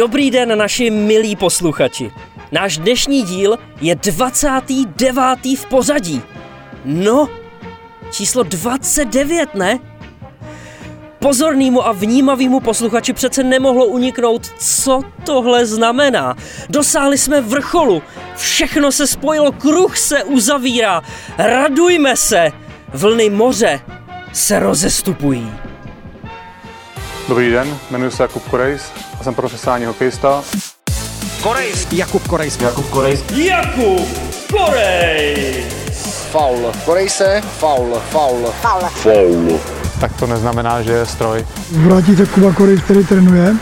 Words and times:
Dobrý 0.00 0.30
den, 0.30 0.58
naši 0.58 0.90
milí 0.90 1.36
posluchači. 1.36 2.10
Náš 2.52 2.78
dnešní 2.78 3.22
díl 3.22 3.58
je 3.80 3.94
29. 3.94 5.58
v 5.58 5.66
pořadí. 5.66 6.22
No, 6.84 7.28
číslo 8.10 8.42
29, 8.42 9.54
ne? 9.54 9.78
Pozornému 11.18 11.86
a 11.86 11.92
vnímavému 11.92 12.60
posluchači 12.60 13.12
přece 13.12 13.42
nemohlo 13.42 13.86
uniknout, 13.86 14.46
co 14.58 15.00
tohle 15.24 15.66
znamená. 15.66 16.36
Dosáhli 16.68 17.18
jsme 17.18 17.40
vrcholu, 17.40 18.02
všechno 18.36 18.92
se 18.92 19.06
spojilo, 19.06 19.52
kruh 19.52 19.98
se 19.98 20.24
uzavírá, 20.24 21.02
radujme 21.38 22.16
se, 22.16 22.52
vlny 22.94 23.30
moře 23.30 23.80
se 24.32 24.60
rozestupují. 24.60 25.69
Dobrý 27.30 27.50
den, 27.50 27.78
jmenuji 27.90 28.10
se 28.10 28.22
Jakub 28.22 28.48
Korejs 28.48 28.82
a 29.20 29.24
jsem 29.24 29.34
profesionální 29.34 29.84
hokejista. 29.84 30.42
Korejs. 31.42 31.86
Jakub 31.92 32.28
Korejs. 32.28 32.60
Jakub 32.60 32.90
Korejs. 32.90 33.24
Jakub 33.34 34.08
Korej! 34.50 35.64
Faul. 36.30 36.72
Korejse, 36.84 37.42
faul, 37.58 38.00
faul. 38.10 38.46
Faul. 38.62 39.60
Tak 40.00 40.12
to 40.20 40.26
neznamená, 40.26 40.82
že 40.82 40.92
je 40.92 41.06
stroj. 41.06 41.46
Vrátí 41.70 42.16
se 42.16 42.26
Kuba 42.26 42.52
Korejs, 42.52 42.80
který 42.82 43.04
trénuje. 43.04 43.56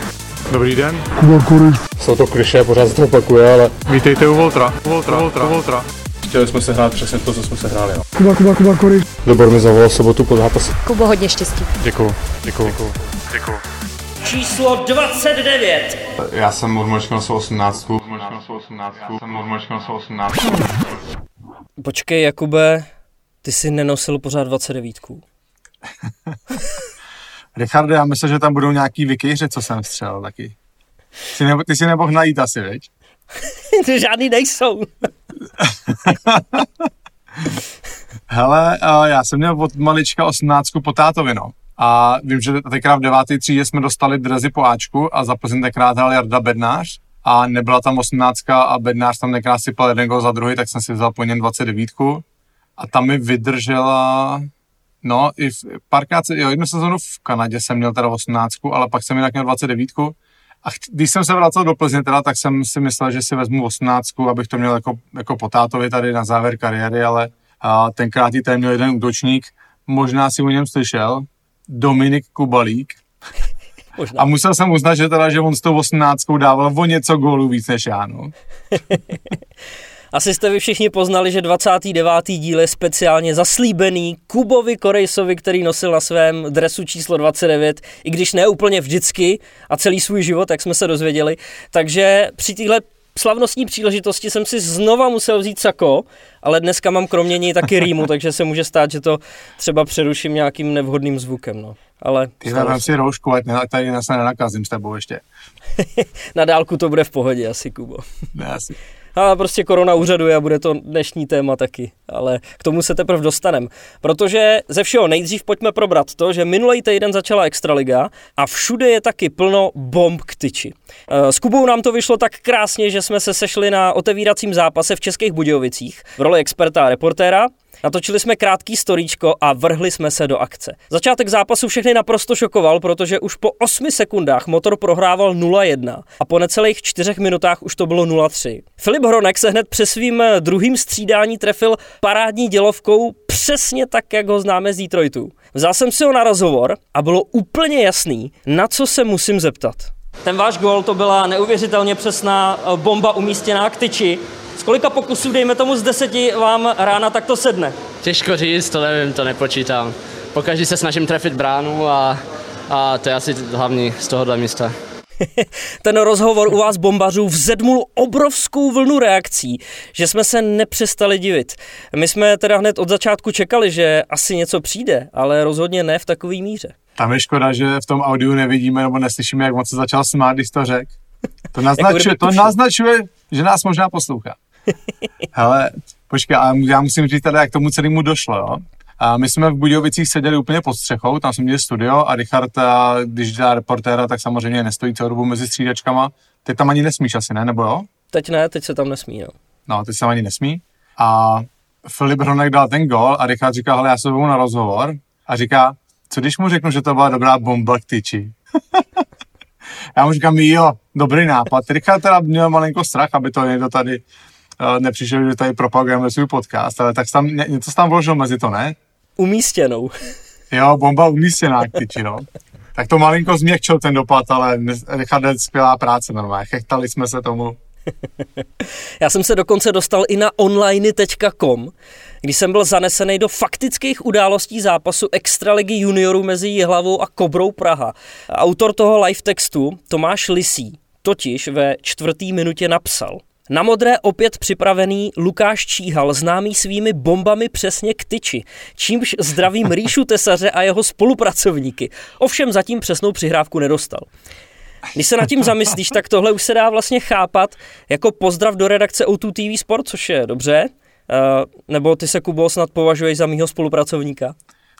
Dobrý 0.51 0.75
den, 0.75 1.03
Kuba 1.19 1.39
Korejs. 1.39 1.79
Jsou 1.99 2.15
to 2.15 2.27
kliše, 2.27 2.63
pořád 2.63 2.87
se 2.87 2.95
to 2.95 3.03
opakuje, 3.03 3.53
ale 3.53 3.69
vítejte 3.89 4.27
u 4.27 4.35
Voltra. 4.35 4.73
U 4.83 4.89
Voltra, 4.89 5.17
u 5.17 5.19
Voltra, 5.19 5.45
u 5.45 5.49
Voltra. 5.49 5.85
Chtěli 6.29 6.47
jsme 6.47 6.61
se 6.61 6.73
hrát 6.73 6.93
přesně 6.93 7.19
to, 7.19 7.33
co 7.33 7.43
jsme 7.43 7.57
se 7.57 7.67
hráli. 7.67 7.93
No. 7.97 8.03
Kuba, 8.17 8.35
Kuba, 8.35 8.55
Kuba 8.55 8.75
Korejs. 8.75 9.03
Dobor 9.25 9.49
mi 9.49 9.59
zavolal 9.59 9.89
sobotu 9.89 10.25
po 10.25 10.37
zápase. 10.37 10.73
Kubo, 10.87 11.07
hodně 11.07 11.29
štěstí. 11.29 11.65
Děkuju, 11.83 12.15
děkuju, 12.43 12.69
děkuju. 12.69 12.93
děkuju. 13.33 13.57
Číslo 14.25 14.85
29. 14.87 15.97
Já 16.31 16.51
jsem 16.51 16.77
od 16.77 16.87
malička 16.87 17.15
nosil 17.15 17.35
18. 17.35 17.87
Jsem 19.19 19.35
od 19.35 19.45
malička 19.45 19.73
nosil 19.73 19.95
18. 19.95 20.35
Počkej, 21.83 22.23
Jakube, 22.23 22.85
ty 23.41 23.51
jsi 23.51 23.71
nenosil 23.71 24.19
pořád 24.19 24.43
29. 24.43 24.95
Richarde, 27.57 27.95
já 27.95 28.05
myslím, 28.05 28.29
že 28.29 28.39
tam 28.39 28.53
budou 28.53 28.71
nějaký 28.71 29.05
vykejře, 29.05 29.49
co 29.49 29.61
jsem 29.61 29.83
střelil 29.83 30.21
taky. 30.21 30.55
Ty, 31.37 31.43
nebo, 31.43 31.63
ty 31.63 31.75
si 31.75 31.85
nemohl 31.85 32.11
najít 32.11 32.39
asi, 32.39 32.61
veď? 32.61 32.81
Ty 33.85 33.99
žádný 33.99 34.29
nejsou. 34.29 34.81
Hele, 38.27 38.79
já 39.05 39.23
jsem 39.23 39.39
měl 39.39 39.61
od 39.61 39.75
malička 39.75 40.25
18 40.25 40.69
po 40.83 40.93
tátovi, 40.93 41.33
no. 41.33 41.51
A 41.77 42.17
vím, 42.23 42.41
že 42.41 42.53
tenkrát 42.69 42.95
v 42.95 43.01
devátý 43.01 43.39
třídě 43.39 43.65
jsme 43.65 43.81
dostali 43.81 44.19
drezy 44.19 44.49
po 44.49 44.65
Ačku 44.65 45.15
a 45.15 45.25
za 45.25 45.35
Plzeň 45.35 45.61
tenkrát 45.61 45.97
hrál 45.97 46.11
Jarda 46.11 46.39
Bednář 46.39 46.99
a 47.23 47.47
nebyla 47.47 47.81
tam 47.81 47.97
18 47.97 48.49
a 48.49 48.79
Bednář 48.79 49.17
tam 49.17 49.31
tenkrát 49.31 49.59
sypal 49.59 49.89
jeden 49.89 50.07
gol 50.07 50.21
za 50.21 50.31
druhý, 50.31 50.55
tak 50.55 50.69
jsem 50.69 50.81
si 50.81 50.93
vzal 50.93 51.11
po 51.11 51.23
něm 51.23 51.39
29 51.39 51.89
a 52.77 52.87
tam 52.87 53.07
mi 53.07 53.17
vydržela 53.17 54.41
No, 55.03 55.31
i 55.37 55.49
v, 55.49 55.53
párkrát, 55.89 56.23
jo, 56.33 56.49
jednu 56.49 56.65
sezonu 56.65 56.97
v 56.97 57.19
Kanadě 57.23 57.61
jsem 57.61 57.77
měl 57.77 57.93
teda 57.93 58.07
18, 58.07 58.53
ale 58.71 58.89
pak 58.89 59.03
jsem 59.03 59.17
jinak 59.17 59.33
měl 59.33 59.43
29. 59.43 59.89
A 60.63 60.69
když 60.91 61.11
jsem 61.11 61.25
se 61.25 61.33
vracel 61.33 61.63
do 61.63 61.75
Plzně 61.75 62.03
teda, 62.03 62.21
tak 62.21 62.37
jsem 62.37 62.65
si 62.65 62.79
myslel, 62.79 63.11
že 63.11 63.21
si 63.21 63.35
vezmu 63.35 63.63
18, 63.63 64.19
abych 64.29 64.47
to 64.47 64.57
měl 64.57 64.73
jako, 64.73 64.93
jako 65.13 65.37
po 65.37 65.49
tátovi 65.49 65.89
tady 65.89 66.13
na 66.13 66.25
závěr 66.25 66.57
kariéry, 66.57 67.03
ale 67.03 67.29
a 67.61 67.91
tenkrát 67.91 68.35
i 68.35 68.41
tady 68.41 68.57
měl 68.57 68.71
jeden 68.71 68.89
útočník, 68.89 69.45
možná 69.87 70.31
si 70.31 70.41
o 70.41 70.49
něm 70.49 70.67
slyšel, 70.67 71.21
Dominik 71.67 72.25
Kubalík. 72.33 72.93
Možná. 73.97 74.21
A 74.21 74.25
musel 74.25 74.55
jsem 74.55 74.71
uznat, 74.71 74.95
že 74.95 75.09
teda, 75.09 75.29
že 75.29 75.39
on 75.39 75.55
s 75.55 75.61
tou 75.61 75.77
18 75.77 76.25
dával 76.37 76.73
o 76.75 76.85
něco 76.85 77.17
gólů 77.17 77.47
víc 77.47 77.67
než 77.67 77.85
já, 77.85 78.05
no. 78.05 78.29
Asi 80.13 80.33
jste 80.33 80.49
vy 80.49 80.59
všichni 80.59 80.89
poznali, 80.89 81.31
že 81.31 81.41
29. 81.41 82.09
díl 82.27 82.59
je 82.59 82.67
speciálně 82.67 83.35
zaslíbený 83.35 84.17
Kubovi 84.27 84.77
Korejsovi, 84.77 85.35
který 85.35 85.63
nosil 85.63 85.91
na 85.91 85.99
svém 85.99 86.45
dresu 86.49 86.83
číslo 86.83 87.17
29, 87.17 87.81
i 88.03 88.09
když 88.09 88.33
ne 88.33 88.47
úplně 88.47 88.81
vždycky 88.81 89.39
a 89.69 89.77
celý 89.77 89.99
svůj 89.99 90.23
život, 90.23 90.49
jak 90.49 90.61
jsme 90.61 90.73
se 90.73 90.87
dozvěděli. 90.87 91.37
Takže 91.71 92.29
při 92.35 92.53
téhle 92.53 92.79
slavnostní 93.19 93.65
příležitosti 93.65 94.29
jsem 94.29 94.45
si 94.45 94.59
znova 94.59 95.09
musel 95.09 95.39
vzít 95.39 95.59
sako, 95.59 96.01
ale 96.43 96.59
dneska 96.59 96.91
mám 96.91 97.07
kromě 97.07 97.37
něj 97.37 97.53
taky 97.53 97.79
rýmu, 97.79 98.07
takže 98.07 98.31
se 98.31 98.43
může 98.43 98.63
stát, 98.63 98.91
že 98.91 99.01
to 99.01 99.17
třeba 99.57 99.85
přeruším 99.85 100.33
nějakým 100.33 100.73
nevhodným 100.73 101.19
zvukem. 101.19 101.61
No. 101.61 101.75
Ale 102.01 102.27
Ty 102.37 102.49
se. 102.49 102.65
si 102.77 102.95
roušku, 102.95 103.33
ať 103.33 103.45
tady 103.71 103.91
se 104.01 104.17
nenakazím 104.17 104.65
s 104.65 104.69
tebou 104.69 104.95
ještě. 104.95 105.19
na 106.35 106.45
dálku 106.45 106.77
to 106.77 106.89
bude 106.89 107.03
v 107.03 107.09
pohodě 107.09 107.47
asi, 107.47 107.71
Kubo. 107.71 107.97
Ne, 108.35 108.45
asi. 108.45 108.75
Ale 109.15 109.35
prostě 109.35 109.63
korona 109.63 109.93
úřaduje 109.93 110.35
a 110.35 110.41
bude 110.41 110.59
to 110.59 110.73
dnešní 110.73 111.25
téma 111.25 111.55
taky. 111.55 111.91
Ale 112.09 112.39
k 112.57 112.63
tomu 112.63 112.81
se 112.81 112.95
teprve 112.95 113.23
dostanem. 113.23 113.67
Protože 114.01 114.61
ze 114.67 114.83
všeho 114.83 115.07
nejdřív 115.07 115.43
pojďme 115.43 115.71
probrat 115.71 116.15
to, 116.15 116.33
že 116.33 116.45
minulý 116.45 116.81
týden 116.81 117.13
začala 117.13 117.43
Extraliga 117.43 118.09
a 118.37 118.45
všude 118.45 118.89
je 118.89 119.01
taky 119.01 119.29
plno 119.29 119.71
bomb 119.75 120.21
k 120.21 120.35
tyči. 120.35 120.73
Eh, 121.09 121.31
S 121.31 121.39
Kubou 121.39 121.65
nám 121.65 121.81
to 121.81 121.91
vyšlo 121.91 122.17
tak 122.17 122.39
krásně, 122.41 122.89
že 122.89 123.01
jsme 123.01 123.19
se 123.19 123.33
sešli 123.33 123.71
na 123.71 123.93
otevíracím 123.93 124.53
zápase 124.53 124.95
v 124.95 124.99
Českých 124.99 125.31
Budějovicích 125.31 126.01
v 126.17 126.21
roli 126.21 126.39
experta 126.39 126.85
a 126.85 126.89
reportéra. 126.89 127.47
Natočili 127.83 128.19
jsme 128.19 128.35
krátký 128.35 128.77
storíčko 128.77 129.35
a 129.41 129.53
vrhli 129.53 129.91
jsme 129.91 130.11
se 130.11 130.27
do 130.27 130.37
akce. 130.37 130.75
Začátek 130.89 131.27
zápasu 131.27 131.67
všechny 131.67 131.93
naprosto 131.93 132.35
šokoval, 132.35 132.79
protože 132.79 133.19
už 133.19 133.35
po 133.35 133.51
8 133.59 133.91
sekundách 133.91 134.47
motor 134.47 134.77
prohrával 134.77 135.33
0-1 135.35 136.01
a 136.19 136.25
po 136.25 136.39
necelých 136.39 136.81
4 136.81 137.13
minutách 137.19 137.63
už 137.63 137.75
to 137.75 137.85
bylo 137.85 138.05
0-3. 138.05 138.61
Filip 138.77 139.05
Hronek 139.05 139.37
se 139.37 139.49
hned 139.49 139.67
přes 139.69 139.89
svým 139.89 140.21
eh, 140.21 140.41
druhým 140.41 140.77
střídání 140.77 141.37
trefil 141.37 141.75
parádní 142.01 142.47
dělovkou 142.47 143.11
přesně 143.27 143.87
tak, 143.87 144.13
jak 144.13 144.27
ho 144.27 144.39
známe 144.39 144.73
z 144.73 144.77
Detroitu. 144.77 145.29
Vzal 145.53 145.73
jsem 145.73 145.91
si 145.91 146.03
ho 146.03 146.13
na 146.13 146.23
rozhovor 146.23 146.77
a 146.93 147.01
bylo 147.01 147.23
úplně 147.23 147.83
jasný, 147.83 148.31
na 148.45 148.67
co 148.67 148.87
se 148.87 149.03
musím 149.03 149.39
zeptat. 149.39 149.75
Ten 150.23 150.37
váš 150.37 150.57
gol 150.57 150.83
to 150.83 150.93
byla 150.93 151.27
neuvěřitelně 151.27 151.95
přesná 151.95 152.59
eh, 152.61 152.77
bomba 152.77 153.15
umístěná 153.15 153.69
k 153.69 153.77
tyči. 153.77 154.19
Z 154.59 154.63
kolika 154.63 154.89
pokusů, 154.89 155.31
dejme 155.31 155.55
tomu 155.55 155.75
z 155.75 155.81
deseti, 155.83 156.31
vám 156.31 156.75
rána 156.77 157.09
takto 157.09 157.35
sedne? 157.35 157.73
Těžko 158.01 158.37
říct, 158.37 158.69
to 158.69 158.81
nevím, 158.81 159.13
to 159.13 159.23
nepočítám. 159.23 159.93
Pokaždý 160.33 160.65
se 160.65 160.77
snažím 160.77 161.07
trefit 161.07 161.33
bránu 161.33 161.87
a, 161.87 162.19
a 162.69 162.97
to 162.97 163.09
je 163.09 163.15
asi 163.15 163.33
hlavní 163.33 163.93
z 163.99 164.07
tohohle 164.07 164.37
místa. 164.37 164.71
Ten 165.81 165.97
rozhovor 165.97 166.53
u 166.53 166.57
vás 166.57 166.77
bombařů 166.77 167.27
vzedmul 167.27 167.85
obrovskou 167.95 168.71
vlnu 168.71 168.99
reakcí, 168.99 169.57
že 169.93 170.07
jsme 170.07 170.23
se 170.23 170.41
nepřestali 170.41 171.19
divit. 171.19 171.53
My 171.95 172.07
jsme 172.07 172.37
teda 172.37 172.57
hned 172.57 172.79
od 172.79 172.89
začátku 172.89 173.31
čekali, 173.31 173.71
že 173.71 174.03
asi 174.09 174.35
něco 174.35 174.61
přijde, 174.61 175.09
ale 175.13 175.43
rozhodně 175.43 175.83
ne 175.83 175.99
v 175.99 176.05
takový 176.05 176.41
míře. 176.41 176.73
Tam 176.97 177.13
je 177.13 177.19
škoda, 177.19 177.53
že 177.53 177.65
v 177.83 177.85
tom 177.85 178.01
audiu 178.01 178.33
nevidíme 178.33 178.81
nebo 178.81 178.99
neslyšíme, 178.99 179.45
jak 179.45 179.53
moc 179.53 179.69
se 179.69 179.75
začal 179.75 180.03
smát, 180.03 180.33
když 180.33 180.49
to 180.49 180.65
řek. 180.65 180.87
To 181.51 181.61
Jako 181.61 181.61
naznačuje, 181.61 182.17
to 182.17 182.31
naznačuje, 182.31 182.99
že 183.31 183.43
nás 183.43 183.63
možná 183.63 183.89
poslouchá. 183.89 184.35
Hele, 185.31 185.71
počkej, 186.07 186.37
ale 186.37 186.59
já 186.59 186.81
musím 186.81 187.07
říct 187.07 187.21
teda, 187.21 187.41
jak 187.41 187.51
tomu 187.51 187.69
celému 187.69 188.01
došlo, 188.01 188.37
jo? 188.37 188.57
A 188.99 189.17
my 189.17 189.29
jsme 189.29 189.49
v 189.49 189.55
Budějovicích 189.55 190.07
seděli 190.07 190.37
úplně 190.37 190.61
pod 190.61 190.73
střechou, 190.73 191.19
tam 191.19 191.33
jsme 191.33 191.43
měli 191.43 191.59
studio 191.59 192.05
a 192.05 192.15
Richard, 192.15 192.57
a 192.57 192.97
když 193.05 193.31
dělá 193.31 193.53
reportéra, 193.53 194.07
tak 194.07 194.21
samozřejmě 194.21 194.63
nestojí 194.63 194.93
celou 194.93 195.09
dobu 195.09 195.25
mezi 195.25 195.47
střídačkama. 195.47 196.09
Ty 196.43 196.55
tam 196.55 196.69
ani 196.69 196.81
nesmíš 196.81 197.15
asi, 197.15 197.33
ne? 197.33 197.45
Nebo 197.45 197.63
jo? 197.63 197.81
Teď 198.11 198.29
ne, 198.29 198.49
teď 198.49 198.63
se 198.63 198.75
tam 198.75 198.89
nesmí. 198.89 199.19
No. 199.19 199.27
No, 199.67 199.85
ty 199.85 199.93
se 199.93 200.05
ani 200.05 200.21
nesmí. 200.21 200.61
A 200.97 201.39
Filip 201.87 202.21
Hronek 202.21 202.49
dal 202.49 202.67
ten 202.67 202.87
gol 202.87 203.17
a 203.19 203.27
Richard 203.27 203.53
říká, 203.53 203.75
hele, 203.75 203.89
já 203.89 203.97
se 203.97 204.09
na 204.09 204.37
rozhovor 204.37 204.95
a 205.27 205.35
říká, 205.35 205.75
co 206.09 206.21
když 206.21 206.37
mu 206.37 206.49
řeknu, 206.49 206.71
že 206.71 206.81
to 206.81 206.93
byla 206.93 207.09
dobrá 207.09 207.39
bomba 207.39 207.79
k 207.79 207.85
tyči? 207.85 208.31
já 209.97 210.05
mu 210.05 210.13
říkám, 210.13 210.37
jo, 210.37 210.73
dobrý 210.95 211.25
nápad. 211.25 211.69
Richard 211.69 212.01
teda 212.01 212.19
měl 212.19 212.49
malinko 212.49 212.83
strach, 212.83 213.09
aby 213.13 213.31
to 213.31 213.45
někdo 213.45 213.69
tady 213.69 214.01
nepřišel, 214.79 215.29
že 215.29 215.35
tady 215.35 215.53
propagujeme 215.53 216.11
svůj 216.11 216.27
podcast, 216.27 216.81
ale 216.81 216.93
tak 216.93 217.11
tam, 217.11 217.27
ně- 217.27 217.45
něco 217.47 217.71
tam 217.71 217.89
vložil 217.89 218.15
mezi 218.15 218.37
to, 218.37 218.49
ne? 218.49 218.75
Umístěnou. 219.17 219.89
Jo, 220.51 220.77
bomba 220.77 221.07
umístěná 221.07 221.61
tyči, 221.77 222.03
no. 222.03 222.17
Tak 222.75 222.87
to 222.87 222.99
malinko 222.99 223.37
změkčil 223.37 223.79
ten 223.79 223.93
dopad, 223.93 224.25
ale 224.29 224.59
Richard, 224.87 225.39
skvělá 225.39 225.77
práce 225.77 226.13
normálně. 226.13 226.45
Chechtali 226.45 226.89
jsme 226.89 227.07
se 227.07 227.21
tomu. 227.21 227.57
Já 229.01 229.09
jsem 229.09 229.23
se 229.23 229.35
dokonce 229.35 229.71
dostal 229.71 230.03
i 230.09 230.17
na 230.17 230.31
online.com, 230.35 231.69
když 232.21 232.37
jsem 232.37 232.51
byl 232.51 232.65
zanesený 232.65 233.19
do 233.19 233.27
faktických 233.27 234.05
událostí 234.05 234.61
zápasu 234.61 235.07
Extraligy 235.11 235.73
juniorů 235.73 236.23
mezi 236.23 236.47
Jihlavou 236.47 237.01
a 237.01 237.07
Kobrou 237.07 237.51
Praha. 237.51 237.93
Autor 238.29 238.73
toho 238.73 239.01
live 239.01 239.21
textu, 239.23 239.79
Tomáš 239.87 240.29
Lisí, 240.29 240.79
totiž 241.01 241.47
ve 241.47 241.75
čtvrtý 241.81 242.33
minutě 242.33 242.67
napsal. 242.67 243.19
Na 243.49 243.63
modré 243.63 243.99
opět 243.99 244.37
připravený 244.37 245.11
Lukáš 245.17 245.65
Číhal, 245.65 246.13
známý 246.13 246.55
svými 246.55 246.93
bombami 246.93 247.49
přesně 247.49 247.93
k 247.93 248.05
tyči, 248.05 248.43
čímž 248.75 249.15
zdravím 249.19 249.67
Ríšu 249.71 250.05
Tesaře 250.05 250.51
a 250.51 250.61
jeho 250.61 250.83
spolupracovníky. 250.83 251.89
Ovšem 252.19 252.51
zatím 252.51 252.79
přesnou 252.79 253.11
přihrávku 253.11 253.59
nedostal. 253.59 253.99
Když 254.95 255.07
se 255.07 255.17
nad 255.17 255.25
tím 255.25 255.43
zamyslíš, 255.43 255.89
tak 255.89 256.09
tohle 256.09 256.31
už 256.31 256.43
se 256.43 256.53
dá 256.53 256.69
vlastně 256.69 256.99
chápat 256.99 257.55
jako 257.89 258.11
pozdrav 258.11 258.55
do 258.55 258.67
redakce 258.67 259.05
O2 259.05 259.31
TV 259.31 259.59
Sport, 259.59 259.87
což 259.87 260.09
je 260.09 260.27
dobře. 260.27 260.69
Uh, 260.69 261.45
nebo 261.67 261.95
ty 261.95 262.07
se, 262.07 262.21
Kubo, 262.21 262.49
snad 262.49 262.71
považuješ 262.71 263.17
za 263.17 263.25
mýho 263.25 263.47
spolupracovníka? 263.47 264.35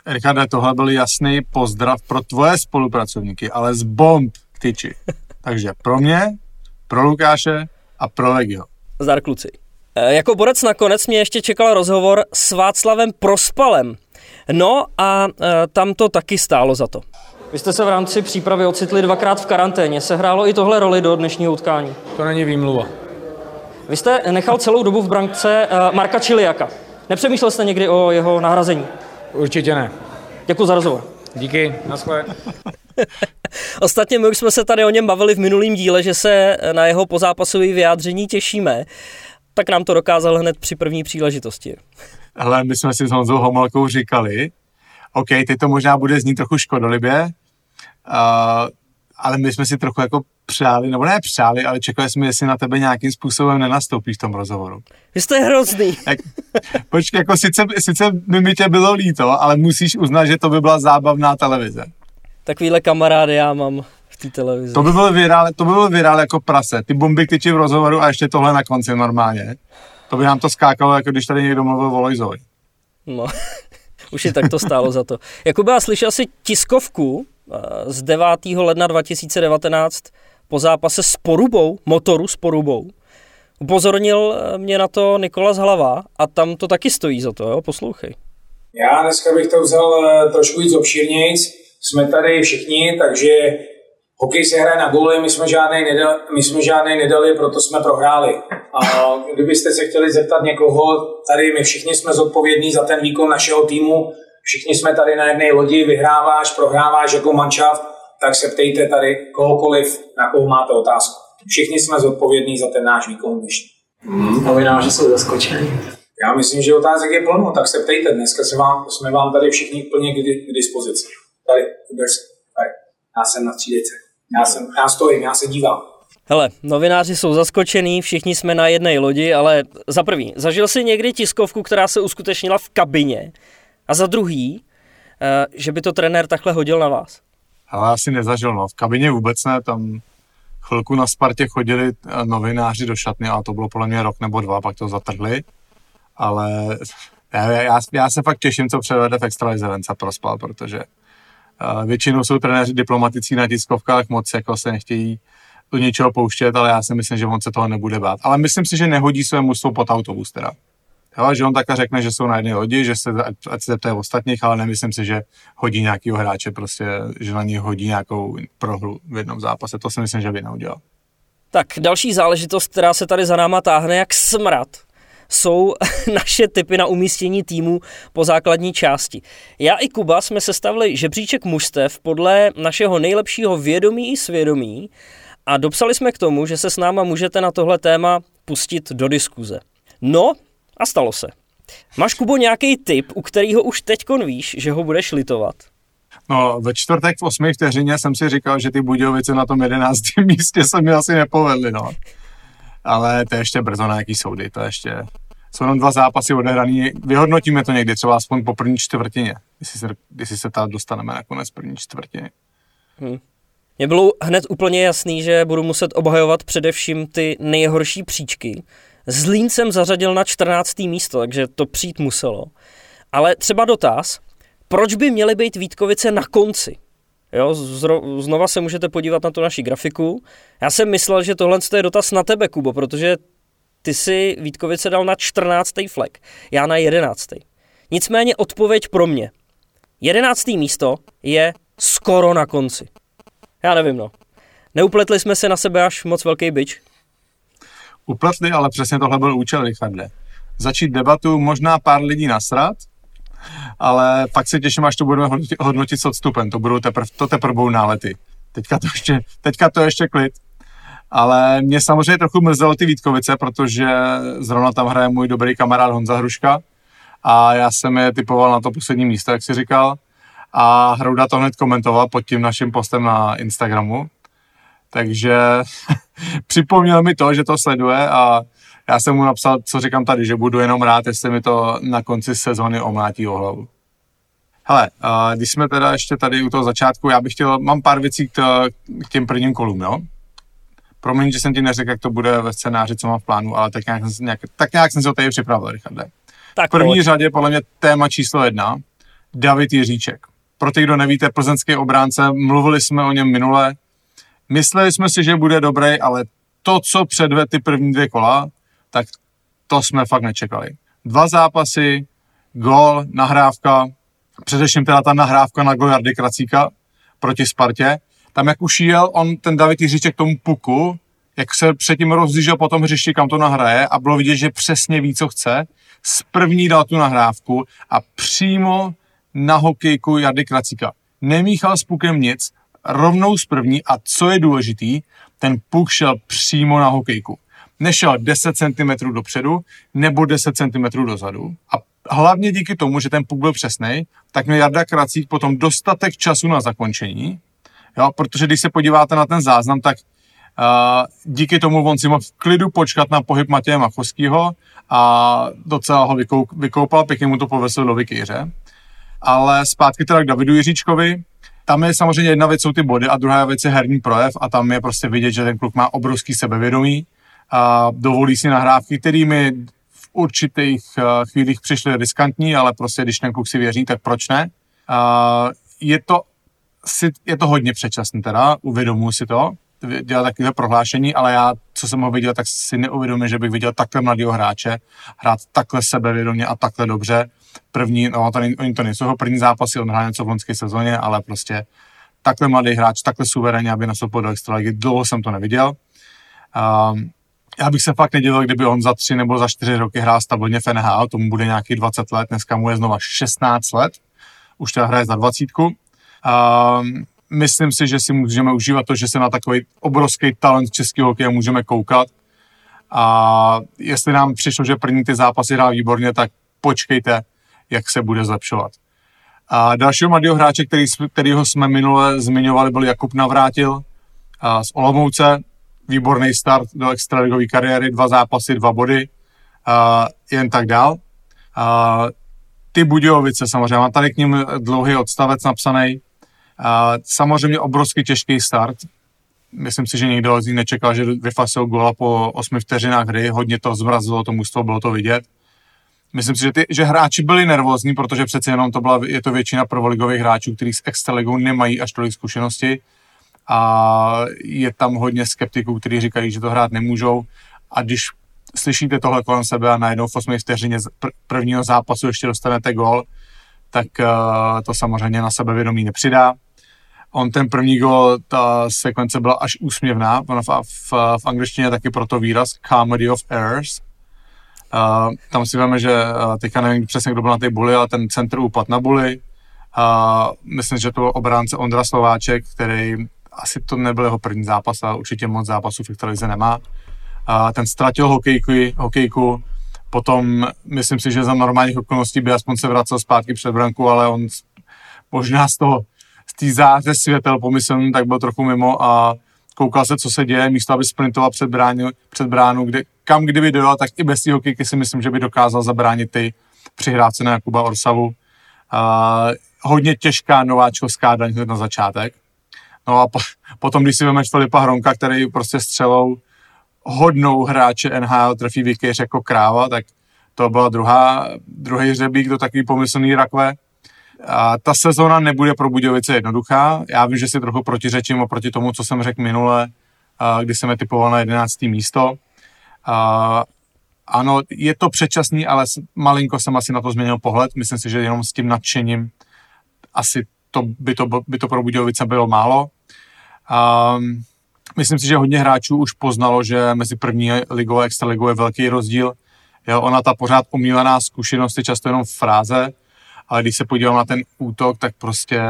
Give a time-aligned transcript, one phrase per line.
[0.05, 4.95] Richarde, tohle byl jasný pozdrav pro tvoje spolupracovníky, ale z bomb k tyči.
[5.41, 6.21] Takže pro mě,
[6.87, 7.67] pro Lukáše
[7.99, 8.63] a pro Legio.
[8.99, 9.49] Zdar kluci.
[9.95, 13.95] E, jako borec nakonec mě ještě čekal rozhovor s Václavem Prospalem.
[14.51, 17.01] No a e, tam to taky stálo za to.
[17.51, 20.01] Vy jste se v rámci přípravy ocitli dvakrát v karanténě.
[20.01, 21.95] Se hrálo i tohle roli do dnešního utkání.
[22.17, 22.85] To není výmluva.
[23.89, 26.69] Vy jste nechal celou dobu v brankce e, Marka Čiliaka.
[27.09, 28.85] Nepřemýšlel jste někdy o jeho nahrazení?
[29.33, 29.91] Určitě ne.
[30.47, 31.18] Děkuji za rozhovor.
[31.35, 32.25] Díky, naschle.
[33.81, 36.85] Ostatně my už jsme se tady o něm bavili v minulém díle, že se na
[36.85, 38.85] jeho pozápasové vyjádření těšíme.
[39.53, 41.75] Tak nám to dokázal hned při první příležitosti.
[42.35, 44.51] Hele, my jsme si s Honzou Homolkou říkali,
[45.13, 48.69] OK, teď to možná bude znít trochu škodolibě, uh,
[49.17, 52.57] ale my jsme si trochu jako přáli, nebo ne přáli, ale čekali jsme, jestli na
[52.57, 54.79] tebe nějakým způsobem nenastoupí v tom rozhovoru.
[55.15, 55.97] Vy jste hrozný.
[56.07, 56.19] Jak,
[56.89, 60.61] počkej, jako sice, sice by mi tě bylo líto, ale musíš uznat, že to by
[60.61, 61.85] byla zábavná televize.
[62.43, 64.73] Takovýhle kamarády já mám v té televizi.
[64.73, 66.81] To by byl virál, to by byl virál jako prase.
[66.85, 69.55] Ty bomby tyči v rozhovoru a ještě tohle na konci normálně.
[70.09, 72.37] To by nám to skákalo, jako když tady někdo mluvil o Lojzovi.
[73.07, 73.27] No,
[74.11, 75.17] už i tak to stálo za to.
[75.45, 77.25] Jakuby, já slyšel si tiskovku
[77.87, 78.25] z 9.
[78.55, 80.03] ledna 2019
[80.49, 82.87] po zápase s Porubou, motoru s Porubou.
[83.61, 87.61] Upozornil mě na to Nikolas Hlava a tam to taky stojí za to, jo?
[87.61, 88.15] poslouchej.
[88.73, 91.41] Já dneska bych to vzal eh, trošku víc obšírnějc.
[91.81, 93.29] Jsme tady všichni, takže
[94.17, 96.59] hokej se hraje na góly, my jsme žádnej nedali, my jsme
[96.95, 98.35] nedali, proto jsme prohráli.
[98.73, 100.83] A kdybyste se chtěli zeptat někoho,
[101.31, 104.13] tady my všichni jsme zodpovědní za ten výkon našeho týmu,
[104.43, 107.81] všichni jsme tady na jedné lodi, vyhráváš, prohráváš jako manšaft,
[108.21, 111.21] tak se ptejte tady kohokoliv, na koho máte otázku.
[111.47, 113.69] Všichni jsme zodpovědní za ten náš výkon dnešní.
[114.01, 115.69] Hmm, to že jsou zaskočení.
[116.23, 118.13] Já myslím, že otázek je plno, tak se ptejte.
[118.13, 121.07] Dneska se vám, jsme vám tady všichni plně k, k dispozici.
[121.47, 122.11] Tady, vůbec,
[122.55, 122.69] tady.
[123.17, 123.93] Já jsem na třídece.
[124.39, 125.81] Já, jsem, já stojím, já se dívám.
[126.25, 131.13] Hele, novináři jsou zaskočení, všichni jsme na jedné lodi, ale za prvý, zažil jsi někdy
[131.13, 133.31] tiskovku, která se uskutečnila v kabině
[133.87, 134.63] a za druhý,
[135.21, 137.21] eh, že by to trenér takhle hodil na vás?
[137.71, 138.67] Ale asi nezažil, no.
[138.67, 140.01] V kabině vůbec ne, tam
[140.61, 144.41] chvilku na Spartě chodili eh, novináři do šatny a to bylo podle mě rok nebo
[144.41, 145.43] dva, pak to zatrhli.
[146.17, 146.77] Ale
[147.33, 152.23] já, já, já se fakt těším, co převede v extralize Venca Prospal, protože uh, většinou
[152.23, 155.19] jsou trenéři diplomaticí na tiskovkách, moc jako se nechtějí
[155.71, 158.19] do něčeho pouštět, ale já si myslím, že on se toho nebude bát.
[158.23, 160.51] Ale myslím si, že nehodí své mužstvo pod autobus teda.
[161.17, 163.09] Jo, že on takhle řekne, že jsou na jedné lodi, že se,
[163.49, 165.21] ať se zeptají ostatních, ale nemyslím si, že
[165.55, 166.85] hodí nějakého hráče, prostě,
[167.19, 169.79] že na něj hodí nějakou prohru v jednom zápase.
[169.79, 170.77] To si myslím, že by neudělal.
[171.51, 174.67] Tak další záležitost, která se tady za náma táhne jak smrad,
[175.29, 175.73] jsou
[176.13, 177.79] naše typy na umístění týmu
[178.13, 179.21] po základní části.
[179.59, 184.89] Já i Kuba jsme sestavili žebříček mužstev podle našeho nejlepšího vědomí i svědomí
[185.45, 189.07] a dopsali jsme k tomu, že se s náma můžete na tohle téma pustit do
[189.07, 189.59] diskuze.
[190.01, 190.33] No,
[190.79, 191.27] a stalo se.
[191.97, 195.55] Máš, Kubo, nějaký tip, u kterého už teď víš, že ho budeš litovat?
[196.29, 200.01] No, ve čtvrtek v 8 vteřině jsem si říkal, že ty Budějovice na tom 11.
[200.25, 201.91] místě se mi asi nepovedly, no.
[202.83, 205.03] Ale to je ještě brzo na jaký soudy, to ještě
[205.55, 206.91] jsou jenom dva zápasy odehraný.
[207.05, 209.87] Vyhodnotíme to někdy, třeba aspoň po první čtvrtině, jestli se,
[210.19, 212.29] jestli se tam dostaneme nakonec první čtvrtině.
[212.97, 213.19] Hmm.
[213.77, 218.63] Mně bylo hned úplně jasný, že budu muset obhajovat především ty nejhorší příčky,
[219.11, 220.79] Zlín jsem zařadil na 14.
[220.79, 222.45] místo, takže to přijít muselo.
[223.11, 224.19] Ale třeba dotaz,
[224.67, 226.75] proč by měly být Vítkovice na konci?
[227.33, 230.23] Jo, zro, znova se můžete podívat na tu naši grafiku.
[230.61, 233.17] Já jsem myslel, že tohle je dotaz na tebe, Kubo, protože
[233.81, 235.73] ty si Vítkovice dal na 14.
[235.89, 236.19] flek,
[236.51, 237.27] já na 11.
[237.91, 239.31] Nicméně odpověď pro mě.
[240.01, 240.47] 11.
[240.47, 242.87] místo je skoro na konci.
[243.63, 244.11] Já nevím, no.
[244.75, 246.81] Neupletli jsme se na sebe až moc velký byč
[248.09, 250.09] upletli, ale přesně tohle byl účel, Richarde.
[250.57, 252.77] Začít debatu, možná pár lidí nasrat,
[253.79, 256.49] ale fakt se těším, až to budeme hodnotit, hodnotit s odstupem.
[256.49, 258.17] To, budou teprv, to teprve budou nálety.
[258.51, 260.33] Teďka to, ještě, teďka to ještě klid.
[261.11, 263.87] Ale mě samozřejmě trochu mrzelo ty Vítkovice, protože
[264.39, 266.59] zrovna tam hraje můj dobrý kamarád Honza Hruška
[267.23, 269.95] a já jsem je typoval na to poslední místo, jak si říkal.
[270.53, 274.09] A Hrouda to hned komentoval pod tím naším postem na Instagramu.
[274.89, 275.37] Takže
[276.47, 278.41] připomněl mi to, že to sleduje a
[278.89, 282.03] já jsem mu napsal, co říkám tady, že budu jenom rád, jestli mi to na
[282.03, 283.67] konci sezóny omlátí o hlavu.
[284.63, 284.89] Hele,
[285.35, 288.67] když jsme teda ještě tady u toho začátku, já bych chtěl, mám pár věcí k,
[289.05, 289.99] k těm prvním kolům, jo?
[291.01, 293.71] Promiň, že jsem ti neřekl, jak to bude ve scénáři, co mám v plánu, ale
[293.71, 296.03] tak nějak, nějak, tak nějak jsem se o tady připravil, Richarde.
[296.55, 297.03] Tak v první pojď.
[297.03, 298.75] řadě podle mě téma číslo jedna,
[299.33, 300.27] David Jiříček.
[300.57, 303.75] Pro ty, kdo nevíte, plzeňský obránce, mluvili jsme o něm minule,
[304.49, 306.23] mysleli jsme si, že bude dobrý, ale
[306.63, 308.49] to, co předve ty první dvě kola,
[308.89, 309.07] tak
[309.67, 310.69] to jsme fakt nečekali.
[311.05, 312.07] Dva zápasy,
[312.53, 313.87] gol, nahrávka,
[314.45, 316.69] především teda ta nahrávka na gol Jardy Kracíka
[317.19, 317.99] proti Spartě.
[318.33, 320.99] Tam jak už jel on, ten David Jiříček k tomu puku,
[321.37, 325.01] jak se předtím rozlížel po tom hřišti, kam to nahraje a bylo vidět, že přesně
[325.01, 325.67] ví, co chce.
[326.03, 328.93] Z první dal tu nahrávku a přímo
[329.33, 330.91] na hokejku Jardy Kracíka.
[331.21, 332.51] Nemíchal s pukem nic,
[332.85, 335.01] rovnou z první a co je důležitý,
[335.39, 337.37] ten puk šel přímo na hokejku.
[337.79, 339.59] Nešel 10 cm dopředu
[339.93, 341.77] nebo 10 cm dozadu a
[342.11, 346.47] hlavně díky tomu, že ten puk byl přesný, tak měl Jarda Kracík potom dostatek času
[346.47, 347.39] na zakončení,
[347.97, 352.21] jo, protože když se podíváte na ten záznam, tak uh, díky tomu on si mohl
[352.21, 354.51] v klidu počkat na pohyb Matěje Machovského
[354.89, 358.51] a docela ho vykou, vykoupal, pěkně mu to povesil do vykýře.
[359.21, 361.23] Ale zpátky teda k Davidu Jiříčkovi,
[361.69, 364.49] tam je samozřejmě jedna věc jsou ty body a druhá věc je herní projev a
[364.49, 367.05] tam je prostě vidět, že ten kluk má obrovský sebevědomí
[367.51, 369.51] a dovolí si nahrávky, kterými
[369.91, 374.27] v určitých uh, chvílích přišly riskantní, ale prostě když ten kluk si věří, tak proč
[374.27, 374.49] ne?
[374.89, 376.21] Uh, je to
[377.25, 379.51] je to hodně předčasný teda, uvědomuji si to,
[380.03, 383.73] dělat takové prohlášení, ale já, co jsem ho viděl, tak si neuvědomil, že bych viděl
[383.73, 384.77] takhle mladého hráče
[385.17, 387.29] hrát takhle sebevědomě a takhle dobře.
[387.71, 390.97] První, no to, oni to nejsou jeho první zápasy, on hrál něco v loňské sezóně,
[390.97, 391.65] ale prostě
[392.21, 395.73] takhle mladý hráč, takhle suverénně, aby nastoupil do extraligy, dlouho jsem to neviděl.
[396.93, 397.11] Um,
[397.59, 400.59] já bych se fakt nedělal, kdyby on za tři nebo za čtyři roky hrál stabilně
[400.59, 403.93] v NHL, tomu bude nějakých 20 let, dneska mu je znova 16 let,
[404.57, 405.63] už teda hraje za dvacítku.
[405.63, 411.07] Um, myslím si, že si můžeme užívat to, že se na takový obrovský talent českého
[411.07, 412.07] hokeje můžeme koukat.
[412.91, 417.21] A jestli nám přišlo, že první ty zápasy hrál výborně, tak počkejte,
[417.69, 418.71] jak se bude zlepšovat.
[419.47, 423.81] A dalšího mladého hráče, který, kterýho jsme minule zmiňovali, byl Jakub Navrátil
[424.61, 425.43] z Olomouce.
[425.87, 429.07] Výborný start do extraligové kariéry, dva zápasy, dva body,
[429.65, 430.95] a jen tak dál.
[431.55, 432.05] A
[432.71, 436.01] ty Budějovice samozřejmě, mám tady k ním dlouhý odstavec napsaný.
[436.57, 438.77] A samozřejmě obrovský těžký start.
[439.51, 443.29] Myslím si, že nikdo z nich nečekal, že vyfasil gola po osmi vteřinách hry.
[443.29, 445.23] Hodně to zmrazilo to mužstvo, bylo to vidět.
[446.13, 449.31] Myslím si, že, ty, že hráči byli nervózní, protože přece jenom to byla, je to
[449.31, 452.81] většina prvoligových hráčů, kteří s extraligou nemají až tolik zkušenosti.
[453.47, 457.23] A je tam hodně skeptiků, kteří říkají, že to hrát nemůžou.
[457.71, 458.01] A když
[458.55, 460.77] slyšíte tohle kolem sebe a najednou v 8 vteřině
[461.27, 463.03] prvního zápasu ještě dostanete gol,
[463.69, 464.05] tak uh,
[464.65, 466.33] to samozřejmě na sebevědomí nepřidá.
[467.11, 471.89] On ten první gol, ta sekvence byla až úsměvná, ona v, v, v angličtině taky
[471.89, 473.81] proto výraz comedy of errors.
[474.73, 476.03] Uh, tam si víme, že
[476.41, 479.19] teďka nevím přesně, kdo byl na té buli, ale ten centr upad na buli.
[479.77, 482.95] Uh, myslím, že to byl obránce Ondra Slováček, který
[483.31, 486.57] asi to nebyl jeho první zápas, ale určitě moc zápasů v televize nemá.
[486.57, 489.43] Uh, ten ztratil hokejku, hokejku,
[489.89, 494.07] potom myslím si, že za normálních okolností by aspoň se vracel zpátky před branku, ale
[494.07, 494.27] on
[495.11, 495.81] možná z toho
[496.27, 499.15] z té záře světel pomyslný, tak byl trochu mimo a
[499.59, 503.51] koukal se, co se děje, místo aby sprintoval před bránu, před bránu kde, kam kdyby
[503.51, 506.33] dojel, tak i bez té hokejky si myslím, že by dokázal zabránit ty
[506.75, 508.05] přihrávce na Jakuba Orsavu.
[508.05, 508.11] Uh,
[509.61, 512.13] hodně těžká nováčkovská daň na začátek.
[512.87, 513.19] No a po,
[513.59, 516.17] potom, když si vezmeš Filipa Hronka, který prostě střelou
[516.83, 519.85] hodnou hráče NHL trefí vykyř jako kráva, tak
[520.35, 523.53] to byla druhá, druhý hřebík do takový pomyslný rakve.
[524.27, 526.83] A ta sezona nebude pro Budějovice jednoduchá.
[526.89, 529.67] Já vím, že si trochu protiřečím oproti tomu, co jsem řekl minule,
[530.43, 531.61] kdy jsem je typoval na 11.
[531.61, 532.13] místo.
[532.85, 533.43] A
[534.07, 537.51] ano, je to předčasný, ale malinko jsem asi na to změnil pohled.
[537.55, 539.11] Myslím si, že jenom s tím nadšením
[539.93, 542.69] asi to by to, by to pro Budějovice bylo málo.
[543.97, 544.23] Um,
[544.77, 548.69] myslím si, že hodně hráčů už poznalo, že mezi první ligou a extraligou je velký
[548.69, 549.13] rozdíl.
[549.67, 552.69] Jo, ona ta pořád omílená zkušenost je často jenom fráze,
[553.29, 555.41] ale když se podívám na ten útok, tak prostě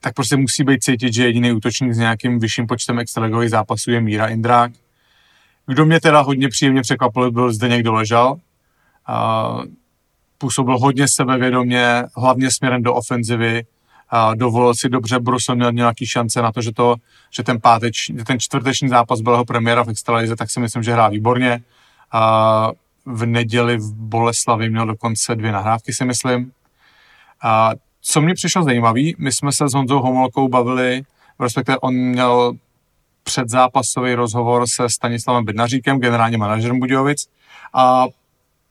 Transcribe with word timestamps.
tak 0.00 0.14
prostě 0.14 0.36
musí 0.36 0.64
být 0.64 0.82
cítit, 0.82 1.14
že 1.14 1.24
jediný 1.24 1.52
útočník 1.52 1.92
s 1.92 1.98
nějakým 1.98 2.38
vyšším 2.38 2.66
počtem 2.66 2.98
extraligových 2.98 3.50
zápasů 3.50 3.90
je 3.90 4.00
Míra 4.00 4.26
Indrák. 4.26 4.72
Kdo 5.66 5.86
mě 5.86 6.00
teda 6.00 6.20
hodně 6.20 6.48
příjemně 6.48 6.82
překvapil, 6.82 7.30
byl 7.30 7.52
zde 7.52 7.68
někdo 7.68 7.92
ležal. 7.92 8.36
Působil 10.38 10.78
hodně 10.78 11.08
sebevědomě, 11.08 12.02
hlavně 12.16 12.50
směrem 12.50 12.82
do 12.82 12.94
ofenzivy. 12.94 13.66
Dovolil 14.34 14.74
si 14.74 14.88
dobře, 14.88 15.18
Brusel 15.18 15.56
měl 15.56 15.72
nějaký 15.72 16.06
šance 16.06 16.42
na 16.42 16.52
to, 16.52 16.62
že, 16.62 16.72
to, 16.72 16.96
že 17.36 17.42
ten 17.42 17.60
páteč, 17.60 18.10
ten 18.26 18.40
čtvrteční 18.40 18.88
zápas 18.88 19.20
byl 19.20 19.32
jeho 19.32 19.44
premiéra 19.44 19.84
v 19.84 19.90
extralize, 19.90 20.36
tak 20.36 20.50
si 20.50 20.60
myslím, 20.60 20.82
že 20.82 20.92
hrál 20.92 21.10
výborně. 21.10 21.62
V 23.06 23.26
neděli 23.26 23.76
v 23.76 23.92
Boleslavi 23.92 24.70
měl 24.70 24.86
dokonce 24.86 25.34
dvě 25.34 25.52
nahrávky, 25.52 25.92
si 25.92 26.04
myslím. 26.04 26.52
A 27.42 27.70
co 28.00 28.20
mě 28.20 28.34
přišlo 28.34 28.62
zajímavé, 28.62 29.00
my 29.18 29.32
jsme 29.32 29.52
se 29.52 29.68
s 29.68 29.74
Honzou 29.74 29.98
Homolkou 29.98 30.48
bavili, 30.48 31.02
respektive 31.40 31.78
on 31.78 31.94
měl 31.94 32.52
předzápasový 33.22 34.14
rozhovor 34.14 34.64
se 34.66 34.88
Stanislavem 34.88 35.44
Bednaříkem, 35.44 36.00
generálním 36.00 36.40
manažerem 36.40 36.78
Budějovic, 36.78 37.28
a 37.74 38.06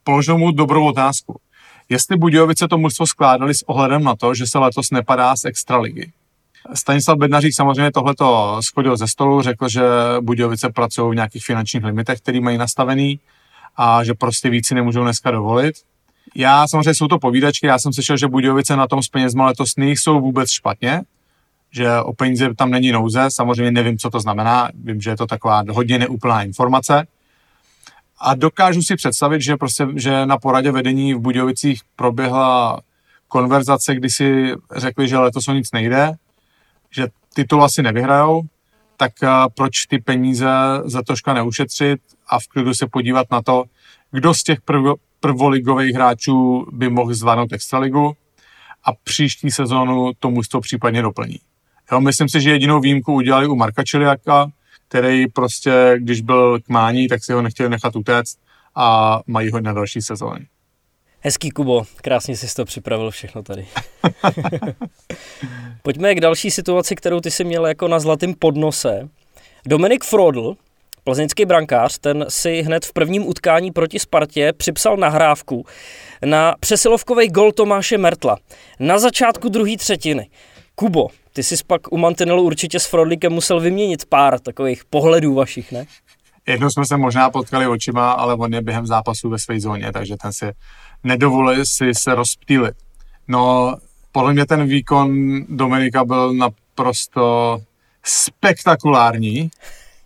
položil 0.03 0.37
mu 0.37 0.51
dobrou 0.51 0.87
otázku. 0.87 1.39
Jestli 1.89 2.17
Budějovice 2.17 2.67
to 2.67 2.77
mužstvo 2.77 3.07
skládali 3.07 3.53
s 3.53 3.63
ohledem 3.69 4.03
na 4.03 4.15
to, 4.15 4.33
že 4.33 4.47
se 4.47 4.59
letos 4.59 4.91
nepadá 4.91 5.35
z 5.35 5.45
extraligy. 5.45 6.11
Stanislav 6.73 7.17
Bednařík 7.17 7.55
samozřejmě 7.55 7.91
tohleto 7.91 8.57
schodil 8.61 8.97
ze 8.97 9.07
stolu, 9.07 9.41
řekl, 9.41 9.69
že 9.69 9.81
Budějovice 10.21 10.69
pracují 10.69 11.11
v 11.11 11.15
nějakých 11.15 11.45
finančních 11.45 11.83
limitech, 11.83 12.19
který 12.19 12.41
mají 12.41 12.57
nastavený 12.57 13.19
a 13.77 14.03
že 14.03 14.13
prostě 14.13 14.49
víc 14.49 14.67
si 14.67 14.75
nemůžou 14.75 15.03
dneska 15.03 15.31
dovolit. 15.31 15.75
Já 16.35 16.67
samozřejmě 16.67 16.93
jsou 16.93 17.07
to 17.07 17.19
povídačky, 17.19 17.67
já 17.67 17.79
jsem 17.79 17.93
slyšel, 17.93 18.17
že 18.17 18.27
Budějovice 18.27 18.75
na 18.75 18.87
tom 18.87 19.03
s 19.03 19.07
penězma 19.07 19.45
letos 19.45 19.75
nejsou 19.77 20.21
vůbec 20.21 20.49
špatně, 20.49 21.01
že 21.71 21.99
o 21.99 22.13
peníze 22.13 22.55
tam 22.55 22.71
není 22.71 22.91
nouze, 22.91 23.27
samozřejmě 23.29 23.71
nevím, 23.71 23.97
co 23.97 24.09
to 24.09 24.19
znamená, 24.19 24.69
vím, 24.83 25.01
že 25.01 25.09
je 25.09 25.17
to 25.17 25.27
taková 25.27 25.63
hodně 25.69 25.99
neúplná 25.99 26.43
informace. 26.43 27.07
A 28.19 28.35
dokážu 28.35 28.81
si 28.81 28.95
představit, 28.95 29.41
že, 29.41 29.57
prostě, 29.57 29.87
že 29.95 30.25
na 30.25 30.37
poradě 30.37 30.71
vedení 30.71 31.13
v 31.13 31.19
Budějovicích 31.19 31.81
proběhla 31.95 32.81
konverzace, 33.27 33.95
kdy 33.95 34.09
si 34.09 34.53
řekli, 34.75 35.07
že 35.07 35.17
letos 35.17 35.47
o 35.47 35.53
nic 35.53 35.71
nejde, 35.71 36.13
že 36.91 37.07
titul 37.33 37.63
asi 37.63 37.83
nevyhrajou, 37.83 38.41
tak 38.97 39.13
proč 39.55 39.85
ty 39.85 39.99
peníze 39.99 40.47
za 40.85 41.01
troška 41.01 41.33
neušetřit 41.33 41.99
a 42.27 42.39
v 42.39 42.47
klidu 42.47 42.73
se 42.73 42.87
podívat 42.87 43.27
na 43.31 43.41
to, 43.41 43.63
kdo 44.11 44.33
z 44.33 44.43
těch 44.43 44.61
prv, 44.61 44.83
prvoligových 45.19 45.95
hráčů 45.95 46.65
by 46.71 46.89
mohl 46.89 47.13
zvládnout 47.13 47.53
extraligu 47.53 48.13
a 48.83 48.93
příští 49.03 49.51
sezónu 49.51 50.11
tomu 50.19 50.41
to 50.51 50.61
případně 50.61 51.01
doplní. 51.01 51.39
Jo, 51.91 52.01
myslím 52.01 52.29
si, 52.29 52.41
že 52.41 52.49
jedinou 52.49 52.79
výjimku 52.79 53.13
udělali 53.13 53.47
u 53.47 53.55
Marka 53.55 53.83
Čiliaka, 53.83 54.51
který 54.87 55.27
prostě, 55.27 55.95
když 55.99 56.21
byl 56.21 56.59
k 56.59 56.69
mání, 56.69 57.07
tak 57.07 57.23
si 57.23 57.33
ho 57.33 57.41
nechtěli 57.41 57.69
nechat 57.69 57.95
utéct 57.95 58.39
a 58.75 59.19
mají 59.27 59.51
ho 59.51 59.59
na 59.59 59.73
další 59.73 60.01
sezóny. 60.01 60.47
Hezký 61.25 61.51
Kubo, 61.51 61.83
krásně 61.95 62.37
jsi 62.37 62.55
to 62.55 62.65
připravil 62.65 63.11
všechno 63.11 63.43
tady. 63.43 63.67
Pojďme 65.83 66.15
k 66.15 66.19
další 66.19 66.51
situaci, 66.51 66.95
kterou 66.95 67.19
ty 67.19 67.31
jsi 67.31 67.43
měl 67.43 67.67
jako 67.67 67.87
na 67.87 67.99
zlatém 67.99 68.33
podnose. 68.33 69.09
Dominik 69.67 70.03
Frodl, 70.03 70.55
plzeňský 71.03 71.45
brankář, 71.45 71.97
ten 71.97 72.25
si 72.29 72.61
hned 72.61 72.85
v 72.85 72.93
prvním 72.93 73.27
utkání 73.27 73.71
proti 73.71 73.99
Spartě 73.99 74.53
připsal 74.57 74.97
nahrávku 74.97 75.65
na 76.25 76.55
přesilovkový 76.59 77.27
gol 77.27 77.51
Tomáše 77.51 77.97
Mertla 77.97 78.37
na 78.79 78.99
začátku 78.99 79.49
druhé 79.49 79.77
třetiny. 79.77 80.29
Kubo, 80.75 81.07
ty 81.33 81.43
jsi 81.43 81.55
pak 81.67 81.93
u 81.93 81.97
Mantinelu 81.97 82.43
určitě 82.43 82.79
s 82.79 82.85
Frodlíkem 82.85 83.33
musel 83.33 83.59
vyměnit 83.59 84.05
pár 84.05 84.39
takových 84.39 84.85
pohledů 84.85 85.33
vašich, 85.33 85.71
ne? 85.71 85.85
Jednou 86.47 86.69
jsme 86.69 86.85
se 86.85 86.97
možná 86.97 87.29
potkali 87.29 87.67
očima, 87.67 88.11
ale 88.11 88.35
on 88.35 88.53
je 88.53 88.61
během 88.61 88.85
zápasu 88.85 89.29
ve 89.29 89.39
své 89.39 89.59
zóně, 89.59 89.91
takže 89.91 90.15
ten 90.21 90.33
si 90.33 90.51
nedovolil 91.03 91.65
si 91.65 91.93
se 91.93 92.15
rozptýlit. 92.15 92.75
No, 93.27 93.75
podle 94.11 94.33
mě 94.33 94.45
ten 94.45 94.67
výkon 94.67 95.39
Dominika 95.49 96.05
byl 96.05 96.33
naprosto 96.33 97.59
spektakulární. 98.03 99.49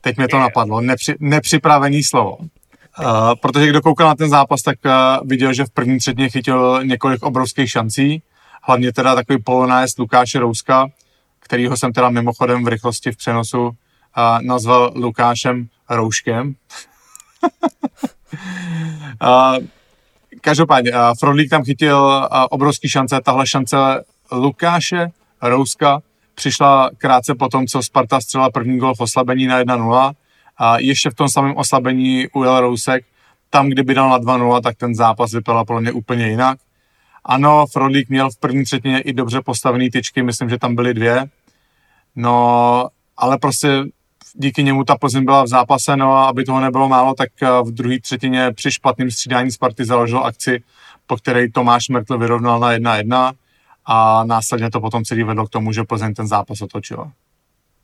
Teď 0.01 0.17
mě 0.17 0.27
to 0.27 0.39
napadlo, 0.39 0.81
nepři, 0.81 1.15
nepřipravený 1.19 2.03
slovo. 2.03 2.37
Uh, 2.37 3.35
protože 3.41 3.67
kdo 3.67 3.81
koukal 3.81 4.07
na 4.07 4.15
ten 4.15 4.29
zápas, 4.29 4.61
tak 4.61 4.77
uh, 4.85 5.27
viděl, 5.27 5.53
že 5.53 5.65
v 5.65 5.69
první 5.69 5.99
třetině 5.99 6.29
chytil 6.29 6.83
několik 6.83 7.23
obrovských 7.23 7.71
šancí, 7.71 8.21
hlavně 8.63 8.93
teda 8.93 9.15
takový 9.15 9.43
polonájezd 9.43 9.99
Lukáše 9.99 10.39
Rouska, 10.39 10.87
kterýho 11.39 11.77
jsem 11.77 11.93
teda 11.93 12.09
mimochodem 12.09 12.63
v 12.63 12.67
rychlosti 12.67 13.11
v 13.11 13.17
přenosu 13.17 13.61
uh, 13.67 13.71
nazval 14.41 14.91
Lukášem 14.95 15.67
Rouškem. 15.89 16.55
uh, 19.23 19.57
každopádně, 20.41 20.91
uh, 20.91 20.97
Frodlík 21.19 21.49
tam 21.49 21.63
chytil 21.63 21.97
uh, 21.97 22.45
obrovský 22.49 22.89
šance, 22.89 23.19
tahle 23.23 23.47
šance 23.47 23.77
Lukáše 24.31 25.11
Rouska 25.41 26.01
přišla 26.35 26.89
krátce 26.97 27.35
po 27.35 27.47
tom, 27.47 27.67
co 27.67 27.83
Sparta 27.83 28.21
střela 28.21 28.49
první 28.49 28.77
gol 28.77 28.95
v 28.95 28.99
oslabení 28.99 29.47
na 29.47 29.61
1-0 29.61 30.11
a 30.57 30.79
ještě 30.79 31.09
v 31.09 31.13
tom 31.13 31.29
samém 31.29 31.57
oslabení 31.57 32.27
ujel 32.33 32.59
Rousek. 32.59 33.05
Tam, 33.49 33.69
kdyby 33.69 33.93
dal 33.93 34.09
na 34.09 34.19
2-0, 34.19 34.61
tak 34.61 34.77
ten 34.77 34.95
zápas 34.95 35.31
vypadal 35.31 35.65
podle 35.65 35.81
mě 35.81 35.91
úplně 35.91 36.27
jinak. 36.27 36.57
Ano, 37.25 37.65
Frodlík 37.67 38.09
měl 38.09 38.29
v 38.29 38.37
první 38.37 38.63
třetině 38.63 39.01
i 39.01 39.13
dobře 39.13 39.41
postavený 39.41 39.89
tyčky, 39.89 40.23
myslím, 40.23 40.49
že 40.49 40.57
tam 40.57 40.75
byly 40.75 40.93
dvě. 40.93 41.25
No, 42.15 42.87
ale 43.17 43.37
prostě 43.37 43.83
díky 44.33 44.63
němu 44.63 44.83
ta 44.83 44.95
Plzeň 44.97 45.25
byla 45.25 45.43
v 45.43 45.47
zápase, 45.47 45.95
no 45.95 46.13
a 46.13 46.25
aby 46.25 46.43
toho 46.43 46.59
nebylo 46.59 46.89
málo, 46.89 47.13
tak 47.13 47.29
eh, 47.41 47.47
v 47.63 47.71
druhé 47.71 47.99
třetině 47.99 48.51
při 48.53 48.71
špatném 48.71 49.11
střídání 49.11 49.51
Sparty 49.51 49.85
založil 49.85 50.19
akci, 50.19 50.63
po 51.07 51.17
které 51.17 51.49
Tomáš 51.49 51.89
Mertl 51.89 52.17
vyrovnal 52.17 52.59
na 52.59 52.77
1-1 52.77 53.33
a 53.85 54.23
následně 54.23 54.71
to 54.71 54.81
potom 54.81 55.03
celý 55.03 55.23
vedlo 55.23 55.47
k 55.47 55.49
tomu, 55.49 55.71
že 55.71 55.83
Plzeň 55.83 56.13
ten 56.13 56.27
zápas 56.27 56.61
otočila. 56.61 57.11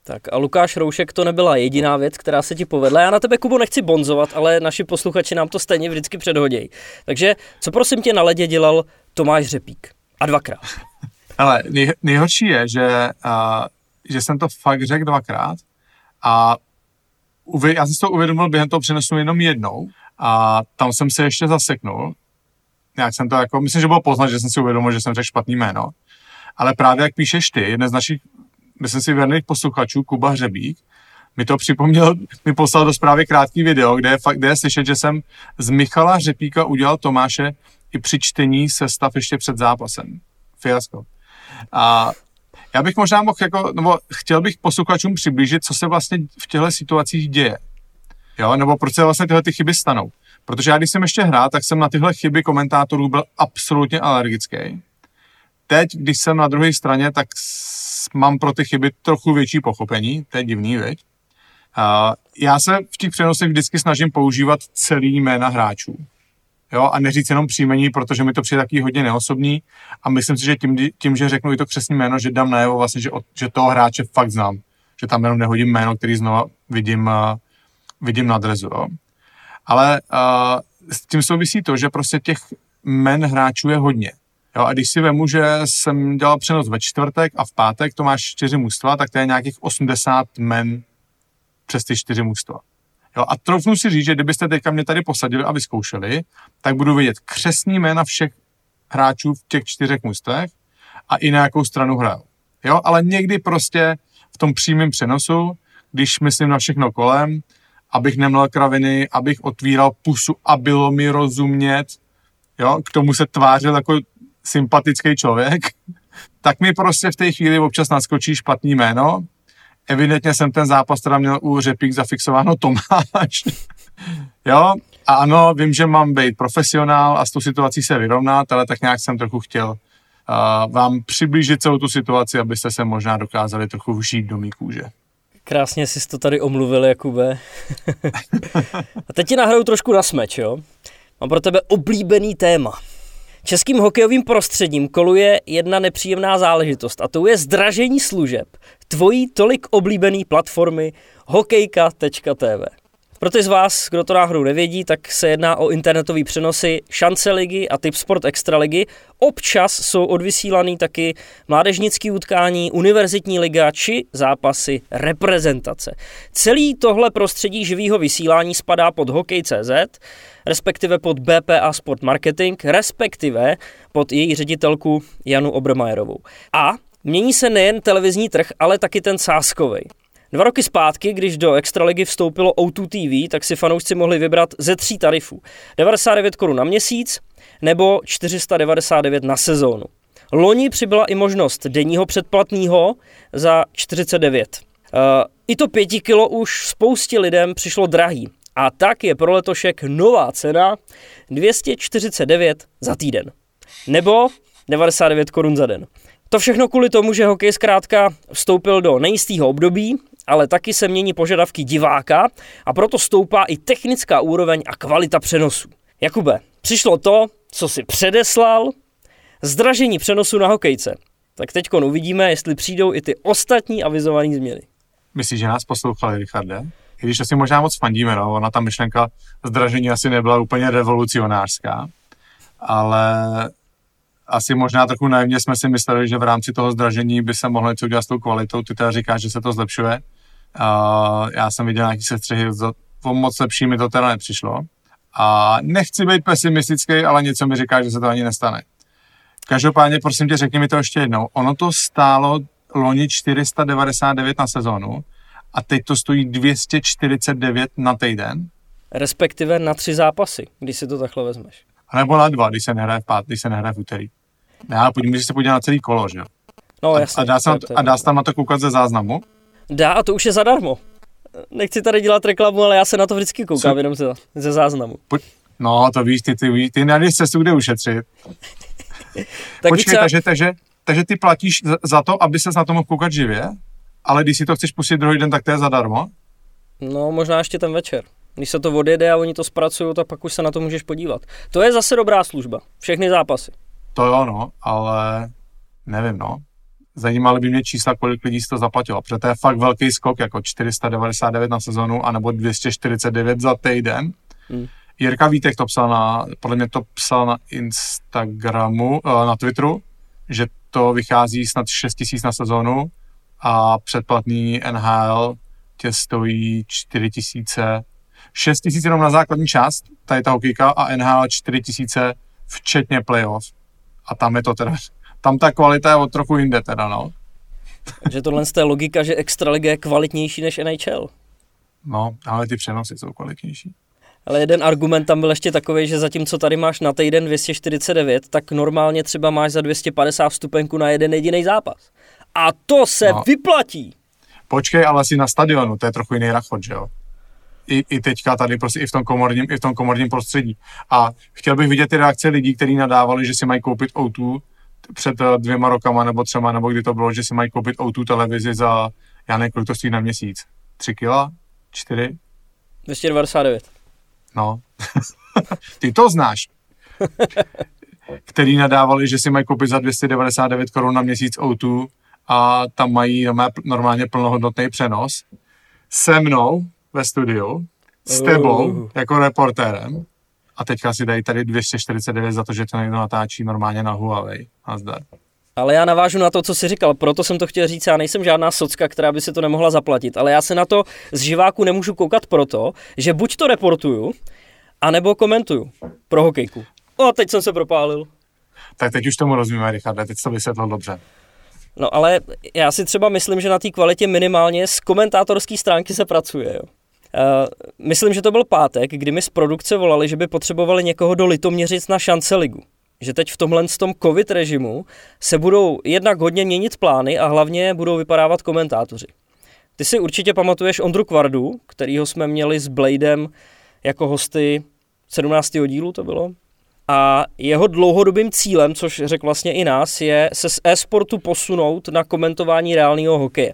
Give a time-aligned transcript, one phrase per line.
[0.04, 3.02] Tak a Lukáš Roušek to nebyla jediná věc, která se ti povedla.
[3.02, 6.70] Já na tebe, Kubo, nechci bonzovat, ale naši posluchači nám to stejně vždycky předhodějí.
[7.06, 9.88] Takže co prosím tě na ledě dělal Tomáš Řepík?
[10.20, 10.60] A dvakrát.
[11.38, 13.32] Ale nej, nejhorší je, že, uh,
[14.10, 15.58] že jsem to fakt řekl dvakrát
[16.26, 16.58] a
[17.44, 21.24] uvě, já jsem si to uvědomil během toho přenesu jenom jednou a tam jsem se
[21.24, 22.16] ještě zaseknul.
[22.98, 25.26] Jak jsem to jako, myslím, že bylo poznat, že jsem si uvědomil, že jsem řekl
[25.26, 25.90] špatný jméno.
[26.58, 28.22] Ale právě jak píšeš ty, jeden z našich,
[28.82, 30.78] myslím si, věrných posluchačů, Kuba Hřebík,
[31.38, 34.86] mi to připomněl, mi poslal do zprávy krátký video, kde je, fakt, kde je slyšet,
[34.86, 35.22] že jsem
[35.58, 37.52] z Michala Řepíka udělal Tomáše
[37.94, 40.20] i při čtení sestav ještě před zápasem.
[40.60, 41.06] Fiasko.
[41.72, 42.12] A
[42.76, 46.72] já bych možná mohl jako, nebo chtěl bych posluchačům přiblížit, co se vlastně v těchto
[46.72, 47.58] situacích děje.
[48.40, 50.12] Jo, nebo proč se vlastně tyhle ty chyby stanou.
[50.46, 54.58] Protože já, když jsem ještě hrál, tak jsem na tyhle chyby komentátorů byl absolutně alergický.
[55.68, 57.28] Teď, když jsem na druhé straně, tak
[58.14, 61.00] mám pro ty chyby trochu větší pochopení, to je divný, veď?
[62.38, 65.98] Já se v těch přenosech vždycky snažím používat celý jména hráčů.
[66.74, 69.62] Jo, a neříct jenom příjmení, protože mi to přijde taky hodně neosobní
[70.04, 72.78] a myslím si, že tím, tím že řeknu i to křesní jméno, že dám najevo
[72.78, 74.58] vlastně, že, že toho hráče fakt znám.
[75.02, 77.14] Že tam jenom nehodím jméno, který znova vidím, uh,
[78.02, 78.70] vidím na drezu.
[78.74, 78.88] Jo.
[79.66, 80.60] Ale uh,
[80.92, 82.38] s tím souvisí to, že prostě těch
[82.84, 84.12] men hráčů je hodně.
[84.56, 88.04] Jo, a když si vemu, že jsem dělal přenos ve čtvrtek a v pátek to
[88.04, 90.84] máš čtyři mužstva, tak to je nějakých 80 men
[91.66, 92.60] přes ty čtyři mužstva.
[93.18, 96.22] Jo, a troufnu si říct, že kdybyste teďka mě tady posadili a vyzkoušeli,
[96.62, 98.34] tak budu vidět křesní jména všech
[98.90, 100.52] hráčů v těch čtyřech mužstvech
[101.10, 102.24] a i na jakou stranu hrajou.
[102.64, 103.98] Jo, ale někdy prostě
[104.36, 105.58] v tom přímém přenosu,
[105.92, 107.42] když myslím na všechno kolem,
[107.92, 111.88] abych neměl kraviny, abych otvíral pusu a bylo mi rozumět,
[112.60, 114.00] jo, k tomu se tvářil jako
[114.44, 115.62] sympatický člověk,
[116.42, 119.26] tak mi prostě v té chvíli občas naskočí špatný jméno.
[119.88, 123.44] Evidentně jsem ten zápas teda měl u Řepík zafixováno Tomáš.
[124.46, 124.74] jo,
[125.08, 128.82] a ano, vím, že mám být profesionál a s tou situací se vyrovnat, ale tak
[128.82, 129.78] nějak jsem trochu chtěl
[130.72, 134.82] vám přiblížit celou tu situaci, abyste se možná dokázali trochu vžít do mý kůže.
[135.44, 137.38] Krásně jsi to tady omluvil, Jakube.
[139.08, 140.58] A teď ti nahraju trošku na smeč, jo?
[141.22, 142.72] Mám pro tebe oblíbený téma.
[143.46, 150.26] Českým hokejovým prostředím koluje jedna nepříjemná záležitost a to je zdražení služeb tvojí tolik oblíbený
[150.26, 150.94] platformy
[151.28, 152.85] hokejka.tv.
[153.20, 157.32] Pro ty z vás, kdo to náhodou nevědí, tak se jedná o internetové přenosy šance
[157.32, 158.86] ligy a typ sport extraligy.
[159.20, 161.14] Občas jsou odvysílaný taky
[161.48, 165.96] mládežnický utkání, univerzitní liga či zápasy reprezentace.
[166.32, 170.00] Celý tohle prostředí živého vysílání spadá pod Hokej.cz,
[170.46, 173.58] respektive pod BPA Sport Marketing, respektive
[173.92, 176.18] pod její ředitelku Janu Obermajerovou.
[176.54, 176.74] A
[177.04, 179.84] mění se nejen televizní trh, ale taky ten sáskovej.
[180.36, 184.76] Dva roky zpátky, když do Extraligy vstoupilo O2 TV, tak si fanoušci mohli vybrat ze
[184.76, 185.42] tří tarifů.
[185.78, 187.20] 99 korun na měsíc
[187.62, 189.84] nebo 499 na sezónu.
[190.34, 192.96] Loni přibyla i možnost denního předplatného
[193.34, 194.60] za 49.
[194.94, 195.00] Uh,
[195.48, 198.30] I to 5 kilo už spoustě lidem přišlo drahý.
[198.56, 200.76] A tak je pro letošek nová cena
[201.30, 203.32] 249 za týden.
[203.88, 204.28] Nebo
[204.70, 205.88] 99 korun za den.
[206.30, 211.14] To všechno kvůli tomu, že hokej zkrátka vstoupil do nejistého období ale taky se mění
[211.14, 212.28] požadavky diváka
[212.66, 215.70] a proto stoupá i technická úroveň a kvalita přenosu.
[216.02, 218.70] Jakube, přišlo to, co si předeslal,
[219.42, 220.96] zdražení přenosu na hokejce.
[221.36, 224.62] Tak teď uvidíme, jestli přijdou i ty ostatní avizované změny.
[225.16, 226.64] Myslíš, že nás poslouchali, Richarde?
[227.04, 229.08] I když asi možná moc fandíme, no, ona ta myšlenka
[229.46, 231.88] zdražení asi nebyla úplně revolucionářská,
[232.60, 233.14] ale
[234.28, 237.70] asi možná trochu naivně jsme si mysleli, že v rámci toho zdražení by se mohlo
[237.70, 238.62] něco udělat s tou kvalitou.
[238.62, 240.00] Ty teda říkáš, že se to zlepšuje.
[240.60, 242.50] Uh, já jsem viděl nějaký sestřihy,
[243.04, 244.60] o moc lepší mi to teda nepřišlo.
[245.14, 248.64] A nechci být pesimistický, ale něco mi říká, že se to ani nestane.
[249.48, 251.28] Každopádně, prosím tě, řekni mi to ještě jednou.
[251.34, 252.40] Ono to stálo
[252.76, 255.04] loni 499 na sezonu
[255.54, 258.50] a teď to stojí 249 na týden.
[258.92, 261.66] Respektive na tři zápasy, když si to takhle vezmeš.
[261.90, 264.08] A nebo na dva, když se nehraje v pát, když se nehraje v úterý.
[264.70, 266.26] Já pojďme, že se podívat na celý kolo, že jo?
[266.84, 269.22] No, jasně, a, dá se, a dá se tam na to koukat ze záznamu?
[269.70, 270.78] Dá a to už je zadarmo.
[271.52, 273.78] Nechci tady dělat reklamu, ale já se na to vždycky koukám Co?
[273.78, 274.96] jenom ze, ze záznamu.
[275.08, 275.18] Po,
[275.60, 278.06] no, to víš, ty, ty, ty najdeš cestu, kde ušetřit.
[279.62, 279.98] tak Počkej, více...
[279.98, 283.50] takže, takže, takže ty platíš za to, aby ses na to mohl koukat živě,
[284.04, 286.08] ale když si to chceš pustit druhý den, tak to je zadarmo?
[286.82, 288.04] No, možná ještě ten večer.
[288.36, 290.82] Když se to odjede a oni to zpracují, tak pak už se na to můžeš
[290.82, 291.22] podívat.
[291.52, 292.60] To je zase dobrá služba.
[292.80, 293.52] Všechny zápasy.
[293.94, 295.30] To jo, no, ale
[295.86, 296.38] nevím, no.
[296.96, 300.20] Zajímalo by mě čísla, kolik lidí si to zaplatilo, protože to je fakt velký skok,
[300.20, 304.14] jako 499 na sezonu, anebo 249 za týden.
[304.50, 304.68] Hmm.
[305.00, 309.82] Jirka Vítek to psal na, podle mě to psal na Instagramu, eh, na Twitteru,
[310.30, 312.92] že to vychází snad 6 tisíc na sezonu
[313.40, 315.36] a předplatný NHL
[315.78, 317.84] tě stojí 4 tisíce,
[318.34, 322.14] 6 tisíc jenom na základní část, tady ta hokejka a NHL 4 tisíce
[322.48, 323.46] včetně playoff.
[324.08, 324.76] A tam je to teda
[325.26, 327.12] tam ta kvalita je o trochu jinde teda, no.
[328.04, 331.08] Takže tohle je logika, že Extraliga je kvalitnější než NHL.
[331.86, 333.74] No, ale ty přenosy jsou kvalitnější.
[334.26, 338.52] Ale jeden argument tam byl ještě takový, že zatímco tady máš na týden 249, tak
[338.52, 341.90] normálně třeba máš za 250 vstupenku na jeden jediný zápas.
[342.36, 343.24] A to se no.
[343.28, 343.94] vyplatí.
[344.48, 346.88] Počkej, ale si na stadionu, to je trochu jiný rachot, že jo?
[347.68, 350.58] I, i teďka tady prostě i v tom komorním, i v tom komorním prostředí.
[350.90, 354.40] A chtěl bych vidět ty reakce lidí, kteří nadávali, že si mají koupit O2
[354.94, 358.06] před eh, dvěma rokama nebo třema, nebo kdy to bylo, že si mají koupit O2
[358.06, 358.90] televizi za,
[359.30, 360.38] já nevím, kolik to stojí na měsíc.
[360.78, 361.32] Tři kila?
[361.72, 362.18] Čtyři?
[362.86, 363.70] 299.
[364.36, 364.60] No.
[365.80, 366.48] Ty to znáš.
[368.26, 371.88] Který nadávali, že si mají koupit za 299 korun na měsíc O2
[372.28, 373.28] a tam mají
[373.64, 375.24] normálně plnohodnotný přenos.
[375.90, 377.68] Se mnou ve studiu,
[378.06, 378.90] s tebou uh.
[378.96, 380.06] jako reportérem
[380.58, 384.48] a teďka si dají tady 249 za to, že to někdo natáčí normálně na Huawei.
[384.68, 385.02] Nazdar.
[385.56, 388.24] Ale já navážu na to, co jsi říkal, proto jsem to chtěl říct, já nejsem
[388.24, 391.64] žádná socka, která by se to nemohla zaplatit, ale já se na to z živáku
[391.64, 394.14] nemůžu koukat proto, že buď to reportuju,
[394.82, 395.72] anebo komentuju
[396.08, 396.66] pro hokejku.
[396.98, 398.04] O, teď jsem se propálil.
[398.78, 401.00] Tak teď už tomu rozumíme, Richard, teď to vysvětlil dobře.
[401.78, 402.20] No ale
[402.56, 406.54] já si třeba myslím, že na té kvalitě minimálně z komentátorské stránky se pracuje.
[406.54, 406.62] Jo.
[407.16, 407.48] Uh,
[407.80, 411.26] myslím, že to byl pátek, kdy mi z produkce volali, že by potřebovali někoho do
[411.26, 412.62] Litoměřic na šance ligu.
[413.02, 414.86] Že teď v tomhle tom covid režimu
[415.20, 419.08] se budou jednak hodně měnit plány a hlavně budou vypadávat komentátoři.
[419.76, 423.28] Ty si určitě pamatuješ Ondru Kvardu, kterýho jsme měli s Bladem
[423.84, 424.64] jako hosty
[425.08, 425.52] 17.
[425.68, 426.32] dílu to bylo?
[426.88, 432.04] a jeho dlouhodobým cílem, což řekl vlastně i nás, je se z e-sportu posunout na
[432.04, 433.54] komentování reálného hokeje.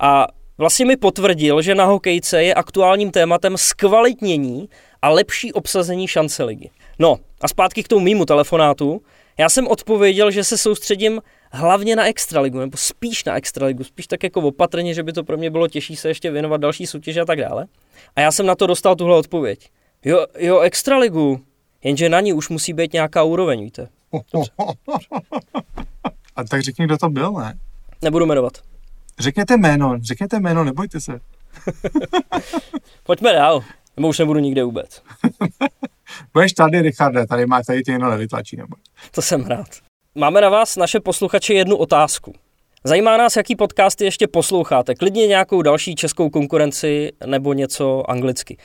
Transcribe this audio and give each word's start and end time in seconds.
A 0.00 0.26
vlastně 0.62 0.86
mi 0.86 0.96
potvrdil, 0.96 1.62
že 1.62 1.74
na 1.74 1.84
hokejce 1.84 2.44
je 2.44 2.54
aktuálním 2.54 3.10
tématem 3.10 3.56
zkvalitnění 3.56 4.68
a 5.02 5.08
lepší 5.08 5.52
obsazení 5.52 6.08
šance 6.08 6.44
ligy. 6.44 6.70
No 6.98 7.18
a 7.40 7.48
zpátky 7.48 7.82
k 7.82 7.88
tomu 7.88 8.04
mýmu 8.04 8.24
telefonátu. 8.24 9.02
Já 9.38 9.48
jsem 9.48 9.66
odpověděl, 9.68 10.30
že 10.30 10.44
se 10.44 10.58
soustředím 10.58 11.22
hlavně 11.52 11.96
na 11.96 12.06
extraligu, 12.06 12.58
nebo 12.58 12.76
spíš 12.76 13.24
na 13.24 13.36
extraligu, 13.36 13.84
spíš 13.84 14.06
tak 14.06 14.22
jako 14.22 14.40
opatrně, 14.40 14.94
že 14.94 15.02
by 15.02 15.12
to 15.12 15.24
pro 15.24 15.36
mě 15.36 15.50
bylo 15.50 15.68
těžší 15.68 15.96
se 15.96 16.08
ještě 16.08 16.30
věnovat 16.30 16.60
další 16.60 16.86
soutěže 16.86 17.20
a 17.20 17.24
tak 17.24 17.38
dále. 17.38 17.66
A 18.16 18.20
já 18.20 18.32
jsem 18.32 18.46
na 18.46 18.54
to 18.54 18.66
dostal 18.66 18.96
tuhle 18.96 19.16
odpověď. 19.16 19.70
Jo, 20.04 20.26
jo, 20.38 20.60
extraligu, 20.60 21.40
jenže 21.84 22.08
na 22.08 22.20
ní 22.20 22.32
už 22.32 22.48
musí 22.48 22.72
být 22.72 22.92
nějaká 22.92 23.22
úroveň, 23.22 23.64
víte. 23.64 23.88
A 26.36 26.44
tak 26.44 26.62
řekni, 26.62 26.84
kdo 26.84 26.98
to 26.98 27.08
byl, 27.08 27.32
ne? 27.32 27.58
Nebudu 28.02 28.26
jmenovat. 28.26 28.71
Řekněte 29.18 29.56
jméno, 29.56 29.98
řekněte 30.02 30.40
jméno, 30.40 30.64
nebojte 30.64 31.00
se. 31.00 31.20
Pojďme 33.02 33.32
dál, 33.32 33.64
nebo 33.96 34.08
už 34.08 34.18
nebudu 34.18 34.40
nikde 34.40 34.64
vůbec. 34.64 35.02
Budeš 36.32 36.52
tady, 36.52 36.82
Richarde, 36.82 37.26
tady 37.26 37.46
má 37.46 37.62
tady 37.62 37.82
ty 37.82 37.92
jenom 37.92 38.10
nevytlačí, 38.10 38.56
nebo? 38.56 38.76
To 39.10 39.22
jsem 39.22 39.46
rád. 39.46 39.68
Máme 40.14 40.40
na 40.40 40.48
vás, 40.48 40.76
naše 40.76 41.00
posluchači, 41.00 41.54
jednu 41.54 41.76
otázku. 41.76 42.34
Zajímá 42.84 43.16
nás, 43.16 43.36
jaký 43.36 43.56
podcasty 43.56 44.04
ještě 44.04 44.26
posloucháte. 44.26 44.94
Klidně 44.94 45.26
nějakou 45.26 45.62
další 45.62 45.94
českou 45.94 46.30
konkurenci 46.30 47.12
nebo 47.26 47.52
něco 47.52 48.10
anglicky. 48.10 48.56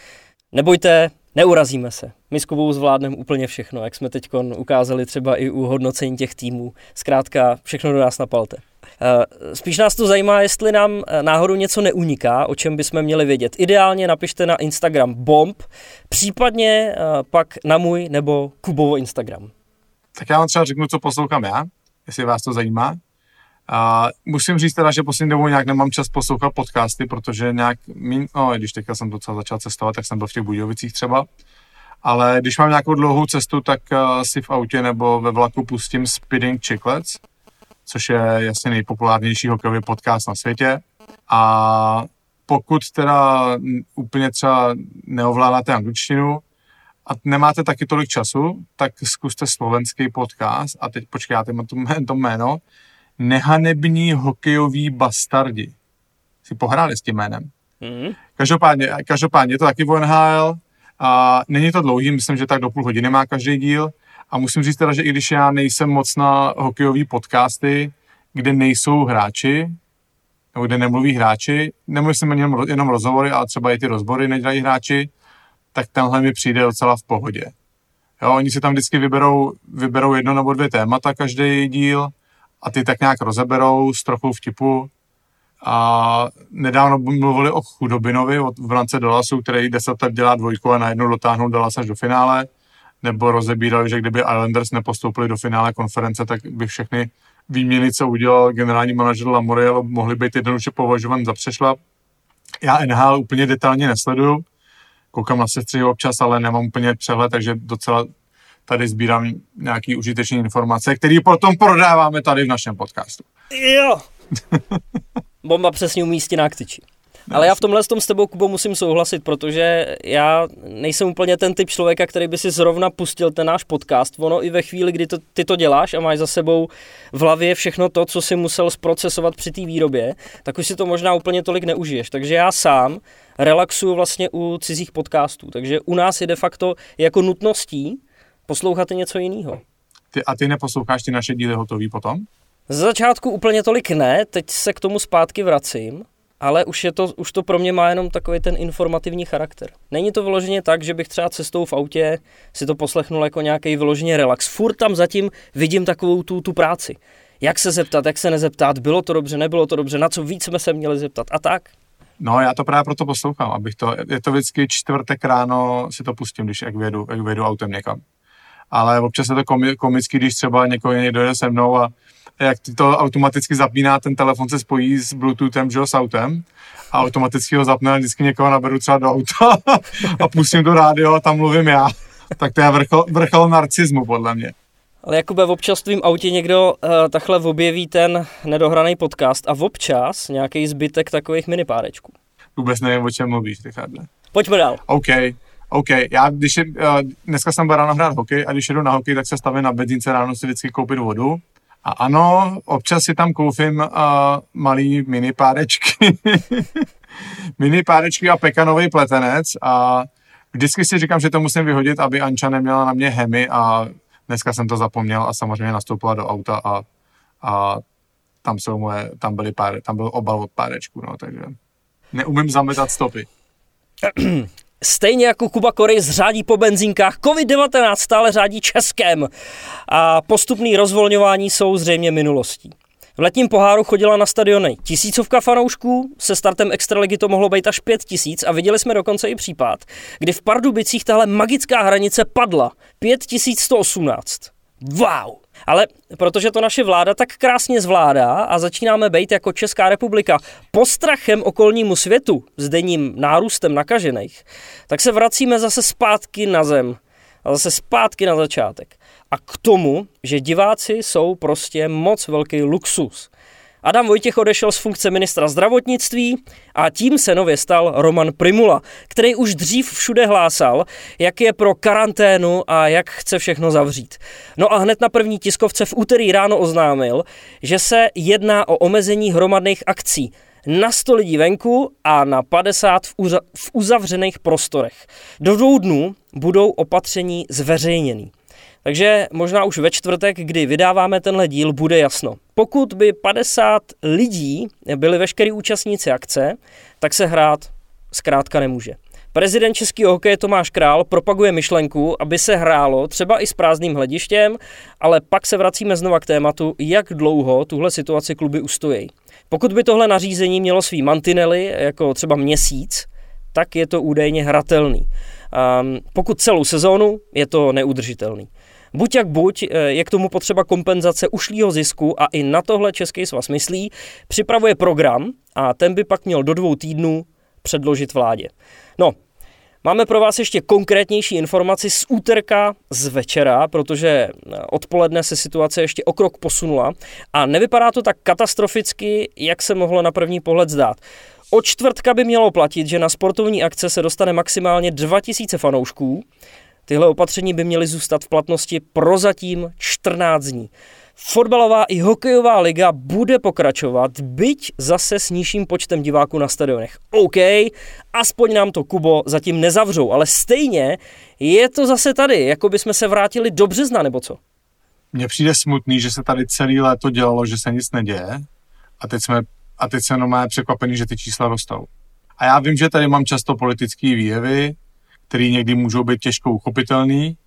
Nebojte, 0.51 1.09
neurazíme 1.35 1.91
se. 1.91 2.11
My 2.31 2.39
s 2.39 2.45
Kubou 2.45 2.73
zvládneme 2.73 3.15
úplně 3.15 3.47
všechno, 3.47 3.83
jak 3.83 3.95
jsme 3.95 4.09
teď 4.09 4.29
ukázali 4.57 5.05
třeba 5.05 5.35
i 5.35 5.49
u 5.49 5.61
hodnocení 5.61 6.17
těch 6.17 6.35
týmů. 6.35 6.73
Zkrátka, 6.95 7.57
všechno 7.63 7.91
do 7.91 7.99
nás 7.99 8.17
napalte. 8.17 8.57
Eh, 9.01 9.55
spíš 9.55 9.77
nás 9.77 9.95
to 9.95 10.07
zajímá, 10.07 10.41
jestli 10.41 10.71
nám 10.71 11.03
eh, 11.07 11.23
náhodou 11.23 11.55
něco 11.55 11.81
neuniká, 11.81 12.45
o 12.49 12.55
čem 12.55 12.75
bychom 12.75 13.01
měli 13.01 13.25
vědět. 13.25 13.55
Ideálně 13.57 14.07
napište 14.07 14.45
na 14.45 14.55
Instagram 14.55 15.13
bomb, 15.13 15.63
případně 16.09 16.91
eh, 16.91 17.23
pak 17.29 17.47
na 17.65 17.77
můj 17.77 18.09
nebo 18.09 18.51
Kubovo 18.61 18.97
Instagram. 18.97 19.51
Tak 20.19 20.29
já 20.29 20.39
vám 20.39 20.47
třeba 20.47 20.65
řeknu, 20.65 20.87
co 20.87 20.99
poslouchám 20.99 21.43
já, 21.43 21.63
jestli 22.07 22.25
vás 22.25 22.41
to 22.41 22.53
zajímá. 22.53 22.95
A 23.69 24.09
musím 24.25 24.57
říct 24.57 24.73
teda, 24.73 24.91
že 24.91 25.03
poslední 25.03 25.29
dobou 25.29 25.47
nějak 25.47 25.65
nemám 25.65 25.91
čas 25.91 26.09
poslouchat 26.09 26.53
podcasty, 26.53 27.05
protože 27.05 27.53
nějak, 27.53 27.79
mín, 27.95 28.27
no, 28.35 28.53
když 28.55 28.71
teďka 28.71 28.95
jsem 28.95 29.09
docela 29.09 29.35
začal 29.37 29.59
cestovat, 29.59 29.95
tak 29.95 30.05
jsem 30.05 30.17
byl 30.17 30.27
v 30.27 30.33
těch 30.33 30.43
Budějovicích 30.43 30.93
třeba, 30.93 31.25
ale 32.03 32.37
když 32.41 32.57
mám 32.57 32.69
nějakou 32.69 32.93
dlouhou 32.93 33.25
cestu, 33.25 33.61
tak 33.61 33.79
uh, 33.91 34.21
si 34.21 34.41
v 34.41 34.49
autě 34.49 34.81
nebo 34.81 35.21
ve 35.21 35.31
vlaku 35.31 35.65
pustím 35.65 36.07
Speeding 36.07 36.65
Chicklets, 36.65 37.17
což 37.87 38.09
je 38.09 38.19
jasně 38.37 38.71
nejpopulárnější 38.71 39.47
hokejový 39.47 39.81
podcast 39.81 40.27
na 40.27 40.35
světě. 40.35 40.79
A 41.29 42.03
pokud 42.45 42.91
teda 42.91 43.43
úplně 43.95 44.31
třeba 44.31 44.75
neovládáte 45.05 45.73
angličtinu 45.73 46.39
a 47.05 47.11
nemáte 47.25 47.63
taky 47.63 47.85
tolik 47.85 48.09
času, 48.09 48.65
tak 48.75 48.91
zkuste 49.03 49.45
slovenský 49.47 50.11
podcast 50.11 50.77
a 50.79 50.89
teď 50.89 51.07
počkej, 51.09 51.35
já 51.35 51.43
mám 51.53 51.65
to 52.07 52.15
jméno, 52.15 52.57
Nehanební 53.19 54.13
hokejoví 54.13 54.89
bastardi. 54.89 55.73
Si 56.43 56.55
pohráli 56.55 56.97
s 56.97 57.01
tím 57.01 57.15
jménem. 57.15 57.51
Mm. 57.81 58.13
Každopádně, 58.35 58.89
každopádně 59.07 59.53
je 59.53 59.59
to 59.59 59.65
taky 59.65 59.83
v 59.83 59.99
NHL 59.99 60.53
a 60.99 61.41
není 61.47 61.71
to 61.71 61.81
dlouhý, 61.81 62.11
myslím, 62.11 62.37
že 62.37 62.47
tak 62.47 62.61
do 62.61 62.69
půl 62.69 62.83
hodiny 62.83 63.09
má 63.09 63.25
každý 63.25 63.57
díl 63.57 63.89
a 64.29 64.37
musím 64.37 64.63
říct 64.63 64.75
teda, 64.75 64.93
že 64.93 65.01
i 65.01 65.09
když 65.09 65.31
já 65.31 65.51
nejsem 65.51 65.89
moc 65.89 66.15
na 66.15 66.53
hokejové 66.57 67.05
podcasty, 67.05 67.93
kde 68.33 68.53
nejsou 68.53 69.05
hráči, 69.05 69.67
nebo 70.55 70.65
kde 70.65 70.77
nemluví 70.77 71.13
hráči, 71.13 71.73
nemyslím 71.87 72.31
jenom, 72.31 72.65
jenom 72.67 72.89
rozhovory, 72.89 73.31
ale 73.31 73.45
třeba 73.45 73.71
i 73.71 73.77
ty 73.77 73.87
rozbory 73.87 74.27
nedělají 74.27 74.61
hráči, 74.61 75.09
tak 75.73 75.87
tenhle 75.91 76.21
mi 76.21 76.31
přijde 76.31 76.61
docela 76.61 76.97
v 76.97 77.03
pohodě. 77.03 77.43
Jo, 78.21 78.35
oni 78.35 78.51
si 78.51 78.61
tam 78.61 78.73
vždycky 78.73 78.97
vyberou, 78.97 79.53
vyberou 79.73 80.13
jedno 80.13 80.33
nebo 80.33 80.53
dvě 80.53 80.69
témata 80.69 81.13
každý 81.13 81.67
díl 81.67 82.07
a 82.61 82.71
ty 82.71 82.83
tak 82.83 82.99
nějak 82.99 83.21
rozeberou 83.21 83.93
s 83.93 84.03
trochou 84.03 84.33
vtipu. 84.33 84.89
A 85.65 86.27
nedávno 86.51 86.97
mluvili 86.97 87.51
o 87.51 87.61
Chudobinovi, 87.61 88.39
o 88.39 88.51
Vrance 88.59 88.99
Dolasu, 88.99 89.41
který 89.41 89.69
deset 89.69 90.01
let 90.01 90.13
dělá 90.13 90.35
dvojku 90.35 90.71
a 90.71 90.77
najednou 90.77 91.07
dotáhnou 91.07 91.49
Dolas 91.49 91.77
až 91.77 91.85
do 91.85 91.95
finále 91.95 92.47
nebo 93.03 93.31
rozebírali, 93.31 93.89
že 93.89 93.99
kdyby 93.99 94.19
Islanders 94.19 94.71
nepostoupili 94.71 95.27
do 95.27 95.37
finále 95.37 95.73
konference, 95.73 96.25
tak 96.25 96.39
by 96.45 96.67
všechny 96.67 97.09
výměny, 97.49 97.93
co 97.93 98.07
udělal 98.07 98.53
generální 98.53 98.93
manažer 98.93 99.27
Lamoriel, 99.27 99.83
mohly 99.83 100.15
být 100.15 100.35
jednoduše 100.35 100.71
považovan 100.71 101.25
za 101.25 101.33
přešlap. 101.33 101.79
Já 102.63 102.79
NHL 102.85 103.17
úplně 103.19 103.45
detailně 103.45 103.87
nesleduju, 103.87 104.39
koukám 105.11 105.39
na 105.39 105.47
sestry 105.47 105.83
občas, 105.83 106.21
ale 106.21 106.39
nemám 106.39 106.65
úplně 106.65 106.95
přehled, 106.95 107.29
takže 107.29 107.55
docela 107.55 108.05
tady 108.65 108.87
sbírám 108.87 109.31
nějaký 109.55 109.95
užitečné 109.95 110.37
informace, 110.37 110.95
které 110.95 111.17
potom 111.23 111.57
prodáváme 111.57 112.21
tady 112.21 112.43
v 112.43 112.47
našem 112.47 112.75
podcastu. 112.75 113.23
Jo. 113.51 113.97
Bomba 115.43 115.71
přesně 115.71 116.03
umístí 116.03 116.35
na 116.35 116.49
ktyči. 116.49 116.81
Ale 117.31 117.47
já 117.47 117.55
v 117.55 117.59
tomhle 117.59 117.83
s 117.83 117.87
tom 117.87 118.01
s 118.01 118.05
tebou, 118.05 118.27
Kubo, 118.27 118.47
musím 118.47 118.75
souhlasit, 118.75 119.23
protože 119.23 119.95
já 120.03 120.47
nejsem 120.67 121.07
úplně 121.07 121.37
ten 121.37 121.53
typ 121.53 121.69
člověka, 121.69 122.07
který 122.07 122.27
by 122.27 122.37
si 122.37 122.51
zrovna 122.51 122.89
pustil 122.89 123.31
ten 123.31 123.47
náš 123.47 123.63
podcast. 123.63 124.13
Ono 124.19 124.45
i 124.45 124.49
ve 124.49 124.61
chvíli, 124.61 124.91
kdy 124.91 125.07
to, 125.07 125.17
ty 125.33 125.45
to 125.45 125.55
děláš 125.55 125.93
a 125.93 125.99
máš 125.99 126.17
za 126.17 126.27
sebou 126.27 126.67
v 127.11 127.21
hlavě 127.21 127.55
všechno 127.55 127.89
to, 127.89 128.05
co 128.05 128.21
si 128.21 128.35
musel 128.35 128.69
zprocesovat 128.69 129.35
při 129.35 129.51
té 129.51 129.65
výrobě, 129.65 130.15
tak 130.43 130.57
už 130.57 130.67
si 130.67 130.75
to 130.75 130.85
možná 130.85 131.13
úplně 131.13 131.43
tolik 131.43 131.63
neužiješ. 131.63 132.09
Takže 132.09 132.35
já 132.35 132.51
sám 132.51 132.99
relaxuju 133.39 133.95
vlastně 133.95 134.29
u 134.33 134.57
cizích 134.61 134.91
podcastů. 134.91 135.51
Takže 135.51 135.79
u 135.79 135.95
nás 135.95 136.21
je 136.21 136.27
de 136.27 136.35
facto 136.35 136.75
jako 136.97 137.21
nutností 137.21 137.99
poslouchat 138.45 138.89
něco 138.89 139.19
jiného. 139.19 139.61
Ty, 140.11 140.23
a 140.23 140.35
ty 140.35 140.47
neposloucháš 140.47 141.03
ty 141.03 141.11
naše 141.11 141.35
díly 141.35 141.53
hotový 141.53 141.89
potom? 141.89 142.19
Z 142.69 142.77
začátku 142.77 143.29
úplně 143.29 143.63
tolik 143.63 143.89
ne, 143.89 144.25
teď 144.25 144.49
se 144.49 144.73
k 144.73 144.79
tomu 144.79 144.99
zpátky 144.99 145.43
vracím 145.43 146.03
ale 146.39 146.65
už, 146.65 146.83
je 146.83 146.91
to, 146.91 147.07
už 147.17 147.31
to 147.31 147.43
pro 147.43 147.59
mě 147.59 147.73
má 147.73 147.89
jenom 147.89 148.09
takový 148.09 148.39
ten 148.39 148.55
informativní 148.57 149.25
charakter. 149.25 149.69
Není 149.91 150.11
to 150.11 150.23
vyloženě 150.23 150.61
tak, 150.61 150.83
že 150.83 150.93
bych 150.93 151.07
třeba 151.07 151.29
cestou 151.29 151.65
v 151.65 151.73
autě 151.73 152.17
si 152.53 152.65
to 152.65 152.75
poslechnul 152.75 153.23
jako 153.23 153.41
nějaký 153.41 153.75
vyloženě 153.75 154.17
relax. 154.17 154.47
Furt 154.47 154.73
tam 154.73 154.95
zatím 154.95 155.29
vidím 155.55 155.85
takovou 155.85 156.23
tu, 156.23 156.41
tu 156.41 156.53
práci. 156.53 156.95
Jak 157.41 157.59
se 157.59 157.71
zeptat, 157.71 158.05
jak 158.05 158.17
se 158.17 158.31
nezeptat, 158.31 158.79
bylo 158.79 159.01
to 159.01 159.13
dobře, 159.13 159.37
nebylo 159.37 159.67
to 159.67 159.75
dobře, 159.75 159.97
na 159.97 160.09
co 160.09 160.23
víc 160.23 160.43
jsme 160.43 160.59
se 160.59 160.73
měli 160.73 160.99
zeptat 160.99 161.27
a 161.31 161.39
tak. 161.39 161.69
No, 162.19 162.39
já 162.39 162.53
to 162.53 162.63
právě 162.63 162.83
proto 162.83 163.05
poslouchám, 163.05 163.51
abych 163.51 163.75
to, 163.75 163.95
je 164.09 164.21
to 164.21 164.31
vždycky 164.31 164.67
čtvrtek 164.69 165.25
ráno 165.25 165.87
si 165.91 166.03
to 166.03 166.13
pustím, 166.13 166.45
když 166.45 166.61
jak 166.61 166.75
vědu, 166.75 167.05
jak 167.09 167.21
vědu 167.21 167.43
autem 167.43 167.71
někam. 167.71 168.01
Ale 168.71 168.99
občas 168.99 169.29
je 169.29 169.35
to 169.35 169.43
komický, 169.77 170.17
když 170.17 170.35
třeba 170.35 170.67
někoho 170.67 170.93
někdo 170.93 171.23
jde 171.23 171.35
se 171.35 171.49
mnou 171.49 171.77
a 171.77 171.89
jak 172.39 172.59
ty 172.59 172.73
to 172.73 172.97
automaticky 172.97 173.55
zapíná, 173.55 173.99
ten 173.99 174.15
telefon 174.15 174.49
se 174.49 174.59
spojí 174.59 174.97
s 174.97 175.13
Bluetoothem, 175.13 175.71
že 175.71 175.79
s 175.83 175.93
autem 175.93 176.43
a 176.91 177.01
automaticky 177.01 177.55
ho 177.55 177.65
zapne 177.65 177.91
a 177.91 177.97
vždycky 177.97 178.23
někoho 178.23 178.49
naberu 178.49 178.79
třeba 178.79 178.97
do 178.97 179.11
auta 179.11 179.57
a 180.19 180.27
pustím 180.27 180.63
do 180.63 180.73
rádio 180.73 181.13
a 181.13 181.19
tam 181.19 181.37
mluvím 181.37 181.67
já. 181.67 181.87
Tak 182.37 182.53
to 182.53 182.61
je 182.61 182.71
vrchol, 182.71 183.05
vrchol 183.11 183.49
narcismu 183.49 184.05
podle 184.05 184.35
mě. 184.35 184.53
Ale 185.03 185.15
Jakube, 185.15 185.45
v 185.45 185.51
občas 185.51 185.79
v 185.79 185.83
tvým 185.83 186.01
autě 186.03 186.31
někdo 186.31 186.73
uh, 186.83 186.89
takhle 187.09 187.39
objeví 187.39 187.87
ten 187.87 188.27
nedohraný 188.45 188.95
podcast 188.95 189.49
a 189.49 189.53
v 189.53 189.63
občas 189.63 190.27
nějaký 190.27 190.67
zbytek 190.67 191.11
takových 191.11 191.47
minipárečků. 191.47 192.13
Vůbec 192.57 192.81
nevím, 192.81 193.05
o 193.05 193.09
čem 193.09 193.29
mluvíš, 193.29 193.65
Richarde. 193.65 194.03
Pojďme 194.31 194.57
dál. 194.57 194.75
OK, 194.85 195.05
OK. 195.69 195.89
Já 196.11 196.29
když 196.29 196.57
je, 196.57 196.65
uh, 196.65 197.01
dneska 197.27 197.51
jsem 197.51 197.67
byl 197.67 197.75
ráno 197.75 197.95
hrát 197.95 198.15
hokej 198.17 198.45
a 198.47 198.51
když 198.51 198.69
jedu 198.69 198.81
na 198.81 198.91
hokej, 198.91 199.15
tak 199.15 199.27
se 199.27 199.37
stavím 199.37 199.63
na 199.63 199.73
benzínce 199.73 200.13
ráno 200.13 200.35
si 200.35 200.45
vždycky 200.45 200.69
koupit 200.69 200.99
vodu 200.99 201.37
a 201.87 201.91
ano, 201.91 202.57
občas 202.65 203.03
si 203.03 203.15
tam 203.15 203.33
koufím 203.33 203.79
uh, 203.79 203.87
malý 204.53 205.01
mini 205.07 205.33
párečky, 205.33 206.17
mini 207.59 207.83
párečky 207.83 208.29
a 208.29 208.37
pekanový 208.37 208.89
pletenec 208.89 209.47
a 209.61 210.03
vždycky 210.53 210.85
si 210.85 210.99
říkám, 210.99 211.19
že 211.19 211.29
to 211.29 211.39
musím 211.39 211.65
vyhodit, 211.65 211.99
aby 211.99 212.21
Anča 212.21 212.49
neměla 212.49 212.85
na 212.85 212.93
mě 212.93 213.09
hemy 213.09 213.49
a 213.49 213.87
dneska 214.27 214.53
jsem 214.53 214.67
to 214.67 214.77
zapomněl 214.77 215.23
a 215.23 215.33
samozřejmě 215.33 215.71
nastoupila 215.71 216.13
do 216.13 216.27
auta 216.27 216.61
a, 216.63 216.81
a 217.41 217.77
tam 218.41 218.59
jsou 218.59 218.79
moje, 218.79 219.11
tam 219.19 219.35
byly 219.35 219.51
pár, 219.51 219.81
tam 219.81 219.95
byl 219.95 220.09
obal 220.13 220.41
od 220.41 220.51
párečku, 220.51 221.01
no, 221.07 221.17
takže 221.17 221.41
neumím 222.13 222.49
zametat 222.49 222.91
stopy. 222.91 223.27
Stejně 224.83 225.25
jako 225.25 225.49
Kuba 225.49 225.71
Korej 225.71 226.01
zřádí 226.01 226.43
po 226.43 226.57
benzínkách, 226.57 227.19
COVID-19 227.19 227.95
stále 227.95 228.31
řádí 228.31 228.61
Českem 228.61 229.27
a 229.89 230.21
postupný 230.21 230.77
rozvolňování 230.77 231.49
jsou 231.49 231.77
zřejmě 231.77 232.11
minulostí. 232.11 232.69
V 233.17 233.21
letním 233.21 233.49
poháru 233.49 233.83
chodila 233.83 234.17
na 234.17 234.25
stadiony 234.25 234.77
tisícovka 234.83 235.41
fanoušků, 235.41 236.09
se 236.17 236.35
startem 236.35 236.71
extraligy 236.71 237.17
to 237.17 237.27
mohlo 237.27 237.49
být 237.49 237.67
až 237.67 237.79
pět 237.79 238.03
tisíc 238.03 238.43
a 238.43 238.51
viděli 238.51 238.79
jsme 238.79 238.93
dokonce 238.93 239.29
i 239.29 239.35
případ, 239.35 239.79
kdy 240.19 240.33
v 240.33 240.41
Pardubicích 240.41 241.03
tahle 241.03 241.25
magická 241.25 241.81
hranice 241.81 242.25
padla 242.25 242.71
5118. 242.99 244.39
Wow! 244.81 245.35
Ale 245.65 245.87
protože 246.17 246.51
to 246.51 246.61
naše 246.61 246.83
vláda 246.83 247.13
tak 247.13 247.33
krásně 247.37 247.81
zvládá 247.81 248.33
a 248.33 248.59
začínáme 248.59 249.09
být 249.09 249.31
jako 249.31 249.53
Česká 249.53 249.89
republika 249.89 250.37
postrachem 250.71 251.43
okolnímu 251.43 251.95
světu 251.95 252.43
s 252.57 252.69
denním 252.69 253.13
nárůstem 253.15 253.73
nakažených, 253.73 254.43
tak 254.87 255.01
se 255.01 255.11
vracíme 255.11 255.59
zase 255.59 255.81
zpátky 255.81 256.45
na 256.45 256.63
zem 256.63 256.97
a 257.43 257.51
zase 257.51 257.71
zpátky 257.71 258.25
na 258.25 258.35
začátek. 258.35 258.95
A 259.31 259.37
k 259.37 259.57
tomu, 259.61 260.07
že 260.23 260.39
diváci 260.39 260.93
jsou 260.93 261.35
prostě 261.35 261.87
moc 261.87 262.27
velký 262.27 262.61
luxus. 262.61 263.29
Adam 263.87 264.07
Vojtěch 264.07 264.37
odešel 264.37 264.71
z 264.71 264.77
funkce 264.77 265.11
ministra 265.11 265.47
zdravotnictví 265.47 266.43
a 266.75 266.89
tím 266.89 267.17
se 267.17 267.35
nově 267.35 267.57
stal 267.57 267.93
Roman 267.95 268.31
Primula, 268.37 268.81
který 269.07 269.35
už 269.35 269.55
dřív 269.55 269.91
všude 269.91 270.25
hlásal, 270.25 270.85
jak 271.19 271.41
je 271.41 271.53
pro 271.53 271.75
karanténu 271.75 272.63
a 272.67 272.87
jak 272.87 273.09
chce 273.09 273.39
všechno 273.39 273.71
zavřít. 273.71 274.15
No 274.57 274.73
a 274.73 274.77
hned 274.77 275.01
na 275.01 275.09
první 275.09 275.39
tiskovce 275.39 275.85
v 275.85 275.93
úterý 275.97 276.31
ráno 276.31 276.57
oznámil, 276.57 277.23
že 277.63 277.79
se 277.79 278.07
jedná 278.15 278.67
o 278.67 278.77
omezení 278.77 279.31
hromadných 279.31 279.83
akcí 279.87 280.31
na 280.65 280.91
100 280.91 281.15
lidí 281.15 281.37
venku 281.37 281.91
a 282.03 282.25
na 282.25 282.43
50 282.43 283.07
v, 283.07 283.13
uza- 283.19 283.41
v 283.57 283.69
uzavřených 283.73 284.39
prostorech. 284.39 285.05
Do 285.39 285.55
dvou 285.55 285.79
dnů 285.79 286.15
budou 286.33 286.69
opatření 286.69 287.45
zveřejněný. 287.49 288.31
Takže 288.83 289.27
možná 289.33 289.63
už 289.63 289.77
ve 289.77 289.91
čtvrtek, 289.91 290.37
kdy 290.37 290.65
vydáváme 290.65 291.21
tenhle 291.21 291.47
díl, 291.47 291.73
bude 291.73 291.97
jasno. 291.97 292.35
Pokud 292.57 292.93
by 292.93 293.13
50 293.13 293.83
lidí 294.03 294.67
byli 294.95 295.17
veškerý 295.17 295.51
účastníci 295.51 296.11
akce, 296.11 296.53
tak 296.99 297.13
se 297.13 297.25
hrát 297.25 297.59
zkrátka 298.11 298.59
nemůže. 298.59 298.93
Prezident 299.33 299.73
českého 299.73 300.11
hokeje 300.11 300.37
Tomáš 300.37 300.69
Král 300.69 301.03
propaguje 301.03 301.51
myšlenku, 301.51 302.21
aby 302.21 302.39
se 302.39 302.55
hrálo 302.55 303.07
třeba 303.07 303.41
i 303.41 303.47
s 303.47 303.53
prázdným 303.53 303.95
hledištěm, 303.95 304.55
ale 304.99 305.21
pak 305.21 305.45
se 305.45 305.57
vracíme 305.57 305.97
znova 305.97 306.19
k 306.19 306.25
tématu, 306.25 306.75
jak 306.79 307.05
dlouho 307.13 307.65
tuhle 307.65 307.91
situaci 307.91 308.35
kluby 308.35 308.61
ustojí. 308.61 309.07
Pokud 309.49 309.73
by 309.73 309.83
tohle 309.83 310.07
nařízení 310.07 310.61
mělo 310.61 310.81
svý 310.81 311.01
mantinely, 311.01 311.73
jako 311.77 312.13
třeba 312.13 312.35
měsíc, 312.35 313.05
tak 313.53 313.75
je 313.75 313.87
to 313.87 314.01
údajně 314.01 314.43
hratelný. 314.43 315.01
Um, 315.01 315.99
pokud 316.13 316.41
celou 316.41 316.63
sezónu, 316.63 317.17
je 317.35 317.47
to 317.47 317.71
neudržitelný. 317.71 318.47
Buď 318.93 319.15
jak 319.15 319.27
buď, 319.27 319.63
eh, 319.63 319.77
je 319.79 320.03
k 320.03 320.09
tomu 320.09 320.29
potřeba 320.29 320.63
kompenzace 320.63 321.27
ušlýho 321.27 321.71
zisku 321.71 322.21
a 322.21 322.27
i 322.31 322.43
na 322.43 322.61
tohle 322.61 322.91
Český 322.91 323.25
svaz 323.25 323.49
myslí, 323.49 323.91
připravuje 324.27 324.75
program 324.75 325.31
a 325.55 325.73
ten 325.73 325.93
by 325.93 326.03
pak 326.03 326.25
měl 326.25 326.43
do 326.43 326.53
dvou 326.53 326.75
týdnů 326.75 327.23
předložit 327.61 328.13
vládě. 328.13 328.47
No, 328.99 329.11
Máme 329.83 330.05
pro 330.05 330.19
vás 330.19 330.39
ještě 330.39 330.61
konkrétnější 330.61 331.35
informaci 331.35 331.89
z 331.89 332.05
úterka 332.09 332.75
z 332.89 333.07
večera, 333.07 333.67
protože 333.67 334.09
eh, 334.09 334.59
odpoledne 334.71 335.23
se 335.23 335.35
situace 335.35 335.81
ještě 335.81 336.03
o 336.03 336.13
krok 336.13 336.37
posunula 336.37 336.93
a 337.33 337.45
nevypadá 337.45 337.91
to 337.91 338.01
tak 338.01 338.17
katastroficky, 338.23 339.29
jak 339.37 339.61
se 339.61 339.75
mohlo 339.75 340.01
na 340.01 340.11
první 340.11 340.39
pohled 340.39 340.69
zdát. 340.69 340.97
Od 341.51 341.65
čtvrtka 341.65 342.13
by 342.13 342.23
mělo 342.23 342.51
platit, 342.51 342.87
že 342.87 342.99
na 342.99 343.09
sportovní 343.09 343.63
akce 343.63 343.89
se 343.89 344.01
dostane 344.01 344.33
maximálně 344.33 344.91
2000 344.91 345.57
fanoušků. 345.57 346.23
Tyhle 346.89 347.07
opatření 347.07 347.53
by 347.53 347.63
měly 347.63 347.87
zůstat 347.87 348.23
v 348.23 348.29
platnosti 348.29 348.79
prozatím 348.79 349.71
14 349.77 350.45
dní. 350.45 350.69
Fotbalová 351.15 351.83
i 351.83 351.99
hokejová 351.99 352.59
liga 352.59 352.91
bude 352.91 353.39
pokračovat, 353.39 354.21
byť 354.21 354.71
zase 354.77 355.19
s 355.19 355.29
nižším 355.29 355.65
počtem 355.65 356.03
diváků 356.03 356.39
na 356.39 356.47
stadionech. 356.47 356.97
OK, 357.11 357.35
aspoň 358.13 358.53
nám 358.53 358.71
to 358.71 358.83
Kubo 358.83 359.23
zatím 359.25 359.61
nezavřou, 359.61 360.11
ale 360.11 360.25
stejně 360.25 360.97
je 361.39 361.69
to 361.69 361.87
zase 361.87 362.13
tady, 362.13 362.45
jako 362.45 362.69
by 362.69 362.79
jsme 362.79 362.93
se 362.93 363.07
vrátili 363.07 363.51
do 363.51 363.67
března, 363.67 364.03
nebo 364.03 364.19
co? 364.19 364.37
Mně 365.13 365.27
přijde 365.27 365.55
smutný, 365.55 365.99
že 365.99 366.11
se 366.11 366.23
tady 366.23 366.47
celý 366.47 366.81
léto 366.81 367.09
dělalo, 367.09 367.45
že 367.45 367.57
se 367.57 367.71
nic 367.71 367.91
neděje 367.91 368.39
a 368.99 369.07
teď 369.07 369.23
jsme 369.23 369.41
a 369.77 369.89
teď 369.89 370.03
se 370.05 370.13
jenom 370.13 370.35
překvapený, 370.49 370.97
že 370.97 371.05
ty 371.05 371.17
čísla 371.17 371.47
rostou. 371.47 371.85
A 372.37 372.45
já 372.45 372.59
vím, 372.59 372.75
že 372.77 372.89
tady 372.89 373.07
mám 373.07 373.25
často 373.25 373.55
politické 373.55 374.15
výjevy, 374.15 374.75
které 375.27 375.49
někdy 375.49 375.75
můžou 375.75 376.03
být 376.03 376.19
těžko 376.19 376.51
uchopitelný, 376.51 377.37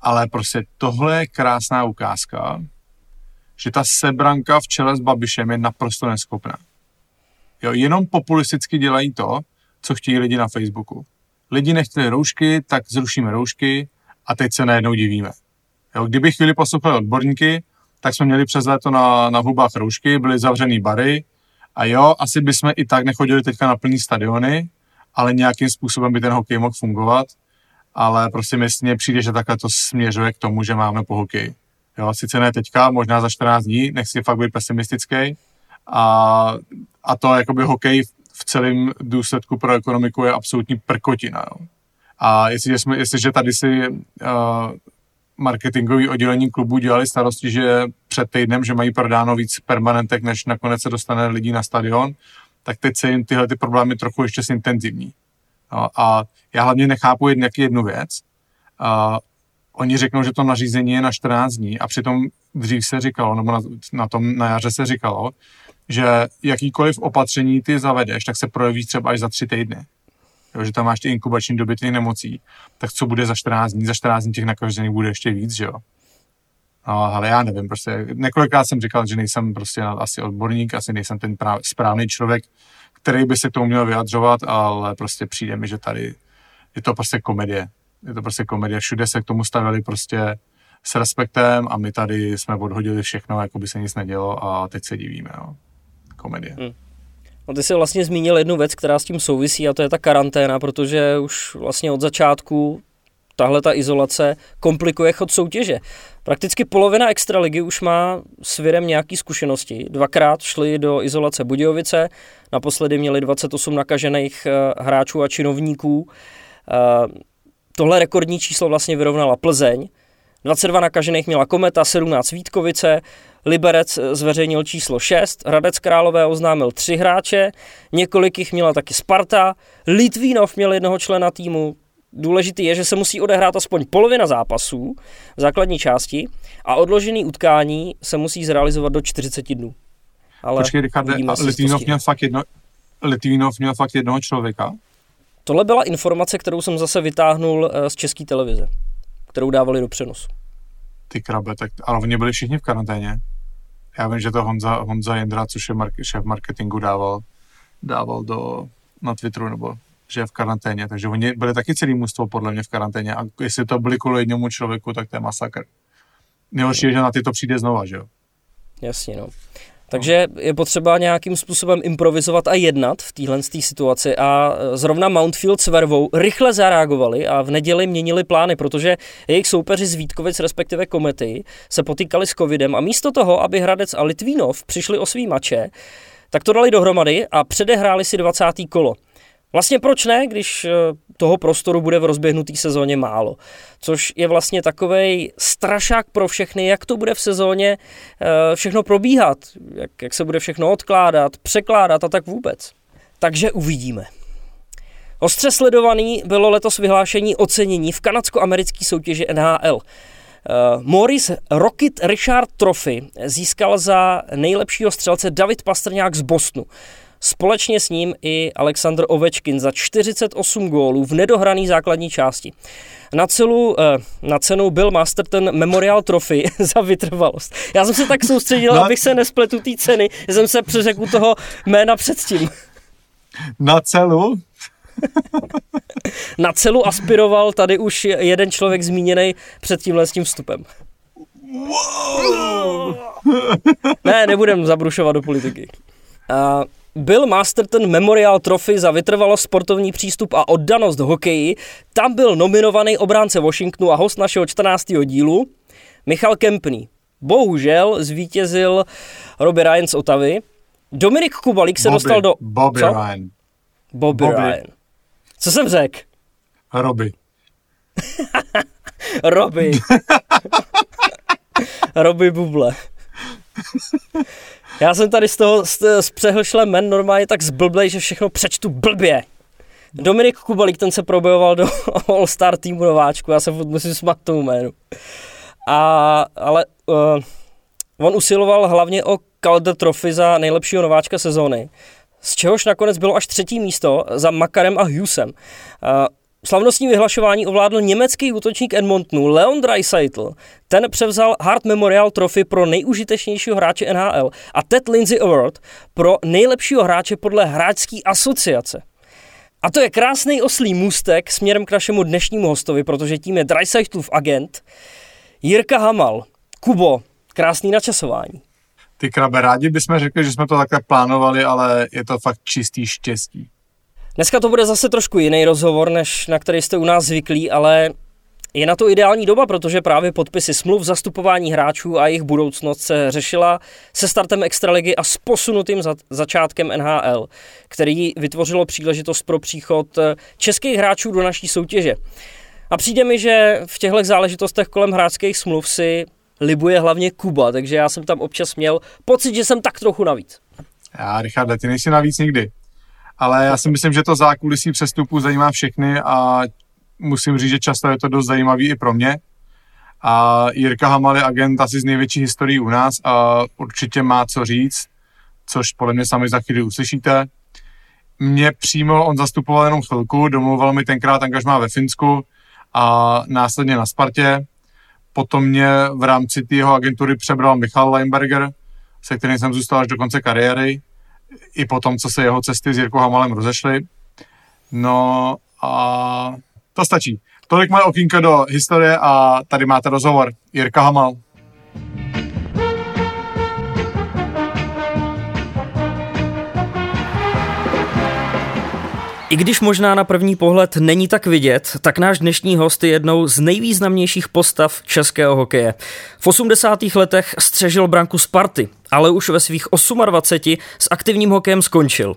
ale 0.00 0.26
prostě 0.26 0.64
tohle 0.78 1.18
je 1.18 1.26
krásná 1.26 1.84
ukázka, 1.84 2.62
že 3.56 3.70
ta 3.70 3.82
sebranka 3.86 4.60
v 4.60 4.68
čele 4.68 4.96
s 4.96 5.00
Babišem 5.00 5.50
je 5.50 5.58
naprosto 5.58 6.06
neschopná. 6.06 6.56
Jo, 7.62 7.72
jenom 7.72 8.06
populisticky 8.06 8.78
dělají 8.78 9.12
to, 9.12 9.40
co 9.82 9.94
chtějí 9.94 10.18
lidi 10.18 10.36
na 10.36 10.48
Facebooku. 10.48 11.06
Lidi 11.50 11.72
nechtěli 11.72 12.08
roušky, 12.08 12.62
tak 12.62 12.82
zrušíme 12.88 13.30
roušky 13.30 13.88
a 14.26 14.36
teď 14.36 14.52
se 14.52 14.66
najednou 14.66 14.94
divíme. 14.94 15.30
Jo, 15.94 16.06
kdyby 16.06 16.32
chvíli 16.32 16.54
poslouchali 16.54 16.96
odborníky, 16.96 17.62
tak 18.00 18.14
jsme 18.14 18.26
měli 18.26 18.44
přes 18.44 18.66
léto 18.66 18.90
na, 18.90 19.30
na 19.30 19.38
hubách 19.38 19.70
roušky, 19.74 20.18
byly 20.18 20.38
zavřený 20.38 20.80
bary 20.80 21.24
a 21.76 21.84
jo, 21.84 22.14
asi 22.18 22.40
bychom 22.40 22.72
i 22.76 22.84
tak 22.84 23.04
nechodili 23.04 23.42
teďka 23.42 23.66
na 23.66 23.76
plný 23.76 23.98
stadiony, 23.98 24.70
ale 25.14 25.34
nějakým 25.34 25.70
způsobem 25.70 26.12
by 26.12 26.20
ten 26.20 26.32
hokej 26.32 26.58
mohl 26.58 26.72
fungovat, 26.78 27.26
ale 27.94 28.30
prostě 28.30 28.56
mně 28.82 28.96
přijde, 28.96 29.22
že 29.22 29.32
takhle 29.32 29.56
to 29.56 29.68
směřuje 29.70 30.32
k 30.32 30.38
tomu, 30.38 30.62
že 30.62 30.74
máme 30.74 31.02
po 31.04 31.16
hokej. 31.16 31.54
Jo, 31.98 32.14
sice 32.14 32.40
ne 32.40 32.52
teďka, 32.52 32.90
možná 32.90 33.20
za 33.20 33.30
14 33.30 33.64
dní, 33.64 33.90
nechci 33.90 34.22
fakt 34.22 34.38
být 34.38 34.52
pesimistický. 34.52 35.36
A, 35.86 36.54
a 37.04 37.16
to 37.16 37.34
jakoby 37.34 37.62
hokej 37.64 38.02
v 38.32 38.44
celém 38.44 38.92
důsledku 39.00 39.58
pro 39.58 39.72
ekonomiku 39.72 40.24
je 40.24 40.32
absolutní 40.32 40.76
prkotina. 40.86 41.44
Jo. 41.50 41.66
A 42.18 42.50
jestliže, 42.50 42.78
jsme, 42.78 42.98
jestliže 42.98 43.32
tady 43.32 43.52
si 43.52 43.88
uh, 43.88 43.96
marketingový 45.36 46.08
oddělení 46.08 46.50
klubu 46.50 46.78
dělali 46.78 47.06
starosti, 47.06 47.50
že 47.50 47.82
před 48.08 48.30
týdnem, 48.30 48.64
že 48.64 48.74
mají 48.74 48.92
prodáno 48.92 49.36
víc 49.36 49.60
permanentek, 49.60 50.22
než 50.22 50.44
nakonec 50.44 50.82
se 50.82 50.88
dostane 50.88 51.26
lidí 51.26 51.52
na 51.52 51.62
stadion, 51.62 52.12
tak 52.68 52.78
teď 52.78 52.96
se 52.96 53.10
jim 53.10 53.24
tyhle 53.24 53.48
ty 53.48 53.56
problémy 53.56 53.96
trochu 53.96 54.22
ještě 54.22 54.42
zintenzivní. 54.42 55.12
No, 55.72 56.00
a 56.00 56.24
já 56.54 56.62
hlavně 56.62 56.86
nechápu 56.86 57.28
jednu, 57.28 57.48
jednu 57.58 57.82
věc. 57.82 58.20
Uh, 58.80 59.18
oni 59.72 59.96
řeknou, 59.96 60.22
že 60.22 60.32
to 60.32 60.44
nařízení 60.44 60.92
je 60.92 61.00
na 61.00 61.12
14 61.12 61.52
dní 61.52 61.78
a 61.78 61.86
přitom 61.86 62.26
dřív 62.54 62.86
se 62.86 63.00
říkalo, 63.00 63.34
nebo 63.34 63.52
na, 63.52 63.60
na 63.92 64.08
tom 64.08 64.36
na 64.36 64.48
jaře 64.48 64.70
se 64.70 64.86
říkalo, 64.86 65.30
že 65.88 66.06
jakýkoliv 66.42 66.98
opatření 66.98 67.62
ty 67.62 67.78
zavedeš, 67.78 68.24
tak 68.24 68.36
se 68.36 68.48
projeví 68.48 68.86
třeba 68.86 69.10
až 69.10 69.20
za 69.20 69.28
tři 69.28 69.46
týdny. 69.46 69.86
Jo, 70.54 70.64
že 70.64 70.72
tam 70.72 70.86
máš 70.86 71.00
ty 71.00 71.08
inkubační 71.08 71.56
doby 71.56 71.76
těch 71.76 71.90
nemocí, 71.90 72.40
tak 72.78 72.92
co 72.92 73.06
bude 73.06 73.26
za 73.26 73.34
14 73.34 73.72
dní? 73.72 73.86
Za 73.86 73.94
14 73.94 74.24
dní 74.24 74.32
těch 74.32 74.44
nakažených 74.44 74.90
bude 74.90 75.08
ještě 75.08 75.30
víc, 75.30 75.52
že 75.52 75.64
jo? 75.64 75.74
No, 76.88 77.14
ale 77.14 77.28
já 77.28 77.42
nevím, 77.42 77.68
prostě 77.68 78.06
několikrát 78.14 78.64
jsem 78.68 78.80
říkal, 78.80 79.06
že 79.06 79.16
nejsem 79.16 79.54
prostě 79.54 79.82
asi 79.82 80.22
odborník, 80.22 80.74
asi 80.74 80.92
nejsem 80.92 81.18
ten 81.18 81.36
práv, 81.36 81.60
správný 81.64 82.06
člověk, 82.06 82.44
který 82.92 83.24
by 83.24 83.36
se 83.36 83.48
k 83.48 83.52
tomu 83.52 83.66
měl 83.66 83.86
vyjadřovat, 83.86 84.40
ale 84.46 84.94
prostě 84.94 85.26
přijde 85.26 85.56
mi, 85.56 85.68
že 85.68 85.78
tady 85.78 86.14
je 86.76 86.82
to 86.82 86.94
prostě 86.94 87.20
komedie 87.20 87.68
je 88.06 88.14
to 88.14 88.22
prostě 88.22 88.44
komedie. 88.44 88.80
Všude 88.80 89.06
se 89.06 89.20
k 89.20 89.24
tomu 89.24 89.44
stavili 89.44 89.82
prostě 89.82 90.38
s 90.82 90.94
respektem 90.94 91.68
a 91.70 91.76
my 91.76 91.92
tady 91.92 92.38
jsme 92.38 92.54
odhodili 92.54 93.02
všechno, 93.02 93.40
jako 93.40 93.58
by 93.58 93.68
se 93.68 93.78
nic 93.78 93.94
nedělo 93.94 94.44
a 94.44 94.68
teď 94.68 94.84
se 94.84 94.96
divíme. 94.96 95.30
No. 95.38 95.56
Komedie. 96.16 96.56
Hmm. 96.58 96.72
No 97.48 97.54
ty 97.54 97.62
jsi 97.62 97.74
vlastně 97.74 98.04
zmínil 98.04 98.38
jednu 98.38 98.56
věc, 98.56 98.74
která 98.74 98.98
s 98.98 99.04
tím 99.04 99.20
souvisí 99.20 99.68
a 99.68 99.74
to 99.74 99.82
je 99.82 99.88
ta 99.88 99.98
karanténa, 99.98 100.58
protože 100.58 101.18
už 101.18 101.54
vlastně 101.54 101.92
od 101.92 102.00
začátku 102.00 102.82
tahle 103.38 103.62
ta 103.62 103.74
izolace 103.74 104.36
komplikuje 104.60 105.12
chod 105.12 105.30
soutěže. 105.30 105.78
Prakticky 106.22 106.64
polovina 106.64 107.10
extraligy 107.10 107.60
už 107.62 107.80
má 107.80 108.22
s 108.42 108.58
virem 108.58 108.86
nějaký 108.86 109.16
zkušenosti. 109.16 109.86
Dvakrát 109.90 110.42
šli 110.42 110.78
do 110.78 111.02
izolace 111.02 111.44
Budějovice, 111.44 112.08
naposledy 112.52 112.98
měli 112.98 113.20
28 113.20 113.74
nakažených 113.74 114.46
eh, 114.46 114.82
hráčů 114.82 115.22
a 115.22 115.28
činovníků. 115.28 116.08
Eh, 116.70 117.28
Tohle 117.76 117.98
rekordní 117.98 118.38
číslo 118.38 118.68
vlastně 118.68 118.96
vyrovnala 118.96 119.36
Plzeň. 119.36 119.88
22 120.44 120.80
nakažených 120.80 121.26
měla 121.26 121.46
Kometa, 121.46 121.84
17 121.84 122.30
Vítkovice, 122.30 123.00
Liberec 123.46 123.98
zveřejnil 124.12 124.62
číslo 124.62 124.98
6, 124.98 125.42
Hradec 125.46 125.78
Králové 125.78 126.26
oznámil 126.26 126.70
3 126.70 126.96
hráče, 126.96 127.50
několik 127.92 128.38
jich 128.38 128.52
měla 128.52 128.72
taky 128.72 128.94
Sparta, 128.94 129.54
Litvínov 129.86 130.56
měl 130.56 130.72
jednoho 130.72 130.98
člena 130.98 131.30
týmu, 131.30 131.76
Důležitý 132.18 132.64
je, 132.64 132.74
že 132.74 132.84
se 132.84 132.96
musí 132.96 133.20
odehrát 133.20 133.56
aspoň 133.56 133.84
polovina 133.90 134.26
zápasů 134.26 134.94
v 135.36 135.40
základní 135.40 135.78
části 135.78 136.28
a 136.64 136.74
odložený 136.74 137.24
utkání 137.24 137.94
se 138.02 138.16
musí 138.16 138.44
zrealizovat 138.44 138.92
do 138.92 139.00
40 139.00 139.54
dnů. 139.54 139.74
Ale 140.42 140.62
Počkej, 140.62 140.80
Richarde, 140.80 141.14
Litvínov 141.44 141.82
měl, 141.82 141.98
fakt 141.98 142.22
jedno, 142.22 142.42
Litvínov 143.02 143.58
měl 143.58 143.74
fakt 143.74 143.94
jednoho 143.94 144.20
člověka? 144.20 144.72
Tohle 145.44 145.64
byla 145.64 145.82
informace, 145.82 146.38
kterou 146.38 146.62
jsem 146.62 146.78
zase 146.78 147.00
vytáhnul 147.00 147.70
eh, 147.72 147.90
z 147.90 147.94
české 147.94 148.24
televize, 148.24 148.68
kterou 149.26 149.50
dávali 149.50 149.80
do 149.80 149.88
přenosu. 149.88 150.28
Ty 151.08 151.22
krabe, 151.22 151.56
tak 151.56 151.70
ale 151.84 151.98
oni 151.98 152.16
byli 152.16 152.32
všichni 152.32 152.58
v 152.58 152.62
karanténě. 152.62 153.20
Já 153.98 154.08
vím, 154.08 154.20
že 154.20 154.30
to 154.30 154.44
Honza, 154.44 154.74
Honza 154.74 155.16
Jendra, 155.16 155.46
což 155.46 155.68
je 155.68 155.74
mark, 155.74 155.94
šéf 156.02 156.24
marketingu, 156.24 156.78
dával, 156.78 157.20
dával 157.82 158.22
do, 158.22 158.68
na 159.02 159.14
Twitteru, 159.14 159.48
nebo 159.48 159.74
že 160.10 160.20
je 160.20 160.26
v 160.26 160.32
karanténě, 160.32 160.88
takže 160.88 161.08
oni 161.08 161.32
byli 161.32 161.54
taky 161.54 161.74
celý 161.74 161.94
mužstvo 161.94 162.26
podle 162.26 162.52
mě 162.52 162.62
v 162.62 162.68
karanténě 162.68 163.14
a 163.14 163.24
jestli 163.40 163.64
to 163.64 163.78
byli 163.78 163.98
kvůli 163.98 164.20
jednomu 164.20 164.48
člověku, 164.48 164.92
tak 164.92 165.08
to 165.08 165.16
je 165.16 165.20
masakr. 165.20 165.64
Nejhorší 166.52 166.86
je, 166.86 166.92
že 166.92 166.98
na 166.98 167.12
ty 167.12 167.22
to 167.22 167.32
přijde 167.32 167.58
znova, 167.58 167.86
že 167.86 167.96
jo? 167.96 168.04
Jasně, 168.82 169.16
no. 169.16 169.28
Takže 169.90 170.26
je 170.38 170.54
potřeba 170.54 170.98
nějakým 170.98 171.36
způsobem 171.36 171.80
improvizovat 171.84 172.48
a 172.48 172.54
jednat 172.54 173.02
v 173.02 173.12
téhle 173.12 173.42
situaci 173.42 174.16
a 174.16 174.56
zrovna 174.74 175.08
Mountfield 175.08 175.60
s 175.60 175.66
Vervou 175.66 176.08
rychle 176.14 176.52
zareagovali 176.52 177.26
a 177.26 177.42
v 177.42 177.50
neděli 177.50 177.86
měnili 177.86 178.24
plány, 178.24 178.56
protože 178.56 178.96
jejich 179.28 179.46
soupeři 179.46 179.86
z 179.86 179.94
Vítkovic, 179.94 180.40
respektive 180.40 180.86
Komety, 180.86 181.44
se 181.70 181.82
potýkali 181.82 182.26
s 182.26 182.30
covidem 182.30 182.74
a 182.74 182.80
místo 182.80 183.12
toho, 183.12 183.42
aby 183.42 183.60
Hradec 183.60 183.94
a 183.94 184.02
Litvínov 184.02 184.64
přišli 184.64 184.98
o 184.98 185.06
svý 185.06 185.26
mače, 185.26 185.68
tak 186.30 186.44
to 186.44 186.52
dali 186.52 186.70
dohromady 186.70 187.26
a 187.30 187.44
předehráli 187.44 188.04
si 188.04 188.16
20. 188.16 188.44
kolo. 188.68 188.94
Vlastně 189.52 189.78
proč 189.78 190.06
ne, 190.06 190.26
když 190.26 190.64
eh, 190.64 190.70
toho 191.16 191.36
prostoru 191.36 191.80
bude 191.80 191.98
v 191.98 192.04
rozběhnutý 192.04 192.56
sezóně 192.56 192.96
málo. 192.96 193.36
Což 193.80 194.12
je 194.16 194.28
vlastně 194.28 194.62
takový 194.62 195.32
strašák 195.38 196.06
pro 196.12 196.28
všechny, 196.28 196.66
jak 196.66 196.86
to 196.86 196.96
bude 196.96 197.14
v 197.14 197.20
sezóně 197.20 197.78
eh, 198.20 198.56
všechno 198.56 198.82
probíhat, 198.82 199.38
jak, 199.74 199.90
jak 200.02 200.14
se 200.14 200.24
bude 200.24 200.40
všechno 200.40 200.72
odkládat, 200.72 201.32
překládat 201.42 202.04
a 202.04 202.08
tak 202.08 202.26
vůbec. 202.26 202.72
Takže 203.18 203.52
uvidíme. 203.52 204.04
Ostře 205.20 205.50
sledovaný 205.50 206.22
bylo 206.26 206.50
letos 206.50 206.78
vyhlášení 206.78 207.36
ocenění 207.36 207.92
v 207.92 208.00
kanadsko-americké 208.00 208.84
soutěži 208.84 209.26
NHL. 209.32 209.74
Uh, 209.74 210.82
Morris 210.82 211.30
Rocket 211.50 212.00
Richard 212.02 212.48
Trophy 212.56 213.02
získal 213.24 213.78
za 213.78 214.22
nejlepšího 214.34 214.90
střelce 214.90 215.30
David 215.30 215.62
Pastrňák 215.62 216.14
z 216.14 216.22
Bostonu. 216.22 216.66
Společně 217.20 217.80
s 217.80 217.90
ním 217.90 218.14
i 218.22 218.52
Aleksandr 218.52 219.04
Ovečkin 219.08 219.60
za 219.60 219.70
48 219.72 220.68
gólů 220.68 221.04
v 221.04 221.12
nedohrané 221.12 221.66
základní 221.66 222.10
části. 222.10 222.52
Na, 223.14 223.26
celou, 223.26 223.76
eh, 223.78 223.98
na 224.22 224.38
cenu 224.38 224.70
byl 224.70 224.90
Masterton 224.90 225.56
Memorial 225.56 226.02
Trophy 226.02 226.44
za 226.58 226.80
vytrvalost. 226.80 227.54
Já 227.74 227.84
jsem 227.84 227.94
se 227.94 228.06
tak 228.06 228.24
soustředil, 228.24 228.74
no. 228.74 228.84
abych 228.84 228.98
se 228.98 229.14
nespletu 229.14 229.60
té 229.60 229.70
ceny, 229.78 230.08
že 230.28 230.34
jsem 230.34 230.48
se 230.48 230.62
přeřekl 230.62 231.06
toho 231.06 231.34
jména 231.66 231.96
předtím. 231.96 232.50
Na 233.58 233.80
celu? 233.80 234.34
na 236.38 236.52
celu 236.52 236.86
aspiroval 236.86 237.52
tady 237.52 237.78
už 237.78 238.04
jeden 238.04 238.50
člověk 238.50 238.82
zmíněný 238.82 239.34
před 239.60 239.82
tímhle 239.82 240.06
s 240.06 240.12
tím 240.12 240.24
vstupem. 240.24 240.64
Wow. 241.52 242.96
ne, 244.04 244.26
nebudem 244.26 244.66
zabrušovat 244.66 245.12
do 245.12 245.22
politiky. 245.22 245.68
Uh, 246.30 246.64
byl 246.98 247.26
Masterton 247.26 247.86
Memorial 247.90 248.40
Trophy 248.40 248.78
za 248.78 248.90
vytrvalost 248.90 249.42
sportovní 249.42 249.92
přístup 249.92 250.34
a 250.34 250.48
oddanost 250.48 251.00
hokeji. 251.00 251.56
Tam 251.92 252.14
byl 252.14 252.36
nominovaný 252.36 252.98
obránce 252.98 253.40
Washingtonu 253.40 253.92
a 253.92 253.96
host 253.96 254.18
našeho 254.18 254.46
14. 254.46 254.84
dílu 255.04 255.46
Michal 256.06 256.36
Kempný. 256.36 256.88
Bohužel 257.20 258.04
zvítězil 258.04 258.84
Robbie 259.40 259.64
Ryan 259.64 259.86
z 259.86 259.94
Otavy. 259.94 260.40
Dominik 260.92 261.34
Kubalík 261.34 261.78
se 261.78 261.88
Bobby, 261.88 261.94
dostal 261.94 262.20
do... 262.20 262.34
Bobby 262.40 262.80
Co? 262.80 262.86
Ryan. 262.86 263.30
Bobby, 263.92 264.24
Bobby. 264.24 264.36
Ryan. 264.36 264.66
Co 265.38 265.52
jsem 265.52 265.68
řekl? 265.68 265.98
Roby. 266.74 267.12
Roby. 269.24 269.70
Roby 271.94 272.30
Buble. 272.30 272.74
Já 274.80 274.94
jsem 274.94 275.10
tady 275.10 275.28
z 275.28 275.36
toho 275.36 275.64
z, 275.64 275.78
z 276.00 276.10
přehlšlem 276.10 276.70
men 276.70 276.90
normálně 276.90 277.26
tak 277.26 277.42
zblblej, 277.42 277.90
že 277.90 278.00
všechno 278.00 278.28
přečtu 278.28 278.68
blbě. 278.68 279.22
Dominik 279.94 280.38
Kubalík, 280.38 280.76
ten 280.76 280.90
se 280.90 281.02
probojoval 281.02 281.56
do 281.56 281.66
All-Star 282.08 282.56
týmu 282.56 282.84
nováčku, 282.84 283.30
já 283.30 283.40
se 283.40 283.50
musím 283.50 283.94
smát 283.94 284.18
tomu 284.24 284.42
jménu. 284.42 284.70
A, 285.68 286.26
ale 286.36 286.64
uh, 286.86 286.96
on 287.98 288.16
usiloval 288.16 288.68
hlavně 288.68 289.04
o 289.04 289.18
Calder 289.40 289.74
Trophy 289.74 290.12
za 290.12 290.38
nejlepšího 290.38 290.82
nováčka 290.82 291.18
sezóny, 291.18 291.68
z 292.20 292.34
čehož 292.34 292.64
nakonec 292.64 292.98
bylo 292.98 293.16
až 293.16 293.26
třetí 293.26 293.60
místo 293.60 294.04
za 294.10 294.30
Makarem 294.30 294.78
a 294.78 294.82
Hughesem. 294.82 295.28
Uh, 295.28 296.06
Slavnostní 296.44 296.88
vyhlašování 296.88 297.46
ovládl 297.46 297.80
německý 297.80 298.32
útočník 298.32 298.74
Edmontonu 298.74 299.26
Leon 299.26 299.60
Dreisaitl. 299.60 300.32
Ten 300.68 300.90
převzal 300.90 301.36
Hart 301.40 301.64
Memorial 301.64 302.10
Trophy 302.10 302.44
pro 302.44 302.66
nejužitečnějšího 302.66 303.56
hráče 303.56 303.94
NHL 303.94 304.30
a 304.54 304.62
Ted 304.62 304.88
Lindsay 304.88 305.20
Award 305.20 305.58
pro 305.94 306.16
nejlepšího 306.24 306.84
hráče 306.84 307.16
podle 307.16 307.44
hráčské 307.44 307.96
asociace. 308.04 308.82
A 309.62 309.70
to 309.70 309.80
je 309.80 309.90
krásný 309.90 310.42
oslý 310.42 310.74
můstek 310.74 311.30
směrem 311.30 311.64
k 311.64 311.70
našemu 311.70 312.02
dnešnímu 312.02 312.48
hostovi, 312.48 312.84
protože 312.84 313.18
tím 313.18 313.36
je 313.36 313.44
Dreisaitlův 313.44 314.10
agent 314.12 314.62
Jirka 315.42 315.78
Hamal. 315.78 316.24
Kubo, 316.60 317.02
krásný 317.34 317.70
načasování. 317.70 318.42
Ty 318.96 319.10
krabe, 319.10 319.40
rádi 319.40 319.70
bychom 319.70 319.98
řekli, 319.98 320.24
že 320.24 320.32
jsme 320.32 320.46
to 320.46 320.56
takhle 320.56 320.80
plánovali, 320.86 321.44
ale 321.44 321.86
je 321.92 322.04
to 322.04 322.18
fakt 322.18 322.40
čistý 322.44 322.86
štěstí. 322.86 323.50
Dneska 324.18 324.40
to 324.40 324.48
bude 324.48 324.66
zase 324.66 324.88
trošku 324.88 325.18
jiný 325.18 325.44
rozhovor, 325.44 325.90
než 325.90 326.26
na 326.26 326.38
který 326.38 326.62
jste 326.62 326.76
u 326.76 326.84
nás 326.84 327.04
zvyklí, 327.04 327.50
ale 327.50 327.90
je 328.54 328.66
na 328.66 328.76
to 328.76 328.90
ideální 328.90 329.26
doba, 329.26 329.46
protože 329.46 329.82
právě 329.82 330.12
podpisy 330.12 330.54
smluv, 330.54 330.82
zastupování 330.82 331.52
hráčů 331.52 331.98
a 331.98 332.06
jejich 332.06 332.22
budoucnost 332.22 332.80
se 332.80 333.10
řešila 333.10 333.60
se 333.94 334.08
startem 334.08 334.42
Extraligy 334.42 334.96
a 334.96 335.04
s 335.04 335.16
posunutým 335.16 335.82
za, 335.82 335.94
začátkem 336.10 336.68
NHL, 336.68 337.28
který 337.68 338.12
vytvořilo 338.16 338.66
příležitost 338.66 339.22
pro 339.22 339.38
příchod 339.38 339.98
eh, 339.98 340.14
českých 340.36 340.78
hráčů 340.78 341.10
do 341.10 341.22
naší 341.22 341.48
soutěže. 341.48 341.94
A 342.70 342.76
přijde 342.76 343.04
mi, 343.04 343.18
že 343.18 343.62
v 343.66 343.78
těchto 343.78 344.04
záležitostech 344.04 344.68
kolem 344.68 344.92
hráčských 344.92 345.36
smluv 345.36 345.68
si 345.68 346.06
libuje 346.40 346.80
hlavně 346.80 347.10
Kuba, 347.10 347.52
takže 347.52 347.76
já 347.76 347.88
jsem 347.88 348.04
tam 348.04 348.20
občas 348.20 348.56
měl 348.56 348.80
pocit, 349.04 349.34
že 349.34 349.44
jsem 349.44 349.62
tak 349.62 349.80
trochu 349.80 350.04
navíc. 350.04 350.40
Já, 350.98 351.22
Richarde, 351.22 351.58
ty 351.58 351.66
nejsi 351.66 351.90
navíc 351.90 352.18
nikdy. 352.18 352.50
Ale 353.18 353.46
já 353.46 353.56
si 353.56 353.70
myslím, 353.70 353.92
že 353.92 354.02
to 354.02 354.16
zákulisí 354.16 354.72
přestupu 354.72 355.20
zajímá 355.20 355.50
všechny 355.50 356.00
a 356.00 356.42
musím 356.98 357.38
říct, 357.38 357.50
že 357.50 357.58
často 357.58 357.88
je 357.88 357.98
to 357.98 358.08
dost 358.08 358.26
zajímavý 358.26 358.70
i 358.70 358.76
pro 358.76 358.94
mě. 358.94 359.18
A 360.02 360.46
Jirka 360.52 360.88
Hamal 360.88 361.16
je 361.16 361.22
agent 361.22 361.60
asi 361.60 361.80
z 361.80 361.84
největší 361.84 362.20
historií 362.20 362.60
u 362.60 362.68
nás 362.68 362.94
a 363.04 363.42
určitě 363.56 364.02
má 364.02 364.26
co 364.26 364.44
říct, 364.44 364.86
což 365.46 365.72
podle 365.72 365.94
mě 365.94 366.06
sami 366.06 366.28
za 366.28 366.40
chvíli 366.40 366.62
uslyšíte. 366.62 367.26
Mě 368.18 368.52
přímo 368.52 369.06
on 369.06 369.16
zastupoval 369.16 369.64
jenom 369.64 369.82
chvilku, 369.82 370.28
domluval 370.28 370.72
mi 370.72 370.84
tenkrát 370.84 371.22
angažmá 371.22 371.58
ve 371.58 371.68
Finsku 371.68 372.24
a 372.74 373.22
následně 373.26 373.76
na 373.76 373.86
Spartě. 373.86 374.46
Potom 375.12 375.44
mě 375.44 375.68
v 375.94 376.02
rámci 376.02 376.46
jeho 376.50 376.74
agentury 376.74 377.16
přebral 377.16 377.56
Michal 377.56 377.90
Leinberger, 377.90 378.50
se 379.02 379.18
kterým 379.18 379.38
jsem 379.38 379.54
zůstal 379.54 379.78
až 379.78 379.86
do 379.86 379.96
konce 379.96 380.20
kariéry 380.20 380.82
i 381.54 381.66
po 381.66 381.80
tom, 381.80 381.96
co 381.96 382.10
se 382.10 382.22
jeho 382.22 382.40
cesty 382.40 382.74
s 382.74 382.78
Jirkou 382.78 382.98
Hamalem 382.98 383.32
rozešly. 383.32 383.80
No 384.72 385.36
a 385.62 386.36
to 386.72 386.84
stačí. 386.84 387.20
Tolik 387.46 387.70
moje 387.70 387.84
okýnko 387.84 388.20
do 388.20 388.46
historie 388.48 388.98
a 389.00 389.40
tady 389.48 389.66
máte 389.66 389.90
rozhovor. 389.90 390.32
Jirka 390.52 390.82
Hamal. 390.82 391.16
I 399.30 399.36
když 399.36 399.60
možná 399.60 399.94
na 399.94 400.04
první 400.04 400.36
pohled 400.36 400.76
není 400.76 401.08
tak 401.08 401.26
vidět, 401.26 401.76
tak 401.80 401.98
náš 401.98 402.18
dnešní 402.18 402.56
host 402.56 402.84
je 402.84 402.90
jednou 402.90 403.26
z 403.26 403.38
nejvýznamnějších 403.38 404.28
postav 404.28 404.82
českého 404.86 405.36
hokeje. 405.36 405.74
V 406.18 406.26
80. 406.26 406.82
letech 406.94 407.34
střežil 407.38 407.88
branku 407.88 408.18
Sparty, 408.18 408.68
ale 408.90 409.10
už 409.10 409.28
ve 409.28 409.40
svých 409.40 409.64
28 410.06 410.56
s 410.78 410.88
aktivním 410.90 411.30
hokejem 411.30 411.62
skončil. 411.62 412.16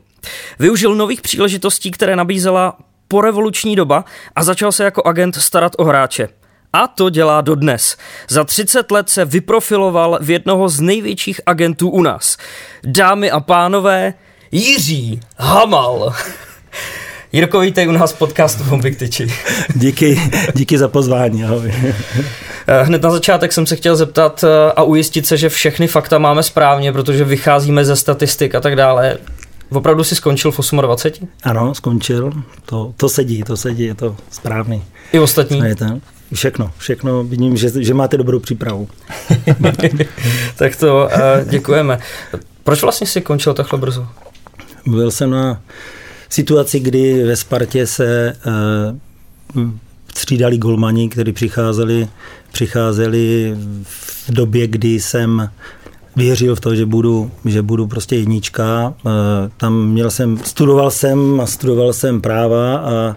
Využil 0.60 0.96
nových 0.96 1.22
příležitostí, 1.22 1.92
které 1.92 2.16
nabízela 2.16 2.78
porevoluční 3.08 3.76
doba 3.76 4.06
a 4.36 4.44
začal 4.44 4.72
se 4.72 4.84
jako 4.84 5.08
agent 5.08 5.36
starat 5.36 5.72
o 5.78 5.84
hráče. 5.84 6.30
A 6.74 6.88
to 6.88 7.10
dělá 7.10 7.42
dodnes. 7.42 7.98
Za 8.30 8.44
30 8.44 8.92
let 8.92 9.10
se 9.10 9.26
vyprofiloval 9.26 10.20
v 10.22 10.30
jednoho 10.30 10.70
z 10.70 10.80
největších 10.80 11.42
agentů 11.46 11.90
u 11.90 12.04
nás. 12.04 12.38
Dámy 12.84 13.32
a 13.32 13.40
pánové, 13.40 14.14
Jiří 14.52 15.20
Hamal. 15.38 16.14
Jirko, 17.34 17.60
vítej 17.60 17.88
u 17.88 17.92
nás 17.92 18.14
v 18.14 18.18
podcastu 18.18 18.64
Bombik 18.64 18.98
Tyči. 18.98 19.28
Díky, 19.76 20.22
díky 20.56 20.78
za 20.78 20.88
pozvání, 20.88 21.44
ahoj. 21.44 21.74
Hned 22.84 23.02
na 23.02 23.12
začátek 23.12 23.52
jsem 23.52 23.66
se 23.66 23.76
chtěl 23.76 23.96
zeptat 23.96 24.44
a 24.76 24.84
ujistit 24.84 25.28
se, 25.28 25.38
že 25.38 25.50
všechny 25.50 25.88
fakta 25.88 26.18
máme 26.18 26.44
správně, 26.44 26.94
protože 26.94 27.24
vycházíme 27.24 27.86
ze 27.86 27.96
statistik 27.96 28.56
a 28.56 28.62
tak 28.62 28.76
dále. 28.76 29.18
Opravdu 29.70 30.04
si 30.04 30.16
skončil 30.16 30.52
v 30.52 30.72
28? 30.82 31.28
Ano, 31.44 31.76
skončil. 31.76 32.32
To, 32.66 32.94
to 32.98 33.10
sedí, 33.10 33.44
to 33.44 33.58
sedí, 33.58 33.84
je 33.84 33.96
to 33.96 34.16
správný. 34.32 34.84
I 35.14 35.20
ostatní? 35.20 35.60
Je 35.60 35.76
to. 35.76 35.86
všechno, 36.34 36.72
všechno. 36.78 37.24
Vidím, 37.24 37.58
že, 37.58 37.84
že 37.84 37.94
máte 37.94 38.18
dobrou 38.18 38.40
přípravu. 38.40 38.88
tak 40.56 40.76
to 40.76 41.10
uh, 41.14 41.50
děkujeme. 41.50 42.00
Proč 42.64 42.82
vlastně 42.82 43.08
si 43.08 43.22
končil 43.22 43.54
takhle 43.54 43.80
brzo? 43.80 44.08
Byl 44.86 45.12
jsem 45.12 45.30
na 45.30 45.62
situaci, 46.32 46.80
kdy 46.80 47.24
ve 47.24 47.36
Spartě 47.36 47.88
se 47.88 48.38
uh, 49.56 49.72
střídali 50.16 50.58
golmani, 50.58 51.10
kteří 51.10 51.32
přicházeli, 51.32 52.08
přicházeli 52.52 53.56
v 53.84 54.32
době, 54.32 54.68
kdy 54.68 55.00
jsem 55.00 55.50
věřil 56.16 56.56
v 56.56 56.60
to, 56.60 56.76
že 56.76 56.86
budu, 56.86 57.32
že 57.46 57.62
budu 57.62 57.88
prostě 57.88 58.16
jednička. 58.16 58.94
Uh, 59.04 59.12
tam 59.58 59.90
měl 59.90 60.12
jsem, 60.12 60.38
studoval 60.38 60.92
jsem 60.92 61.42
a 61.42 61.46
studoval 61.46 61.94
jsem 61.94 62.22
práva 62.22 62.78
a 62.78 63.16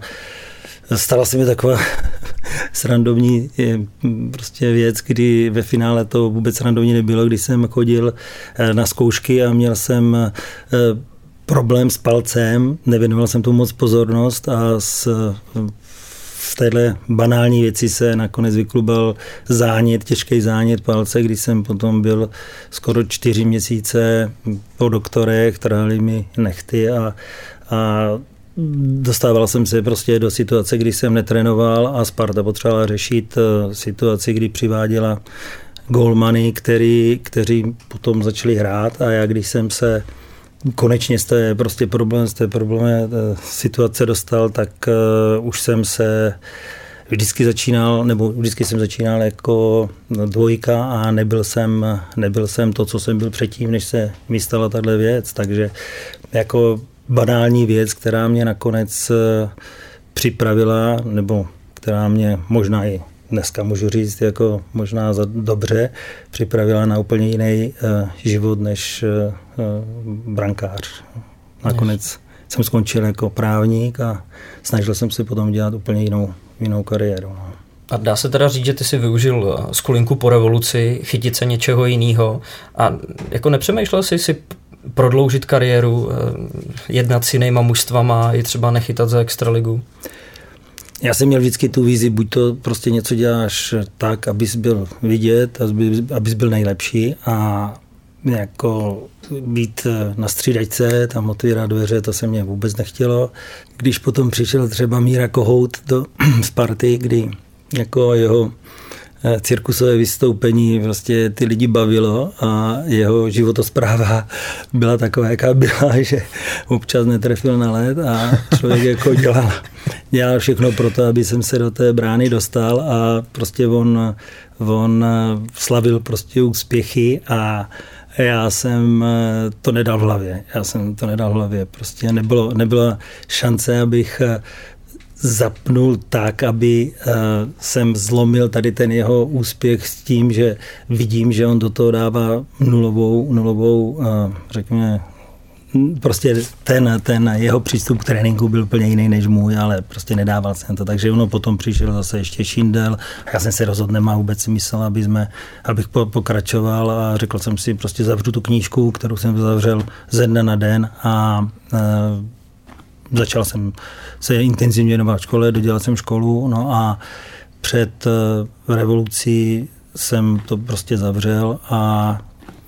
stala 0.95 1.25
se 1.25 1.37
mi 1.37 1.45
taková 1.45 1.79
srandovní 2.73 3.49
prostě 4.31 4.71
věc, 4.71 4.97
kdy 5.05 5.49
ve 5.49 5.61
finále 5.61 6.05
to 6.05 6.29
vůbec 6.29 6.55
srandovní 6.55 6.93
nebylo, 6.93 7.25
když 7.25 7.41
jsem 7.41 7.67
chodil 7.67 8.13
eh, 8.55 8.73
na 8.73 8.85
zkoušky 8.85 9.43
a 9.43 9.53
měl 9.53 9.75
jsem 9.75 10.15
eh, 10.15 10.31
problém 11.45 11.89
s 11.89 11.97
palcem, 11.97 12.77
nevěnoval 12.85 13.27
jsem 13.27 13.41
tomu 13.41 13.57
moc 13.57 13.71
pozornost 13.71 14.49
a 14.49 14.79
s, 14.79 15.07
v 16.37 16.55
téhle 16.55 16.97
banální 17.09 17.61
věci 17.61 17.89
se 17.89 18.15
nakonec 18.15 18.55
vyklubal 18.55 19.15
zánět, 19.49 20.03
těžký 20.03 20.41
zánět 20.41 20.81
palce, 20.81 21.21
když 21.21 21.41
jsem 21.41 21.63
potom 21.63 22.01
byl 22.01 22.29
skoro 22.69 23.03
čtyři 23.03 23.45
měsíce 23.45 24.31
po 24.77 24.89
doktorech, 24.89 25.59
trhali 25.59 25.99
mi 25.99 26.27
nechty 26.37 26.89
a, 26.89 27.15
a 27.69 28.09
dostával 29.01 29.47
jsem 29.47 29.65
se 29.65 29.81
prostě 29.81 30.19
do 30.19 30.31
situace, 30.31 30.77
kdy 30.77 30.93
jsem 30.93 31.13
netrénoval 31.13 31.87
a 31.87 32.05
Sparta 32.05 32.43
potřebovala 32.43 32.87
řešit 32.87 33.37
eh, 33.37 33.75
situaci, 33.75 34.33
kdy 34.33 34.49
přiváděla 34.49 35.21
golmany, 35.87 36.51
který, 36.51 37.19
kteří 37.23 37.75
potom 37.87 38.23
začali 38.23 38.55
hrát 38.55 39.01
a 39.01 39.11
já 39.11 39.25
když 39.25 39.47
jsem 39.47 39.69
se 39.69 40.03
konečně 40.75 41.17
té 41.19 41.55
prostě 41.55 41.87
problém, 41.87 42.27
z 42.27 42.33
té 42.33 42.47
problémové 42.47 43.03
eh, 43.03 43.35
situace 43.43 44.05
dostal, 44.05 44.49
tak 44.49 44.69
uh, 45.37 45.47
už 45.47 45.61
jsem 45.61 45.85
se 45.85 46.33
vždycky 47.09 47.45
začínal, 47.45 48.05
nebo 48.05 48.31
vždycky 48.31 48.65
jsem 48.65 48.79
začínal 48.79 49.21
jako 49.21 49.89
dvojka 50.09 50.85
a 50.85 51.11
nebyl 51.11 51.43
jsem, 51.43 52.01
nebyl 52.17 52.47
jsem 52.47 52.73
to, 52.73 52.85
co 52.85 52.99
jsem 52.99 53.17
byl 53.17 53.29
předtím, 53.29 53.71
než 53.71 53.83
se 53.83 54.11
mi 54.29 54.39
stala 54.39 54.69
tahle 54.69 54.97
věc, 54.97 55.33
takže 55.33 55.71
jako 56.33 56.81
banální 57.09 57.65
věc, 57.65 57.93
která 57.93 58.27
mě 58.27 58.45
nakonec 58.45 59.11
eh, 59.11 59.49
připravila, 60.13 60.97
nebo 61.03 61.47
která 61.73 62.07
mě 62.07 62.39
možná 62.49 62.85
i 62.85 63.01
dneska 63.35 63.63
můžu 63.63 63.89
říct 63.89 64.21
jako 64.21 64.61
možná 64.73 65.13
za 65.13 65.25
dobře, 65.25 65.89
připravila 66.31 66.85
na 66.85 66.97
úplně 66.97 67.27
jiný 67.27 67.73
uh, 67.83 68.09
život 68.17 68.59
než 68.59 69.05
uh, 69.57 69.63
brankář. 70.33 71.03
Nakonec 71.63 72.19
jsem 72.47 72.63
skončil 72.63 73.05
jako 73.05 73.29
právník 73.29 73.99
a 73.99 74.23
snažil 74.63 74.95
jsem 74.95 75.11
se 75.11 75.23
potom 75.23 75.51
dělat 75.51 75.73
úplně 75.73 76.03
jinou, 76.03 76.33
jinou 76.59 76.83
kariéru. 76.83 77.29
No. 77.29 77.53
A 77.89 77.97
dá 77.97 78.15
se 78.15 78.29
teda 78.29 78.47
říct, 78.47 78.65
že 78.65 78.73
ty 78.73 78.83
si 78.83 78.97
využil 78.97 79.67
skulinku 79.71 80.15
po 80.15 80.29
revoluci, 80.29 80.99
chytit 81.03 81.35
se 81.35 81.45
něčeho 81.45 81.85
jiného 81.85 82.41
a 82.75 82.93
jako 83.31 83.49
nepřemýšlel 83.49 84.03
jsi 84.03 84.17
si 84.19 84.37
prodloužit 84.93 85.45
kariéru, 85.45 86.09
jednat 86.89 87.25
s 87.25 87.33
jinýma 87.33 87.61
mužstvama, 87.61 88.33
i 88.33 88.43
třeba 88.43 88.71
nechytat 88.71 89.09
za 89.09 89.19
extraligu? 89.19 89.81
Já 91.01 91.13
jsem 91.13 91.27
měl 91.27 91.39
vždycky 91.39 91.69
tu 91.69 91.83
vizi, 91.83 92.09
buď 92.09 92.29
to 92.29 92.55
prostě 92.55 92.91
něco 92.91 93.15
děláš 93.15 93.75
tak, 93.97 94.27
abys 94.27 94.55
byl 94.55 94.87
vidět, 95.03 95.59
abys 96.15 96.33
byl 96.33 96.49
nejlepší 96.49 97.15
a 97.25 97.73
jako 98.25 99.03
být 99.41 99.87
na 100.17 100.27
střídačce, 100.27 101.07
tam 101.07 101.29
otvírat 101.29 101.69
dveře, 101.69 102.01
to 102.01 102.13
se 102.13 102.27
mě 102.27 102.43
vůbec 102.43 102.77
nechtělo. 102.77 103.31
Když 103.77 103.97
potom 103.97 104.31
přišel 104.31 104.69
třeba 104.69 104.99
Míra 104.99 105.27
Kohout 105.27 105.77
do 105.87 106.05
Sparty, 106.41 106.97
kdy 106.97 107.31
jako 107.77 108.13
jeho 108.13 108.51
Eh, 108.51 108.64
cirkusové 109.41 109.97
vystoupení 109.97 110.79
prostě 110.79 111.29
ty 111.29 111.45
lidi 111.45 111.67
bavilo 111.67 112.31
a 112.39 112.77
jeho 112.83 113.29
životospráva 113.29 114.27
byla 114.73 114.97
taková, 114.97 115.29
jaká 115.29 115.53
byla, 115.53 115.91
že 116.01 116.21
občas 116.67 117.05
netrefil 117.05 117.57
na 117.57 117.71
led 117.71 117.99
a 117.99 118.31
člověk 118.57 118.83
jako 118.83 119.15
dělal, 119.15 119.51
dělal 120.11 120.39
všechno 120.39 120.71
pro 120.71 120.91
to, 120.91 121.05
aby 121.05 121.23
jsem 121.23 121.43
se 121.43 121.59
do 121.59 121.71
té 121.71 121.93
brány 121.93 122.29
dostal 122.29 122.81
a 122.81 123.25
prostě 123.31 123.67
on, 123.67 124.15
on 124.57 125.05
slavil 125.53 125.99
prostě 125.99 126.41
úspěchy 126.41 127.21
a 127.27 127.69
já 128.17 128.49
jsem 128.49 129.03
eh, 129.03 129.51
to 129.61 129.71
nedal 129.71 129.97
v 129.97 130.01
hlavě. 130.01 130.43
Já 130.55 130.63
jsem 130.63 130.95
to 130.95 131.05
nedal 131.05 131.29
v 131.29 131.33
hlavě. 131.33 131.65
Prostě 131.65 132.11
nebylo, 132.11 132.53
nebyla 132.53 132.99
šance, 133.27 133.81
abych 133.81 134.21
zapnul 135.25 135.97
tak, 136.09 136.43
aby 136.43 136.91
uh, 136.91 137.13
jsem 137.59 137.95
zlomil 137.95 138.49
tady 138.49 138.71
ten 138.71 138.91
jeho 138.91 139.25
úspěch 139.25 139.87
s 139.87 140.03
tím, 140.03 140.31
že 140.31 140.57
vidím, 140.89 141.31
že 141.31 141.47
on 141.47 141.59
do 141.59 141.69
toho 141.69 141.91
dává 141.91 142.45
nulovou, 142.59 143.33
nulovou 143.33 143.91
uh, 143.91 144.05
řekněme, 144.51 145.01
prostě 145.99 146.35
ten, 146.63 147.01
ten 147.03 147.31
jeho 147.35 147.59
přístup 147.59 147.99
k 147.99 148.03
tréninku 148.03 148.49
byl 148.49 148.63
úplně 148.63 148.87
jiný 148.87 149.09
než 149.09 149.27
můj, 149.27 149.57
ale 149.57 149.81
prostě 149.81 150.15
nedával 150.15 150.55
jsem 150.55 150.75
to. 150.75 150.85
Takže 150.85 151.11
ono 151.11 151.27
potom 151.27 151.57
přišel 151.57 151.93
zase 151.93 152.17
ještě 152.17 152.45
Šindel. 152.45 152.97
Já 153.33 153.39
jsem 153.39 153.51
se 153.51 153.65
rozhodl, 153.65 153.93
nemá 153.93 154.17
vůbec 154.17 154.41
smysl, 154.41 154.77
aby 154.77 155.03
jsme, 155.03 155.27
abych 155.63 155.87
pokračoval 155.87 156.91
a 156.91 157.17
řekl 157.17 157.39
jsem 157.39 157.57
si, 157.57 157.73
prostě 157.73 158.03
zavřu 158.03 158.31
tu 158.31 158.41
knížku, 158.41 158.91
kterou 158.91 159.17
jsem 159.17 159.37
zavřel 159.37 159.83
ze 160.09 160.27
dne 160.27 160.43
na 160.43 160.55
den 160.55 160.89
a 161.03 161.47
uh, 161.73 161.79
začal 163.11 163.45
jsem 163.45 163.73
se 164.19 164.43
intenzivně 164.43 164.89
věnovat 164.89 165.21
škole, 165.21 165.51
dodělal 165.51 165.79
jsem 165.79 165.95
školu, 165.95 166.47
no 166.47 166.71
a 166.71 166.99
před 167.61 168.07
eh, 168.07 168.75
revolucí 168.75 169.69
jsem 169.95 170.41
to 170.45 170.57
prostě 170.57 170.97
zavřel 170.97 171.59
a 171.69 172.17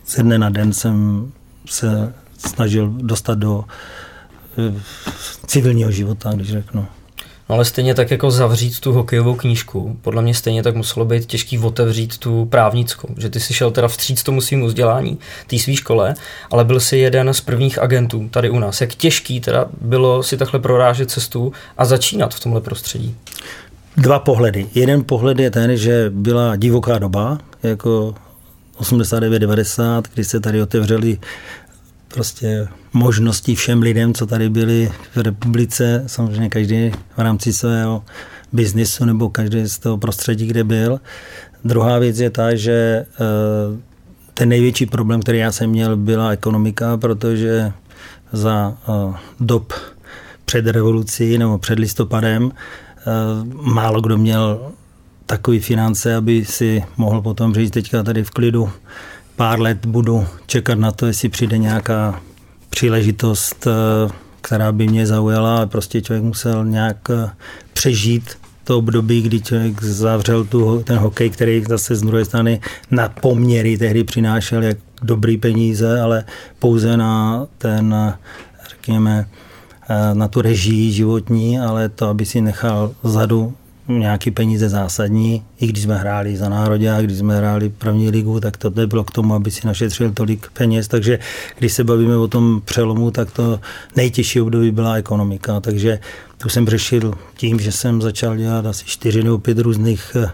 ze 0.07 0.23
dne 0.23 0.37
na 0.37 0.49
den 0.49 0.73
jsem 0.73 1.27
se 1.69 2.13
snažil 2.37 2.89
dostat 2.97 3.37
do 3.37 3.63
eh, 4.57 4.81
civilního 5.45 5.91
života, 5.91 6.31
když 6.35 6.51
řeknu. 6.51 6.87
No 7.49 7.55
ale 7.55 7.65
stejně 7.65 7.95
tak 7.95 8.11
jako 8.11 8.31
zavřít 8.31 8.79
tu 8.79 8.93
hokejovou 8.93 9.35
knížku, 9.35 9.97
podle 10.01 10.21
mě 10.21 10.33
stejně 10.33 10.63
tak 10.63 10.75
muselo 10.75 11.05
být 11.05 11.25
těžký 11.25 11.59
otevřít 11.59 12.17
tu 12.17 12.45
právnickou, 12.45 13.07
že 13.17 13.29
ty 13.29 13.39
si 13.39 13.53
šel 13.53 13.71
teda 13.71 13.87
vstříc 13.87 14.23
tomu 14.23 14.41
svým 14.41 14.65
vzdělání, 14.65 15.17
té 15.47 15.59
své 15.59 15.75
škole, 15.75 16.15
ale 16.51 16.65
byl 16.65 16.79
si 16.79 16.97
jeden 16.97 17.33
z 17.33 17.41
prvních 17.41 17.79
agentů 17.79 18.29
tady 18.31 18.49
u 18.49 18.59
nás. 18.59 18.81
Jak 18.81 18.95
těžký 18.95 19.41
teda 19.41 19.65
bylo 19.81 20.23
si 20.23 20.37
takhle 20.37 20.59
prorážet 20.59 21.11
cestu 21.11 21.53
a 21.77 21.85
začínat 21.85 22.35
v 22.35 22.39
tomhle 22.39 22.61
prostředí? 22.61 23.15
Dva 23.97 24.19
pohledy. 24.19 24.67
Jeden 24.75 25.03
pohled 25.03 25.39
je 25.39 25.51
ten, 25.51 25.77
že 25.77 26.05
byla 26.09 26.55
divoká 26.55 26.99
doba, 26.99 27.37
jako 27.63 28.15
89-90, 28.79 30.03
kdy 30.13 30.23
se 30.23 30.39
tady 30.39 30.61
otevřeli 30.61 31.17
prostě 32.07 32.67
možností 32.97 33.55
všem 33.55 33.81
lidem, 33.81 34.13
co 34.13 34.25
tady 34.25 34.49
byli 34.49 34.91
v 35.15 35.17
republice, 35.17 36.03
samozřejmě 36.07 36.49
každý 36.49 36.91
v 37.17 37.17
rámci 37.17 37.53
svého 37.53 38.03
biznisu 38.53 39.05
nebo 39.05 39.29
každý 39.29 39.65
z 39.65 39.79
toho 39.79 39.97
prostředí, 39.97 40.47
kde 40.47 40.63
byl. 40.63 40.99
Druhá 41.63 41.99
věc 41.99 42.19
je 42.19 42.29
ta, 42.29 42.55
že 42.55 43.05
eh, 43.05 43.05
ten 44.33 44.49
největší 44.49 44.85
problém, 44.85 45.21
který 45.21 45.37
já 45.37 45.51
jsem 45.51 45.69
měl, 45.69 45.97
byla 45.97 46.29
ekonomika, 46.29 46.97
protože 46.97 47.71
za 48.31 48.73
eh, 48.73 49.17
dob 49.39 49.73
před 50.45 50.67
revolucí 50.67 51.37
nebo 51.37 51.57
před 51.57 51.79
listopadem 51.79 52.51
eh, 52.51 53.03
málo 53.61 54.01
kdo 54.01 54.17
měl 54.17 54.71
takový 55.25 55.59
finance, 55.59 56.15
aby 56.15 56.45
si 56.45 56.83
mohl 56.97 57.21
potom 57.21 57.53
říct 57.53 57.71
teďka 57.71 58.03
tady 58.03 58.23
v 58.23 58.29
klidu 58.29 58.69
pár 59.35 59.59
let 59.59 59.85
budu 59.85 60.25
čekat 60.45 60.79
na 60.79 60.91
to, 60.91 61.05
jestli 61.05 61.29
přijde 61.29 61.57
nějaká 61.57 62.21
příležitost, 62.77 63.67
eh, 63.67 64.13
která 64.41 64.71
by 64.71 64.87
mě 64.87 65.07
zaujala, 65.07 65.57
ale 65.57 65.67
prostě 65.67 66.01
člověk 66.01 66.23
musel 66.23 66.65
nějak 66.65 66.97
eh, 67.09 67.29
přežít 67.73 68.37
to 68.63 68.77
období, 68.77 69.21
kdy 69.21 69.41
člověk 69.41 69.83
zavřel 69.83 70.43
tu, 70.43 70.83
ten 70.83 70.97
hokej, 70.97 71.29
který 71.29 71.63
zase 71.69 71.95
z 71.95 72.01
druhé 72.01 72.25
strany 72.25 72.61
na 72.91 73.09
poměry 73.09 73.77
tehdy 73.77 74.03
přinášel 74.03 74.63
jak 74.63 74.77
dobrý 75.01 75.37
peníze, 75.37 76.01
ale 76.01 76.23
pouze 76.59 76.97
na 76.97 77.45
ten, 77.57 78.13
řekněme, 78.69 79.25
eh, 79.89 80.13
na 80.13 80.27
tu 80.27 80.41
režii 80.41 80.91
životní, 80.91 81.59
ale 81.59 81.89
to, 81.89 82.07
aby 82.07 82.25
si 82.25 82.41
nechal 82.41 82.93
zadu 83.03 83.53
nějaký 83.87 84.31
peníze 84.31 84.69
zásadní, 84.69 85.43
i 85.59 85.67
když 85.67 85.83
jsme 85.83 85.97
hráli 85.97 86.37
za 86.37 86.49
národě, 86.49 86.91
a 86.91 87.01
když 87.01 87.17
jsme 87.17 87.37
hráli 87.37 87.69
první 87.69 88.09
ligu, 88.09 88.39
tak 88.39 88.57
to 88.57 88.69
nebylo 88.69 89.03
k 89.03 89.11
tomu, 89.11 89.33
aby 89.33 89.51
si 89.51 89.67
našetřil 89.67 90.11
tolik 90.11 90.47
peněz, 90.53 90.87
takže 90.87 91.19
když 91.59 91.73
se 91.73 91.83
bavíme 91.83 92.17
o 92.17 92.27
tom 92.27 92.61
přelomu, 92.65 93.11
tak 93.11 93.31
to 93.31 93.59
nejtěžší 93.95 94.41
období 94.41 94.71
byla 94.71 94.95
ekonomika, 94.95 95.59
takže 95.59 95.99
tu 96.37 96.49
jsem 96.49 96.67
řešil 96.67 97.13
tím, 97.37 97.59
že 97.59 97.71
jsem 97.71 98.01
začal 98.01 98.37
dělat 98.37 98.65
asi 98.65 98.85
čtyři 98.85 99.23
nebo 99.23 99.37
pět 99.37 99.59
různých 99.59 100.15
eh, 100.15 100.29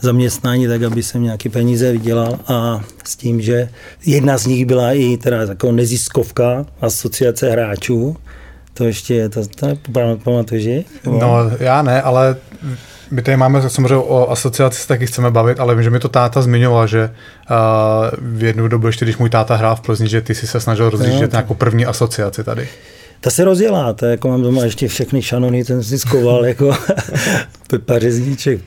zaměstnání, 0.00 0.66
tak 0.66 0.82
aby 0.82 1.02
jsem 1.02 1.22
nějaké 1.22 1.48
peníze 1.48 1.92
vydělal. 1.92 2.38
A 2.46 2.84
s 3.04 3.16
tím, 3.16 3.40
že 3.40 3.68
jedna 4.06 4.38
z 4.38 4.46
nich 4.46 4.66
byla 4.66 4.92
i 4.92 5.16
teda 5.16 5.46
taková 5.46 5.72
neziskovka 5.72 6.66
asociace 6.80 7.50
hráčů, 7.50 8.16
to 8.74 8.84
ještě, 8.84 9.28
to, 9.28 9.46
to 9.46 9.78
pamatuješ? 10.22 10.86
No, 11.06 11.50
já 11.60 11.82
ne, 11.82 12.02
ale 12.02 12.36
my 13.10 13.22
tady 13.22 13.36
máme 13.36 13.70
samozřejmě 13.70 13.96
o 13.96 14.30
asociaci 14.30 14.80
se 14.80 14.88
taky 14.88 15.06
chceme 15.06 15.30
bavit, 15.30 15.60
ale 15.60 15.74
vím, 15.74 15.84
že 15.84 15.90
mi 15.90 15.98
to 15.98 16.08
táta 16.08 16.42
zmiňoval, 16.42 16.86
že 16.86 17.10
uh, 17.50 17.56
v 18.36 18.42
jednu 18.42 18.68
dobu 18.68 18.86
ještě, 18.86 19.04
když 19.04 19.16
můj 19.16 19.30
táta 19.30 19.56
hrál 19.56 19.76
v 19.76 19.80
Plzni, 19.80 20.08
že 20.08 20.20
ty 20.20 20.34
si 20.34 20.46
se 20.46 20.60
snažil 20.60 20.90
rozjíždět 20.90 21.32
no, 21.32 21.36
nějakou 21.36 21.54
první 21.54 21.86
asociaci 21.86 22.44
tady. 22.44 22.68
Ta 23.20 23.30
se 23.30 23.44
rozdělá, 23.44 23.92
to 23.92 24.06
jako 24.06 24.28
mám 24.28 24.42
doma 24.42 24.64
ještě 24.64 24.88
všechny 24.88 25.22
šanony, 25.22 25.64
ten 25.64 25.82
si 25.82 25.98
skoval 25.98 26.46
jako 26.46 26.76
Pepa 27.68 27.98
Řezníček, 27.98 28.60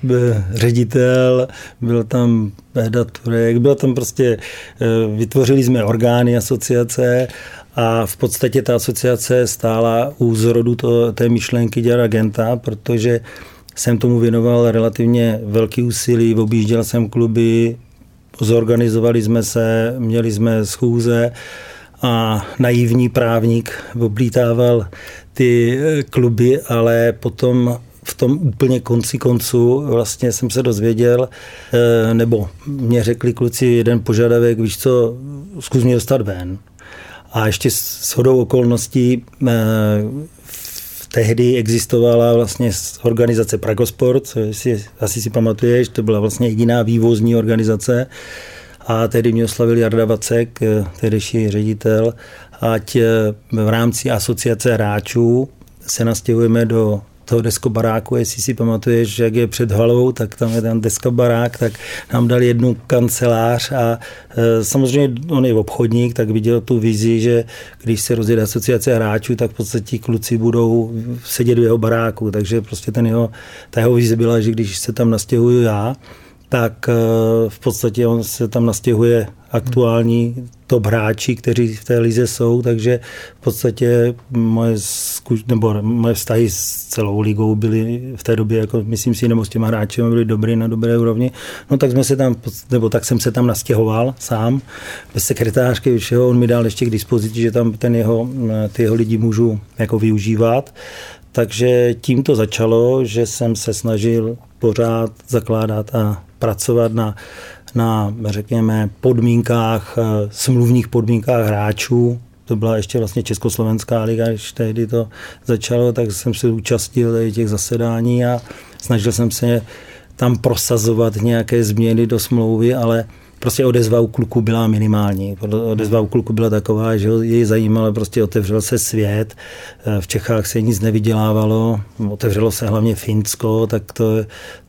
ředitel, 0.54 1.48
byl 1.82 2.04
tam 2.04 2.52
Péda 2.74 3.04
Turek, 3.04 3.58
byl 3.58 3.76
tam 3.76 3.96
prostě, 3.96 4.38
eh, 4.82 5.18
vytvořili 5.18 5.64
jsme 5.64 5.84
orgány 5.84 6.38
asociace 6.38 7.28
a 7.76 8.06
v 8.06 8.18
podstatě 8.18 8.62
ta 8.62 8.76
asociace 8.76 9.48
stála 9.48 10.14
u 10.18 10.36
zrodu 10.36 10.76
to, 10.76 11.14
té 11.14 11.30
myšlenky 11.30 11.82
dělat 11.82 12.04
agenta, 12.04 12.56
protože 12.56 13.20
jsem 13.80 13.98
tomu 13.98 14.20
věnoval 14.20 14.72
relativně 14.72 15.40
velký 15.44 15.84
úsilí, 15.84 16.36
objížděl 16.36 16.84
jsem 16.84 17.10
kluby, 17.10 17.78
zorganizovali 18.42 19.22
jsme 19.22 19.44
se, 19.44 19.96
měli 19.98 20.32
jsme 20.32 20.66
schůze 20.66 21.32
a 22.02 22.46
naivní 22.60 23.10
právník 23.10 23.84
oblítával 24.00 24.86
ty 25.34 25.80
eh, 25.80 26.04
kluby, 26.04 26.62
ale 26.62 27.14
potom 27.20 27.80
v 28.04 28.14
tom 28.14 28.32
úplně 28.32 28.80
konci 28.80 29.18
konců 29.18 29.82
vlastně 29.82 30.32
jsem 30.32 30.50
se 30.50 30.64
dozvěděl, 30.64 31.30
eh, 31.74 32.14
nebo 32.14 32.50
mě 32.68 33.04
řekli 33.04 33.34
kluci 33.34 33.66
jeden 33.66 34.00
požadavek, 34.00 34.60
víš 34.60 34.78
co, 34.78 35.18
zkus 35.60 35.84
mě 35.84 35.96
dostat 35.96 36.22
ven. 36.22 36.58
A 37.32 37.48
ještě 37.48 37.72
s 37.72 38.16
hodou 38.16 38.42
okolností 38.42 39.26
eh, 39.48 39.52
tehdy 41.14 41.58
existovala 41.58 42.34
vlastně 42.34 42.72
organizace 43.02 43.58
Pragosport, 43.58 44.24
si, 44.52 44.86
asi 45.00 45.22
si 45.22 45.30
pamatuješ, 45.30 45.90
to 45.90 46.04
byla 46.04 46.20
vlastně 46.20 46.48
jediná 46.48 46.82
vývozní 46.82 47.36
organizace. 47.36 48.08
A 48.88 49.08
tehdy 49.08 49.32
mě 49.32 49.46
oslavil 49.46 49.78
Jarda 49.78 50.06
Vacek, 50.06 50.62
eh, 50.62 50.86
tehdejší 51.00 51.50
ředitel, 51.50 52.14
ať 52.62 52.96
eh, 52.96 53.06
v 53.52 53.70
rámci 53.70 54.12
asociace 54.12 54.74
hráčů 54.74 55.50
se 55.88 56.06
nastěhujeme 56.06 56.66
do 56.66 57.02
toho 57.30 57.42
deskobaráku, 57.42 58.16
jestli 58.16 58.42
si 58.42 58.54
pamatuješ, 58.54 59.20
jak 59.20 59.36
je 59.36 59.48
před 59.48 59.72
halou, 59.72 60.12
tak 60.12 60.36
tam 60.36 60.52
je 60.52 60.62
ten 60.62 60.82
deskobarák, 60.82 61.58
tak 61.58 61.74
nám 62.14 62.28
dal 62.28 62.42
jednu 62.42 62.78
kancelář 62.88 63.72
a 63.72 64.00
e, 64.38 64.64
samozřejmě 64.64 65.22
on 65.30 65.46
je 65.46 65.54
obchodník, 65.54 66.14
tak 66.14 66.30
viděl 66.30 66.62
tu 66.62 66.80
vizi, 66.80 67.20
že 67.20 67.46
když 67.84 68.02
se 68.02 68.16
rozjede 68.16 68.42
asociace 68.42 68.96
hráčů, 68.96 69.36
tak 69.36 69.52
v 69.52 69.54
podstatě 69.54 69.98
kluci 69.98 70.38
budou 70.38 70.94
sedět 71.26 71.60
v 71.60 71.64
jeho 71.64 71.78
baráku, 71.78 72.32
takže 72.32 72.62
prostě 72.62 72.92
ten 72.92 73.06
jeho, 73.06 73.30
ta 73.70 73.80
jeho 73.80 73.94
vize 73.94 74.16
byla, 74.16 74.40
že 74.40 74.52
když 74.52 74.78
se 74.78 74.94
tam 74.94 75.10
nastěhuju 75.10 75.62
já, 75.62 75.96
tak 76.50 76.90
e, 76.90 76.94
v 77.50 77.60
podstatě 77.60 78.08
on 78.08 78.24
se 78.24 78.48
tam 78.48 78.66
nastěhuje 78.66 79.28
aktuální 79.52 80.50
top 80.68 80.86
hráči, 80.86 81.36
kteří 81.36 81.76
v 81.76 81.84
té 81.84 82.00
lize 82.00 82.28
jsou, 82.28 82.62
takže 82.62 83.00
v 83.40 83.44
podstatě 83.44 84.16
moje, 84.30 84.74
zkuš, 84.78 85.46
nebo 85.46 85.82
moje 85.82 86.14
vztahy 86.14 86.50
s 86.50 86.86
celou 86.86 87.20
ligou 87.20 87.56
byly 87.56 88.14
v 88.16 88.24
té 88.24 88.36
době, 88.36 88.60
jako 88.60 88.82
myslím 88.84 89.16
si, 89.16 89.28
nebo 89.28 89.46
s 89.46 89.50
těma 89.50 89.68
hráči 89.68 90.02
byly 90.02 90.26
dobrý 90.26 90.56
na 90.56 90.68
dobré 90.68 90.98
úrovni. 90.98 91.32
No 91.72 91.78
tak 91.78 91.92
jsme 91.92 92.04
se 92.04 92.16
tam, 92.16 92.36
nebo 92.72 92.90
tak 92.90 93.06
jsem 93.06 93.20
se 93.20 93.32
tam 93.32 93.48
nastěhoval 93.48 94.16
sám, 94.20 94.62
bez 95.14 95.24
sekretářky, 95.24 95.98
všeho, 95.98 96.30
on 96.30 96.40
mi 96.40 96.48
dal 96.48 96.66
ještě 96.66 96.86
k 96.86 96.90
dispozici, 96.90 97.42
že 97.42 97.52
tam 97.52 97.72
ten 97.74 97.96
jeho, 97.96 98.30
ty 98.72 98.84
jeho 98.84 98.96
lidi 98.96 99.18
můžu 99.18 99.60
jako 99.78 100.00
využívat. 100.00 100.74
Takže 101.32 101.96
tím 102.02 102.24
to 102.24 102.36
začalo, 102.36 103.06
že 103.06 103.26
jsem 103.26 103.56
se 103.56 103.74
snažil 103.74 104.38
pořád 104.60 105.12
zakládat 105.28 105.96
a 105.96 106.24
pracovat 106.40 106.94
na 106.94 107.16
na, 107.76 108.14
řekněme, 108.26 108.90
podmínkách, 109.02 109.98
eh, 109.98 110.30
smluvních 110.32 110.88
podmínkách 110.88 111.48
hráčů. 111.48 112.20
To 112.46 112.56
byla 112.56 112.78
ještě 112.78 113.00
vlastně 113.00 113.24
Československá 113.24 114.04
liga, 114.04 114.28
když 114.28 114.52
tehdy 114.52 114.88
to 114.88 115.08
začalo, 115.46 115.94
tak 115.94 116.12
jsem 116.12 116.34
se 116.34 116.48
účastnil 116.48 117.32
těch 117.32 117.50
zasedání 117.50 118.26
a 118.26 118.42
snažil 118.82 119.12
jsem 119.12 119.32
se 119.32 119.62
tam 120.16 120.38
prosazovat 120.38 121.16
nějaké 121.16 121.64
změny 121.64 122.08
do 122.08 122.20
smlouvy, 122.20 122.76
ale 122.76 123.06
prostě 123.40 123.66
odezva 123.66 124.00
u 124.00 124.08
kluku 124.08 124.42
byla 124.42 124.68
minimální. 124.68 125.38
Odezva 125.72 126.00
u 126.00 126.08
kluku 126.08 126.34
byla 126.34 126.50
taková, 126.50 126.98
že 126.98 127.10
jej 127.22 127.46
zajímalo, 127.46 127.94
prostě 127.94 128.24
otevřel 128.24 128.62
se 128.62 128.80
svět, 128.80 129.36
eh, 129.86 130.02
v 130.02 130.08
Čechách 130.08 130.48
se 130.48 130.62
nic 130.62 130.80
nevydělávalo, 130.80 131.82
otevřelo 132.10 132.52
se 132.52 132.68
hlavně 132.68 132.96
Finsko, 132.96 133.68
tak, 133.68 133.92
to, 133.94 134.16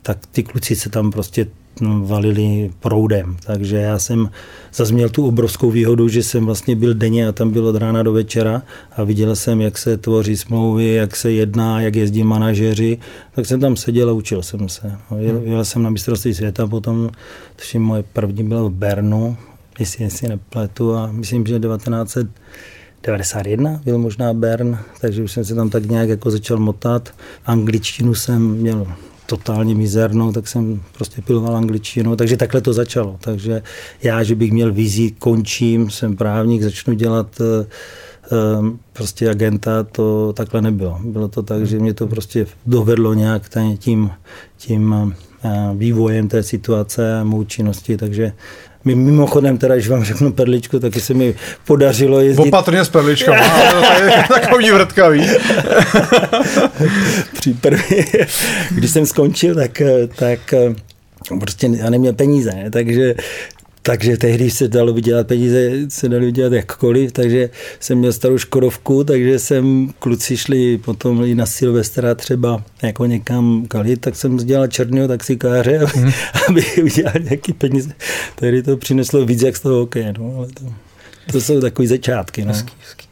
tak 0.03 0.19
ty 0.33 0.43
kluci 0.43 0.77
se 0.77 0.91
tam 0.91 1.11
prostě 1.11 1.47
valili 2.03 2.71
proudem. 2.81 3.37
Takže 3.47 3.77
já 3.77 3.99
jsem 3.99 4.31
zase 4.75 4.95
měl 4.95 5.09
tu 5.09 5.27
obrovskou 5.27 5.71
výhodu, 5.71 6.09
že 6.09 6.23
jsem 6.23 6.47
vlastně 6.47 6.77
byl 6.77 6.95
denně 6.95 7.29
a 7.29 7.33
tam 7.33 7.51
byl 7.51 7.67
od 7.67 7.77
rána 7.77 8.03
do 8.03 8.13
večera 8.13 8.63
a 8.97 9.05
viděl 9.05 9.37
jsem, 9.37 9.61
jak 9.61 9.79
se 9.79 9.97
tvoří 9.97 10.37
smlouvy, 10.37 10.95
jak 10.95 11.17
se 11.17 11.33
jedná, 11.33 11.81
jak 11.81 11.97
jezdí 11.97 12.25
manažeři, 12.25 12.99
tak 13.35 13.47
jsem 13.47 13.61
tam 13.61 13.77
seděl 13.77 14.11
a 14.11 14.13
učil 14.13 14.43
jsem 14.43 14.69
se. 14.69 14.93
No, 15.11 15.19
jel, 15.19 15.37
hmm. 15.37 15.47
jel 15.47 15.65
jsem 15.65 15.83
na 15.83 15.91
mistrovství 15.91 16.35
světa, 16.35 16.67
potom 16.67 17.11
tuším 17.57 17.83
moje 17.83 18.05
první 18.13 18.45
bylo 18.45 18.69
v 18.69 18.73
Bernu, 18.73 19.37
jestli 19.79 20.11
si 20.11 20.29
nepletu 20.29 20.95
a 20.95 21.13
myslím, 21.13 21.47
že 21.47 21.59
1991 21.59 23.81
byl 23.85 23.99
možná 23.99 24.35
Bern, 24.35 24.79
takže 25.01 25.23
už 25.23 25.33
jsem 25.33 25.45
se 25.45 25.55
tam 25.55 25.71
tak 25.71 25.85
nějak 25.85 26.09
jako 26.09 26.31
začal 26.31 26.59
motat. 26.59 27.15
Angličtinu 27.47 28.15
jsem 28.15 28.49
měl 28.49 28.87
totálně 29.31 29.75
mizernou, 29.75 30.33
tak 30.33 30.49
jsem 30.49 30.83
prostě 30.99 31.23
piloval 31.23 31.57
angličtinu, 31.57 32.17
takže 32.17 32.37
takhle 32.37 32.61
to 32.61 32.73
začalo. 32.73 33.17
Takže 33.21 33.63
já, 34.03 34.23
že 34.23 34.35
bych 34.35 34.53
měl 34.53 34.73
vizi, 34.73 35.11
končím, 35.11 35.91
jsem 35.91 36.17
právník, 36.17 36.63
začnu 36.63 36.95
dělat 36.95 37.41
eh, 37.41 37.67
eh, 38.25 38.37
prostě 38.93 39.31
agenta, 39.31 39.83
to 39.83 40.33
takhle 40.33 40.63
nebylo. 40.63 40.99
Bylo 41.05 41.29
to 41.29 41.43
tak, 41.43 41.67
že 41.67 41.79
mě 41.79 41.95
to 41.95 42.07
prostě 42.07 42.47
dovedlo 42.67 43.15
nějak 43.15 43.43
tím, 43.79 44.11
tím 44.57 45.15
eh, 45.45 45.49
vývojem 45.75 46.29
té 46.29 46.43
situace 46.43 47.21
a 47.21 47.25
mou 47.25 47.45
činnosti, 47.45 47.97
takže 47.97 48.33
Mimochodem, 48.85 49.59
teda, 49.59 49.75
když 49.75 49.89
vám 49.89 50.05
řeknu 50.05 50.33
perličku, 50.33 50.79
taky 50.81 51.01
se 51.01 51.15
mi 51.15 51.35
podařilo 51.65 52.21
jezdit. 52.21 52.49
Opatrně 52.49 52.85
s 52.85 52.89
perličkama, 52.89 53.49
to 53.71 54.05
je 54.05 54.25
takový 54.29 54.71
vrtkavý. 54.71 55.27
Při 57.33 57.55
první, 57.55 58.05
když 58.71 58.91
jsem 58.91 59.07
skončil, 59.07 59.55
tak, 59.55 59.83
tak 60.17 60.55
prostě 61.41 61.69
já 61.77 61.91
neměl 61.91 62.13
peníze, 62.13 62.53
takže 62.73 63.15
takže 63.83 64.17
tehdy 64.17 64.51
se 64.51 64.69
dalo 64.69 64.93
vydělat 64.93 65.27
peníze, 65.27 65.71
se 65.89 66.09
dalo 66.09 66.25
vydělat 66.25 66.53
jakkoliv, 66.53 67.13
takže 67.13 67.51
jsem 67.81 67.99
měl 67.99 68.13
starou 68.13 68.39
Škodovku, 68.39 69.05
takže 69.05 69.39
jsem, 69.39 69.93
kluci 69.99 70.37
šli 70.37 70.79
potom 70.79 71.25
i 71.25 71.35
na 71.35 71.47
Silvestra 71.47 72.15
třeba 72.15 72.65
jako 72.83 73.07
někam 73.07 73.67
kalit, 73.69 74.01
tak 74.01 74.17
jsem 74.17 74.37
dělal 74.37 74.67
černého 74.67 75.09
taxikáře, 75.09 75.81
mm. 75.97 76.11
aby 76.49 76.65
udělal 76.83 77.15
nějaký 77.21 77.53
peníze. 77.53 77.93
Tehdy 78.35 78.63
to 78.63 78.77
přineslo 78.77 79.27
víc 79.27 79.43
jak 79.43 79.57
z 79.57 79.61
toho 79.61 79.77
hokeje, 79.77 80.15
no, 80.19 80.35
ale 80.37 80.47
to, 80.47 80.65
to 81.33 81.41
jsou 81.41 81.61
takový 81.61 81.89
začátky. 81.89 82.45
No. 82.45 82.53
Hezký, 82.53 82.73
hezký. 82.81 83.07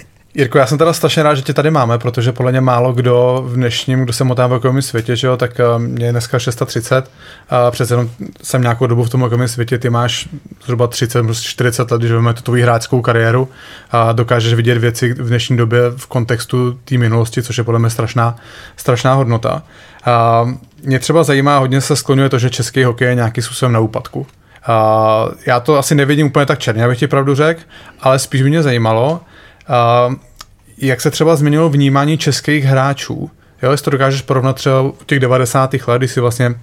Jirko, 0.36 0.58
já 0.58 0.66
jsem 0.66 0.78
teda 0.78 0.92
strašně 0.92 1.22
rád, 1.22 1.34
že 1.34 1.42
tě 1.42 1.54
tady 1.54 1.70
máme, 1.70 1.98
protože 1.98 2.32
podle 2.32 2.52
mě 2.52 2.60
málo 2.60 2.92
kdo 2.92 3.44
v 3.46 3.54
dnešním, 3.54 4.04
kdo 4.04 4.12
se 4.12 4.24
motá 4.24 4.46
v 4.46 4.50
hokejovém 4.50 4.82
světě, 4.82 5.16
že 5.16 5.26
jo, 5.26 5.36
tak 5.36 5.60
eh, 5.60 5.78
mě 5.78 6.06
je 6.06 6.12
dneska 6.12 6.38
630 6.38 7.10
a 7.50 7.70
přece 7.70 7.94
jenom 7.94 8.10
jsem 8.42 8.62
nějakou 8.62 8.86
dobu 8.86 9.04
v 9.04 9.10
tom 9.10 9.20
hokejovém 9.20 9.48
světě, 9.48 9.78
ty 9.78 9.90
máš 9.90 10.28
zhruba 10.64 10.86
30, 10.86 11.24
40 11.40 11.90
let, 11.90 11.98
když 11.98 12.10
vezmeme 12.10 12.34
tu 12.34 12.42
tvoji 12.42 12.62
hráčskou 12.62 13.02
kariéru 13.02 13.48
a 13.90 14.12
dokážeš 14.12 14.54
vidět 14.54 14.78
věci 14.78 15.12
v 15.12 15.28
dnešní 15.28 15.56
době 15.56 15.80
v 15.96 16.06
kontextu 16.06 16.78
té 16.84 16.98
minulosti, 16.98 17.42
což 17.42 17.58
je 17.58 17.64
podle 17.64 17.80
mě 17.80 17.90
strašná, 17.90 18.36
strašná 18.76 19.14
hodnota. 19.14 19.62
A 20.04 20.44
mě 20.82 20.98
třeba 20.98 21.22
zajímá, 21.22 21.58
hodně 21.58 21.80
se 21.80 21.96
skloňuje 21.96 22.28
to, 22.28 22.38
že 22.38 22.50
český 22.50 22.84
hokej 22.84 23.08
je 23.08 23.14
nějaký 23.14 23.42
způsobem 23.42 23.72
na 23.72 23.80
úpadku. 23.80 24.26
A 24.66 25.26
já 25.46 25.60
to 25.60 25.78
asi 25.78 25.94
nevidím 25.94 26.26
úplně 26.26 26.46
tak 26.46 26.58
černě, 26.58 26.84
abych 26.84 26.98
ti 26.98 27.06
pravdu 27.06 27.34
řekl, 27.34 27.60
ale 28.00 28.18
spíš 28.18 28.42
by 28.42 28.48
mě 28.48 28.62
zajímalo, 28.62 29.20
jak 30.78 31.00
se 31.00 31.10
třeba 31.10 31.36
změnilo 31.36 31.68
vnímání 31.68 32.18
českých 32.18 32.64
hráčů 32.64 33.30
Jo, 33.64 33.70
jestli 33.70 33.84
to 33.84 33.90
dokážeš 33.90 34.22
porovnat 34.22 34.56
třeba 34.56 34.80
u 34.80 34.96
těch 35.06 35.20
90. 35.20 35.74
let, 35.86 35.98
kdy 35.98 36.08
si 36.08 36.20
vlastně 36.20 36.54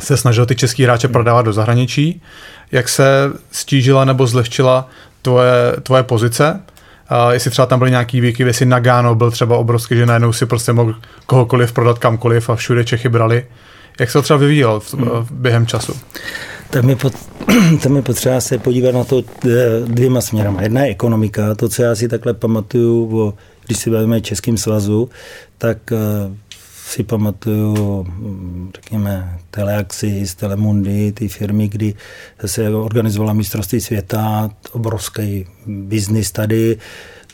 se 0.00 0.16
snažil 0.16 0.46
ty 0.46 0.56
český 0.56 0.84
hráče 0.84 1.08
prodávat 1.08 1.42
do 1.42 1.52
zahraničí, 1.52 2.22
jak 2.72 2.88
se 2.88 3.32
stížila 3.50 4.04
nebo 4.04 4.26
zlehčila 4.26 4.88
tvoje, 5.22 5.52
tvoje 5.82 6.02
pozice, 6.02 6.60
a 7.08 7.32
jestli 7.32 7.50
třeba 7.50 7.66
tam 7.66 7.78
byly 7.78 7.90
nějaký 7.90 8.20
výky, 8.20 8.42
jestli 8.42 8.66
Nagano 8.66 9.14
byl 9.14 9.30
třeba 9.30 9.56
obrovský, 9.56 9.96
že 9.96 10.06
najednou 10.06 10.32
si 10.32 10.46
prostě 10.46 10.72
mohl 10.72 10.94
kohokoliv 11.26 11.72
prodat 11.72 11.98
kamkoliv 11.98 12.50
a 12.50 12.56
všude 12.56 12.84
Čechy 12.84 13.08
brali. 13.08 13.46
Jak 14.00 14.10
se 14.10 14.18
to 14.18 14.22
třeba 14.22 14.38
vyvíjelo 14.38 14.80
v, 14.80 14.94
v, 14.94 15.26
během 15.30 15.66
času? 15.66 15.96
Tam 16.74 16.90
je, 16.90 16.96
pot, 16.96 17.12
tam 17.82 17.96
je 17.96 18.02
potřeba 18.02 18.40
se 18.40 18.58
podívat 18.58 18.94
na 18.94 19.04
to 19.04 19.22
eh, 19.46 19.50
dvěma 19.86 20.20
směrama. 20.20 20.62
Jedna 20.62 20.80
je 20.80 20.90
ekonomika, 20.90 21.54
to, 21.54 21.68
co 21.68 21.82
já 21.82 21.94
si 21.94 22.08
takhle 22.08 22.34
pamatuju, 22.34 23.20
o, 23.20 23.34
když 23.66 23.78
si 23.78 23.90
bavíme 23.90 24.20
Českým 24.20 24.56
svazu, 24.56 25.10
tak 25.58 25.92
eh, 25.92 25.96
si 26.86 27.02
pamatuju, 27.02 28.04
hm, 28.08 28.70
řekněme, 28.74 29.38
Teleaxis, 29.50 30.34
Telemundi, 30.34 31.12
ty 31.12 31.28
firmy, 31.28 31.68
kdy 31.68 31.94
se 32.46 32.70
organizovala 32.70 33.32
mistrovství 33.32 33.80
světa, 33.80 34.50
obrovský 34.72 35.46
biznis 35.66 36.32
tady. 36.32 36.78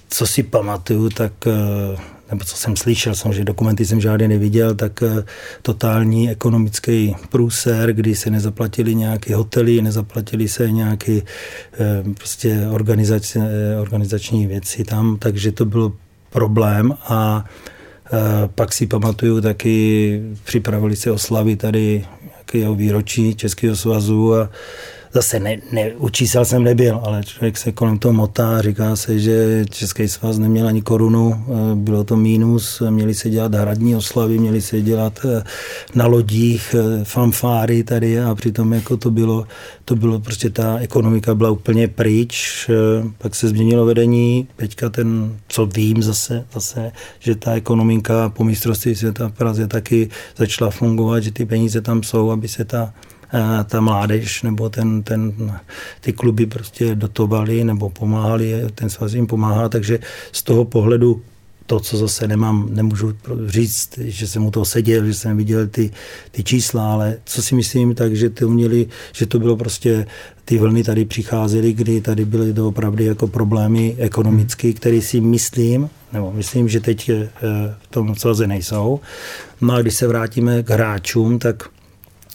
Co 0.08 0.26
si 0.26 0.42
pamatuju, 0.42 1.08
tak 1.08 1.32
eh, 1.46 1.96
nebo 2.30 2.44
co 2.44 2.56
jsem 2.56 2.76
slyšel, 2.76 3.14
samozřejmě 3.14 3.44
dokumenty 3.44 3.86
jsem 3.86 4.00
žádný 4.00 4.28
neviděl, 4.28 4.74
tak 4.74 5.02
eh, 5.02 5.24
totální 5.62 6.30
ekonomický 6.30 7.16
průser, 7.28 7.92
kdy 7.92 8.14
se 8.14 8.30
nezaplatili 8.30 8.94
nějaké 8.94 9.34
hotely, 9.36 9.82
nezaplatili 9.82 10.48
se 10.48 10.70
nějaké 10.70 11.20
eh, 11.22 12.04
prostě 12.14 12.66
organizač, 12.70 13.36
organizační 13.80 14.46
věci 14.46 14.84
tam, 14.84 15.16
takže 15.16 15.52
to 15.52 15.64
byl 15.64 15.92
problém 16.30 16.94
a 17.08 17.44
pak 18.54 18.72
si 18.72 18.86
pamatuju 18.86 19.40
taky, 19.40 20.22
připravili 20.44 20.96
se 20.96 21.10
oslavy 21.10 21.56
tady 21.56 22.04
nějakého 22.52 22.74
výročí 22.74 23.34
Českého 23.34 23.76
svazu 23.76 24.34
a 24.34 24.50
zase 25.12 25.40
ne, 25.40 25.58
ne, 25.72 25.92
u 25.92 26.08
čísel 26.08 26.44
jsem 26.44 26.64
nebyl, 26.64 27.00
ale 27.04 27.24
člověk 27.24 27.58
se 27.58 27.72
kolem 27.72 27.98
toho 27.98 28.12
motá, 28.12 28.62
říká 28.62 28.96
se, 28.96 29.18
že 29.18 29.64
Český 29.70 30.08
svaz 30.08 30.38
neměl 30.38 30.66
ani 30.66 30.82
korunu, 30.82 31.34
eh, 31.34 31.74
bylo 31.74 32.04
to 32.04 32.16
mínus, 32.16 32.82
měli 32.90 33.14
se 33.14 33.30
dělat 33.30 33.54
hradní 33.54 33.96
oslavy, 33.96 34.38
měli 34.38 34.60
se 34.60 34.80
dělat 34.80 35.20
eh, 35.24 35.42
na 35.94 36.06
lodích 36.06 36.74
eh, 36.78 37.04
fanfáry 37.04 37.82
tady 37.82 38.20
a 38.20 38.34
přitom 38.34 38.72
jako 38.72 38.96
to 38.96 39.10
bylo, 39.10 39.46
to 39.84 39.96
bylo 39.96 40.20
prostě 40.20 40.50
ta 40.50 40.78
ekonomika 40.78 41.34
byla 41.34 41.50
úplně 41.50 41.88
pryč, 41.88 42.70
pak 43.18 43.34
se 43.34 43.48
změnilo 43.48 43.86
vedení, 43.86 44.48
teďka 44.56 44.88
ten, 44.88 45.38
co 45.48 45.66
vím 45.66 46.02
zase, 46.02 46.44
zase 46.54 46.92
že 47.18 47.34
ta 47.34 47.52
ekonomika 47.52 48.28
po 48.28 48.44
mistrovství 48.44 48.94
světa 48.94 49.28
v 49.28 49.32
Praze 49.32 49.66
taky 49.66 50.08
začala 50.36 50.70
fungovat, 50.70 51.20
že 51.20 51.32
ty 51.32 51.46
peníze 51.46 51.80
tam 51.80 52.02
jsou, 52.02 52.30
aby 52.30 52.48
se 52.48 52.64
ta 52.64 52.92
ta 53.64 53.80
mládež 53.80 54.42
nebo 54.42 54.70
ten, 54.70 55.02
ten, 55.02 55.32
ty 56.00 56.12
kluby 56.12 56.46
prostě 56.46 56.94
dotovali 56.94 57.64
nebo 57.64 57.90
pomáhali, 57.90 58.54
ten 58.74 58.90
svaz 58.90 59.12
jim 59.12 59.26
pomáhá, 59.26 59.68
takže 59.68 59.98
z 60.32 60.42
toho 60.42 60.64
pohledu 60.64 61.22
to, 61.70 61.80
co 61.80 61.96
zase 61.96 62.28
nemám, 62.28 62.68
nemůžu 62.70 63.14
říct, 63.46 63.98
že 63.98 64.26
jsem 64.26 64.42
mu 64.42 64.50
to 64.50 64.64
seděl, 64.64 65.06
že 65.06 65.14
jsem 65.14 65.36
viděl 65.36 65.66
ty, 65.66 65.90
ty 66.30 66.44
čísla, 66.44 66.92
ale 66.92 67.16
co 67.24 67.42
si 67.42 67.54
myslím, 67.54 67.94
tak, 67.94 68.16
že 68.16 68.30
to 68.30 68.48
měli, 68.48 68.86
že 69.12 69.26
to 69.26 69.38
bylo 69.38 69.56
prostě, 69.56 70.06
ty 70.44 70.58
vlny 70.58 70.84
tady 70.84 71.04
přicházely, 71.04 71.72
kdy 71.72 72.00
tady 72.00 72.24
byly 72.24 72.52
opravdu 72.52 73.04
jako 73.04 73.26
problémy 73.26 73.96
ekonomické, 73.98 74.72
které 74.72 75.00
si 75.00 75.20
myslím, 75.20 75.88
nebo 76.12 76.32
myslím, 76.32 76.68
že 76.68 76.80
teď 76.80 77.08
eh, 77.08 77.28
v 77.82 77.86
tom 77.90 78.14
svaze 78.14 78.46
nejsou. 78.46 79.00
No 79.60 79.74
a 79.74 79.82
když 79.82 79.94
se 79.94 80.06
vrátíme 80.06 80.62
k 80.62 80.70
hráčům, 80.70 81.38
tak 81.38 81.68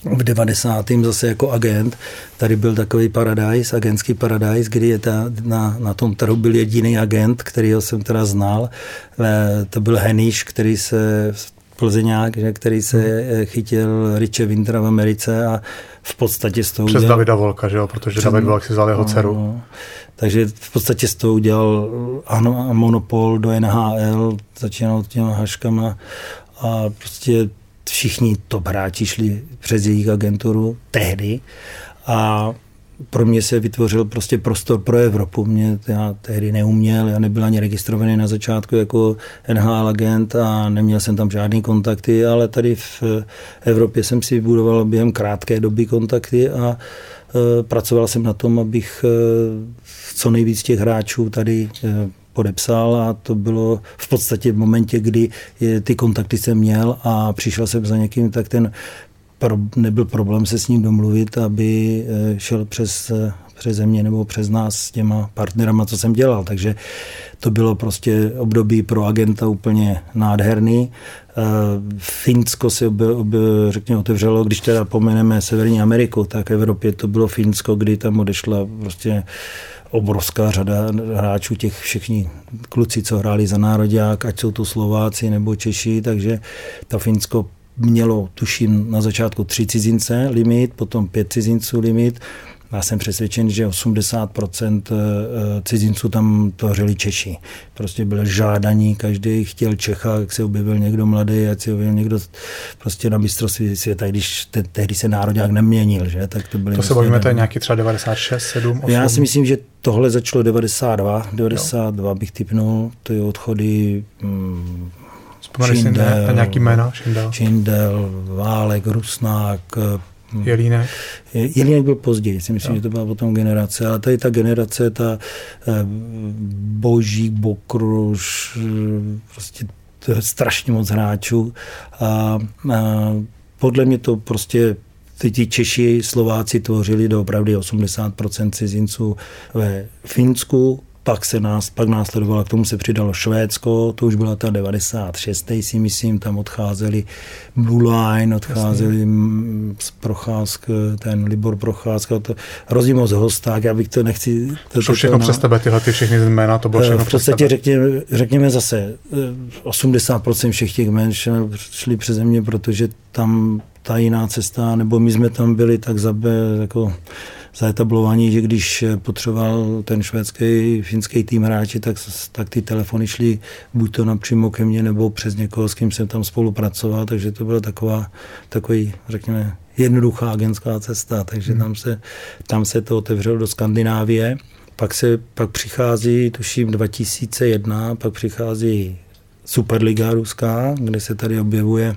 v 0.04 0.24
90. 0.24 0.92
zase 1.04 1.28
jako 1.28 1.52
agent. 1.52 1.98
Tady 2.38 2.56
byl 2.56 2.76
takový 2.76 3.10
paradise, 3.10 3.76
agentský 3.76 4.14
paradise, 4.14 4.70
kdy 4.70 4.88
je 4.88 5.00
ta, 5.00 5.26
na, 5.44 5.78
na 5.80 5.94
tom 5.94 6.16
trhu 6.16 6.36
byl 6.36 6.56
jediný 6.56 6.98
agent, 6.98 7.44
kterýho 7.44 7.82
jsem 7.82 8.02
teda 8.02 8.26
znal. 8.26 8.70
Eh, 9.20 9.66
to 9.70 9.82
byl 9.82 9.98
Heniš, 9.98 10.44
který 10.44 10.78
se 10.78 11.32
Plzeňák, 11.76 12.38
že, 12.38 12.54
který 12.54 12.82
se 12.82 12.98
hmm. 12.98 13.46
chytil 13.46 14.20
Riche 14.20 14.46
Wintera 14.46 14.82
v 14.82 14.86
Americe 14.86 15.48
a 15.48 15.62
v 16.04 16.16
podstatě 16.16 16.64
s 16.64 16.72
tou 16.72 16.86
Přes 16.86 16.96
udělal, 16.96 17.10
Davida 17.18 17.36
Volka, 17.36 17.68
že 17.68 17.78
jo? 17.78 17.88
protože 17.88 18.22
David 18.22 18.44
Volk 18.44 18.64
si 18.64 18.74
vzal 18.74 18.90
jeho 18.90 19.02
no, 19.02 19.08
dceru. 19.08 19.34
No, 19.34 19.62
takže 20.16 20.48
v 20.56 20.74
podstatě 20.74 21.08
s 21.08 21.16
tou 21.16 21.34
udělal 21.34 21.90
ano, 22.28 22.70
monopol 22.74 23.40
do 23.40 23.60
NHL, 23.60 24.38
začínal 24.60 25.04
těma 25.04 25.34
haškama 25.34 25.98
a 26.62 26.84
prostě 26.98 27.50
všichni 27.90 28.36
top 28.48 28.68
hráči 28.68 29.06
šli 29.06 29.44
přes 29.60 29.86
jejich 29.86 30.10
agenturu 30.10 30.78
tehdy 30.92 31.40
a 32.06 32.54
pro 33.10 33.26
mě 33.26 33.42
se 33.42 33.60
vytvořil 33.60 34.06
prostě 34.06 34.38
prostor 34.38 34.80
pro 34.82 34.98
Evropu. 34.98 35.46
Mě 35.46 35.80
já 35.88 36.16
tehdy 36.22 36.52
neuměl, 36.52 37.08
já 37.08 37.20
nebyl 37.20 37.46
ani 37.46 37.60
registrovaný 37.60 38.18
na 38.18 38.28
začátku 38.28 38.76
jako 38.76 39.18
NHL 39.54 39.88
agent 39.88 40.36
a 40.36 40.70
neměl 40.70 41.00
jsem 41.00 41.16
tam 41.16 41.32
žádný 41.32 41.62
kontakty, 41.62 42.26
ale 42.26 42.48
tady 42.48 42.76
v 42.76 43.04
Evropě 43.62 44.04
jsem 44.04 44.22
si 44.22 44.36
vybudoval 44.36 44.86
během 44.86 45.12
krátké 45.12 45.60
doby 45.60 45.86
kontakty 45.86 46.50
a 46.50 46.78
e, 46.78 47.64
pracoval 47.64 48.08
jsem 48.08 48.24
na 48.24 48.34
tom, 48.34 48.60
abych 48.60 49.06
e, 49.08 49.10
co 50.16 50.32
nejvíc 50.32 50.64
těch 50.64 50.80
hráčů 50.80 51.30
tady 51.30 51.70
e, 51.84 52.10
podepsal 52.36 52.96
a 52.96 53.14
to 53.14 53.36
bylo 53.36 53.80
v 53.98 54.10
podstatě 54.10 54.52
v 54.52 54.58
momentě, 54.58 55.00
kdy 55.00 55.30
ty 55.84 55.96
kontakty 55.96 56.38
jsem 56.38 56.58
měl 56.58 56.98
a 57.04 57.34
přišel 57.34 57.68
jsem 57.68 57.86
za 57.86 57.98
někým, 57.98 58.32
tak 58.32 58.50
ten 58.50 58.72
nebyl 59.76 60.06
problém 60.06 60.46
se 60.46 60.60
s 60.60 60.68
ním 60.68 60.82
domluvit, 60.82 61.38
aby 61.38 62.04
eh, 62.08 62.40
šel 62.40 62.66
přes, 62.66 63.12
eh, 63.12 63.34
přes 63.58 63.76
země 63.78 64.04
nebo 64.04 64.26
přes 64.26 64.50
nás 64.50 64.76
s 64.76 64.92
těma 64.92 65.30
partnerama, 65.34 65.86
co 65.86 65.98
jsem 65.98 66.14
dělal. 66.14 66.44
Takže 66.44 66.76
to 67.40 67.52
bylo 67.52 67.76
prostě 67.76 68.32
období 68.38 68.84
pro 68.84 69.06
agenta 69.06 69.48
úplně 69.48 70.02
nádherný. 70.16 70.92
Eh, 71.38 71.44
Finsko 71.98 72.70
se 72.70 72.88
oby, 72.88 73.06
oby, 73.06 73.38
řekněme 73.70 74.00
otevřelo, 74.00 74.44
když 74.44 74.60
teda 74.60 74.86
pomeneme 74.86 75.42
Severní 75.42 75.82
Ameriku, 75.82 76.24
tak 76.24 76.52
Evropě 76.52 76.92
to 76.92 77.08
bylo 77.08 77.28
Finsko, 77.28 77.76
kdy 77.76 77.98
tam 77.98 78.20
odešla 78.20 78.68
prostě 78.80 79.24
obrovská 79.96 80.52
řada 80.52 80.92
hráčů, 81.16 81.56
těch 81.56 81.80
všichni 81.82 82.30
kluci, 82.70 83.04
co 83.04 83.18
hráli 83.18 83.48
za 83.48 83.58
národák, 83.58 84.26
ať 84.26 84.40
jsou 84.40 84.52
to 84.52 84.66
Slováci 84.66 85.30
nebo 85.30 85.56
Češi, 85.56 86.02
takže 86.02 86.40
ta 86.88 86.98
Finsko 86.98 87.46
mělo, 87.78 88.30
tuším, 88.34 88.92
na 88.92 89.02
začátku 89.02 89.44
tři 89.44 89.68
cizince 89.68 90.28
limit, 90.32 90.74
potom 90.76 91.08
pět 91.08 91.34
cizinců 91.34 91.80
limit, 91.80 92.20
já 92.72 92.82
jsem 92.82 93.00
přesvědčen, 93.00 93.50
že 93.50 93.68
80% 93.68 94.82
eh, 94.92 95.62
cizinců 95.66 96.10
tam 96.10 96.52
tvořili 96.56 96.96
Češi. 96.96 97.38
Prostě 97.74 98.06
byl 98.06 98.26
žádaní, 98.26 98.96
každý 98.96 99.44
chtěl 99.44 99.76
Čecha, 99.76 100.20
jak 100.20 100.32
se 100.32 100.44
objevil 100.44 100.80
někdo 100.80 101.06
mladý, 101.06 101.44
jak 101.44 101.62
se 101.62 101.74
objevil 101.74 101.94
někdo 101.94 102.20
prostě 102.78 103.10
na 103.10 103.18
mistrovství 103.18 103.76
světa, 103.76 104.08
když 104.08 104.46
te, 104.46 104.64
tehdy 104.64 104.96
se 104.96 105.08
národák 105.08 105.52
neměnil, 105.52 106.10
že? 106.10 106.28
Tak 106.28 106.48
to, 106.48 106.58
byly 106.58 106.76
to 106.76 106.82
se 106.82 106.94
vlastně 106.94 106.96
bavíme, 106.96 107.20
to 107.20 107.28
je 107.28 107.34
nějaký 107.34 107.60
třeba 107.60 107.76
96, 107.76 108.44
7, 108.44 108.80
8? 108.84 108.92
Já 108.92 109.10
si 109.10 109.22
myslím, 109.22 109.46
že 109.46 109.58
tohle 109.82 110.10
začalo 110.10 110.44
92, 110.44 111.28
92 111.34 112.10
jo. 112.10 112.16
bych 112.16 112.32
typnul, 112.32 112.92
to 113.04 113.14
je 113.14 113.22
odchody 113.22 114.04
hmm, 114.22 114.92
Šindel, 115.74 116.28
na 116.28 116.32
nějaký 116.34 116.60
jména? 116.60 116.92
Šindel. 116.92 117.32
Šindel, 117.32 118.10
Válek, 118.36 118.88
Rusnák, 118.88 119.60
Jelínek? 120.44 120.90
Jelínek 121.34 121.84
byl 121.84 121.96
později, 121.96 122.42
si 122.42 122.54
myslím, 122.54 122.72
jo. 122.72 122.76
že 122.76 122.82
to 122.82 122.90
byla 122.90 123.06
potom 123.06 123.34
generace, 123.34 123.88
ale 123.88 124.00
tady 124.00 124.18
ta 124.18 124.30
generace, 124.30 124.90
ta 124.90 125.20
eh, 125.68 125.72
Božík, 126.60 127.34
Bokruš, 127.34 128.58
eh, 128.58 129.20
prostě 129.34 129.68
to 130.06 130.12
je 130.12 130.22
strašně 130.22 130.74
moc 130.74 130.90
hráčů 130.90 131.54
a, 132.00 132.06
a 132.06 132.40
podle 133.60 133.86
mě 133.86 133.98
to 133.98 134.16
prostě 134.16 134.76
ty, 135.18 135.32
ti 135.32 135.48
Češi, 135.48 136.02
Slováci 136.04 136.60
tvořili 136.60 137.08
do 137.08 137.22
opravdu 137.22 137.60
80% 137.60 138.52
cizinců 138.52 139.18
ve 139.54 139.86
Finsku, 140.06 140.84
pak, 141.06 141.26
se 141.26 141.40
nás, 141.40 141.70
pak 141.70 141.88
následovalo, 141.88 142.44
k 142.44 142.50
tomu 142.50 142.66
se 142.66 142.78
přidalo 142.78 143.14
Švédsko, 143.14 143.94
to 143.94 144.06
už 144.06 144.16
byla 144.16 144.36
ta 144.36 144.50
96. 144.50 145.52
si 145.62 145.80
myslím, 145.80 146.20
tam 146.20 146.38
odcházeli 146.38 147.04
Blue 147.56 147.96
Line, 147.98 148.36
odcházeli 148.36 149.08
z 149.80 149.92
Procházk, 149.92 150.66
ten 151.00 151.24
Libor 151.24 151.56
Procházka, 151.56 152.20
to 152.20 152.36
Rozimoz 152.70 153.12
Hosták, 153.12 153.64
já 153.64 153.74
bych 153.74 153.88
to 153.88 154.04
nechci... 154.04 154.48
To, 154.74 154.82
to 154.82 154.94
všechno 154.94 155.20
přes 155.20 155.38
tebe, 155.38 155.60
tyhle 155.60 155.80
ty 155.80 155.92
všechny 155.92 156.18
jména, 156.18 156.58
to 156.58 156.70
bylo 156.70 156.84
eh, 156.84 156.86
všechno 156.86 157.06
V 157.06 157.12
podstatě 157.12 157.48
řekněme, 157.48 158.02
řekněme 158.12 158.50
zase, 158.50 158.94
80% 159.64 160.48
eh, 160.48 160.52
všech 160.52 160.74
těch 160.74 160.88
jmén 160.88 161.12
šli 161.56 161.98
přeze 161.98 162.24
mě, 162.24 162.42
protože 162.42 162.90
tam 163.12 163.62
ta 163.82 163.98
jiná 163.98 164.28
cesta, 164.28 164.76
nebo 164.76 165.00
my 165.00 165.12
jsme 165.12 165.30
tam 165.30 165.56
byli 165.56 165.78
tak 165.78 166.00
zabe, 166.00 166.32
jako 166.62 166.94
zaetablovaní, 167.58 168.32
že 168.32 168.42
když 168.42 168.84
potřeboval 168.98 169.84
ten 169.84 170.04
švédský, 170.04 170.82
finský 170.82 171.24
tým 171.24 171.44
hráči, 171.44 171.80
tak, 171.80 171.98
tak 172.32 172.50
ty 172.50 172.62
telefony 172.62 173.08
šly 173.08 173.40
buď 173.74 173.96
to 173.96 174.06
napřímo 174.06 174.52
ke 174.52 174.66
mně, 174.66 174.84
nebo 174.84 175.10
přes 175.10 175.36
někoho, 175.36 175.70
s 175.70 175.74
kým 175.74 175.92
jsem 175.92 176.08
tam 176.08 176.24
spolupracoval, 176.24 177.06
takže 177.06 177.32
to 177.32 177.46
byla 177.46 177.60
taková, 177.60 178.12
takový, 178.50 178.94
řekněme, 179.10 179.58
jednoduchá 179.78 180.32
agentská 180.32 180.80
cesta, 180.80 181.24
takže 181.24 181.52
hmm. 181.52 181.62
tam, 181.62 181.76
se, 181.76 182.02
tam 182.48 182.66
se 182.66 182.82
to 182.82 182.98
otevřelo 182.98 183.38
do 183.38 183.48
Skandinávie. 183.48 184.38
Pak 184.76 184.94
se 184.94 185.18
pak 185.34 185.50
přichází, 185.50 186.32
tuším 186.32 186.72
2001, 186.72 187.96
pak 187.96 188.14
přichází 188.14 188.98
Superliga 189.46 190.12
ruská, 190.12 190.76
kde 190.80 191.00
se 191.00 191.16
tady 191.16 191.40
objevuje 191.40 191.96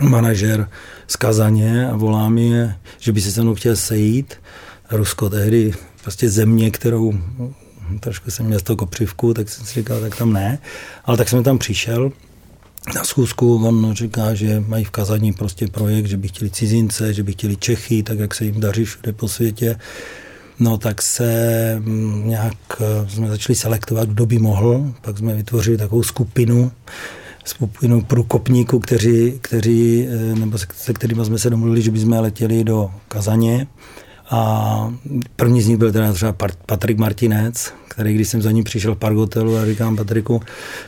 manažer 0.00 0.68
z 1.06 1.16
Kazaně 1.16 1.88
a 1.88 1.96
volá 1.96 2.28
mi, 2.28 2.50
že 2.98 3.12
by 3.12 3.20
se 3.20 3.32
se 3.32 3.42
mnou 3.42 3.54
chtěl 3.54 3.76
sejít. 3.76 4.34
Rusko 4.96 5.30
tehdy 5.30 5.74
prostě 6.02 6.30
země, 6.30 6.70
kterou 6.70 7.14
trošku 8.00 8.30
jsem 8.30 8.46
měl 8.46 8.58
z 8.58 8.62
toho 8.62 8.76
kopřivku, 8.76 9.34
tak 9.34 9.48
jsem 9.48 9.66
si 9.66 9.74
říkal, 9.74 10.00
tak 10.00 10.16
tam 10.16 10.32
ne. 10.32 10.58
Ale 11.04 11.16
tak 11.16 11.28
jsem 11.28 11.42
tam 11.42 11.58
přišel 11.58 12.12
na 12.94 13.04
schůzku, 13.04 13.66
on 13.66 13.94
říká, 13.94 14.34
že 14.34 14.60
mají 14.66 14.84
v 14.84 14.90
Kazaní 14.90 15.32
prostě 15.32 15.68
projekt, 15.68 16.06
že 16.06 16.16
by 16.16 16.28
chtěli 16.28 16.50
cizince, 16.50 17.14
že 17.14 17.22
by 17.22 17.32
chtěli 17.32 17.56
Čechy, 17.56 18.02
tak 18.02 18.18
jak 18.18 18.34
se 18.34 18.44
jim 18.44 18.60
daří 18.60 18.84
všude 18.84 19.12
po 19.12 19.28
světě. 19.28 19.76
No 20.58 20.78
tak 20.78 21.02
se 21.02 21.76
mm, 21.78 22.28
nějak 22.28 22.54
eh, 22.80 23.10
jsme 23.10 23.28
začali 23.28 23.56
selektovat, 23.56 24.08
kdo 24.08 24.26
by 24.26 24.38
mohl, 24.38 24.92
pak 25.00 25.18
jsme 25.18 25.34
vytvořili 25.34 25.76
takovou 25.76 26.02
skupinu, 26.02 26.72
skupinu 27.44 28.02
průkopníků, 28.02 28.78
kteří, 28.78 29.38
kteří, 29.40 30.08
eh, 30.08 30.34
nebo 30.34 30.58
se, 30.58 30.66
se 30.74 30.92
kterými 30.92 31.24
jsme 31.24 31.38
se 31.38 31.50
domluvili, 31.50 31.82
že 31.82 31.90
bychom 31.90 32.12
letěli 32.12 32.64
do 32.64 32.90
Kazaně. 33.08 33.66
A 34.30 34.94
první 35.36 35.62
z 35.62 35.66
nich 35.66 35.76
byl 35.76 35.92
teda 35.92 36.12
třeba 36.12 36.34
Patrik 36.66 36.98
Martinec, 36.98 37.72
který 37.88 38.14
když 38.14 38.28
jsem 38.28 38.42
za 38.42 38.50
ním 38.50 38.64
přišel 38.64 38.94
v 38.94 38.98
parkotelu 38.98 39.56
a 39.56 39.66
říkám 39.66 39.96
Patriku, 39.96 40.40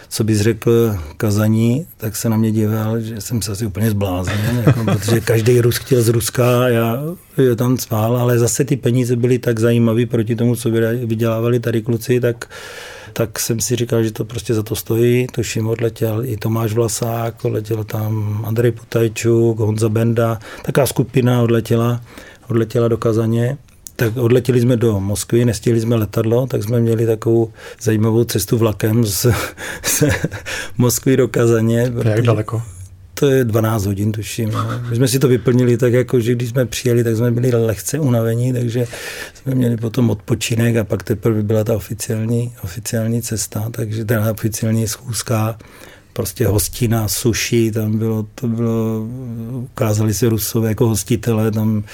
co 0.09 0.25
bys 0.25 0.41
řekl 0.41 0.97
Kazaní, 1.17 1.87
tak 1.97 2.17
se 2.17 2.29
na 2.29 2.37
mě 2.37 2.53
díval, 2.53 3.01
že 3.01 3.21
jsem 3.21 3.43
se 3.43 3.53
asi 3.53 3.67
úplně 3.67 3.91
zbláznil, 3.91 4.57
jako, 4.67 4.85
protože 4.85 5.21
každý 5.21 5.61
Rus 5.61 5.77
chtěl 5.77 6.03
z 6.03 6.09
Ruska 6.09 6.69
já 6.69 7.03
je 7.37 7.57
tam 7.57 7.79
spál, 7.79 8.17
ale 8.17 8.39
zase 8.39 8.65
ty 8.65 8.77
peníze 8.77 9.17
byly 9.17 9.39
tak 9.39 9.59
zajímavé 9.59 10.07
proti 10.07 10.37
tomu, 10.37 10.57
co 10.57 10.71
vydělávali 11.05 11.61
tady 11.61 11.83
kluci, 11.83 12.21
tak 12.21 12.49
tak 13.17 13.39
jsem 13.39 13.61
si 13.61 13.77
říkal, 13.77 14.03
že 14.03 14.13
to 14.13 14.25
prostě 14.25 14.55
za 14.55 14.63
to 14.63 14.77
stojí. 14.77 15.27
Tuším, 15.27 15.67
odletěl 15.67 16.25
i 16.25 16.37
Tomáš 16.37 16.73
Vlasák, 16.73 17.45
odletěl 17.45 17.85
tam 17.85 18.43
Andrej 18.47 18.73
Putajčuk, 18.73 19.59
Honza 19.59 19.89
Benda, 19.89 20.39
taká 20.63 20.87
skupina 20.87 21.43
odletěla, 21.43 22.01
odletěla 22.49 22.89
do 22.89 22.97
Kazaně 22.97 23.59
tak 23.97 24.17
odletěli 24.17 24.61
jsme 24.61 24.77
do 24.77 25.01
Moskvy, 25.01 25.45
nestihli 25.45 25.81
jsme 25.81 25.97
letadlo, 25.97 26.47
tak 26.47 26.63
jsme 26.63 26.81
měli 26.81 27.07
takovou 27.07 27.53
zajímavou 27.81 28.25
cestu 28.25 28.59
vlakem 28.59 29.05
z, 29.05 29.27
z 29.83 30.05
Moskvy 30.79 31.17
do 31.17 31.29
Kazaně. 31.29 31.93
Jak 32.05 32.23
daleko? 32.23 32.63
To 33.15 33.31
je 33.31 33.45
12 33.45 33.87
hodin, 33.87 34.13
tuším. 34.13 34.51
No. 34.51 34.67
My 34.91 34.97
jsme 34.97 35.09
si 35.09 35.19
to 35.19 35.29
vyplnili 35.29 35.77
tak, 35.77 35.93
jako, 35.93 36.21
že 36.21 36.35
když 36.35 36.49
jsme 36.49 36.67
přijeli, 36.67 37.05
tak 37.05 37.17
jsme 37.17 37.31
byli 37.31 37.51
lehce 37.51 37.99
unavení, 37.99 38.53
takže 38.53 38.87
jsme 39.35 39.55
měli 39.55 39.77
potom 39.77 40.11
odpočinek 40.11 40.77
a 40.77 40.85
pak 40.85 41.03
teprve 41.03 41.43
byla 41.43 41.65
ta 41.65 41.77
oficiální, 41.77 42.55
oficiální 42.65 43.23
cesta, 43.23 43.69
takže 43.71 44.05
ta 44.05 44.33
oficiální 44.33 44.89
schůzka 44.89 45.59
prostě 46.17 46.47
hostina, 46.47 47.09
sushi, 47.09 47.71
tam 47.73 47.99
bylo, 47.99 48.27
to 48.35 48.49
bylo, 48.49 49.07
ukázali 49.53 50.15
se 50.15 50.29
Rusové 50.29 50.69
jako 50.69 50.89
hostitele, 50.89 51.51
tam 51.51 51.85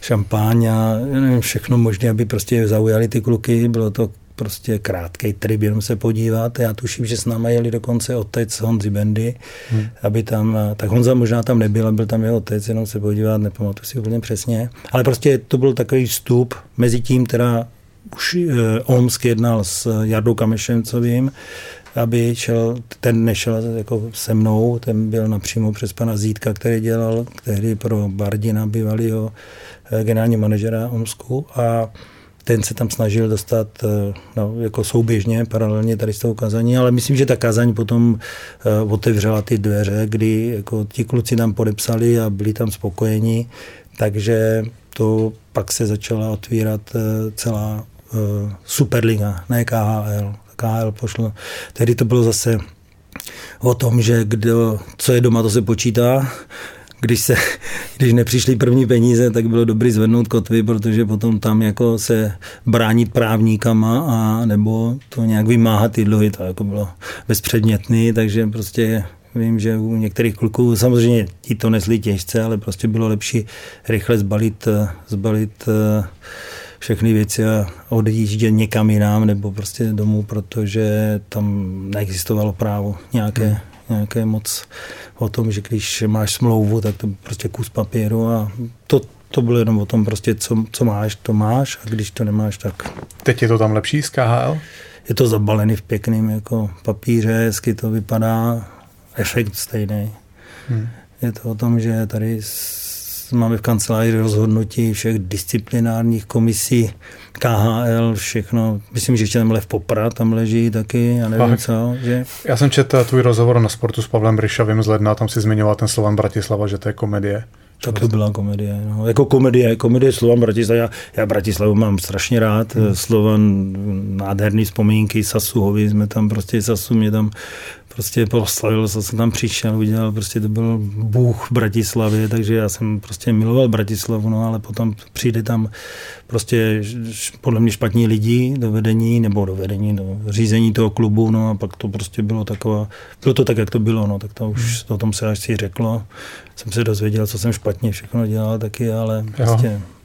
šampáň 0.00 0.66
a 0.66 0.98
nevím, 1.12 1.40
všechno 1.40 1.78
možné, 1.78 2.10
aby 2.10 2.24
prostě 2.24 2.68
zaujali 2.68 3.08
ty 3.08 3.20
kluky, 3.20 3.68
bylo 3.68 3.90
to 3.90 4.10
prostě 4.36 4.78
krátký 4.78 5.32
trip, 5.32 5.62
jenom 5.62 5.82
se 5.82 5.96
podívat. 5.96 6.58
Já 6.58 6.74
tuším, 6.74 7.06
že 7.06 7.16
s 7.16 7.24
náma 7.24 7.48
jeli 7.48 7.70
dokonce 7.70 8.16
otec 8.16 8.60
Honzi 8.60 8.90
Bendy, 8.90 9.34
hmm. 9.70 9.86
aby 10.02 10.22
tam, 10.22 10.58
tak 10.76 10.90
Honza 10.90 11.14
možná 11.14 11.42
tam 11.42 11.58
nebyl, 11.58 11.92
byl 11.92 12.06
tam 12.06 12.24
jeho 12.24 12.36
otec, 12.36 12.68
jenom 12.68 12.86
se 12.86 13.00
podívat, 13.00 13.38
nepamatuji 13.38 13.84
si 13.84 13.98
úplně 13.98 14.20
přesně. 14.20 14.70
Ale 14.92 15.04
prostě 15.04 15.38
to 15.38 15.58
byl 15.58 15.74
takový 15.74 16.06
vstup 16.06 16.54
mezi 16.76 17.00
tím, 17.00 17.26
teda 17.26 17.68
už 18.16 18.34
eh, 18.34 18.80
Omsk 18.84 19.24
jednal 19.24 19.64
s 19.64 20.02
Jardou 20.02 20.34
Kamešencovým, 20.34 21.32
aby 21.96 22.36
šel, 22.36 22.76
ten 23.00 23.24
nešel 23.24 23.62
jako 23.76 24.02
se 24.12 24.34
mnou, 24.34 24.78
ten 24.78 25.10
byl 25.10 25.28
napřímo 25.28 25.72
přes 25.72 25.92
pana 25.92 26.16
Zítka, 26.16 26.52
který 26.52 26.80
dělal 26.80 27.26
tehdy 27.44 27.74
pro 27.74 28.08
Bardina, 28.08 28.66
bývalého 28.66 29.32
eh, 29.90 30.04
generální 30.04 30.36
manažera 30.36 30.88
Omsku 30.88 31.46
a 31.54 31.90
ten 32.44 32.62
se 32.62 32.74
tam 32.74 32.90
snažil 32.90 33.28
dostat 33.28 33.68
eh, 33.84 34.14
no, 34.36 34.54
jako 34.60 34.84
souběžně, 34.84 35.44
paralelně 35.44 35.96
tady 35.96 36.12
s 36.12 36.18
tou 36.18 36.34
kazaní, 36.34 36.76
ale 36.76 36.90
myslím, 36.90 37.16
že 37.16 37.26
ta 37.26 37.36
kazaň 37.36 37.74
potom 37.74 38.18
uh, 38.82 38.92
otevřela 38.92 39.42
ty 39.42 39.58
dveře, 39.58 40.06
kdy 40.08 40.52
jako 40.56 40.86
ti 40.92 41.04
kluci 41.04 41.36
tam 41.36 41.54
podepsali 41.54 42.20
a 42.20 42.30
byli 42.30 42.52
tam 42.52 42.70
spokojeni, 42.70 43.48
takže 43.98 44.62
to 44.96 45.32
pak 45.52 45.72
se 45.72 45.86
začala 45.86 46.30
otvírat 46.30 46.80
uh, 46.94 47.00
celá 47.34 47.84
uh, 48.12 48.52
Superliga, 48.64 49.44
ne 49.48 49.64
KHL. 49.64 50.45
KL 50.56 50.92
pošlo. 51.00 51.32
Tehdy 51.72 51.94
to 51.94 52.04
bylo 52.04 52.22
zase 52.22 52.58
o 53.60 53.74
tom, 53.74 54.02
že 54.02 54.24
kdo, 54.24 54.78
co 54.96 55.12
je 55.12 55.20
doma, 55.20 55.42
to 55.42 55.50
se 55.50 55.62
počítá. 55.62 56.32
Když, 57.00 57.20
se, 57.20 57.34
když 57.96 58.12
nepřišly 58.12 58.56
první 58.56 58.86
peníze, 58.86 59.30
tak 59.30 59.48
bylo 59.48 59.64
dobrý 59.64 59.90
zvednout 59.90 60.28
kotvy, 60.28 60.62
protože 60.62 61.04
potom 61.04 61.40
tam 61.40 61.62
jako 61.62 61.98
se 61.98 62.32
bránit 62.66 63.12
právníkama 63.12 64.06
a 64.08 64.46
nebo 64.46 64.96
to 65.08 65.24
nějak 65.24 65.46
vymáhat 65.46 65.92
ty 65.92 66.04
dluhy, 66.04 66.30
to 66.30 66.42
jako 66.42 66.64
bylo 66.64 66.88
bezpředmětný, 67.28 68.12
takže 68.12 68.46
prostě 68.46 69.04
Vím, 69.36 69.58
že 69.58 69.78
u 69.78 69.96
některých 69.96 70.34
kluků, 70.34 70.76
samozřejmě 70.76 71.26
ti 71.40 71.54
to 71.54 71.70
nesli 71.70 71.98
těžce, 71.98 72.42
ale 72.42 72.58
prostě 72.58 72.88
bylo 72.88 73.08
lepší 73.08 73.46
rychle 73.88 74.18
zbalit, 74.18 74.68
zbalit 75.08 75.68
všechny 76.86 77.12
věci 77.12 77.44
a 77.44 77.66
odjíždět 77.88 78.54
někam 78.54 78.90
jinam 78.90 79.24
nebo 79.24 79.52
prostě 79.52 79.84
domů, 79.84 80.22
protože 80.22 81.20
tam 81.28 81.74
neexistovalo 81.90 82.52
právo 82.52 82.96
nějaké, 83.12 83.46
hmm. 83.46 83.58
nějaké 83.88 84.24
moc 84.24 84.64
o 85.18 85.28
tom, 85.28 85.52
že 85.52 85.60
když 85.60 86.04
máš 86.06 86.34
smlouvu, 86.34 86.80
tak 86.80 86.96
to 86.96 87.08
prostě 87.22 87.48
kus 87.48 87.68
papíru 87.68 88.28
a 88.28 88.52
to, 88.86 89.00
to 89.30 89.42
bylo 89.42 89.58
jenom 89.58 89.78
o 89.78 89.86
tom 89.86 90.04
prostě, 90.04 90.34
co, 90.34 90.64
co 90.72 90.84
máš, 90.84 91.14
to 91.14 91.32
máš 91.32 91.78
a 91.84 91.88
když 91.88 92.10
to 92.10 92.24
nemáš, 92.24 92.58
tak... 92.58 92.90
Teď 93.22 93.42
je 93.42 93.48
to 93.48 93.58
tam 93.58 93.72
lepší 93.72 94.02
z 94.02 94.10
KHL? 94.10 94.58
Je 95.08 95.14
to 95.14 95.26
zabalený 95.26 95.76
v 95.76 95.82
pěkným 95.82 96.30
jako 96.30 96.70
papíře, 96.82 97.32
hezky 97.32 97.74
to 97.74 97.90
vypadá, 97.90 98.68
efekt 99.14 99.54
stejný. 99.54 100.10
Hmm. 100.68 100.88
Je 101.22 101.32
to 101.32 101.50
o 101.50 101.54
tom, 101.54 101.80
že 101.80 102.06
tady 102.06 102.42
máme 103.32 103.56
v 103.56 103.60
kanceláři 103.60 104.18
rozhodnutí 104.18 104.92
všech 104.92 105.18
disciplinárních 105.18 106.26
komisí, 106.26 106.90
KHL, 107.32 108.14
všechno. 108.14 108.80
Myslím, 108.92 109.16
že 109.16 109.22
ještě 109.22 109.38
tam 109.38 109.50
Lev 109.50 109.66
Popra 109.66 110.10
tam 110.10 110.32
leží 110.32 110.70
taky, 110.70 111.16
já 111.16 111.28
nevím 111.28 111.48
Fakt. 111.48 111.60
co. 111.60 111.96
Že... 112.02 112.24
Já 112.44 112.56
jsem 112.56 112.70
četl 112.70 113.04
tvůj 113.04 113.22
rozhovor 113.22 113.60
na 113.60 113.68
sportu 113.68 114.02
s 114.02 114.08
Pavlem 114.08 114.38
Ryšavým 114.38 114.82
z 114.82 114.86
ledna, 114.86 115.14
tam 115.14 115.28
si 115.28 115.40
zmiňoval 115.40 115.74
ten 115.74 115.88
Slovan 115.88 116.16
Bratislava, 116.16 116.66
že 116.66 116.78
to 116.78 116.88
je 116.88 116.92
komedie. 116.92 117.44
Tak 117.80 118.00
to 118.00 118.08
byla 118.08 118.30
komedie. 118.30 118.80
No. 118.84 119.08
Jako 119.08 119.24
komedie, 119.24 119.76
komedie 119.76 120.12
Slovan 120.12 120.40
Bratislava. 120.40 120.80
Já, 120.80 120.90
já 121.16 121.26
Bratislavu 121.26 121.74
mám 121.74 121.98
strašně 121.98 122.40
rád. 122.40 122.74
Hmm. 122.74 122.94
Slovan, 122.94 123.72
nádherný 124.16 124.64
vzpomínky, 124.64 125.24
Sasuhovi 125.24 125.90
jsme 125.90 126.06
tam 126.06 126.28
prostě, 126.28 126.62
Sasu 126.62 126.94
mě 126.94 127.10
tam 127.10 127.30
prostě 127.96 128.26
poslavil, 128.26 128.88
co 128.88 129.02
jsem 129.02 129.18
tam 129.18 129.30
přišel, 129.30 129.78
udělal, 129.78 130.12
prostě 130.12 130.40
to 130.40 130.48
byl 130.48 130.78
bůh 130.96 131.50
v 131.50 131.52
Bratislavě, 131.52 132.28
takže 132.28 132.54
já 132.54 132.68
jsem 132.68 133.00
prostě 133.00 133.32
miloval 133.32 133.68
Bratislavu, 133.68 134.30
no 134.30 134.46
ale 134.46 134.58
potom 134.58 134.94
přijde 135.12 135.42
tam 135.42 135.70
prostě 136.26 136.82
podle 137.40 137.60
mě 137.60 137.70
špatní 137.70 138.06
lidi 138.06 138.54
do 138.58 138.72
vedení, 138.72 139.20
nebo 139.20 139.44
do 139.44 139.56
vedení, 139.56 139.96
do 139.96 140.18
řízení 140.28 140.72
toho 140.72 140.90
klubu, 140.90 141.30
no 141.30 141.50
a 141.50 141.54
pak 141.54 141.76
to 141.76 141.88
prostě 141.88 142.22
bylo 142.22 142.44
taková, 142.44 142.88
bylo 143.22 143.34
to 143.34 143.44
tak, 143.44 143.56
jak 143.56 143.70
to 143.70 143.78
bylo, 143.78 144.06
no 144.06 144.18
tak 144.18 144.34
to 144.34 144.50
už 144.50 144.84
hmm. 144.84 144.94
o 144.94 144.98
tom 144.98 145.12
se 145.12 145.28
až 145.28 145.38
si 145.38 145.56
řeklo, 145.56 146.02
jsem 146.56 146.72
se 146.72 146.84
dozvěděl, 146.84 147.26
co 147.26 147.38
jsem 147.38 147.52
špatně 147.52 147.92
všechno 147.92 148.26
dělal 148.26 148.58
taky, 148.58 148.92
ale 148.92 149.24
prostě... 149.36 149.66
Jo. 149.66 149.95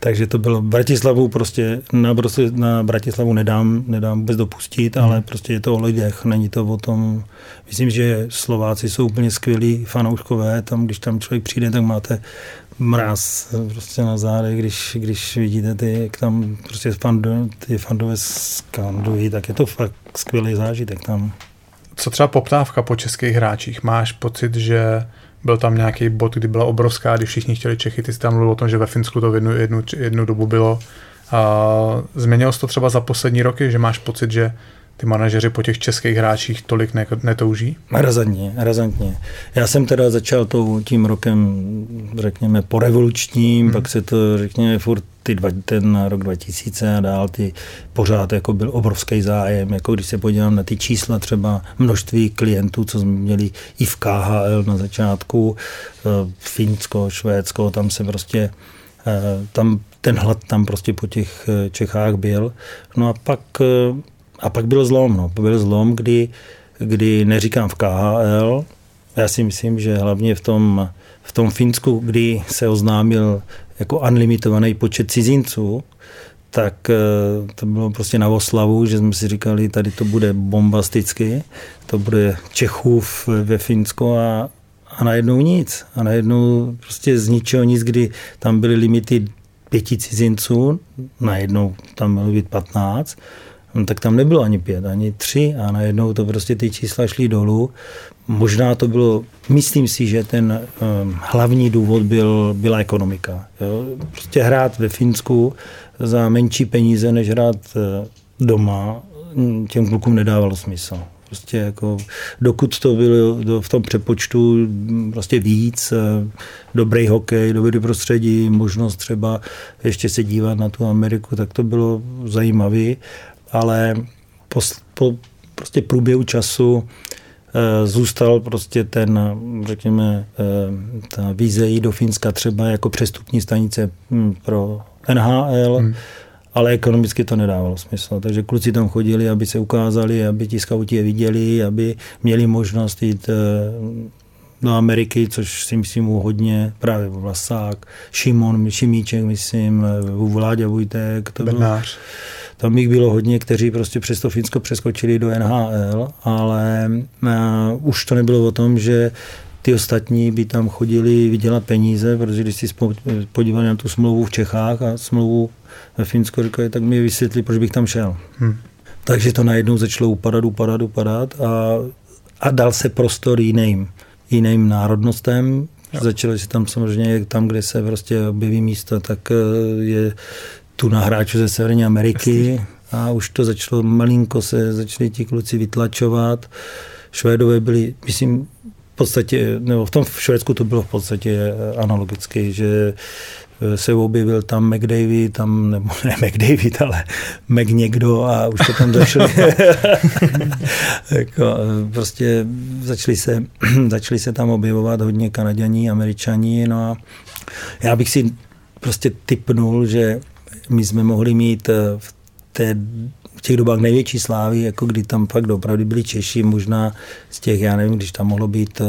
Takže 0.00 0.26
to 0.26 0.38
bylo 0.38 0.62
Bratislavu 0.62 1.28
prostě, 1.28 1.82
na, 1.92 2.14
prostě 2.14 2.50
na 2.50 2.82
Bratislavu 2.82 3.32
nedám, 3.32 3.84
nedám 3.86 4.18
vůbec 4.18 4.36
dopustit, 4.36 4.96
hmm. 4.96 5.04
ale 5.04 5.20
prostě 5.20 5.52
je 5.52 5.60
to 5.60 5.74
o 5.74 5.80
lidech, 5.80 6.24
není 6.24 6.48
to 6.48 6.66
o 6.66 6.76
tom, 6.76 7.24
myslím, 7.66 7.90
že 7.90 8.26
Slováci 8.28 8.90
jsou 8.90 9.06
úplně 9.06 9.30
skvělí 9.30 9.84
fanouškové, 9.84 10.62
tam, 10.62 10.84
když 10.84 10.98
tam 10.98 11.20
člověk 11.20 11.42
přijde, 11.42 11.70
tak 11.70 11.82
máte 11.82 12.22
mráz 12.78 13.54
prostě 13.72 14.02
na 14.02 14.18
zádech, 14.18 14.58
když, 14.58 14.96
když 15.00 15.36
vidíte 15.36 15.74
ty, 15.74 16.02
jak 16.02 16.16
tam 16.16 16.56
prostě 16.62 16.92
fando, 16.92 17.30
ty 17.58 17.78
fandové 17.78 18.16
skandují, 18.16 19.30
tak 19.30 19.48
je 19.48 19.54
to 19.54 19.66
fakt 19.66 19.94
skvělý 20.16 20.54
zážitek 20.54 21.00
tam. 21.00 21.32
Co 21.96 22.10
třeba 22.10 22.28
poptávka 22.28 22.82
po 22.82 22.96
českých 22.96 23.34
hráčích? 23.34 23.82
Máš 23.82 24.12
pocit, 24.12 24.54
že 24.54 25.06
byl 25.44 25.56
tam 25.56 25.74
nějaký 25.74 26.08
bod, 26.08 26.34
kdy 26.34 26.48
byla 26.48 26.64
obrovská, 26.64 27.16
když 27.16 27.28
všichni 27.28 27.54
chtěli 27.54 27.76
Čechy, 27.76 28.02
ty 28.02 28.12
jsi 28.12 28.18
tam 28.18 28.32
mluvil 28.32 28.50
o 28.50 28.54
tom, 28.54 28.68
že 28.68 28.78
ve 28.78 28.86
Finsku 28.86 29.20
to 29.20 29.30
v 29.30 29.34
jednu, 29.34 29.52
jednu, 29.52 29.82
jednu 29.96 30.24
dobu 30.24 30.46
bylo. 30.46 30.78
Změnilo 32.14 32.52
se 32.52 32.60
to 32.60 32.66
třeba 32.66 32.88
za 32.88 33.00
poslední 33.00 33.42
roky, 33.42 33.70
že 33.70 33.78
máš 33.78 33.98
pocit, 33.98 34.30
že 34.30 34.52
ty 35.00 35.06
manažeři 35.06 35.50
po 35.50 35.62
těch 35.62 35.78
českých 35.78 36.16
hráčích 36.16 36.62
tolik 36.62 36.94
ne- 36.94 37.06
netouží? 37.22 37.76
Razantně, 37.92 38.52
razantně. 38.56 39.16
Já 39.54 39.66
jsem 39.66 39.86
teda 39.86 40.10
začal 40.10 40.44
tou, 40.44 40.80
tím 40.80 41.04
rokem, 41.04 41.64
řekněme, 42.18 42.62
porevolučním, 42.62 43.66
hmm. 43.66 43.72
pak 43.72 43.88
se 43.88 44.02
to, 44.02 44.38
řekněme, 44.38 44.78
furt 44.78 45.04
ty 45.22 45.34
dva, 45.34 45.48
ten 45.64 46.04
rok 46.08 46.24
2000 46.24 46.96
a 46.96 47.00
dál, 47.00 47.28
ty 47.28 47.52
pořád 47.92 48.32
jako 48.32 48.52
byl 48.52 48.70
obrovský 48.72 49.22
zájem, 49.22 49.72
jako 49.72 49.94
když 49.94 50.06
se 50.06 50.18
podívám 50.18 50.54
na 50.54 50.62
ty 50.62 50.76
čísla 50.76 51.18
třeba 51.18 51.62
množství 51.78 52.30
klientů, 52.30 52.84
co 52.84 53.00
jsme 53.00 53.10
měli 53.10 53.50
i 53.78 53.84
v 53.84 53.96
KHL 53.96 54.64
na 54.66 54.76
začátku, 54.76 55.56
eh, 55.56 56.32
Finsko, 56.38 57.10
Švédsko, 57.10 57.70
tam 57.70 57.90
se 57.90 58.04
prostě 58.04 58.50
eh, 59.06 59.46
tam 59.52 59.80
ten 60.00 60.18
hlad 60.18 60.44
tam 60.46 60.66
prostě 60.66 60.92
po 60.92 61.06
těch 61.06 61.48
eh, 61.48 61.70
Čechách 61.70 62.14
byl. 62.14 62.52
No 62.96 63.08
a 63.08 63.14
pak 63.24 63.40
a 64.40 64.50
pak 64.50 64.66
byl 64.66 64.84
zlom, 64.84 65.16
no. 65.16 65.28
byl 65.28 65.58
zlom, 65.58 65.96
kdy, 65.96 66.28
kdy 66.78 67.24
neříkám 67.24 67.68
v 67.68 67.74
KHL, 67.74 68.64
já 69.16 69.28
si 69.28 69.44
myslím, 69.44 69.80
že 69.80 69.96
hlavně 69.96 70.34
v 70.34 70.40
tom, 70.40 70.88
v 71.22 71.32
tom 71.32 71.50
Finsku, 71.50 71.98
kdy 72.04 72.42
se 72.48 72.68
oznámil 72.68 73.42
jako 73.78 73.98
unlimitovaný 73.98 74.74
počet 74.74 75.10
cizinců, 75.10 75.82
tak 76.50 76.90
eh, 76.90 76.94
to 77.54 77.66
bylo 77.66 77.90
prostě 77.90 78.18
na 78.18 78.28
oslavu, 78.28 78.86
že 78.86 78.98
jsme 78.98 79.12
si 79.12 79.28
říkali, 79.28 79.68
tady 79.68 79.90
to 79.90 80.04
bude 80.04 80.32
bombasticky, 80.32 81.42
to 81.86 81.98
bude 81.98 82.36
Čechů 82.52 83.02
ve 83.42 83.58
Finsku 83.58 84.16
a, 84.16 84.50
a 84.88 85.04
najednou 85.04 85.40
nic. 85.40 85.86
A 85.94 86.02
najednou 86.02 86.76
prostě 86.80 87.18
z 87.18 87.28
ničeho 87.28 87.64
nic, 87.64 87.82
kdy 87.82 88.10
tam 88.38 88.60
byly 88.60 88.74
limity 88.74 89.24
pěti 89.70 89.98
cizinců, 89.98 90.80
najednou 91.20 91.74
tam 91.94 92.12
mělo 92.12 92.30
být 92.30 92.48
15 92.48 93.16
no, 93.74 93.86
tak 93.86 94.00
tam 94.00 94.16
nebylo 94.16 94.42
ani 94.42 94.58
pět, 94.58 94.86
ani 94.86 95.12
tři 95.12 95.54
a 95.58 95.72
najednou 95.72 96.12
to 96.12 96.24
prostě 96.24 96.56
ty 96.56 96.70
čísla 96.70 97.06
šly 97.06 97.28
dolů. 97.28 97.70
Možná 98.28 98.74
to 98.74 98.88
bylo, 98.88 99.24
myslím 99.48 99.88
si, 99.88 100.06
že 100.06 100.24
ten 100.24 100.60
um, 101.02 101.16
hlavní 101.20 101.70
důvod 101.70 102.02
byl, 102.02 102.54
byla 102.58 102.78
ekonomika. 102.78 103.46
Jo? 103.60 103.84
Prostě 104.10 104.42
hrát 104.42 104.78
ve 104.78 104.88
Finsku 104.88 105.52
za 105.98 106.28
menší 106.28 106.64
peníze, 106.64 107.12
než 107.12 107.30
hrát 107.30 107.56
uh, 107.74 108.06
doma, 108.46 109.02
hm, 109.34 109.66
těm 109.66 109.88
klukům 109.88 110.14
nedávalo 110.14 110.56
smysl. 110.56 110.98
Prostě 111.26 111.56
jako, 111.56 111.96
dokud 112.40 112.78
to 112.78 112.94
bylo 112.94 113.60
v 113.60 113.68
tom 113.68 113.82
přepočtu 113.82 114.54
hm, 114.54 115.10
prostě 115.12 115.38
víc, 115.38 115.92
uh, 115.92 116.28
dobrý 116.74 117.08
hokej, 117.08 117.52
dobrý 117.52 117.80
prostředí, 117.80 118.50
možnost 118.50 118.96
třeba 118.96 119.40
ještě 119.84 120.08
se 120.08 120.24
dívat 120.24 120.58
na 120.58 120.68
tu 120.68 120.86
Ameriku, 120.86 121.36
tak 121.36 121.52
to 121.52 121.62
bylo 121.62 122.02
zajímavé 122.24 122.94
ale 123.52 123.94
po, 124.48 124.60
po 124.94 125.14
prostě 125.54 125.82
průběhu 125.82 126.22
času 126.22 126.88
e, 127.54 127.86
zůstal 127.86 128.40
prostě 128.40 128.84
ten, 128.84 129.20
řekněme, 129.66 130.26
e, 130.38 131.06
ta 131.16 131.32
vize 131.32 131.66
jít 131.66 131.80
do 131.80 131.92
Finska 131.92 132.32
třeba 132.32 132.66
jako 132.66 132.90
přestupní 132.90 133.40
stanice 133.40 133.90
hm, 134.10 134.34
pro 134.44 134.80
NHL, 135.14 135.76
hmm. 135.76 135.94
ale 136.54 136.70
ekonomicky 136.70 137.24
to 137.24 137.36
nedávalo 137.36 137.76
smysl. 137.76 138.20
Takže 138.20 138.42
kluci 138.42 138.72
tam 138.72 138.88
chodili, 138.88 139.28
aby 139.28 139.46
se 139.46 139.58
ukázali, 139.58 140.26
aby 140.26 140.46
ti 140.46 140.60
skauti 140.60 140.96
je 140.96 141.02
viděli, 141.02 141.64
aby 141.64 141.96
měli 142.22 142.46
možnost 142.46 143.02
jít 143.02 143.28
e, 143.28 143.34
do 144.62 144.70
Ameriky, 144.70 145.28
což 145.28 145.64
si 145.64 145.76
myslím 145.76 146.06
hodně, 146.06 146.72
právě 146.78 147.08
Vlasák, 147.08 147.86
Šimon, 148.12 148.70
Šimíček, 148.70 149.24
myslím, 149.24 149.86
Vláďa 150.32 150.68
Vujtek. 150.68 151.30
To 151.30 151.44
Bednář. 151.44 151.96
Bylo, 151.96 152.50
tam 152.56 152.78
jich 152.78 152.88
bylo 152.88 153.10
hodně, 153.10 153.38
kteří 153.38 153.70
prostě 153.70 154.00
přes 154.00 154.20
to 154.20 154.30
Finsko 154.30 154.60
přeskočili 154.60 155.18
do 155.18 155.30
NHL, 155.30 156.08
ale 156.22 156.90
uh, 157.22 157.88
už 157.88 158.04
to 158.04 158.14
nebylo 158.14 158.46
o 158.46 158.52
tom, 158.52 158.78
že 158.78 159.10
ty 159.62 159.74
ostatní 159.74 160.30
by 160.30 160.44
tam 160.44 160.68
chodili 160.68 161.28
vydělat 161.28 161.64
peníze, 161.64 162.18
protože 162.18 162.42
když 162.42 162.56
si 162.56 162.66
podívali 163.32 163.66
na 163.66 163.74
tu 163.74 163.88
smlouvu 163.88 164.24
v 164.24 164.30
Čechách 164.30 164.82
a 164.82 164.96
smlouvu 164.96 165.50
ve 165.98 166.04
Finsku, 166.04 166.42
říkali, 166.42 166.70
tak 166.70 166.82
mi 166.82 167.00
vysvětli, 167.00 167.42
proč 167.42 167.58
bych 167.58 167.70
tam 167.70 167.86
šel. 167.86 168.16
Hmm. 168.38 168.56
Takže 169.04 169.32
to 169.32 169.44
najednou 169.44 169.76
začalo 169.76 170.10
upadat, 170.10 170.44
upadat, 170.44 170.82
upadat 170.82 171.40
a, 171.40 171.74
a 172.40 172.50
dal 172.50 172.72
se 172.72 172.88
prostor 172.88 173.40
jiným, 173.40 173.88
jiným 174.30 174.68
národnostem. 174.68 175.68
Jo. 175.92 176.00
Začalo 176.02 176.38
se 176.38 176.48
tam 176.48 176.66
samozřejmě, 176.66 177.24
tam, 177.24 177.48
kde 177.48 177.62
se 177.62 177.82
prostě 177.82 178.28
objeví 178.28 178.62
místo, 178.62 179.00
tak 179.00 179.18
eh, 179.30 179.34
je 179.82 180.14
tu 180.76 180.88
na 180.88 181.00
hráčů 181.00 181.38
ze 181.38 181.48
Severní 181.48 181.84
Ameriky 181.84 182.60
a 182.92 183.10
už 183.10 183.28
to 183.28 183.44
začalo 183.44 183.82
malinko 183.82 184.42
se 184.42 184.72
začali 184.72 185.10
ti 185.10 185.24
kluci 185.24 185.58
vytlačovat. 185.58 186.50
Švédové 187.12 187.60
byli, 187.60 187.94
myslím, 188.06 188.48
podstatě, 189.00 189.56
nebo 189.58 189.86
v 189.86 189.90
tom 189.90 190.04
v 190.04 190.22
Švédsku 190.22 190.54
to 190.54 190.64
bylo 190.64 190.82
v 190.82 190.90
podstatě 190.90 191.54
analogicky, 191.76 192.52
že 192.52 192.94
eh, 193.60 193.76
se 193.76 193.94
objevil 193.94 194.42
tam 194.42 194.74
McDavid, 194.74 195.32
tam, 195.32 195.70
nebo 195.70 195.88
ne 196.04 196.16
McDavid, 196.16 196.82
ale 196.82 197.04
Mac 197.48 197.68
někdo 197.68 198.22
a 198.22 198.48
už 198.48 198.60
to 198.66 198.72
tam 198.72 198.92
začali. 198.92 199.32
jako, 201.10 201.44
eh, 201.44 201.92
prostě 201.92 202.46
začali 202.82 203.16
se, 203.16 203.44
začali 203.88 204.18
se 204.18 204.32
tam 204.32 204.50
objevovat 204.50 205.00
hodně 205.00 205.30
Kanadění, 205.30 205.90
Američani, 205.90 206.68
no 206.68 206.76
a 206.76 206.96
já 207.82 207.96
bych 207.96 208.10
si 208.10 208.32
prostě 208.80 209.10
typnul, 209.26 209.86
že 209.86 210.20
my 210.68 210.84
jsme 210.84 211.02
mohli 211.02 211.34
mít 211.34 211.68
eh, 211.68 211.72
v, 211.98 212.14
té, 212.52 212.76
v 213.40 213.42
těch 213.42 213.56
dobách 213.56 213.80
největší 213.80 214.18
slávy, 214.18 214.62
jako 214.62 214.86
kdy 214.86 215.02
tam 215.02 215.26
fakt 215.26 215.50
opravdu 215.50 215.84
byli 215.84 216.02
Češi, 216.02 216.42
možná 216.42 216.92
z 217.30 217.40
těch, 217.40 217.60
já 217.60 217.76
nevím, 217.76 217.96
když 217.96 218.12
tam 218.12 218.26
mohlo 218.26 218.48
být, 218.48 218.80
eh, 218.80 218.84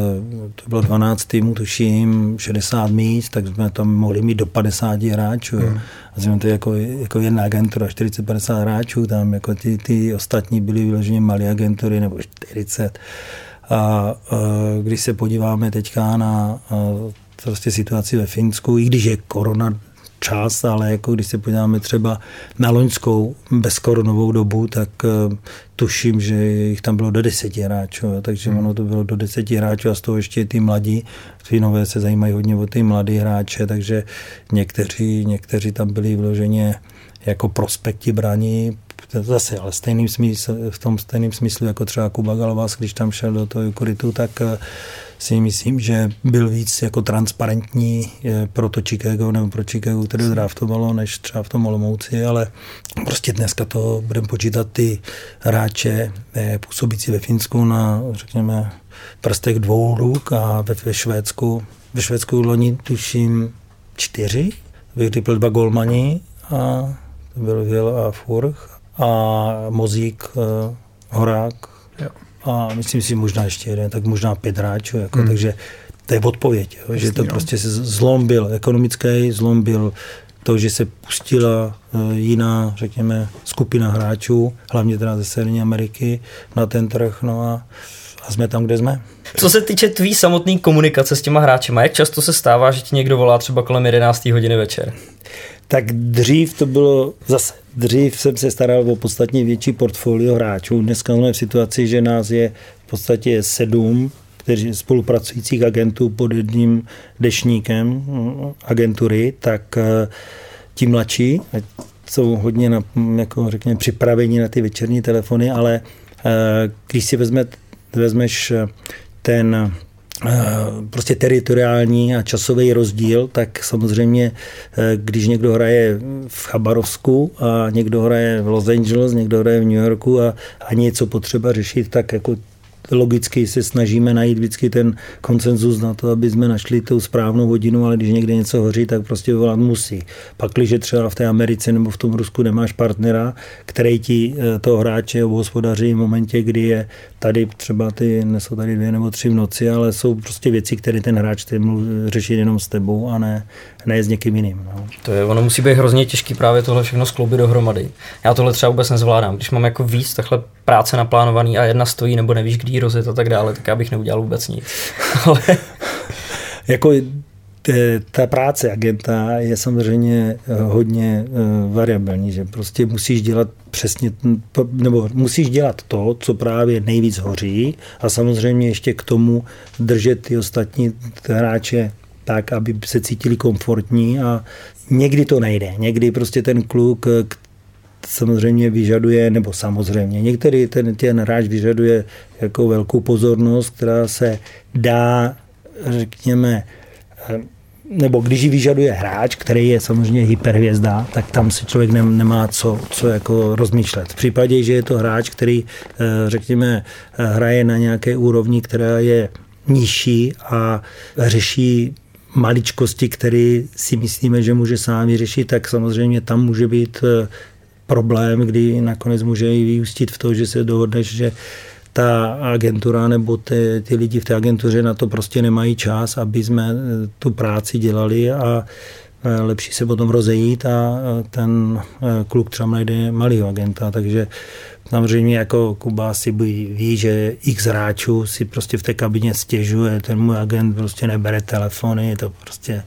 to 0.55 0.69
bylo 0.69 0.81
12 0.81 1.25
týmů, 1.25 1.53
tuším, 1.53 2.35
60 2.39 2.91
míst, 2.91 3.29
tak 3.29 3.47
jsme 3.47 3.69
tam 3.69 3.95
mohli 3.95 4.21
mít 4.21 4.35
do 4.35 4.45
50 4.45 5.09
hráčů. 5.09 5.57
Hmm. 5.57 5.79
A 6.15 6.21
jsme 6.21 6.39
to 6.39 6.47
jako, 6.47 6.73
jako 6.75 7.19
jedna 7.19 7.43
agentura, 7.43 7.87
40-50 7.87 8.61
hráčů, 8.61 9.07
tam 9.07 9.33
jako 9.33 9.55
ty, 9.55 9.77
ty 9.77 10.15
ostatní 10.15 10.61
byly 10.61 10.85
vyloženě 10.85 11.21
malé 11.21 11.49
agentury, 11.49 11.99
nebo 11.99 12.19
40. 12.21 12.99
A, 13.69 13.75
a 13.75 14.15
když 14.83 15.01
se 15.01 15.13
podíváme 15.13 15.71
teďka 15.71 16.17
na 16.17 16.59
a, 16.69 16.75
prostě 17.43 17.71
situaci 17.71 18.17
ve 18.17 18.25
Finsku, 18.25 18.77
i 18.77 18.85
když 18.85 19.03
je 19.03 19.17
korona 19.17 19.79
čas, 20.21 20.63
ale 20.63 20.91
jako 20.91 21.13
když 21.13 21.27
se 21.27 21.37
podíváme 21.37 21.79
třeba 21.79 22.19
na 22.59 22.69
loňskou 22.69 23.35
bezkoronovou 23.51 24.31
dobu, 24.31 24.67
tak 24.67 24.89
uh, 25.03 25.33
tuším, 25.75 26.21
že 26.21 26.35
jich 26.45 26.81
tam 26.81 26.97
bylo 26.97 27.11
do 27.11 27.21
deseti 27.21 27.61
hráčů, 27.61 28.07
takže 28.21 28.49
hmm. 28.49 28.59
ono 28.59 28.73
to 28.73 28.83
bylo 28.83 29.03
do 29.03 29.15
deseti 29.15 29.55
hráčů 29.55 29.89
a 29.89 29.95
z 29.95 30.01
toho 30.01 30.17
ještě 30.17 30.45
ty 30.45 30.59
mladí. 30.59 31.05
Finové 31.43 31.85
se 31.85 31.99
zajímají 31.99 32.33
hodně 32.33 32.55
o 32.55 32.67
ty 32.67 32.83
mladý 32.83 33.17
hráče, 33.17 33.67
takže 33.67 34.03
někteří, 34.51 35.25
někteří 35.25 35.71
tam 35.71 35.93
byli 35.93 36.15
vloženě 36.15 36.75
jako 37.25 37.49
prospekti 37.49 38.11
braní, 38.11 38.77
zase, 39.09 39.57
ale 39.57 39.71
stejným 39.71 40.07
smysl, 40.07 40.57
v 40.69 40.79
tom 40.79 40.97
stejným 40.97 41.31
smyslu, 41.31 41.67
jako 41.67 41.85
třeba 41.85 42.09
Kuba 42.09 42.35
Galvas, 42.35 42.75
když 42.77 42.93
tam 42.93 43.11
šel 43.11 43.33
do 43.33 43.45
toho 43.45 43.65
Jukuritu, 43.65 44.11
tak 44.11 44.31
uh, 44.41 44.57
si 45.21 45.39
myslím, 45.39 45.79
že 45.79 46.09
byl 46.23 46.49
víc 46.49 46.81
jako 46.81 47.01
transparentní 47.01 48.11
pro 48.53 48.69
to 48.69 48.81
Chicago 48.89 49.31
nebo 49.31 49.47
pro 49.47 49.63
Chicago, 49.63 50.03
které 50.03 50.29
draftovalo, 50.29 50.93
než 50.93 51.17
třeba 51.17 51.43
v 51.43 51.49
tom 51.49 51.65
Olomouci, 51.65 52.25
ale 52.25 52.51
prostě 53.05 53.33
dneska 53.33 53.65
to 53.65 54.03
budeme 54.05 54.27
počítat 54.27 54.67
ty 54.71 54.99
hráče 55.39 56.11
eh, 56.33 56.59
působící 56.59 57.11
ve 57.11 57.19
Finsku 57.19 57.65
na, 57.65 58.01
řekněme, 58.11 58.71
prstech 59.21 59.59
dvou 59.59 59.95
ruk 59.95 60.33
a 60.33 60.61
ve, 60.61 60.73
ve 60.85 60.93
Švédsku, 60.93 61.63
ve 61.93 62.01
Švédsku 62.01 62.41
loni 62.41 62.77
tuším 62.83 63.53
čtyři, 63.95 64.49
vyhrypl 64.95 65.35
dva 65.35 65.49
golmani 65.49 66.21
a 66.43 66.93
to 67.33 67.39
byl 67.39 67.65
Vil 67.65 67.97
a 67.97 68.11
Furch 68.11 68.70
a 68.97 69.53
Mozík, 69.69 70.23
eh, 70.37 70.75
Horák, 71.09 71.53
jo 71.99 72.09
a 72.43 72.69
myslím 72.73 73.01
si 73.01 73.15
možná 73.15 73.43
ještě 73.43 73.69
jeden, 73.69 73.89
tak 73.89 74.05
možná 74.05 74.35
pět 74.35 74.57
hráčů. 74.57 74.97
Jako, 74.97 75.19
hmm. 75.19 75.27
Takže 75.27 75.53
to 76.05 76.13
je 76.13 76.19
odpověď, 76.19 76.77
jo, 76.89 76.95
že 76.95 77.11
to 77.11 77.23
jo. 77.23 77.29
prostě 77.29 77.57
se 77.57 77.69
zlom 77.69 78.27
byl 78.27 78.53
ekonomický, 78.53 79.31
zlom 79.31 79.63
byl 79.63 79.93
to, 80.43 80.57
že 80.57 80.69
se 80.69 80.85
pustila 80.85 81.77
eh, 81.93 82.15
jiná, 82.15 82.73
řekněme, 82.77 83.29
skupina 83.43 83.89
hráčů, 83.89 84.53
hlavně 84.71 84.97
teda 84.97 85.17
ze 85.17 85.25
Severní 85.25 85.61
Ameriky, 85.61 86.19
na 86.55 86.65
ten 86.65 86.87
trh, 86.87 87.21
no 87.21 87.41
a, 87.41 87.67
a 88.27 88.31
jsme 88.31 88.47
tam, 88.47 88.65
kde 88.65 88.77
jsme. 88.77 89.01
Co 89.37 89.49
se 89.49 89.61
týče 89.61 89.89
tvý 89.89 90.15
samotné 90.15 90.57
komunikace 90.57 91.15
s 91.15 91.21
těma 91.21 91.39
hráči, 91.39 91.71
jak 91.81 91.93
často 91.93 92.21
se 92.21 92.33
stává, 92.33 92.71
že 92.71 92.81
ti 92.81 92.95
někdo 92.95 93.17
volá 93.17 93.37
třeba 93.37 93.63
kolem 93.63 93.85
11. 93.85 94.25
hodiny 94.25 94.55
večer? 94.55 94.93
Tak 95.71 95.91
dřív 95.91 96.57
to 96.57 96.65
bylo 96.65 97.13
zase, 97.27 97.53
dřív 97.75 98.19
jsem 98.19 98.37
se 98.37 98.51
staral 98.51 98.91
o 98.91 98.95
podstatně 98.95 99.43
větší 99.43 99.71
portfolio 99.71 100.35
hráčů. 100.35 100.81
Dneska 100.81 101.15
jsme 101.15 101.33
v 101.33 101.37
situaci, 101.37 101.87
že 101.87 102.01
nás 102.01 102.31
je 102.31 102.51
v 102.85 102.89
podstatě 102.89 103.43
sedm 103.43 104.11
kteří 104.37 104.73
spolupracujících 104.73 105.63
agentů 105.63 106.09
pod 106.09 106.33
jedním 106.33 106.87
dešníkem 107.19 108.05
agentury, 108.63 109.33
tak 109.39 109.77
eh, 109.77 110.07
ti 110.73 110.87
mladší, 110.87 111.41
jsou 112.05 112.35
hodně 112.35 112.69
na, 112.69 112.83
jako 113.15 113.49
řekněme, 113.49 113.77
připraveni 113.77 114.39
na 114.39 114.47
ty 114.47 114.61
večerní 114.61 115.01
telefony, 115.01 115.51
ale 115.51 115.81
když 116.87 117.05
si 117.05 117.17
vezme, 117.17 117.45
vezmeš 117.95 118.53
ten 119.21 119.73
prostě 120.89 121.15
teritoriální 121.15 122.15
a 122.15 122.21
časový 122.21 122.73
rozdíl, 122.73 123.27
tak 123.27 123.63
samozřejmě, 123.63 124.31
když 124.95 125.27
někdo 125.27 125.53
hraje 125.53 125.99
v 126.27 126.45
Chabarovsku 126.45 127.31
a 127.37 127.69
někdo 127.69 128.01
hraje 128.01 128.41
v 128.41 128.47
Los 128.47 128.67
Angeles, 128.67 129.13
někdo 129.13 129.39
hraje 129.39 129.59
v 129.59 129.63
New 129.63 129.83
Yorku 129.83 130.21
a, 130.21 130.35
a 130.67 130.73
něco 130.73 131.07
potřeba 131.07 131.51
řešit, 131.51 131.89
tak 131.89 132.13
jako 132.13 132.35
logicky 132.91 133.47
se 133.47 133.63
snažíme 133.63 134.13
najít 134.13 134.37
vždycky 134.37 134.69
ten 134.69 134.95
konsenzus 135.21 135.79
na 135.79 135.93
to, 135.93 136.09
aby 136.09 136.29
jsme 136.29 136.47
našli 136.47 136.81
tu 136.81 136.99
správnou 136.99 137.47
hodinu, 137.47 137.85
ale 137.85 137.97
když 137.97 138.09
někde 138.09 138.35
něco 138.35 138.61
hoří, 138.61 138.85
tak 138.85 139.07
prostě 139.07 139.35
volat 139.35 139.59
musí. 139.59 140.03
Pak, 140.37 140.51
když 140.51 140.73
třeba 140.79 141.09
v 141.09 141.15
té 141.15 141.27
Americe 141.27 141.71
nebo 141.71 141.89
v 141.89 141.97
tom 141.97 142.13
Rusku 142.13 142.43
nemáš 142.43 142.71
partnera, 142.71 143.33
který 143.65 143.99
ti 143.99 144.35
eh, 144.37 144.59
toho 144.59 144.77
hráče 144.77 145.25
obhospodaří 145.25 145.93
v 145.93 145.97
momentě, 145.97 146.41
kdy 146.41 146.61
je 146.61 146.87
tady 147.19 147.47
třeba 147.57 147.91
ty, 147.91 148.25
nesou 148.25 148.55
tady 148.55 148.75
dvě 148.75 148.91
nebo 148.91 149.11
tři 149.11 149.29
v 149.29 149.33
noci, 149.33 149.69
ale 149.69 149.93
jsou 149.93 150.15
prostě 150.15 150.51
věci, 150.51 150.75
které 150.75 151.01
ten 151.01 151.17
hráč 151.17 151.45
řešit 152.05 152.33
jenom 152.33 152.59
s 152.59 152.67
tebou 152.67 153.09
a 153.09 153.17
ne, 153.17 153.47
ne 153.85 154.03
s 154.03 154.07
někým 154.07 154.35
jiným. 154.35 154.61
No. 154.65 154.85
To 155.03 155.11
je, 155.11 155.25
ono 155.25 155.41
musí 155.41 155.61
být 155.61 155.73
hrozně 155.73 156.05
těžký 156.05 156.33
právě 156.33 156.63
tohle 156.63 156.83
všechno 156.83 157.05
skloubit 157.05 157.37
dohromady. 157.37 157.89
Já 158.23 158.33
tohle 158.33 158.53
třeba 158.53 158.69
vůbec 158.69 158.89
nezvládám. 158.89 159.35
Když 159.35 159.51
mám 159.51 159.63
jako 159.63 159.83
víc 159.83 160.13
takhle 160.13 160.41
práce 160.65 160.97
naplánovaný 160.97 161.57
a 161.57 161.63
jedna 161.63 161.85
stojí 161.85 162.15
nebo 162.15 162.33
nevíš, 162.33 162.57
kdy 162.57 162.70
rozjet 162.79 163.07
a 163.07 163.13
tak 163.13 163.29
dále, 163.29 163.53
tak 163.53 163.67
já 163.67 163.75
bych 163.75 163.91
neudělal 163.91 164.21
vůbec 164.21 164.47
nic. 164.47 164.63
Ale... 165.25 165.41
jako 166.67 166.91
ta 168.11 168.27
práce 168.27 168.71
agenta 168.71 169.31
je 169.39 169.57
samozřejmě 169.57 170.35
eh, 170.47 170.61
hodně 170.61 171.25
eh, 171.27 171.29
variabilní, 171.73 172.31
že 172.31 172.45
prostě 172.45 172.85
musíš 172.85 173.21
dělat 173.21 173.47
přesně, 173.71 174.11
nebo 174.71 175.09
musíš 175.13 175.49
dělat 175.49 175.81
to, 175.87 176.17
co 176.19 176.33
právě 176.33 176.81
nejvíc 176.81 177.17
hoří 177.17 177.77
a 177.99 178.09
samozřejmě 178.09 178.67
ještě 178.67 178.93
k 178.93 179.03
tomu 179.03 179.45
držet 179.79 180.21
ty 180.21 180.37
ostatní 180.37 180.93
hráče 181.29 181.91
tak, 182.23 182.53
aby 182.53 182.75
se 182.85 183.01
cítili 183.01 183.37
komfortní 183.37 184.19
a 184.19 184.45
někdy 184.89 185.25
to 185.25 185.39
nejde. 185.39 185.73
Někdy 185.77 186.11
prostě 186.11 186.41
ten 186.41 186.61
kluk 186.63 187.05
samozřejmě 188.07 188.69
vyžaduje, 188.69 189.29
nebo 189.29 189.53
samozřejmě, 189.53 190.21
některý 190.21 190.67
ten, 190.67 190.95
ten 190.95 191.19
hráč 191.19 191.45
vyžaduje 191.45 192.05
jako 192.41 192.67
velkou 192.67 192.99
pozornost, 192.99 193.69
která 193.69 194.07
se 194.07 194.39
dá, 194.75 195.37
řekněme, 195.85 196.63
nebo 197.91 198.21
když 198.21 198.41
ji 198.41 198.49
vyžaduje 198.49 198.91
hráč, 198.91 199.35
který 199.35 199.69
je 199.69 199.79
samozřejmě 199.79 200.21
hyperhvězda, 200.21 201.07
tak 201.13 201.31
tam 201.31 201.51
si 201.51 201.65
člověk 201.65 201.91
nemá 201.91 202.47
co, 202.47 202.79
co 202.89 203.07
jako 203.07 203.55
rozmýšlet. 203.55 204.11
V 204.11 204.15
případě, 204.15 204.63
že 204.63 204.73
je 204.73 204.83
to 204.83 204.97
hráč, 204.97 205.29
který, 205.29 205.65
eh, 205.65 206.05
řekněme, 206.27 206.85
hraje 207.13 207.63
na 207.63 207.77
nějaké 207.77 208.17
úrovni, 208.17 208.61
která 208.61 208.99
je 208.99 209.29
nižší 209.67 210.33
a 210.45 210.81
řeší 211.17 211.95
maličkosti, 212.35 213.09
které 213.09 213.61
si 213.75 213.97
myslíme, 213.97 214.41
že 214.41 214.53
může 214.53 214.77
sám 214.77 215.07
vyřešit, 215.07 215.47
tak 215.47 215.67
samozřejmě 215.67 216.21
tam 216.21 216.45
může 216.45 216.67
být 216.67 217.03
eh, 217.03 217.27
problém, 217.91 218.39
kdy 218.39 218.81
nakonec 218.81 219.23
může 219.23 219.55
i 219.55 219.63
vyústit 219.65 220.11
v 220.11 220.17
to, 220.17 220.33
že 220.33 220.47
se 220.47 220.63
dohodneš, 220.63 221.15
že 221.15 221.31
ta 221.93 222.33
agentura 222.33 223.07
nebo 223.07 223.37
ty, 223.37 223.83
ty 223.83 223.95
lidi 223.95 224.19
v 224.19 224.25
té 224.25 224.35
agentuře 224.35 224.81
na 224.81 224.93
to 224.93 225.07
prostě 225.07 225.41
nemají 225.41 225.75
čas, 225.75 226.17
aby 226.17 226.43
jsme 226.43 226.71
eh, 226.71 227.09
tu 227.19 227.31
práci 227.31 227.79
dělali 227.79 228.31
a 228.31 228.63
eh, 229.23 229.41
lepší 229.41 229.73
se 229.73 229.85
potom 229.85 230.09
rozejít 230.09 230.65
a 230.65 230.99
ten 231.29 231.79
kluk 232.27 232.49
třeba 232.49 232.69
najde 232.69 233.11
malý 233.11 233.41
agenta, 233.41 233.91
takže 233.91 234.27
Samozřejmě 234.91 235.37
jako 235.37 235.75
Kuba 235.75 236.13
si 236.13 236.31
ví, 236.31 236.97
že 236.97 237.35
x 237.43 237.65
hráčů 237.65 238.27
si 238.27 238.45
prostě 238.45 238.77
v 238.77 238.83
té 238.83 238.93
kabině 238.93 239.33
stěžuje, 239.33 240.01
ten 240.01 240.19
můj 240.19 240.37
agent 240.37 240.75
prostě 240.75 241.07
nebere 241.07 241.41
telefony, 241.41 242.15
to 242.15 242.29
prostě, 242.29 242.83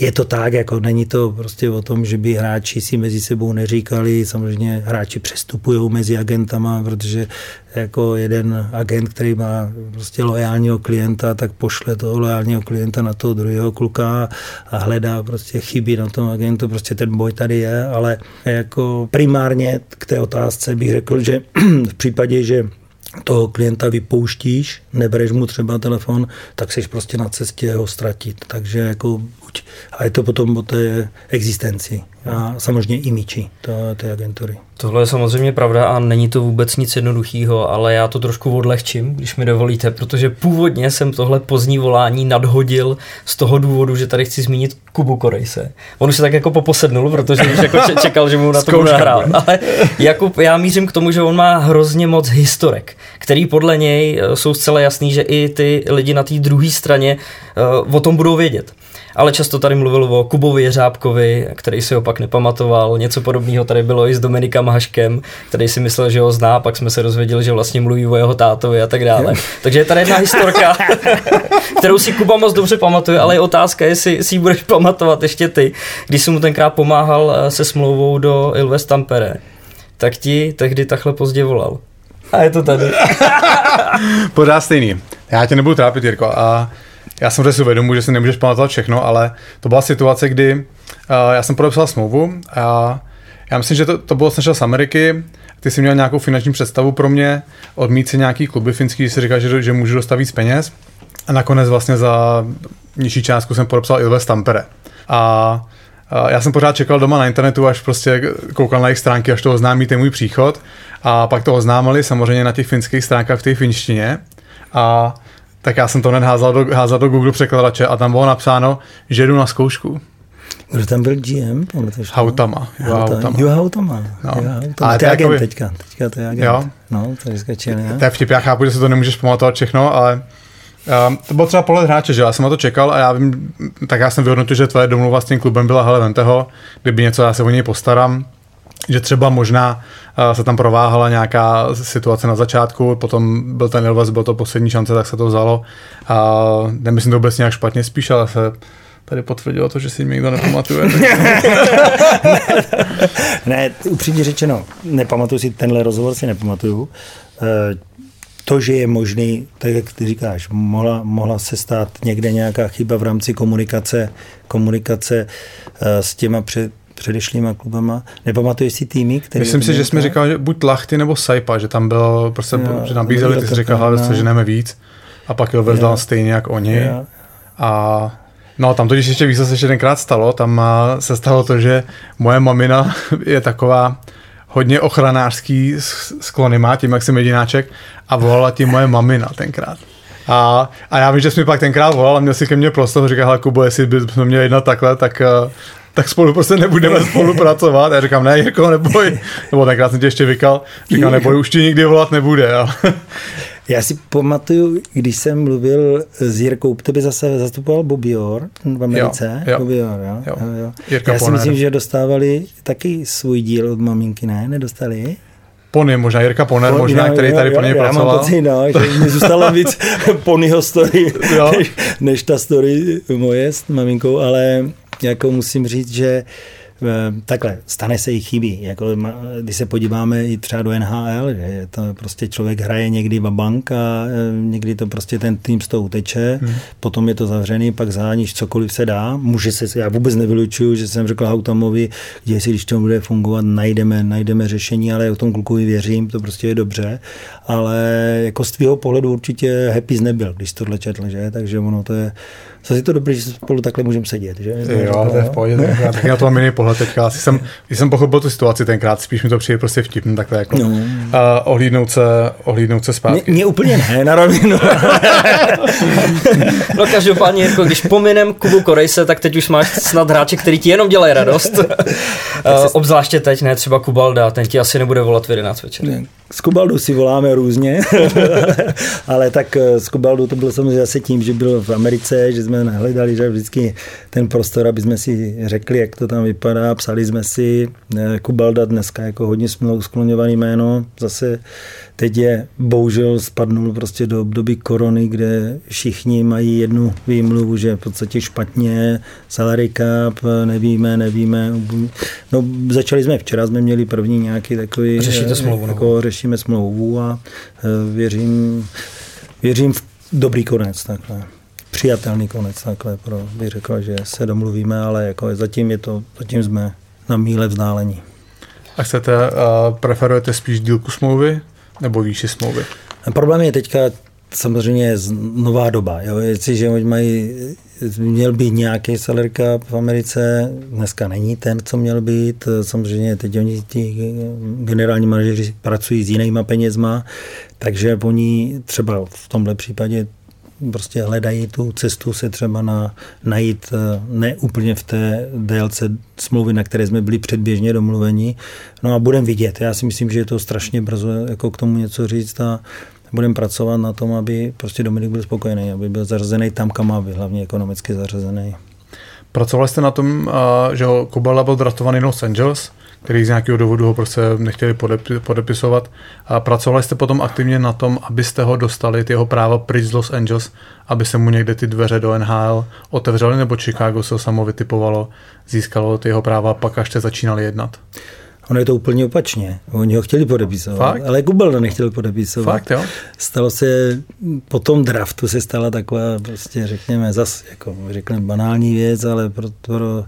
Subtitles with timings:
[0.00, 3.52] je to tak, jako není to prostě o tom, že by hráči si mezi sebou
[3.52, 7.26] neříkali, samozřejmě hráči přestupují mezi agentama, protože
[7.74, 13.34] jako jeden agent, který má prostě loajálního klienta, tak pošle toho loajálního klienta na toho
[13.34, 14.28] druhého kluka
[14.70, 19.80] a hledá prostě chyby na tom agentu, prostě ten boj tady je, ale jako primárně
[19.88, 21.40] k té otázce bych řekl, že
[21.88, 22.68] v případě, že
[23.24, 28.44] toho klienta vypouštíš, nebereš mu třeba telefon, tak jsi prostě na cestě ho ztratit.
[28.46, 29.22] Takže jako
[29.56, 33.50] buď, a je to potom o té existenci a samozřejmě imiči
[33.96, 34.58] té agentury.
[34.78, 39.14] Tohle je samozřejmě pravda a není to vůbec nic jednoduchého, ale já to trošku odlehčím,
[39.14, 44.24] když mi dovolíte, protože původně jsem tohle pozdní volání nadhodil z toho důvodu, že tady
[44.24, 45.72] chci zmínit Kubu Korejse.
[45.98, 49.24] On už se tak jako poposednul, protože už jako čekal, že mu na to nahrál.
[49.32, 49.58] Ale
[49.98, 54.36] Jakub, já mířím k tomu, že on má hrozně moc historek, který podle něj eh,
[54.36, 57.16] jsou zcela jasný, že i ty lidi na té druhé straně
[57.86, 58.72] uh, o tom budou vědět
[59.16, 62.98] ale často tady mluvil o Kubovi Jeřábkovi, který si ho pak nepamatoval.
[62.98, 66.76] Něco podobného tady bylo i s Dominikem Haškem, který si myslel, že ho zná, pak
[66.76, 69.34] jsme se dozvěděli, že vlastně mluví o jeho tátovi a tak dále.
[69.62, 70.76] Takže je tady jedna historka,
[71.78, 75.48] kterou si Kuba moc dobře pamatuje, ale je otázka, jestli si ji budeš pamatovat ještě
[75.48, 75.72] ty,
[76.06, 79.34] když jsem mu tenkrát pomáhal eh, se smlouvou do Ilves Tampere,
[79.96, 81.78] tak ti tehdy takhle pozdě volal.
[82.32, 82.84] A je to tady.
[84.34, 85.00] Pořád stejný.
[85.30, 86.26] Já tě nebudu trápit, Jirko.
[86.26, 86.70] A
[87.20, 89.30] já jsem si uvědomu, že si nemůžeš pamatovat všechno, ale
[89.60, 90.62] to byla situace, kdy uh,
[91.34, 93.00] já jsem podepsal smlouvu a
[93.50, 95.24] já myslím, že to, to bylo snažil z Ameriky,
[95.60, 97.42] ty jsi měl nějakou finanční představu pro mě,
[97.74, 100.72] odmít si nějaký kluby finský, si říkal, že, že můžu dostat víc peněz
[101.26, 102.44] a nakonec vlastně za
[102.96, 104.64] nižší částku jsem podepsal Ilves Tampere.
[105.08, 105.64] A
[106.28, 108.22] já jsem pořád čekal doma na internetu, až prostě
[108.54, 110.60] koukal na jejich stránky, až to oznámí ten můj příchod.
[111.02, 114.18] A pak to oznámili samozřejmě na těch finských stránkách v té finštině.
[114.72, 115.14] A
[115.66, 118.78] tak já jsem to hned házal do, házal do Google překladače a tam bylo napsáno,
[119.10, 120.00] že jdu na zkoušku.
[120.72, 121.66] Kdo tam byl GM?
[121.72, 122.68] Pamatuješ Hautama.
[122.86, 123.38] Jo, Hautama.
[123.38, 124.02] Jo, Hautama.
[124.24, 124.32] No.
[124.36, 124.88] Jo, Hautama.
[124.88, 125.38] Ale to je agent jakoby...
[125.38, 125.70] teďka.
[125.76, 126.44] Teďka to je agent.
[126.44, 126.64] Jo.
[126.90, 129.94] No, to je skačil, To je vtip, já chápu, že se to nemůžeš pamatovat všechno,
[129.94, 130.22] ale
[131.08, 133.54] Um, to byl třeba pohled hráče, že já jsem na to čekal a já vím,
[133.86, 136.48] tak já jsem vyhodnotil, že tvoje domluva s tím klubem byla, hele, toho,
[136.82, 138.24] kdyby něco, já se o něj postarám,
[138.88, 139.80] že třeba možná
[140.18, 144.70] uh, se tam prováhala nějaká situace na začátku, potom byl ten Elvas, byl to poslední
[144.70, 145.62] šance, tak se to vzalo.
[146.08, 146.34] A
[146.80, 148.52] nemyslím to vůbec nějak špatně, spíš, ale se
[149.04, 150.88] tady potvrdilo to, že si někdo nepamatuje.
[153.46, 156.88] ne, upřímně řečeno, nepamatuju si tenhle rozhovor, si nepamatuju.
[157.42, 157.74] Eh,
[158.44, 162.96] to, že je možný, tak jak ty říkáš, mohla, mohla se stát někde nějaká chyba
[162.96, 164.12] v rámci komunikace,
[164.48, 165.26] komunikace
[165.80, 168.02] eh, s těma před, předešlýma klubama.
[168.26, 169.40] Nepamatuješ si týmy, které...
[169.40, 172.82] Myslím si, že jsme říkali, že buď Lachty nebo Saipa, že tam bylo, prostě, Jo,
[172.84, 173.84] že nabízeli, ty jsi říkal, no.
[173.84, 174.78] hele, seženeme víc.
[175.28, 176.76] A pak je vezl stejně jak oni.
[176.76, 177.06] Jo.
[177.58, 178.10] A
[178.58, 180.60] no tam totiž ještě víc se ještě tenkrát stalo, tam
[180.98, 181.82] se stalo to, že
[182.18, 182.94] moje mamina
[183.26, 183.96] je taková
[184.48, 185.74] hodně ochranářský
[186.20, 187.66] sklony má, tím jak jsem jedináček
[188.08, 189.78] a volala ti moje mamina tenkrát.
[190.28, 192.70] A, a já vím, že jsi mi pak tenkrát volal a měl si ke mně
[192.70, 195.22] prostor, říkal, hele Kubo, jestli bychom měli jednat takhle, tak,
[195.96, 197.92] tak spolu prostě nebudeme spolupracovat.
[197.92, 199.18] Já říkám, ne, jako neboj.
[199.52, 202.48] Nebo tenkrát jsem tě ještě vykal, říkal, neboj, už ti nikdy volat nebude.
[203.68, 209.42] Já si pamatuju, když jsem mluvil s Jirkou, tebe zase zastupoval Bobby Orr v Americe.
[209.46, 209.58] Jo, jo.
[209.58, 210.22] Bobby Orr, jo?
[210.26, 210.34] Jo.
[210.40, 210.72] Jo, jo.
[210.90, 211.38] Jirka Já si Poner.
[211.40, 214.48] myslím, že dostávali taky svůj díl od maminky, ne?
[214.48, 215.16] Nedostali?
[215.70, 218.06] Pony, možná Jirka Poner, Po- možná, no, který tady pro něj já pracoval.
[218.06, 219.78] mám pocit, no, že mi zůstalo víc
[220.24, 221.12] ponyho story,
[221.58, 224.64] než, než ta story moje s maminkou, ale
[225.02, 226.24] jako musím říct, že
[226.82, 226.86] eh,
[227.24, 228.62] takhle, stane se jí chybí.
[228.62, 228.86] Jako,
[229.42, 234.06] když se podíváme i třeba do NHL, že to prostě člověk hraje někdy bank a
[234.06, 236.54] eh, někdy to prostě ten tým z toho uteče, hmm.
[236.80, 239.16] potom je to zavřený, pak záníš cokoliv se dá.
[239.16, 241.88] Může se, já vůbec nevylučuju, že jsem řekl Hautamovi,
[242.26, 246.20] že si, když to bude fungovat, najdeme, najdeme řešení, ale o tom klukovi věřím, to
[246.20, 246.98] prostě je dobře.
[247.46, 247.76] Ale
[248.24, 251.30] jako z tvého pohledu určitě happy nebyl, když tohle četl, že?
[251.30, 252.12] Takže ono to je,
[252.66, 254.54] zase je to dobré, že spolu takhle můžeme sedět, že?
[254.68, 255.56] Jo, to je v pohodě.
[255.92, 257.06] Tak já to mám jiný pohled teďka.
[257.06, 260.38] Asi jsem, když jsem pochopil tu situaci tenkrát, spíš mi to přijde prostě vtipný takhle
[260.38, 260.70] jako No.
[261.12, 262.00] a ohlídnout se,
[262.44, 263.30] ohlídnout se zpátky.
[263.32, 264.58] mě úplně ne, na rovinu.
[266.76, 270.68] No každopádně, jako když pominem Kubu Korejse, tak teď už máš snad hráče, který ti
[270.70, 271.52] jenom dělají radost.
[272.44, 275.86] Eh, Obzvláště teď, ne třeba Kubalda, ten ti asi nebude volat v 11 večer.
[276.32, 277.80] S Kubaldu si voláme různě,
[279.06, 282.42] ale tak eh, s Kubaldu to bylo samozřejmě zase tím, že byl v Americe, že
[282.42, 283.74] jsme hledali že vždycky
[284.10, 287.68] ten prostor, aby jsme si řekli, jak to tam vypadá, psali jsme si.
[287.98, 289.48] eh, Kubalda dneska jako hodně
[289.80, 291.38] skloňovaný jméno, zase
[291.96, 297.80] teď je bohužel spadnul prostě do období korony, kde všichni mají jednu výmluvu, že v
[297.80, 301.52] podstatě špatně, salary cap, nevíme, nevíme.
[302.32, 305.00] No, začali jsme včera, jsme měli první nějaký takový...
[305.00, 307.20] Řešíte eh, smlouvu Jako řešíme smlouvu a
[307.58, 308.66] eh, věřím,
[309.42, 309.82] věřím v
[310.12, 311.22] dobrý konec takhle.
[311.70, 316.42] Přijatelný konec takhle, pro, bych řekl, že se domluvíme, ale jako zatím je to, zatím
[316.42, 316.72] jsme
[317.08, 318.02] na míle vzdálení.
[318.76, 321.40] A chcete, uh, preferujete spíš dílku smlouvy
[321.80, 322.64] nebo výši smlouvy?
[323.14, 323.78] Problém je teďka
[324.34, 324.96] samozřejmě
[325.34, 326.02] nová doba.
[326.02, 326.18] Jo?
[326.18, 327.34] Jestliže mají,
[327.98, 332.48] měl být nějaký salary cap v Americe, dneska není ten, co měl být.
[332.62, 334.14] Samozřejmě teď oni, ti
[334.58, 337.04] generální manažeři pracují s jinýma penězma,
[337.58, 340.06] takže oni třeba v tomhle případě
[340.72, 346.52] prostě hledají tu cestu se třeba na, najít eh, ne úplně v té délce smlouvy,
[346.52, 348.36] na které jsme byli předběžně domluveni.
[348.82, 349.60] No a budeme vidět.
[349.60, 352.60] Já si myslím, že je to strašně brzo jako k tomu něco říct a
[353.12, 357.00] budeme pracovat na tom, aby prostě Dominik byl spokojený, aby byl zařazený tam, kam má
[357.00, 358.54] být, hlavně ekonomicky zařazený.
[359.36, 362.72] Pracovali jste na tom, uh, že ho Kubala byl draftovaný Los Angeles,
[363.02, 365.90] který z nějakého důvodu ho prostě nechtěli podepi- podepisovat.
[366.26, 369.92] A pracovali jste potom aktivně na tom, abyste ho dostali, ty jeho práva pryč z
[369.92, 370.52] Los Angeles,
[370.88, 375.08] aby se mu někde ty dveře do NHL otevřely, nebo Chicago se ho samo vytipovalo,
[375.48, 377.76] získalo ty jeho práva, pak až jste začínali jednat.
[378.50, 379.58] Ono je to úplně opačně.
[379.72, 381.02] Oni ho chtěli podepisovat, Fakt?
[381.06, 382.52] ale Kubel nechtěl podepisovat.
[382.52, 382.80] Fakt, jo?
[383.18, 383.98] Stalo se,
[384.48, 389.48] po tom draftu se stala taková, prostě řekněme, zas, jako řekneme banální věc, ale pro,
[389.60, 390.04] pro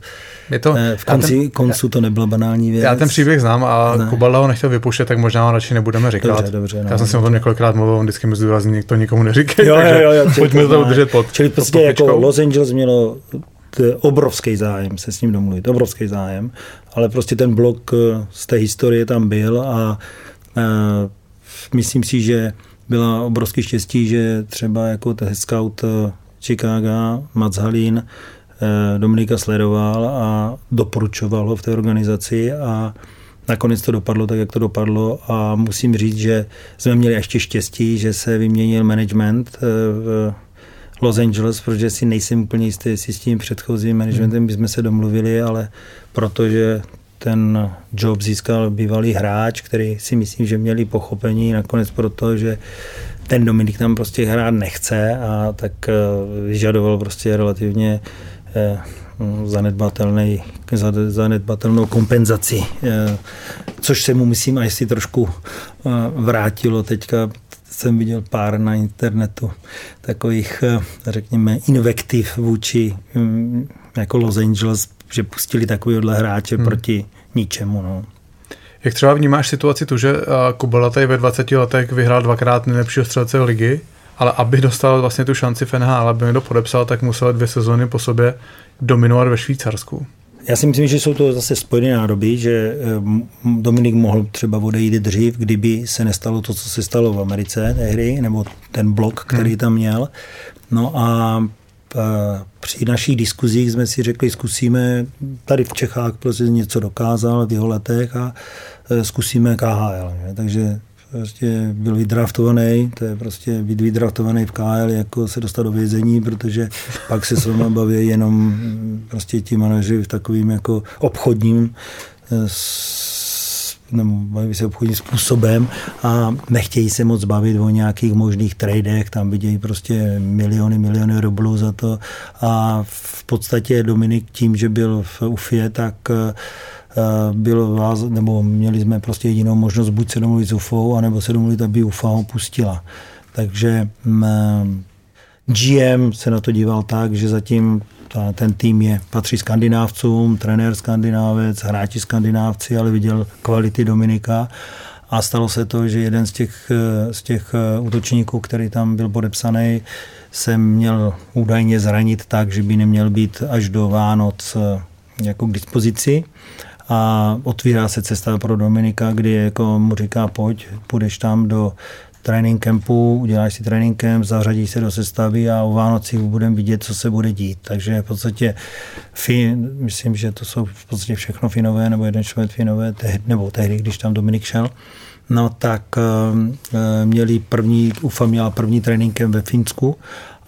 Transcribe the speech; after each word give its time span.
Je 0.51 0.59
to, 0.59 0.74
eh, 0.78 0.97
v 0.97 1.05
konci, 1.05 1.39
ten- 1.40 1.51
koncu 1.51 1.89
to 1.89 2.01
nebyla 2.01 2.27
banální 2.27 2.70
věc. 2.70 2.82
Já 2.85 2.94
ten 2.97 3.09
příběh 3.09 3.40
znám 3.40 3.65
a 3.65 3.97
Ne. 3.97 4.06
Kubala 4.10 4.39
ho 4.39 4.48
nechtěl 4.48 4.70
vypuštět, 4.70 5.09
tak 5.09 5.19
možná 5.19 5.44
ho 5.47 5.52
radši 5.52 5.74
nebudeme 5.74 6.10
říkat. 6.10 6.28
Dobře, 6.36 6.52
dobře, 6.52 6.85
no. 6.85 6.90
Já 6.90 6.98
jsem 6.98 7.06
si 7.06 7.16
o 7.16 7.23
tom 7.23 7.32
několikrát 7.32 7.74
mluvil, 7.74 7.94
on 7.94 8.06
vždycky 8.06 8.27
mi 8.27 8.36
zdůrazní, 8.36 8.82
to 8.82 8.94
nikomu 8.94 9.23
neříkej, 9.23 9.66
Jo, 9.66 9.77
takže 9.77 10.02
jo, 10.02 10.12
jo, 10.12 10.23
čili 10.24 10.35
pojďme 10.39 10.62
to 10.62 10.69
zná. 10.69 10.78
udržet 10.78 11.10
pod 11.10 11.32
Čili 11.32 11.48
pod 11.48 11.55
prostě 11.55 11.81
jako. 11.81 12.06
Los 12.06 12.39
Angeles 12.39 12.73
mělo 12.73 13.16
obrovský 14.01 14.57
zájem 14.57 14.99
se 14.99 15.12
s 15.12 15.20
ním 15.20 15.32
domluvit, 15.32 15.69
obrovský 15.69 16.07
zájem, 16.07 16.51
ale 16.95 17.09
prostě 17.09 17.36
ten 17.36 17.55
blok 17.55 17.90
eh, 17.95 18.27
z 18.31 18.47
té 18.47 18.57
historie 18.57 19.07
tam 19.07 19.28
byl 19.28 19.61
a 19.61 19.99
eh, 20.57 20.62
myslím 21.74 22.05
si, 22.05 22.23
že 22.23 22.53
byla 22.89 23.23
obrovský 23.23 23.62
štěstí, 23.62 24.09
že 24.09 24.43
třeba 24.43 24.86
jako 24.86 25.15
ten 25.15 25.35
scout 25.35 25.85
eh, 25.85 26.12
Chicago, 26.40 27.24
Mats 27.35 27.57
Halín, 27.57 28.07
eh, 28.07 28.99
Dominika 28.99 29.39
sledoval 29.39 30.09
a 30.09 30.59
doporučoval 30.70 31.49
ho 31.49 31.57
v 31.57 31.62
té 31.62 31.70
organizaci 31.70 32.53
a 32.53 32.95
nakonec 33.49 33.82
to 33.82 33.93
dopadlo 33.93 34.27
tak, 34.27 34.39
jak 34.39 34.53
to 34.53 34.59
dopadlo 34.59 35.32
a 35.32 35.55
musím 35.55 35.97
říct, 35.97 36.16
že 36.16 36.47
jsme 36.78 36.95
měli 36.95 37.15
ještě 37.15 37.40
štěstí, 37.40 37.99
že 37.99 38.12
se 38.12 38.39
vyměnil 38.39 38.85
management 38.85 39.57
eh, 39.57 39.61
v 39.93 40.35
Los 41.03 41.19
Angeles, 41.19 41.61
protože 41.61 41.91
si 41.91 42.07
nejsem 42.07 42.43
úplně 42.43 42.66
jistý, 42.66 42.89
jestli 42.89 43.12
s 43.12 43.19
tím 43.19 43.39
předchozím 43.39 43.97
managementem 43.97 44.47
bychom 44.47 44.69
se 44.69 44.83
domluvili, 44.83 45.43
ale 45.43 45.69
protože 46.12 46.83
ten 47.19 47.70
job 47.93 48.23
získal 48.23 48.70
bývalý 48.70 49.12
hráč, 49.12 49.61
který 49.61 49.99
si 49.99 50.16
myslím, 50.16 50.47
že 50.47 50.59
měli 50.59 50.85
pochopení 50.85 51.53
nakonec 51.53 51.91
proto, 51.91 52.37
že 52.37 52.59
ten 53.27 53.45
Dominik 53.45 53.79
tam 53.79 53.95
prostě 53.95 54.27
hrát 54.27 54.51
nechce 54.51 55.16
a 55.16 55.53
tak 55.57 55.73
eh, 55.89 55.93
vyžadoval 56.47 56.99
prostě 56.99 57.37
relativně 57.37 58.01
eh, 58.55 58.79
zanedbatelný, 59.45 60.43
zanedbatelnou 61.09 61.87
kompenzaci, 61.87 62.62
eh, 62.83 63.19
což 63.81 64.03
se 64.03 64.15
mu 64.15 64.25
myslím, 64.25 64.59
a 64.59 64.65
jestli 64.65 64.87
trošku 64.87 65.29
vrátilo 66.15 66.83
teďka, 66.83 67.31
jsem 67.79 67.99
viděl 67.99 68.23
pár 68.31 68.61
na 68.61 68.75
internetu 68.75 69.51
takových, 70.01 70.63
eh, 70.63 70.81
řekněme, 71.07 71.59
invektiv 71.69 72.37
vůči 72.37 72.97
mm, 73.15 73.69
jako 73.97 74.19
Los 74.19 74.37
Angeles 74.37 74.89
že 75.13 75.23
pustili 75.23 75.67
takovýhle 75.67 76.15
hráče 76.15 76.57
hmm. 76.57 76.65
proti 76.65 77.07
ničemu. 77.35 77.83
No. 77.83 78.05
Jak 78.85 78.95
třeba 78.95 79.15
vnímáš 79.15 79.49
situaci 79.49 79.87
tu, 79.87 79.97
že 79.97 80.15
Kubala 80.57 80.91
tady 80.91 81.07
ve 81.07 81.17
20 81.17 81.51
letech 81.51 81.93
vyhrál 81.93 82.23
dvakrát 82.23 82.67
nejlepšího 82.67 83.05
střelce 83.05 83.43
ligy, 83.43 83.81
ale 84.19 84.33
aby 84.37 84.61
dostal 84.61 85.01
vlastně 85.01 85.25
tu 85.25 85.35
šanci 85.35 85.65
v 85.65 85.73
NHL, 85.73 86.09
aby 86.09 86.25
někdo 86.25 86.41
podepsal, 86.41 86.85
tak 86.85 87.03
musel 87.03 87.33
dvě 87.33 87.49
sezóny 87.49 87.87
po 87.87 87.99
sobě 87.99 88.35
dominovat 88.81 89.29
ve 89.29 89.39
Švýcarsku. 89.39 90.07
Já 90.47 90.56
si 90.56 90.66
myslím, 90.66 90.86
že 90.86 91.01
jsou 91.01 91.15
to 91.15 91.32
zase 91.32 91.56
spojené 91.56 91.97
nádoby, 91.97 92.36
že 92.36 92.77
Dominik 93.60 93.94
mohl 93.94 94.27
třeba 94.31 94.59
odejít 94.59 94.94
dřív, 94.94 95.36
kdyby 95.36 95.86
se 95.86 96.05
nestalo 96.05 96.43
to, 96.43 96.55
co 96.55 96.69
se 96.69 96.82
stalo 96.82 97.12
v 97.12 97.20
Americe 97.20 97.74
té 97.74 97.86
hry, 97.86 98.20
nebo 98.20 98.44
ten 98.73 98.93
blok, 98.93 99.24
který 99.24 99.51
hmm. 99.51 99.59
tam 99.59 99.74
měl. 99.74 100.09
No 100.70 100.98
a 100.98 101.48
při 102.60 102.85
našich 102.85 103.16
diskuzích 103.16 103.73
jsme 103.73 103.86
si 103.86 104.02
řekli, 104.02 104.31
zkusíme, 104.31 105.06
tady 105.44 105.65
v 105.65 105.73
Čechách 105.73 106.12
prostě 106.19 106.44
něco 106.44 106.81
dokázal 106.81 107.47
v 107.47 107.52
jeho 107.52 107.66
letech 107.66 108.16
a 108.16 108.35
e, 108.90 109.05
zkusíme 109.05 109.56
KHL. 109.56 110.12
Že? 110.27 110.35
Takže 110.35 110.81
prostě 111.10 111.70
byl 111.72 111.94
vydraftovaný, 111.94 112.90
to 112.98 113.05
je 113.05 113.16
prostě 113.16 113.62
být 113.62 113.80
vydraftovaný 113.80 114.47
v 114.47 114.52
KL, 114.52 114.90
jako 114.90 115.28
se 115.28 115.40
dostat 115.40 115.62
do 115.62 115.72
vězení, 115.72 116.20
protože 116.20 116.68
pak 117.09 117.26
se 117.26 117.36
s 117.36 117.47
váma 117.47 117.68
baví 117.68 118.06
jenom 118.06 118.55
prostě 119.09 119.40
ti 119.40 119.56
manažeři 119.56 120.02
v 120.02 120.09
takovým 120.09 120.51
jako 120.51 120.82
obchodním 120.98 121.74
e, 122.32 122.48
nebo 123.93 124.10
baví 124.12 124.55
se 124.55 124.66
obchodním 124.66 124.97
způsobem 124.97 125.68
a 126.02 126.36
nechtějí 126.51 126.90
se 126.90 127.05
moc 127.05 127.24
bavit 127.24 127.59
o 127.59 127.68
nějakých 127.68 128.12
možných 128.12 128.55
tradech, 128.55 129.10
tam 129.10 129.30
vidějí 129.30 129.59
prostě 129.59 130.16
miliony, 130.18 130.78
miliony 130.78 131.20
rublů 131.20 131.56
za 131.56 131.72
to. 131.72 131.98
A 132.40 132.82
v 132.89 133.24
podstatě 133.24 133.82
Dominik 133.82 134.30
tím, 134.32 134.56
že 134.56 134.68
byl 134.68 135.02
v 135.02 135.22
UFIE, 135.22 135.70
tak 135.70 135.94
eh, 136.10 136.35
bylo 137.32 137.74
vás, 137.74 138.02
nebo 138.02 138.43
měli 138.43 138.81
jsme 138.81 139.01
prostě 139.01 139.28
jedinou 139.28 139.55
možnost 139.55 139.90
buď 139.90 140.10
se 140.10 140.20
domluvit 140.20 140.47
s 140.48 140.52
UFO, 140.52 140.94
anebo 140.94 141.20
se 141.20 141.32
domluvit, 141.32 141.62
aby 141.62 141.82
UFA 141.82 142.09
ho 142.09 142.23
pustila. 142.24 142.85
Takže 143.32 143.89
mm, 144.05 144.85
GM 145.47 146.12
se 146.12 146.31
na 146.31 146.40
to 146.40 146.52
díval 146.52 146.82
tak, 146.82 147.15
že 147.15 147.28
zatím 147.28 147.82
ta, 148.09 148.32
ten 148.32 148.52
tým 148.52 148.82
je, 148.82 149.01
patří 149.10 149.39
skandinávcům, 149.39 150.36
trenér 150.36 150.74
skandinávec, 150.74 151.62
hráči 151.62 152.01
skandinávci, 152.01 152.78
ale 152.78 152.90
viděl 152.90 153.27
kvality 153.43 153.85
Dominika 153.85 154.48
a 155.10 155.23
stalo 155.23 155.48
se 155.48 155.65
to, 155.65 155.89
že 155.89 155.98
jeden 155.98 156.27
z 156.27 156.32
těch, 156.32 156.73
z 157.10 157.23
těch 157.23 157.55
eh, 157.55 157.81
útočníků, 157.81 158.40
který 158.40 158.70
tam 158.70 158.97
byl 158.97 159.09
podepsaný, 159.09 159.82
se 160.31 160.59
měl 160.59 161.15
údajně 161.35 161.81
zranit 161.81 162.27
tak, 162.27 162.52
že 162.52 162.62
by 162.62 162.77
neměl 162.77 163.10
být 163.10 163.43
až 163.48 163.69
do 163.69 163.89
Vánoc 163.89 164.56
eh, 164.56 164.82
jako 165.23 165.47
k 165.47 165.52
dispozici 165.52 166.24
a 166.89 167.40
otvírá 167.43 167.89
se 167.89 168.02
cesta 168.02 168.39
pro 168.39 168.56
Dominika, 168.56 169.12
kdy 169.12 169.32
jako 169.32 169.78
mu 169.78 169.94
říká, 169.94 170.28
pojď, 170.28 170.66
půjdeš 170.86 171.19
tam 171.19 171.48
do 171.48 171.73
trénink 172.23 172.65
campu, 172.65 173.19
uděláš 173.19 173.55
si 173.55 173.62
trénink 173.62 174.01
camp, 174.01 174.24
zařadíš 174.24 174.70
se 174.70 174.81
do 174.81 174.90
sestavy 174.90 175.51
a 175.51 175.62
o 175.62 175.73
Vánocích 175.73 176.20
budeme 176.20 176.56
vidět, 176.56 176.85
co 176.85 176.94
se 176.94 177.10
bude 177.10 177.32
dít. 177.32 177.59
Takže 177.62 178.02
v 178.02 178.05
podstatě 178.05 178.55
fin, 179.12 179.70
myslím, 179.73 180.16
že 180.16 180.32
to 180.32 180.44
jsou 180.44 180.65
v 180.65 180.86
podstatě 180.86 181.15
všechno 181.15 181.48
finové, 181.48 181.90
nebo 181.90 182.05
jeden 182.05 182.24
člověk 182.24 182.51
finové, 182.51 182.93
tehdy, 182.93 183.24
nebo 183.27 183.51
tehdy, 183.51 183.77
když 183.77 183.98
tam 183.98 184.15
Dominik 184.15 184.44
šel, 184.44 184.70
no 185.31 185.48
tak 185.48 185.82
uh, 185.97 186.39
měli 187.05 187.39
první, 187.39 187.93
UFA 188.02 188.27
měla 188.27 188.51
první 188.51 188.81
tréninkem 188.81 189.32
ve 189.32 189.43
Finsku 189.43 189.97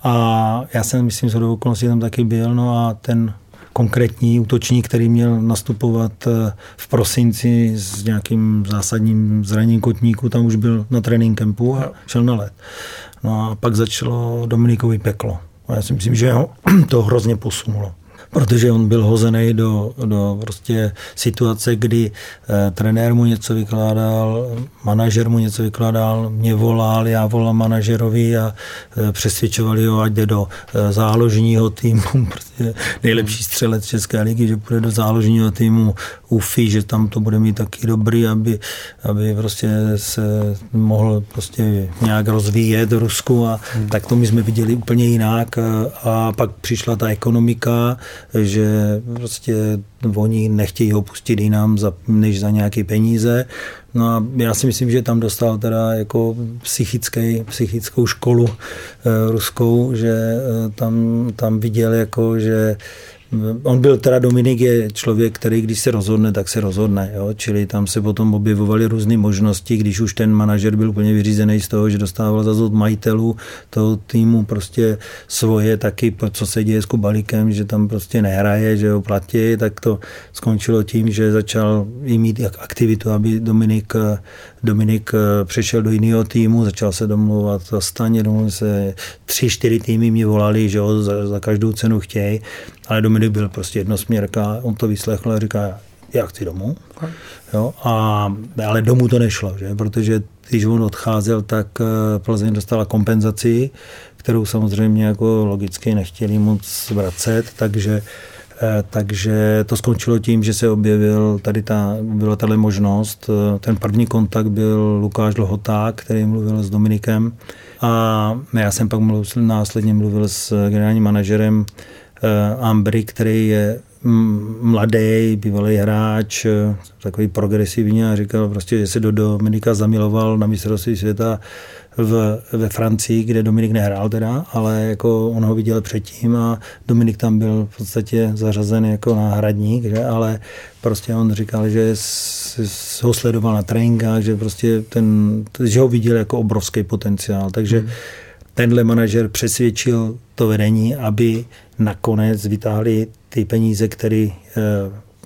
a 0.03 0.63
já 0.75 0.85
jsem, 0.85 1.05
myslím, 1.05 1.31
do 1.31 1.53
okolností 1.53 1.87
tam 1.87 2.01
taky 2.01 2.25
byl, 2.25 2.55
no 2.55 2.79
a 2.79 2.95
ten 2.95 3.35
konkrétní 3.73 4.41
útočník, 4.41 4.89
který 4.89 5.09
měl 5.09 5.43
nastupovat 5.43 6.13
eh, 6.27 6.53
v 6.77 6.89
prosinci 6.89 7.73
s 7.77 8.05
nějakým 8.05 8.65
zásadním 8.69 9.45
zraněním 9.45 9.81
kotníku, 9.81 10.29
tam 10.29 10.47
už 10.47 10.57
byl 10.57 10.87
na 10.91 11.01
trénink 11.01 11.39
campu 11.39 11.77
a 11.77 11.93
šel 12.07 12.23
na 12.23 12.35
let. 12.35 12.53
No 13.25 13.51
a 13.51 13.55
pak 13.55 13.77
začalo 13.77 14.47
Dominikovi 14.47 14.99
peklo. 14.99 15.39
A 15.69 15.75
já 15.75 15.83
si 15.83 15.93
myslím, 15.93 16.15
že 16.15 16.33
ho 16.33 16.51
to 16.89 17.03
hrozně 17.03 17.37
posunulo 17.37 17.95
protože 18.31 18.73
on 18.73 18.89
byl 18.89 19.05
hozený 19.05 19.55
do, 19.55 19.93
do 20.05 20.39
prostě 20.41 20.93
situace, 21.15 21.77
kdy 21.77 22.11
eh, 22.11 22.71
trenér 22.71 23.15
mu 23.15 23.25
něco 23.25 23.55
vykládal, 23.55 24.47
manažer 24.85 25.29
mu 25.29 25.39
něco 25.39 25.63
vykládal, 25.63 26.31
mě 26.31 26.55
volal, 26.55 27.09
já 27.09 27.27
volal 27.27 27.53
manažerovi 27.53 28.37
a 28.37 28.55
eh, 28.97 29.13
přesvědčovali 29.13 29.87
ho, 29.87 30.01
ať 30.01 30.13
jde 30.13 30.27
do 30.27 30.49
eh, 30.75 30.93
záložního 30.93 31.71
týmu, 31.71 32.03
prostě 32.31 32.75
nejlepší 33.03 33.45
střelec 33.45 33.87
České 33.87 34.23
ligy, 34.23 34.49
že 34.49 34.57
půjde 34.57 34.81
do 34.81 34.91
záložního 34.91 35.51
týmu 35.51 35.95
UFI, 36.29 36.71
že 36.71 36.83
tam 36.83 37.09
to 37.09 37.21
bude 37.21 37.39
mít 37.39 37.57
taky 37.57 37.87
dobrý, 37.87 38.27
aby, 38.27 38.59
aby 39.03 39.35
prostě 39.35 39.69
se 39.97 40.57
mohl 40.73 41.25
prostě 41.33 41.89
nějak 42.03 42.29
rozvíjet 42.29 42.93
v 42.93 42.99
Rusku 42.99 43.47
a 43.47 43.61
hmm. 43.75 43.89
tak 43.89 44.07
to 44.07 44.17
my 44.17 44.27
jsme 44.27 44.43
viděli 44.43 44.75
úplně 44.75 45.05
jinak 45.05 45.59
a, 45.59 45.63
a 46.03 46.33
pak 46.33 46.51
přišla 46.51 46.97
ta 46.97 47.09
ekonomika, 47.09 47.97
že 48.35 48.69
prostě 49.15 49.79
oni 50.15 50.49
nechtějí 50.49 50.93
ho 50.93 51.03
pustit 51.03 51.41
jinam 51.41 51.79
za, 51.79 51.95
než 52.09 52.41
za 52.41 52.51
nějaké 52.51 52.85
peníze. 52.85 53.47
No 53.95 54.09
a 54.09 54.25
já 54.37 54.55
si 54.55 54.67
myslím, 54.67 54.91
že 54.91 55.03
tam 55.03 55.21
dostal 55.21 55.59
teda 55.59 55.93
jako 55.93 56.37
psychický, 56.63 57.45
psychickou 57.45 58.07
školu 58.07 58.49
e, 58.49 59.33
ruskou, 59.33 59.95
že 59.95 60.11
e, 60.11 60.71
tam, 60.75 61.27
tam 61.37 61.61
viděl 61.61 61.93
jako, 61.93 62.39
že 62.39 62.77
On 63.63 63.81
byl 63.81 63.99
teda 63.99 64.19
Dominik 64.19 64.61
je 64.61 64.91
člověk, 64.91 65.35
který 65.35 65.61
když 65.61 65.81
se 65.81 65.91
rozhodne, 65.91 66.33
tak 66.33 66.49
se 66.49 66.61
rozhodne. 66.61 67.13
Jo? 67.15 67.31
Čili 67.37 67.67
tam 67.67 67.87
se 67.87 68.01
potom 68.01 68.35
objevovaly 68.35 68.87
různé 68.87 69.17
možnosti, 69.17 69.77
když 69.77 70.01
už 70.01 70.15
ten 70.15 70.33
manažer 70.33 70.77
byl 70.77 70.91
úplně 70.91 71.13
vyřízený 71.13 71.61
z 71.61 71.69
toho, 71.69 71.91
že 71.91 71.99
dostával 71.99 72.45
za 72.45 72.65
od 72.65 72.73
majitelů 72.73 73.37
toho 73.71 73.97
týmu 73.97 74.45
prostě 74.45 74.99
svoje 75.29 75.77
taky, 75.77 76.15
co 76.33 76.47
se 76.47 76.65
děje 76.65 76.83
s 76.83 76.85
Kubalikem, 76.87 77.53
že 77.53 77.65
tam 77.65 77.89
prostě 77.89 78.23
nehraje, 78.23 78.77
že 78.77 78.91
ho 78.91 79.03
platí, 79.03 79.57
tak 79.57 79.81
to 79.81 79.99
skončilo 80.33 80.83
tím, 80.83 81.11
že 81.11 81.33
začal 81.33 81.87
i 82.05 82.19
mít 82.19 82.41
aktivitu, 82.59 83.11
aby 83.11 83.41
Dominik, 83.41 83.95
Dominik 84.63 85.11
eh, 85.15 85.45
přešel 85.45 85.83
do 85.83 85.91
jiného 85.91 86.25
týmu, 86.25 86.65
začal 86.65 86.93
se 86.93 87.07
domluvat 87.07 87.63
za 87.67 87.81
staně, 87.81 88.23
domluvil 88.23 88.51
se 88.51 88.95
tři, 89.25 89.51
čtyři 89.51 89.81
týmy 89.81 90.11
mi 90.11 90.25
volali, 90.25 90.69
že 90.69 90.81
ho 90.81 91.03
za, 91.03 91.27
za 91.27 91.41
každou 91.41 91.73
cenu 91.73 92.01
chtějí 92.01 92.41
ale 92.91 93.03
Dominik 93.03 93.31
byl 93.31 93.49
prostě 93.49 93.79
jednosměrka, 93.79 94.59
on 94.63 94.75
to 94.75 94.89
vyslechl 94.89 95.33
a 95.33 95.39
říká, 95.39 95.81
já 96.15 96.27
chci 96.27 96.45
domů. 96.45 96.77
Jo, 97.55 97.75
a, 97.85 98.35
ale 98.67 98.83
domů 98.83 99.09
to 99.09 99.19
nešlo, 99.19 99.57
že? 99.59 99.75
protože 99.75 100.23
když 100.49 100.65
on 100.65 100.83
odcházel, 100.83 101.43
tak 101.43 101.67
eh, 101.81 102.19
Plzeň 102.19 102.53
dostala 102.53 102.85
kompenzaci, 102.85 103.71
kterou 104.17 104.47
samozřejmě 104.47 105.05
jako 105.05 105.47
logicky 105.47 105.95
nechtěli 105.95 106.39
moc 106.39 106.91
vracet, 106.91 107.45
takže 107.57 108.03
eh, 108.03 108.03
takže 108.91 109.65
to 109.67 109.77
skončilo 109.77 110.19
tím, 110.19 110.43
že 110.43 110.55
se 110.55 110.71
objevil 110.71 111.39
tady 111.43 111.63
ta, 111.63 111.97
byla 112.03 112.37
tahle 112.37 112.57
možnost. 112.57 113.31
Eh, 113.31 113.59
ten 113.59 113.77
první 113.77 114.07
kontakt 114.07 114.49
byl 114.49 114.99
Lukáš 115.01 115.35
Dlhoták, 115.35 116.03
který 116.03 116.25
mluvil 116.27 116.63
s 116.63 116.71
Dominikem 116.71 117.33
a 117.81 118.41
já 118.59 118.71
jsem 118.71 118.89
pak 118.89 119.01
mluvil, 119.01 119.25
následně 119.37 119.95
mluvil 119.95 120.29
s 120.29 120.69
generálním 120.71 121.03
manažerem 121.03 121.67
Eh, 122.23 122.57
Ambry, 122.61 123.05
který 123.05 123.49
je 123.49 123.81
mladý, 124.61 125.37
bývalý 125.37 125.77
hráč, 125.77 126.45
eh, 126.45 126.77
takový 127.03 127.29
progresivní 127.29 128.05
a 128.05 128.17
říkal 128.17 128.49
prostě, 128.49 128.79
že 128.79 128.87
se 128.87 129.01
do 129.01 129.11
Dominika 129.11 129.75
zamiloval 129.75 130.39
na 130.39 130.47
mistrovství 130.47 130.97
světa 130.97 131.41
v, 131.97 132.43
ve 132.53 132.69
Francii, 132.69 133.25
kde 133.25 133.43
Dominik 133.43 133.73
nehrál 133.73 134.09
teda, 134.09 134.47
ale 134.53 134.81
jako 134.81 135.31
on 135.31 135.45
ho 135.45 135.55
viděl 135.55 135.81
předtím 135.81 136.37
a 136.37 136.59
Dominik 136.89 137.17
tam 137.17 137.39
byl 137.39 137.69
v 137.71 137.77
podstatě 137.77 138.33
zařazen 138.35 138.85
jako 138.85 139.15
náhradník, 139.15 139.85
že? 139.85 140.05
ale 140.05 140.41
prostě 140.81 141.15
on 141.15 141.33
říkal, 141.33 141.69
že 141.69 141.95
ho 143.03 143.15
sledoval 143.15 143.55
na 143.55 143.63
tréninkách, 143.63 144.23
že 144.23 144.37
prostě 144.37 144.83
ten, 144.83 145.45
že 145.65 145.81
ho 145.81 145.89
viděl 145.89 146.17
jako 146.17 146.39
obrovský 146.39 146.83
potenciál, 146.83 147.51
takže 147.51 147.79
hmm 147.81 147.89
tenhle 148.55 148.85
manažer 148.85 149.29
přesvědčil 149.29 150.19
to 150.35 150.47
vedení, 150.47 150.97
aby 150.97 151.45
nakonec 151.79 152.47
vytáhli 152.47 153.07
ty 153.29 153.45
peníze, 153.45 153.89
které 153.89 154.29
eh, 154.29 154.61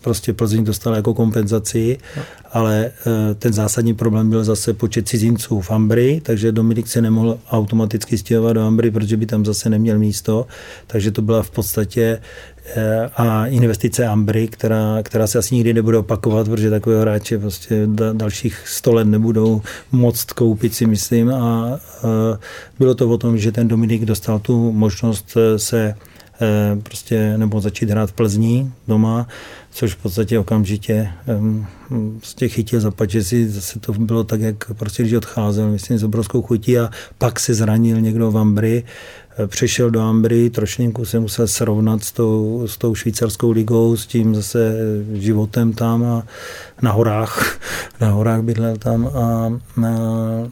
prostě 0.05 0.33
Plzeň 0.33 0.65
dostala 0.65 0.97
jako 0.97 1.15
kompenzaci, 1.15 1.99
ale 2.53 2.91
eh, 2.91 3.35
ten 3.35 3.53
zásadní 3.53 3.95
problém 3.95 4.31
byl 4.31 4.45
zase 4.45 4.73
počet 4.73 5.09
cizinců 5.09 5.61
v 5.61 5.71
Ambry, 5.71 6.21
takže 6.25 6.53
Dominik 6.53 6.89
se 6.89 7.03
nemohl 7.03 7.39
automaticky 7.51 8.19
stěhovat 8.19 8.53
do 8.53 8.67
Ambry, 8.67 8.91
protože 8.91 9.17
by 9.17 9.27
tam 9.27 9.45
zase 9.45 9.71
neměl 9.71 9.99
místo, 9.99 10.47
takže 10.87 11.11
to 11.11 11.23
byla 11.23 11.43
v 11.43 11.51
podstatě 11.51 12.21
eh, 12.77 13.11
a 13.17 13.47
investice 13.47 14.07
Ambry, 14.07 14.49
která, 14.49 14.99
která 15.03 15.27
se 15.27 15.39
asi 15.39 15.55
nikdy 15.55 15.75
nebude 15.75 15.99
opakovat, 15.99 16.49
protože 16.49 16.71
takové 16.71 17.01
hráče 17.01 17.39
prostě 17.39 17.87
dalších 18.13 18.69
100 18.69 18.93
let 18.93 19.05
nebudou 19.05 19.63
moct 19.93 20.33
koupit, 20.33 20.75
si 20.75 20.87
myslím. 20.87 21.31
A 21.31 21.81
bylo 22.79 22.95
to 22.95 23.09
o 23.09 23.19
tom, 23.19 23.39
že 23.39 23.53
ten 23.53 23.69
Dominik 23.69 24.05
dostal 24.05 24.39
tu 24.39 24.73
možnost 24.73 25.37
se 25.57 25.81
eh, 25.89 26.15
prostě, 26.83 27.39
nebo 27.39 27.61
začít 27.61 27.91
hrát 27.91 28.11
v 28.11 28.13
Plzni 28.13 28.73
doma, 28.89 29.29
což 29.71 29.95
v 29.95 30.03
podstatě 30.03 30.39
okamžitě 30.39 31.09
prostě 32.19 32.49
chytil 32.49 32.81
za 32.81 32.93
si 33.21 33.49
zase 33.49 33.81
to 33.81 33.93
bylo 33.93 34.25
tak, 34.25 34.41
jak 34.41 34.73
prostě 34.75 35.03
když 35.03 35.15
odcházel, 35.15 35.71
myslím, 35.71 35.99
s 35.99 36.05
obrovskou 36.05 36.43
chutí 36.43 36.79
a 36.79 36.91
pak 37.19 37.41
se 37.41 37.55
zranil 37.55 38.01
někdo 38.01 38.31
v 38.31 38.39
Ambry, 38.39 38.85
přešel 39.47 39.91
do 39.91 40.01
Ambry, 40.01 40.51
trošinku 40.51 41.05
se 41.05 41.21
musel 41.21 41.49
srovnat 41.49 42.05
s 42.05 42.13
tou, 42.13 42.63
s 42.67 42.79
tou 42.79 42.95
švýcarskou 42.95 43.51
ligou, 43.51 43.97
s 43.97 44.07
tím 44.07 44.35
zase 44.35 44.77
životem 45.13 45.73
tam 45.73 46.05
a 46.05 46.27
na 46.83 46.93
horách, 46.93 47.61
na 48.01 48.11
horách 48.11 48.43
bydlel 48.43 48.77
tam 48.77 49.07
a, 49.07 49.53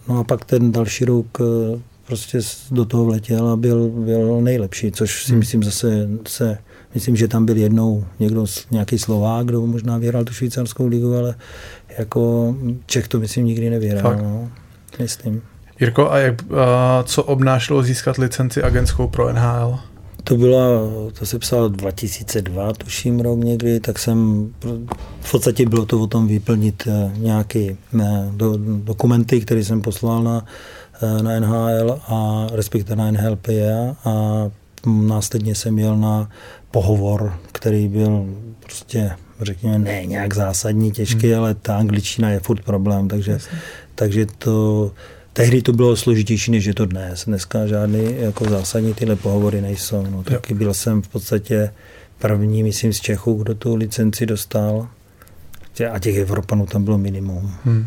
no 0.08 0.18
a 0.18 0.24
pak 0.24 0.44
ten 0.44 0.72
další 0.72 1.04
rok 1.04 1.26
eh, 1.40 1.80
prostě 2.12 2.38
do 2.70 2.84
toho 2.84 3.04
vletěl 3.04 3.48
a 3.48 3.56
byl, 3.56 3.88
byl 3.88 4.40
nejlepší, 4.40 4.92
což 4.92 5.24
si 5.24 5.30
hmm. 5.30 5.38
myslím 5.38 5.62
zase 5.62 6.08
se 6.28 6.58
Myslím, 6.94 7.16
že 7.16 7.28
tam 7.28 7.46
byl 7.46 7.56
jednou 7.56 8.04
někdo, 8.18 8.46
nějaký 8.70 8.98
Slovák, 8.98 9.46
kdo 9.46 9.66
možná 9.66 9.98
vyhrál 9.98 10.24
tu 10.24 10.32
švýcarskou 10.32 10.86
ligu, 10.86 11.16
ale 11.16 11.34
jako 11.98 12.54
Čech 12.86 13.08
to 13.08 13.20
myslím 13.20 13.44
nikdy 13.46 13.70
nevyhrál. 13.70 14.16
No, 14.16 14.50
myslím. 14.98 15.42
Jirko, 15.80 16.12
a 16.12 16.18
jak, 16.18 16.42
a 16.52 17.02
co 17.02 17.22
obnášelo 17.22 17.82
získat 17.82 18.18
licenci 18.18 18.62
agentskou 18.62 19.08
pro 19.08 19.32
NHL? 19.32 19.78
To 20.24 20.36
byla, 20.36 20.60
to 21.18 21.26
se 21.26 21.38
psalo 21.38 21.68
2002, 21.68 22.72
tuším 22.72 23.20
rok 23.20 23.38
někdy, 23.38 23.80
tak 23.80 23.98
jsem, 23.98 24.50
v 25.20 25.30
podstatě 25.30 25.66
bylo 25.66 25.86
to 25.86 26.00
o 26.00 26.06
tom 26.06 26.28
vyplnit 26.28 26.82
eh, 26.86 27.12
nějaké 27.16 27.76
ne, 27.92 28.28
do, 28.30 28.58
dokumenty, 28.84 29.40
které 29.40 29.64
jsem 29.64 29.82
poslal 29.82 30.22
na, 30.22 30.44
eh, 30.46 30.50
na 31.22 31.40
NHL 31.40 32.00
a 32.08 32.46
respektive 32.52 32.96
na 32.96 33.10
NHLPA 33.10 33.96
a 34.04 34.44
následně 34.86 35.54
jsem 35.54 35.78
jel 35.78 35.96
na 35.96 36.30
pohovor, 36.70 37.38
který 37.52 37.88
byl 37.88 38.26
prostě, 38.62 39.10
řekněme, 39.40 39.78
ne 39.78 40.06
nějak 40.06 40.34
zásadní, 40.34 40.92
těžký, 40.92 41.28
hmm. 41.28 41.38
ale 41.38 41.54
ta 41.54 41.76
angličtina 41.76 42.30
je 42.30 42.40
furt 42.40 42.64
problém, 42.64 43.08
takže, 43.08 43.38
takže 43.94 44.26
to, 44.38 44.90
tehdy 45.32 45.62
to 45.62 45.72
bylo 45.72 45.96
složitější, 45.96 46.50
než 46.50 46.64
je 46.64 46.74
to 46.74 46.86
dnes. 46.86 47.24
Dneska 47.24 47.66
žádný 47.66 48.14
jako 48.18 48.44
zásadní 48.44 48.94
tyhle 48.94 49.16
pohovory 49.16 49.60
nejsou. 49.60 50.06
No, 50.10 50.22
taky 50.22 50.54
byl 50.54 50.74
jsem 50.74 51.02
v 51.02 51.08
podstatě 51.08 51.70
první, 52.18 52.62
myslím, 52.62 52.92
z 52.92 53.00
Čechů, 53.00 53.34
kdo 53.34 53.54
tu 53.54 53.76
licenci 53.76 54.26
dostal. 54.26 54.88
A 55.92 55.98
těch 55.98 56.16
Evropanů 56.16 56.66
tam 56.66 56.84
bylo 56.84 56.98
minimum. 56.98 57.52
Hmm. 57.64 57.86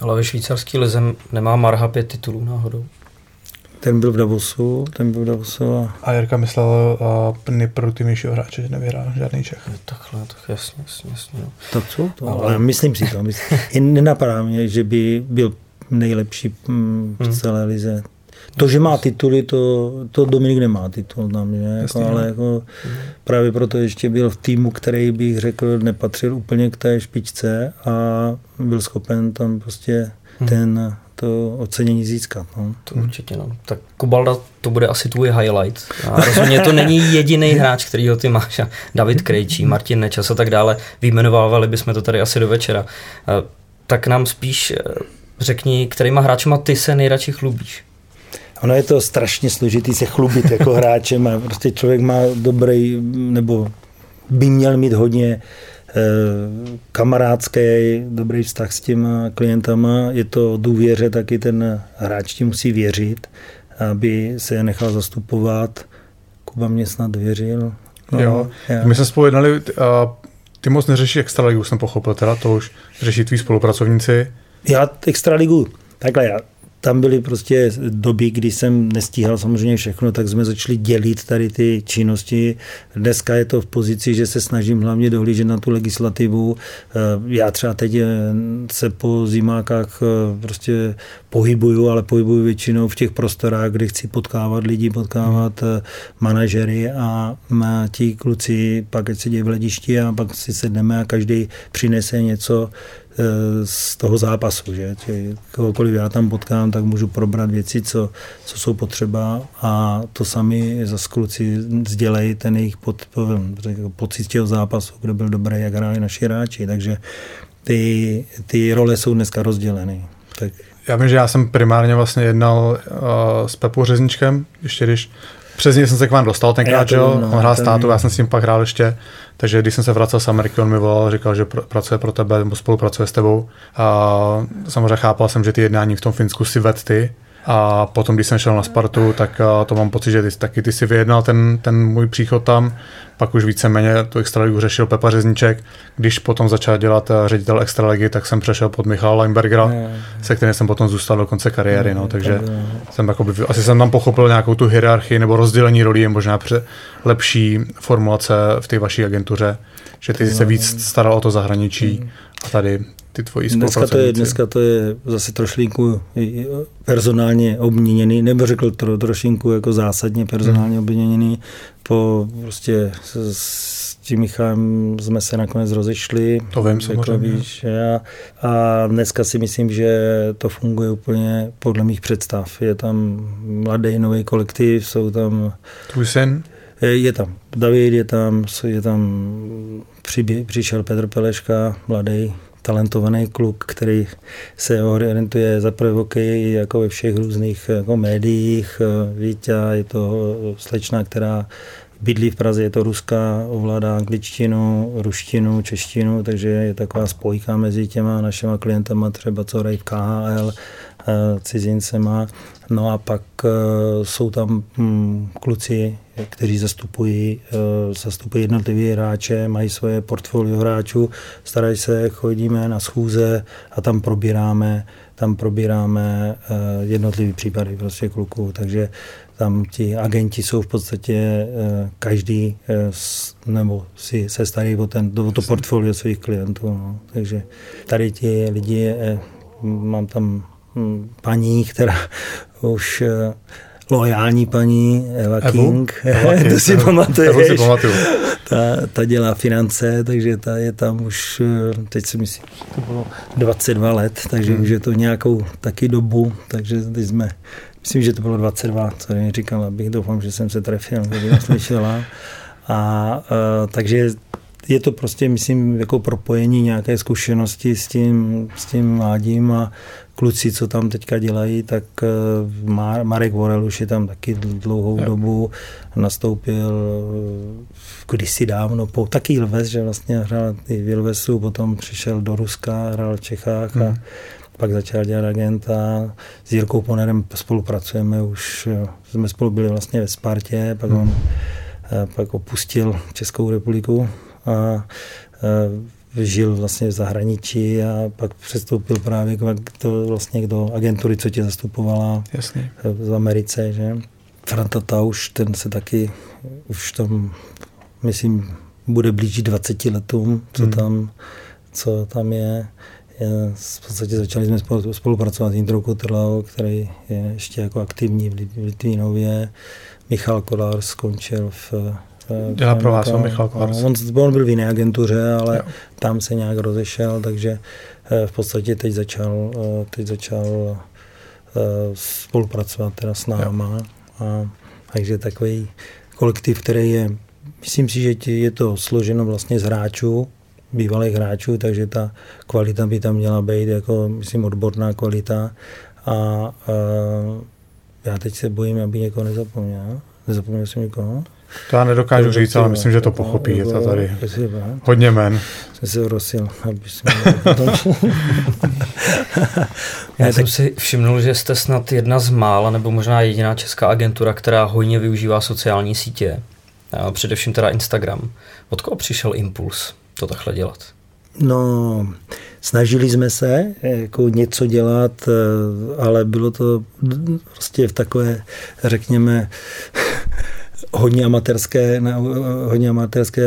Ale 0.00 0.16
ve 0.16 0.24
švýcarský 0.24 0.78
lize 0.78 1.02
nemá 1.32 1.56
Marha 1.56 1.88
pět 1.88 2.08
titulů 2.08 2.44
náhodou. 2.44 2.84
Ten 3.80 4.00
byl 4.00 4.12
v 4.12 4.16
Davosu, 4.16 4.84
ten 4.96 5.12
byl 5.12 5.22
v 5.22 5.24
Davosu. 5.24 5.74
A, 5.74 5.94
a 6.02 6.12
Jirka 6.12 6.36
myslel 6.36 6.98
uh, 7.48 7.54
nejproduktivnějšího 7.54 8.32
hráče, 8.32 8.62
že 8.62 8.68
nevyhrál 8.68 9.12
žádný 9.16 9.44
Čech. 9.44 9.70
Takhle, 9.84 10.20
tak 10.20 10.48
jasně, 10.48 10.84
jasně, 10.86 11.10
jasně. 11.10 11.40
No. 11.42 11.52
Tak 11.72 11.88
co? 11.88 12.10
To, 12.14 12.28
ale... 12.28 12.42
ale 12.42 12.58
myslím 12.58 12.94
si 12.94 13.10
to. 13.10 13.22
Myslím. 13.22 13.94
Nenapadá 13.94 14.42
mě, 14.42 14.68
že 14.68 14.84
by 14.84 15.24
byl 15.28 15.52
nejlepší 15.90 16.54
mm, 16.68 17.16
v 17.18 17.24
hmm. 17.24 17.32
celé 17.32 17.64
lize. 17.64 18.02
To, 18.56 18.68
že 18.68 18.80
má 18.80 18.98
tituly, 18.98 19.42
to, 19.42 19.92
to 20.10 20.24
Dominik 20.24 20.58
nemá 20.58 20.88
titul 20.88 21.28
tam, 21.28 21.54
že? 21.54 21.62
Jako, 21.62 22.06
ale 22.06 22.22
no. 22.22 22.28
jako, 22.28 22.62
právě 23.24 23.52
proto 23.52 23.78
ještě 23.78 24.10
byl 24.10 24.30
v 24.30 24.36
týmu, 24.36 24.70
který 24.70 25.12
bych 25.12 25.38
řekl, 25.38 25.78
nepatřil 25.78 26.34
úplně 26.34 26.70
k 26.70 26.76
té 26.76 27.00
špičce 27.00 27.72
a 27.84 27.90
byl 28.58 28.80
schopen 28.80 29.32
tam 29.32 29.60
prostě 29.60 30.10
hmm. 30.38 30.48
ten 30.48 30.96
to 31.20 31.56
ocenění 31.58 32.04
získat. 32.04 32.46
No. 32.56 32.74
To 32.84 32.94
určitě, 32.94 33.36
no. 33.36 33.56
Tak 33.66 33.78
Kubalda, 33.96 34.36
to 34.60 34.70
bude 34.70 34.86
asi 34.86 35.08
tvůj 35.08 35.30
highlight. 35.30 35.94
A 36.10 36.20
rozhodně 36.24 36.60
to 36.60 36.72
není 36.72 37.14
jediný 37.14 37.50
hráč, 37.50 37.84
který 37.84 38.08
ho 38.08 38.16
ty 38.16 38.28
máš. 38.28 38.60
David 38.94 39.22
Krejčí, 39.22 39.66
Martin 39.66 40.00
Nečas 40.00 40.30
a 40.30 40.34
tak 40.34 40.50
dále. 40.50 40.76
Vyjmenovávali 41.02 41.68
bychom 41.68 41.94
to 41.94 42.02
tady 42.02 42.20
asi 42.20 42.40
do 42.40 42.48
večera. 42.48 42.86
Tak 43.86 44.06
nám 44.06 44.26
spíš 44.26 44.70
eh, 44.70 44.82
řekni, 45.40 45.86
kterýma 45.86 46.20
hráčema 46.20 46.58
ty 46.58 46.76
se 46.76 46.94
nejradši 46.94 47.32
chlubíš. 47.32 47.84
Ono 48.62 48.74
je 48.74 48.82
to 48.82 49.00
strašně 49.00 49.50
složitý 49.50 49.94
se 49.94 50.06
chlubit 50.06 50.50
jako 50.50 50.74
hráčem 50.74 51.26
a 51.26 51.38
prostě 51.38 51.70
člověk 51.70 52.00
má 52.00 52.18
dobrý, 52.34 53.00
nebo 53.12 53.68
by 54.30 54.50
měl 54.50 54.76
mít 54.76 54.92
hodně 54.92 55.40
Eh, 55.96 56.78
kamarádský, 56.92 57.60
dobrý 58.08 58.42
vztah 58.42 58.72
s 58.72 58.80
těma 58.80 59.30
klientama. 59.34 60.08
Je 60.10 60.24
to 60.24 60.54
o 60.54 60.56
důvěře, 60.56 61.10
taky 61.10 61.38
ten 61.38 61.82
hráč 61.96 62.34
ti 62.34 62.44
musí 62.44 62.72
věřit, 62.72 63.26
aby 63.90 64.34
se 64.36 64.54
je 64.54 64.62
nechal 64.62 64.90
zastupovat. 64.90 65.84
Kuba 66.44 66.68
mě 66.68 66.86
snad 66.86 67.16
věřil. 67.16 67.72
No, 68.12 68.20
jo, 68.20 68.50
já. 68.68 68.84
my 68.84 68.94
jsme 68.94 69.04
spolu 69.04 69.26
jednali, 69.26 69.62
a 69.80 70.16
ty 70.60 70.70
moc 70.70 70.86
neřeší 70.86 71.20
extraligu, 71.20 71.64
jsem 71.64 71.78
pochopil, 71.78 72.14
teda 72.14 72.36
to 72.36 72.54
už 72.54 72.70
řeší 73.00 73.24
tví 73.24 73.38
spolupracovníci. 73.38 74.32
Já 74.68 74.90
extraligu, 75.06 75.66
takhle 75.98 76.24
já 76.24 76.38
tam 76.80 77.00
byly 77.00 77.20
prostě 77.20 77.70
doby, 77.88 78.30
kdy 78.30 78.50
jsem 78.50 78.92
nestíhal 78.92 79.38
samozřejmě 79.38 79.76
všechno, 79.76 80.12
tak 80.12 80.28
jsme 80.28 80.44
začali 80.44 80.76
dělit 80.76 81.24
tady 81.24 81.48
ty 81.48 81.82
činnosti. 81.86 82.56
Dneska 82.96 83.34
je 83.34 83.44
to 83.44 83.60
v 83.60 83.66
pozici, 83.66 84.14
že 84.14 84.26
se 84.26 84.40
snažím 84.40 84.82
hlavně 84.82 85.10
dohlížet 85.10 85.46
na 85.46 85.58
tu 85.58 85.70
legislativu. 85.70 86.56
Eh, 86.56 86.94
já 87.26 87.50
třeba 87.50 87.74
teď 87.74 87.94
eh, 87.94 88.06
se 88.72 88.90
po 88.90 89.26
zimákách 89.26 90.00
eh, 90.02 90.40
prostě 90.40 90.94
pohybuju, 91.30 91.88
ale 91.88 92.02
pohybuju 92.02 92.44
většinou 92.44 92.88
v 92.88 92.94
těch 92.94 93.10
prostorách, 93.10 93.70
kde 93.70 93.86
chci 93.86 94.08
potkávat 94.08 94.64
lidi, 94.64 94.90
potkávat 94.90 95.64
manažery 96.20 96.90
a 96.90 97.36
ti 97.90 98.14
kluci 98.14 98.86
pak 98.90 99.06
se 99.14 99.30
dějí 99.30 99.42
v 99.42 99.46
hledišti 99.46 100.00
a 100.00 100.12
pak 100.12 100.34
si 100.34 100.52
sedneme 100.52 101.00
a 101.00 101.04
každý 101.04 101.48
přinese 101.72 102.22
něco, 102.22 102.70
z 103.64 103.96
toho 103.96 104.18
zápasu. 104.18 104.74
Že? 104.74 104.96
Či 105.04 105.34
kohokoliv 105.54 105.94
já 105.94 106.08
tam 106.08 106.30
potkám, 106.30 106.70
tak 106.70 106.84
můžu 106.84 107.06
probrat 107.06 107.50
věci, 107.50 107.82
co, 107.82 108.10
co 108.44 108.58
jsou 108.58 108.74
potřeba 108.74 109.42
a 109.62 110.02
to 110.12 110.24
sami 110.24 110.80
za 110.86 110.96
kluci 111.10 111.58
sdělejí 111.88 112.34
ten 112.34 112.56
jejich 112.56 112.76
pod, 112.76 113.08
pocit 113.96 114.24
z 114.24 114.28
toho 114.28 114.46
zápasu, 114.46 114.94
kdo 115.00 115.14
byl 115.14 115.28
dobrý, 115.28 115.60
jak 115.60 115.74
hráli 115.74 116.00
naši 116.00 116.24
hráči. 116.24 116.66
Takže 116.66 116.96
ty, 117.64 118.24
ty 118.46 118.74
role 118.74 118.96
jsou 118.96 119.14
dneska 119.14 119.42
rozděleny. 119.42 120.04
Tak. 120.38 120.52
Já 120.88 120.96
vím, 120.96 121.08
že 121.08 121.16
já 121.16 121.28
jsem 121.28 121.48
primárně 121.48 121.94
vlastně 121.94 122.22
jednal 122.22 122.78
uh, 122.90 122.98
s 123.46 123.56
Pepou 123.56 123.84
Řezničkem, 123.84 124.46
ještě 124.62 124.84
když 124.86 125.10
přes 125.58 125.76
něj 125.76 125.86
jsem 125.86 125.98
se 125.98 126.08
k 126.08 126.10
vám 126.10 126.24
dostal 126.24 126.52
tenkrát, 126.52 126.88
že 126.88 126.96
jo, 126.96 127.18
no, 127.20 127.30
on 127.30 127.38
hrál 127.38 127.56
státu, 127.56 127.88
já 127.88 127.98
jsem 127.98 128.10
s 128.10 128.16
ním 128.16 128.26
pak 128.26 128.42
hrál 128.42 128.60
ještě, 128.60 128.96
takže 129.36 129.62
když 129.62 129.74
jsem 129.74 129.84
se 129.84 129.92
vracel 129.92 130.20
z 130.20 130.28
Ameriky, 130.28 130.60
on 130.60 130.68
mi 130.68 130.78
volal, 130.78 131.10
říkal, 131.10 131.34
že 131.34 131.44
pr- 131.44 131.62
pracuje 131.62 131.98
pro 131.98 132.12
tebe 132.12 132.38
nebo 132.38 132.56
spolupracuje 132.56 133.06
s 133.06 133.12
tebou. 133.12 133.48
A 133.76 134.46
samozřejmě 134.68 134.96
chápal 134.96 135.28
jsem, 135.28 135.44
že 135.44 135.52
ty 135.52 135.60
jednání 135.60 135.96
v 135.96 136.00
tom 136.00 136.12
Finsku 136.12 136.44
si 136.44 136.60
ved 136.60 136.84
ty, 136.84 137.12
a 137.50 137.86
potom, 137.86 138.14
když 138.14 138.26
jsem 138.26 138.38
šel 138.38 138.56
na 138.56 138.62
Spartu, 138.62 139.12
tak 139.12 139.40
to 139.66 139.74
mám 139.74 139.90
pocit, 139.90 140.10
že 140.10 140.22
ty, 140.22 140.30
taky 140.38 140.62
ty 140.62 140.72
si 140.72 140.86
vyjednal 140.86 141.22
ten, 141.22 141.58
ten 141.62 141.86
můj 141.86 142.06
příchod 142.06 142.44
tam. 142.44 142.76
Pak 143.16 143.34
už 143.34 143.44
víceméně 143.44 143.94
tu 144.08 144.18
extraligu 144.18 144.60
řešil 144.60 144.86
Pepa 144.86 145.10
Řezniček. 145.10 145.64
Když 145.96 146.18
potom 146.18 146.48
začal 146.48 146.78
dělat 146.78 147.10
ředitel 147.26 147.60
extraligy, 147.60 148.08
tak 148.08 148.26
jsem 148.26 148.40
přešel 148.40 148.68
pod 148.68 148.86
Michala 148.86 149.22
Limbergera, 149.22 149.68
ne. 149.68 149.96
se 150.22 150.36
kterým 150.36 150.54
jsem 150.54 150.66
potom 150.66 150.88
zůstal 150.88 151.16
do 151.16 151.26
konce 151.26 151.50
kariéry. 151.50 151.94
No, 151.94 152.08
takže 152.08 152.40
jsem 152.90 153.08
jakoby, 153.08 153.32
asi 153.48 153.62
jsem 153.62 153.78
tam 153.78 153.90
pochopil 153.90 154.28
nějakou 154.28 154.54
tu 154.54 154.66
hierarchii 154.66 155.18
nebo 155.18 155.36
rozdělení 155.36 155.82
rolí, 155.82 156.08
možná 156.08 156.38
pře- 156.38 156.62
lepší 157.04 157.58
formulace 157.80 158.34
v 158.60 158.68
té 158.68 158.78
vaší 158.78 159.04
agentuře, 159.04 159.58
že 160.00 160.12
ty 160.12 160.30
se 160.30 160.44
víc 160.44 160.84
staral 160.84 161.14
o 161.14 161.20
to 161.20 161.30
zahraničí 161.30 162.10
a 162.44 162.48
tady 162.48 162.84
ty 163.18 163.24
tvoji 163.24 163.48
dneska 163.48 163.86
to, 163.86 163.98
je, 163.98 164.12
dneska 164.12 164.46
to 164.46 164.60
je 164.60 164.96
zase 165.06 165.32
trošlinku 165.32 166.00
personálně 166.84 167.58
obměněný, 167.58 168.22
nebo 168.22 168.46
řekl 168.46 168.70
to 168.70 168.98
trošinku 168.98 169.52
jako 169.52 169.72
zásadně 169.72 170.26
personálně 170.26 170.76
hmm. 170.76 170.78
obměněný. 170.78 171.38
Po 171.82 172.28
prostě 172.42 172.92
s, 173.02 173.16
s 173.32 173.96
tím 173.96 174.20
Michalem 174.20 174.96
jsme 175.00 175.20
se 175.20 175.36
nakonec 175.36 175.72
rozešli. 175.72 176.40
To 176.54 176.62
vím, 176.62 176.78
jako 176.90 177.18
víš, 177.18 177.64
já, 177.64 178.00
a 178.42 178.86
dneska 178.86 179.24
si 179.24 179.38
myslím, 179.38 179.70
že 179.70 180.00
to 180.38 180.48
funguje 180.48 180.90
úplně 180.90 181.52
podle 181.58 181.84
mých 181.84 182.00
představ. 182.00 182.62
Je 182.62 182.74
tam 182.74 183.28
mladý 183.44 183.98
nový 183.98 184.24
kolektiv, 184.24 184.86
jsou 184.86 185.10
tam... 185.10 185.52
Tvůj 185.92 186.06
syn? 186.06 186.42
Je 186.80 187.12
tam 187.12 187.34
David, 187.56 187.92
je 187.92 188.04
tam, 188.04 188.44
je 188.66 188.82
tam 188.82 189.32
přibě, 190.02 190.44
přišel 190.44 190.82
Petr 190.82 191.06
Peleška, 191.06 191.76
mladý 191.88 192.34
talentovaný 192.68 193.26
kluk, 193.26 193.64
který 193.68 194.06
se 194.56 194.82
orientuje 194.82 195.60
za 195.60 195.70
prvé 195.70 195.92
hokeji 195.92 196.52
jako 196.52 196.80
ve 196.80 196.88
všech 196.88 197.16
různých 197.16 197.68
jako 197.68 197.96
médiích. 197.96 198.82
Vítě 199.14 199.52
je 199.72 199.84
to 199.84 200.36
slečna, 200.56 201.04
která 201.04 201.46
bydlí 202.00 202.30
v 202.30 202.36
Praze, 202.36 202.62
je 202.62 202.70
to 202.70 202.82
ruská, 202.82 203.44
ovládá 203.48 203.96
angličtinu, 203.96 204.92
ruštinu, 204.96 205.62
češtinu, 205.62 206.22
takže 206.22 206.48
je 206.48 206.74
taková 206.74 207.06
spojka 207.06 207.56
mezi 207.56 207.88
těma 207.88 208.20
našima 208.20 208.58
klientama, 208.58 209.10
třeba 209.10 209.44
co 209.44 209.58
hrají 209.58 209.76
v 209.76 209.82
KHL, 209.82 210.52
eh, 210.52 211.14
cizincema. 211.40 212.26
No 212.70 212.90
a 212.90 212.98
pak 212.98 213.22
eh, 213.44 213.48
jsou 214.04 214.30
tam 214.30 214.64
hm, 214.78 215.28
kluci 215.40 215.98
kteří 216.30 216.58
zastupují, 216.58 217.40
eh, 217.50 217.94
zastupují 217.94 218.44
jednotlivé 218.44 218.92
hráče, 218.92 219.48
mají 219.48 219.68
svoje 219.68 220.00
portfolio 220.00 220.58
hráčů, 220.58 221.10
starají 221.44 221.76
se, 221.76 222.08
chodíme 222.08 222.68
na 222.68 222.80
schůze 222.80 223.44
a 223.72 223.80
tam 223.80 224.00
probíráme, 224.00 224.86
tam 225.14 225.36
probíráme 225.36 226.36
eh, 226.38 226.54
jednotlivé 226.84 227.32
případy 227.32 227.76
prostě 227.76 228.08
kluků, 228.08 228.52
takže 228.52 228.90
tam 229.36 229.64
ti 229.64 229.96
agenti 229.96 230.42
jsou 230.42 230.62
v 230.62 230.66
podstatě 230.66 231.14
eh, 231.14 231.90
každý 231.98 232.56
nebo 233.46 233.86
si 233.96 234.28
se 234.28 234.46
starají 234.46 234.76
o, 234.76 234.86
ten, 234.86 235.12
o 235.18 235.32
to 235.32 235.42
portfolio 235.42 235.94
svých 235.94 236.18
klientů. 236.18 236.68
No. 236.68 237.00
Takže 237.12 237.42
tady 237.86 238.12
ti 238.12 238.48
lidi, 238.52 238.94
mám 239.62 240.06
tam 240.06 240.44
hm, 240.76 241.10
paní, 241.22 241.64
která 241.64 241.96
už 242.60 243.02
loajální 243.90 244.46
paní 244.46 245.06
Eva 245.16 245.36
Evu? 245.36 245.52
King, 245.52 245.94
Eva 246.04 246.34
King, 246.34 246.48
to 246.52 246.60
si 246.60 246.76
pamatuješ. 246.76 247.30
Evu 247.30 247.42
si 247.44 247.56
pamatuju. 247.56 247.92
Ta, 248.48 248.56
ta 248.92 249.04
dělá 249.04 249.34
finance, 249.34 250.04
takže 250.04 250.36
ta 250.36 250.56
je 250.56 250.72
tam 250.72 251.02
už, 251.02 251.42
eh, 251.44 251.84
teď 251.88 252.06
si 252.06 252.18
myslím, 252.18 252.44
to 252.74 252.80
bylo 252.80 253.06
22 253.36 253.92
let, 253.92 254.20
takže 254.30 254.52
Hmm. 254.52 254.62
už 254.62 254.68
je 254.68 254.80
to 254.80 254.92
nějakou 254.92 255.44
taky 255.60 255.88
dobu, 255.88 256.32
takže 256.48 256.80
teď 256.82 257.06
jsme, 257.06 257.28
myslím, 257.80 258.02
že 258.02 258.12
to 258.12 258.22
bylo 258.22 258.36
22, 258.36 258.90
co 258.98 259.14
mi 259.14 259.30
říkal, 259.30 259.64
abych 259.64 259.90
doufám, 259.90 260.20
že 260.20 260.32
jsem 260.32 260.50
se 260.50 260.60
trefil, 260.60 261.02
kdyby 261.02 261.40
slyšela. 261.40 261.94
A, 261.96 262.02
a 262.68 263.22
takže 263.70 264.10
je 264.68 264.80
to 264.80 264.92
prostě, 264.92 265.28
myslím, 265.28 265.80
jako 265.80 265.98
propojení 265.98 266.62
nějaké 266.62 266.98
zkušenosti 266.98 267.76
s 267.76 267.86
tím, 267.86 268.48
s 268.56 268.64
tím 268.64 268.96
mládím 268.96 269.52
a 269.52 269.72
kluci, 270.18 270.52
co 270.52 270.68
tam 270.68 270.88
teďka 270.88 271.18
dělají, 271.18 271.62
tak 271.62 271.84
eh, 272.02 272.06
Mar- 272.64 273.04
Marek 273.04 273.32
Vorel 273.32 273.64
už 273.64 273.80
je 273.80 273.86
tam 273.86 274.06
taky 274.06 274.34
dl- 274.34 274.58
dlouhou 274.58 274.98
Jo. 274.98 275.04
dobu, 275.04 275.50
nastoupil 275.96 276.72
eh, 277.62 277.64
kdysi 278.10 278.46
dávno, 278.46 278.86
po, 278.86 279.06
taky 279.06 279.32
Ilves, 279.34 279.68
že 279.68 279.82
vlastně 279.82 280.18
hrál 280.18 280.54
i 280.68 280.82
v 280.82 280.88
Ilvesu, 280.88 281.38
potom 281.38 281.76
přišel 281.76 282.20
do 282.20 282.36
Ruska, 282.36 282.90
hrál 282.90 283.16
v 283.16 283.20
Čechách 283.20 283.76
a 283.76 283.84
Hmm. 283.84 283.96
pak 284.56 284.72
začal 284.72 285.04
dělat 285.04 285.24
agenta. 285.28 286.12
S 286.44 286.52
Jirkou 286.52 286.82
Ponerem 286.82 287.24
spolupracujeme 287.34 288.22
už, 288.22 288.66
eh, 288.72 288.86
jsme 289.10 289.28
spolu 289.28 289.50
byli 289.50 289.68
vlastně 289.68 290.00
ve 290.00 290.08
Spartě, 290.08 290.76
pak 290.80 290.90
on 290.90 291.12
eh, 291.92 292.06
pak 292.16 292.34
opustil 292.34 292.96
Českou 293.12 293.50
republiku 293.50 294.08
a 294.46 294.84
žil 296.18 296.56
vlastně 296.56 296.88
v 296.88 296.92
zahraničí 296.92 297.82
a 297.82 298.10
pak 298.16 298.34
přestoupil 298.34 298.98
právě 298.98 299.36
k, 299.36 299.72
to 299.78 300.06
vlastně 300.06 300.46
do 300.46 300.70
agentury, 300.74 301.16
co 301.16 301.30
tě 301.30 301.44
zastupovala 301.44 302.24
Jasně. 302.32 302.70
v 302.84 303.14
Americe, 303.14 303.72
že? 303.72 303.96
Franta 304.46 304.80
Tauš, 304.80 305.28
ten 305.28 305.54
se 305.54 305.68
taky 305.68 306.10
už 306.68 306.92
tam, 306.92 307.34
myslím, 308.02 308.50
bude 308.86 309.12
blížit 309.12 309.42
20 309.42 309.84
letům, 309.84 310.42
co 310.52 310.62
Hmm. 310.62 310.72
tam, 310.72 311.10
co 311.72 312.06
tam 312.06 312.32
je. 312.32 312.66
Je- 313.20 313.52
V 313.54 313.86
podstatě 313.86 314.16
začali 314.16 314.46
jsme 314.46 314.58
spolu- 314.58 314.92
spolupracovat 314.92 315.50
s 315.52 315.54
Jindrou 315.54 315.80
Kotrlou, 315.80 316.42
který 316.42 316.90
je 317.08 317.18
ještě 317.34 317.60
jako 317.60 317.80
aktivní 317.80 318.30
v 318.30 318.34
Litvínově. 318.56 319.52
Michal 320.10 320.42
Kolár 320.42 320.80
skončil 320.80 321.50
v 321.50 321.72
Dělá 322.54 322.74
pro 322.74 322.92
vás, 322.92 323.06
jo, 323.06 323.18
Michal 323.18 323.48
Kolár. 323.48 323.70
On, 323.84 323.94
on 324.14 324.32
byl 324.32 324.44
v 324.44 324.48
jiné 324.48 324.68
agentuře, 324.68 325.32
ale 325.32 325.56
Jo. 325.56 325.62
tam 325.98 326.20
se 326.20 326.34
nějak 326.34 326.58
rozešel, 326.58 327.20
takže 327.20 327.58
eh, 328.10 328.26
v 328.26 328.32
podstatě 328.32 328.76
teď 328.76 328.92
začal, 328.92 329.50
eh, 329.56 329.86
teď 329.90 330.06
začal 330.06 330.76
eh, 331.56 331.60
spolupracovat 331.94 332.94
teda 332.94 333.14
s 333.14 333.26
náma. 333.26 333.78
A, 334.18 334.50
takže 334.92 335.18
takový 335.18 335.68
kolektiv, 336.16 336.60
který 336.60 336.90
je, 336.90 337.10
myslím 337.60 337.88
si, 337.88 338.00
že 338.00 338.32
je 338.32 338.50
to 338.50 338.76
složeno 338.76 339.24
vlastně 339.24 339.58
z 339.58 339.62
hráčů, 339.62 340.28
bývalých 340.72 341.14
hráčů, 341.14 341.58
takže 341.58 341.86
ta 341.86 342.12
kvalita 342.46 342.86
by 342.86 343.00
tam 343.00 343.16
měla 343.16 343.42
být 343.42 343.68
jako, 343.68 344.08
myslím, 344.08 344.44
odborná 344.44 344.92
kvalita. 344.92 345.50
A, 346.06 346.12
a 346.12 346.52
já 348.04 348.18
teď 348.18 348.34
se 348.34 348.50
bojím, 348.50 348.80
aby 348.80 348.98
někoho 348.98 349.24
nezapomněl. 349.24 350.00
Nezapomněl 350.28 350.66
jsem 350.66 350.82
někoho? 350.82 351.24
To 351.70 351.76
já 351.76 351.84
nedokážu 351.84 352.26
To 352.26 352.32
říct, 352.32 352.56
ale 352.56 352.68
myslím, 352.68 352.92
že 352.92 353.00
to 353.00 353.10
pochopí. 353.10 353.56
Je 353.56 353.64
to 353.64 353.80
tady 353.80 354.10
hodně 354.82 355.10
men. 355.10 355.40
Jsem 355.72 355.88
se 355.88 356.08
rosil, 356.08 356.48
aby 356.62 356.80
jsme. 356.86 357.12
Já 360.18 360.32
jsem 360.32 360.46
si 360.46 360.74
všimnul, 360.78 361.20
že 361.20 361.34
jste 361.34 361.54
snad 361.54 361.92
jedna 361.92 362.18
z 362.18 362.30
mála, 362.30 362.70
nebo 362.70 362.90
možná 362.90 363.20
jediná 363.20 363.54
česká 363.54 363.88
agentura, 363.88 364.32
která 364.32 364.64
hojně 364.64 364.98
využívá 364.98 365.40
sociální 365.40 365.94
sítě. 365.94 366.42
A 366.92 367.10
především 367.10 367.52
teda 367.52 367.68
Instagram. 367.68 368.30
Od 368.68 368.80
koho 368.80 368.96
přišel 368.96 369.32
impuls 369.34 369.94
to 370.14 370.26
takhle 370.26 370.54
dělat? 370.54 370.84
No, 371.40 372.06
snažili 372.60 373.10
jsme 373.10 373.30
se 373.30 373.74
jako 373.82 374.28
něco 374.28 374.66
dělat, 374.66 375.12
eh, 375.28 376.02
ale 376.02 376.24
bylo 376.24 376.50
to 376.50 376.84
prostě 377.44 377.88
v 377.88 377.92
takové, 377.92 378.42
řekněme, 378.84 379.50
hodně 380.92 381.24
amatérské, 381.24 382.00
na 382.00 382.16
hodně 382.64 382.88
amatérské 382.88 383.42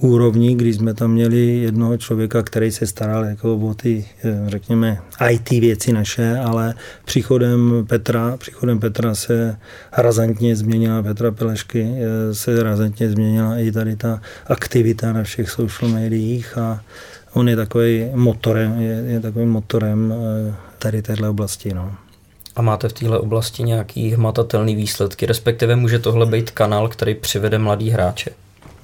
úrovni, 0.00 0.54
kdy 0.54 0.74
jsme 0.74 0.94
tam 0.94 1.10
měli 1.10 1.46
jednoho 1.46 1.96
člověka, 1.96 2.42
který 2.42 2.72
se 2.72 2.86
staral 2.86 3.24
jako 3.24 3.56
o 3.56 3.74
ty, 3.74 4.06
eh, 4.24 4.44
řekněme, 4.46 4.98
IT 5.30 5.60
věci 5.60 5.92
naše, 5.92 6.38
ale 6.38 6.74
příchodem 7.04 7.84
Petra, 7.88 8.36
příchodem 8.36 8.78
Petra 8.78 9.14
se 9.14 9.56
razantně 9.96 10.56
změnila, 10.56 11.02
Petra 11.02 11.30
Pelešky 11.30 11.94
eh, 11.96 12.34
se 12.34 12.62
razantně 12.62 13.10
změnila 13.10 13.58
i 13.58 13.72
tady 13.72 13.96
ta 13.96 14.20
aktivita 14.46 15.12
na 15.12 15.22
všech 15.22 15.50
social 15.50 15.90
médiích 15.90 16.58
a 16.58 16.80
on 17.32 17.48
je 17.48 17.56
takový 17.56 18.10
motorem, 18.14 18.80
je, 18.80 19.04
je 19.06 19.20
takovým 19.20 19.50
motorem 19.50 20.14
eh, 20.14 20.54
tady 20.78 21.02
téhle 21.02 21.28
oblasti. 21.28 21.74
No. 21.74 22.03
A 22.56 22.62
máte 22.62 22.88
v 22.88 22.92
téhle 22.92 23.18
oblasti 23.18 23.62
nějaký 23.62 24.10
hmatatelný 24.10 24.76
výsledky, 24.76 25.26
respektive 25.26 25.76
může 25.76 25.98
tohle 25.98 26.26
být 26.26 26.50
kanál, 26.50 26.88
který 26.88 27.14
přivede 27.14 27.58
mladý 27.58 27.90
hráče? 27.90 28.30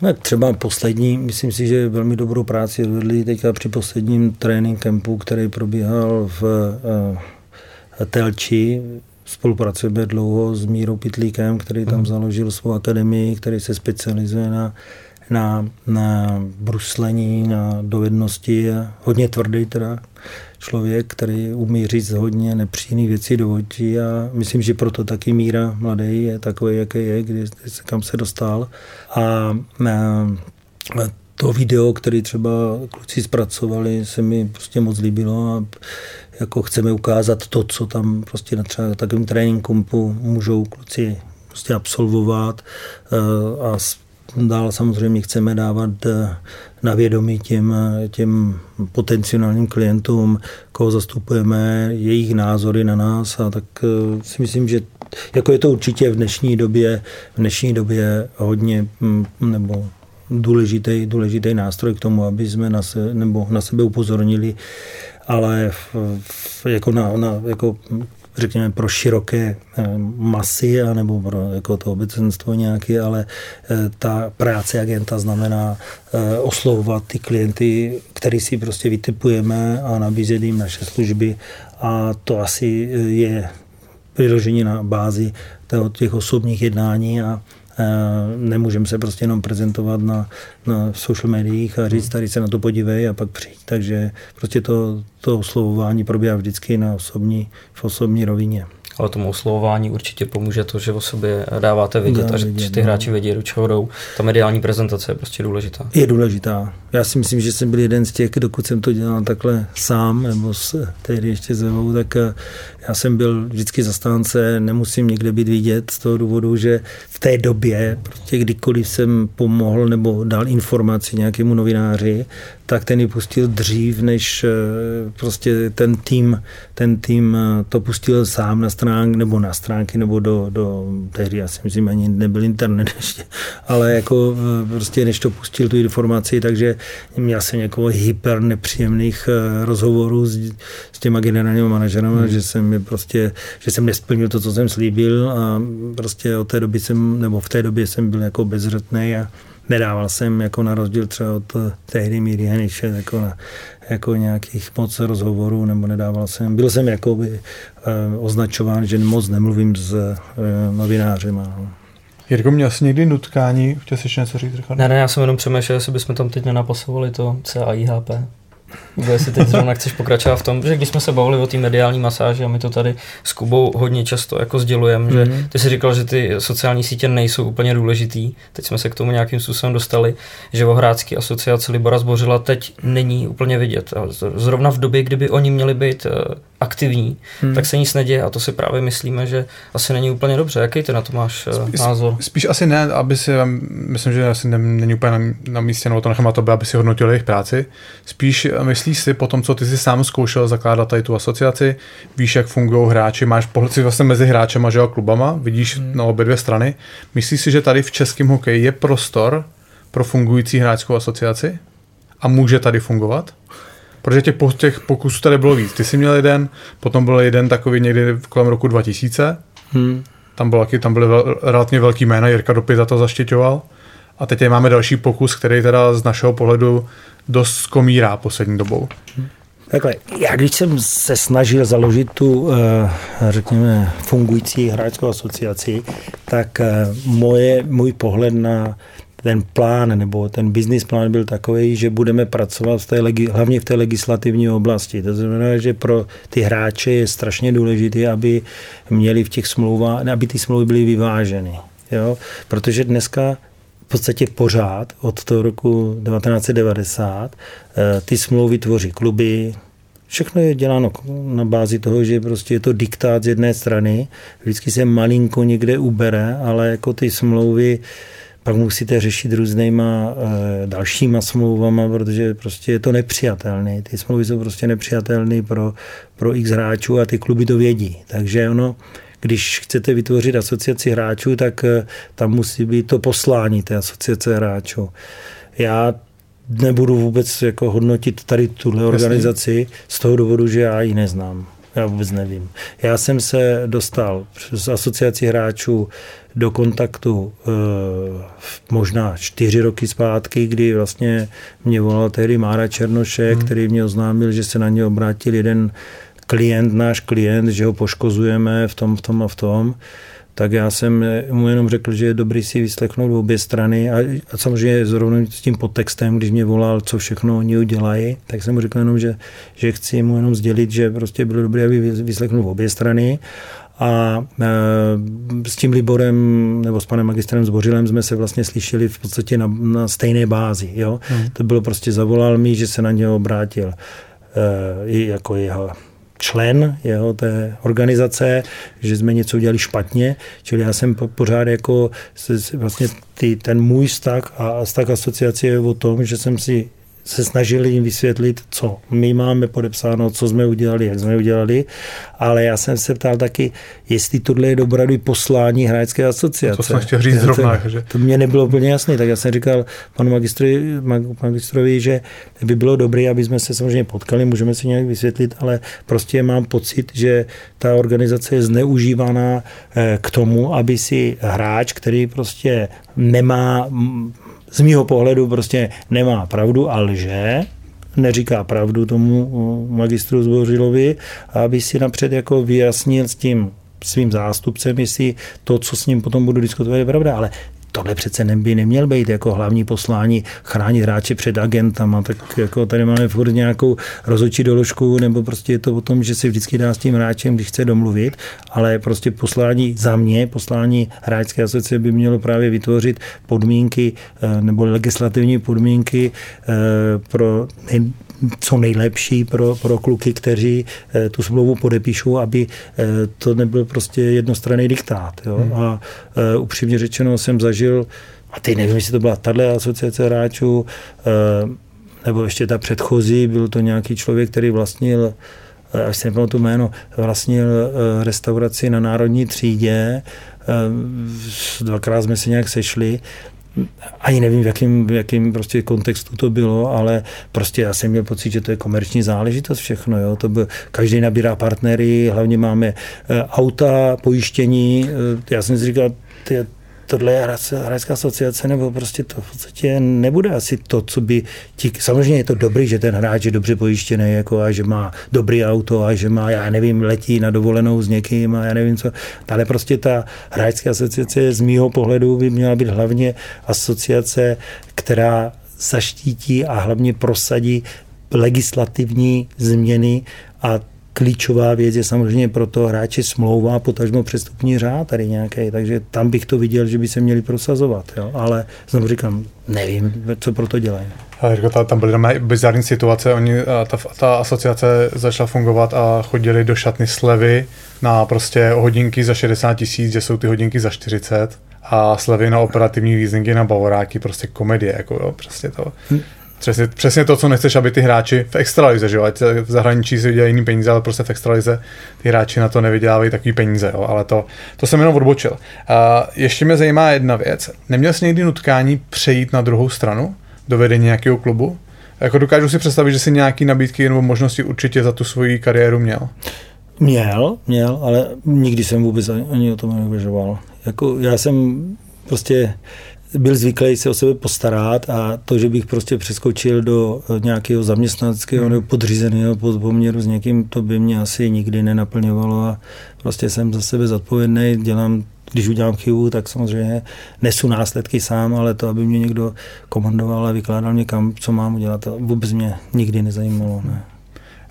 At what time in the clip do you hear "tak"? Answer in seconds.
53.51-53.65, 111.93-112.17, 122.71-122.85, 187.55-187.67, 236.25-236.61, 281.37-281.65, 310.41-310.53, 318.27-318.43, 358.97-359.09, 392.03-392.39, 536.11-536.29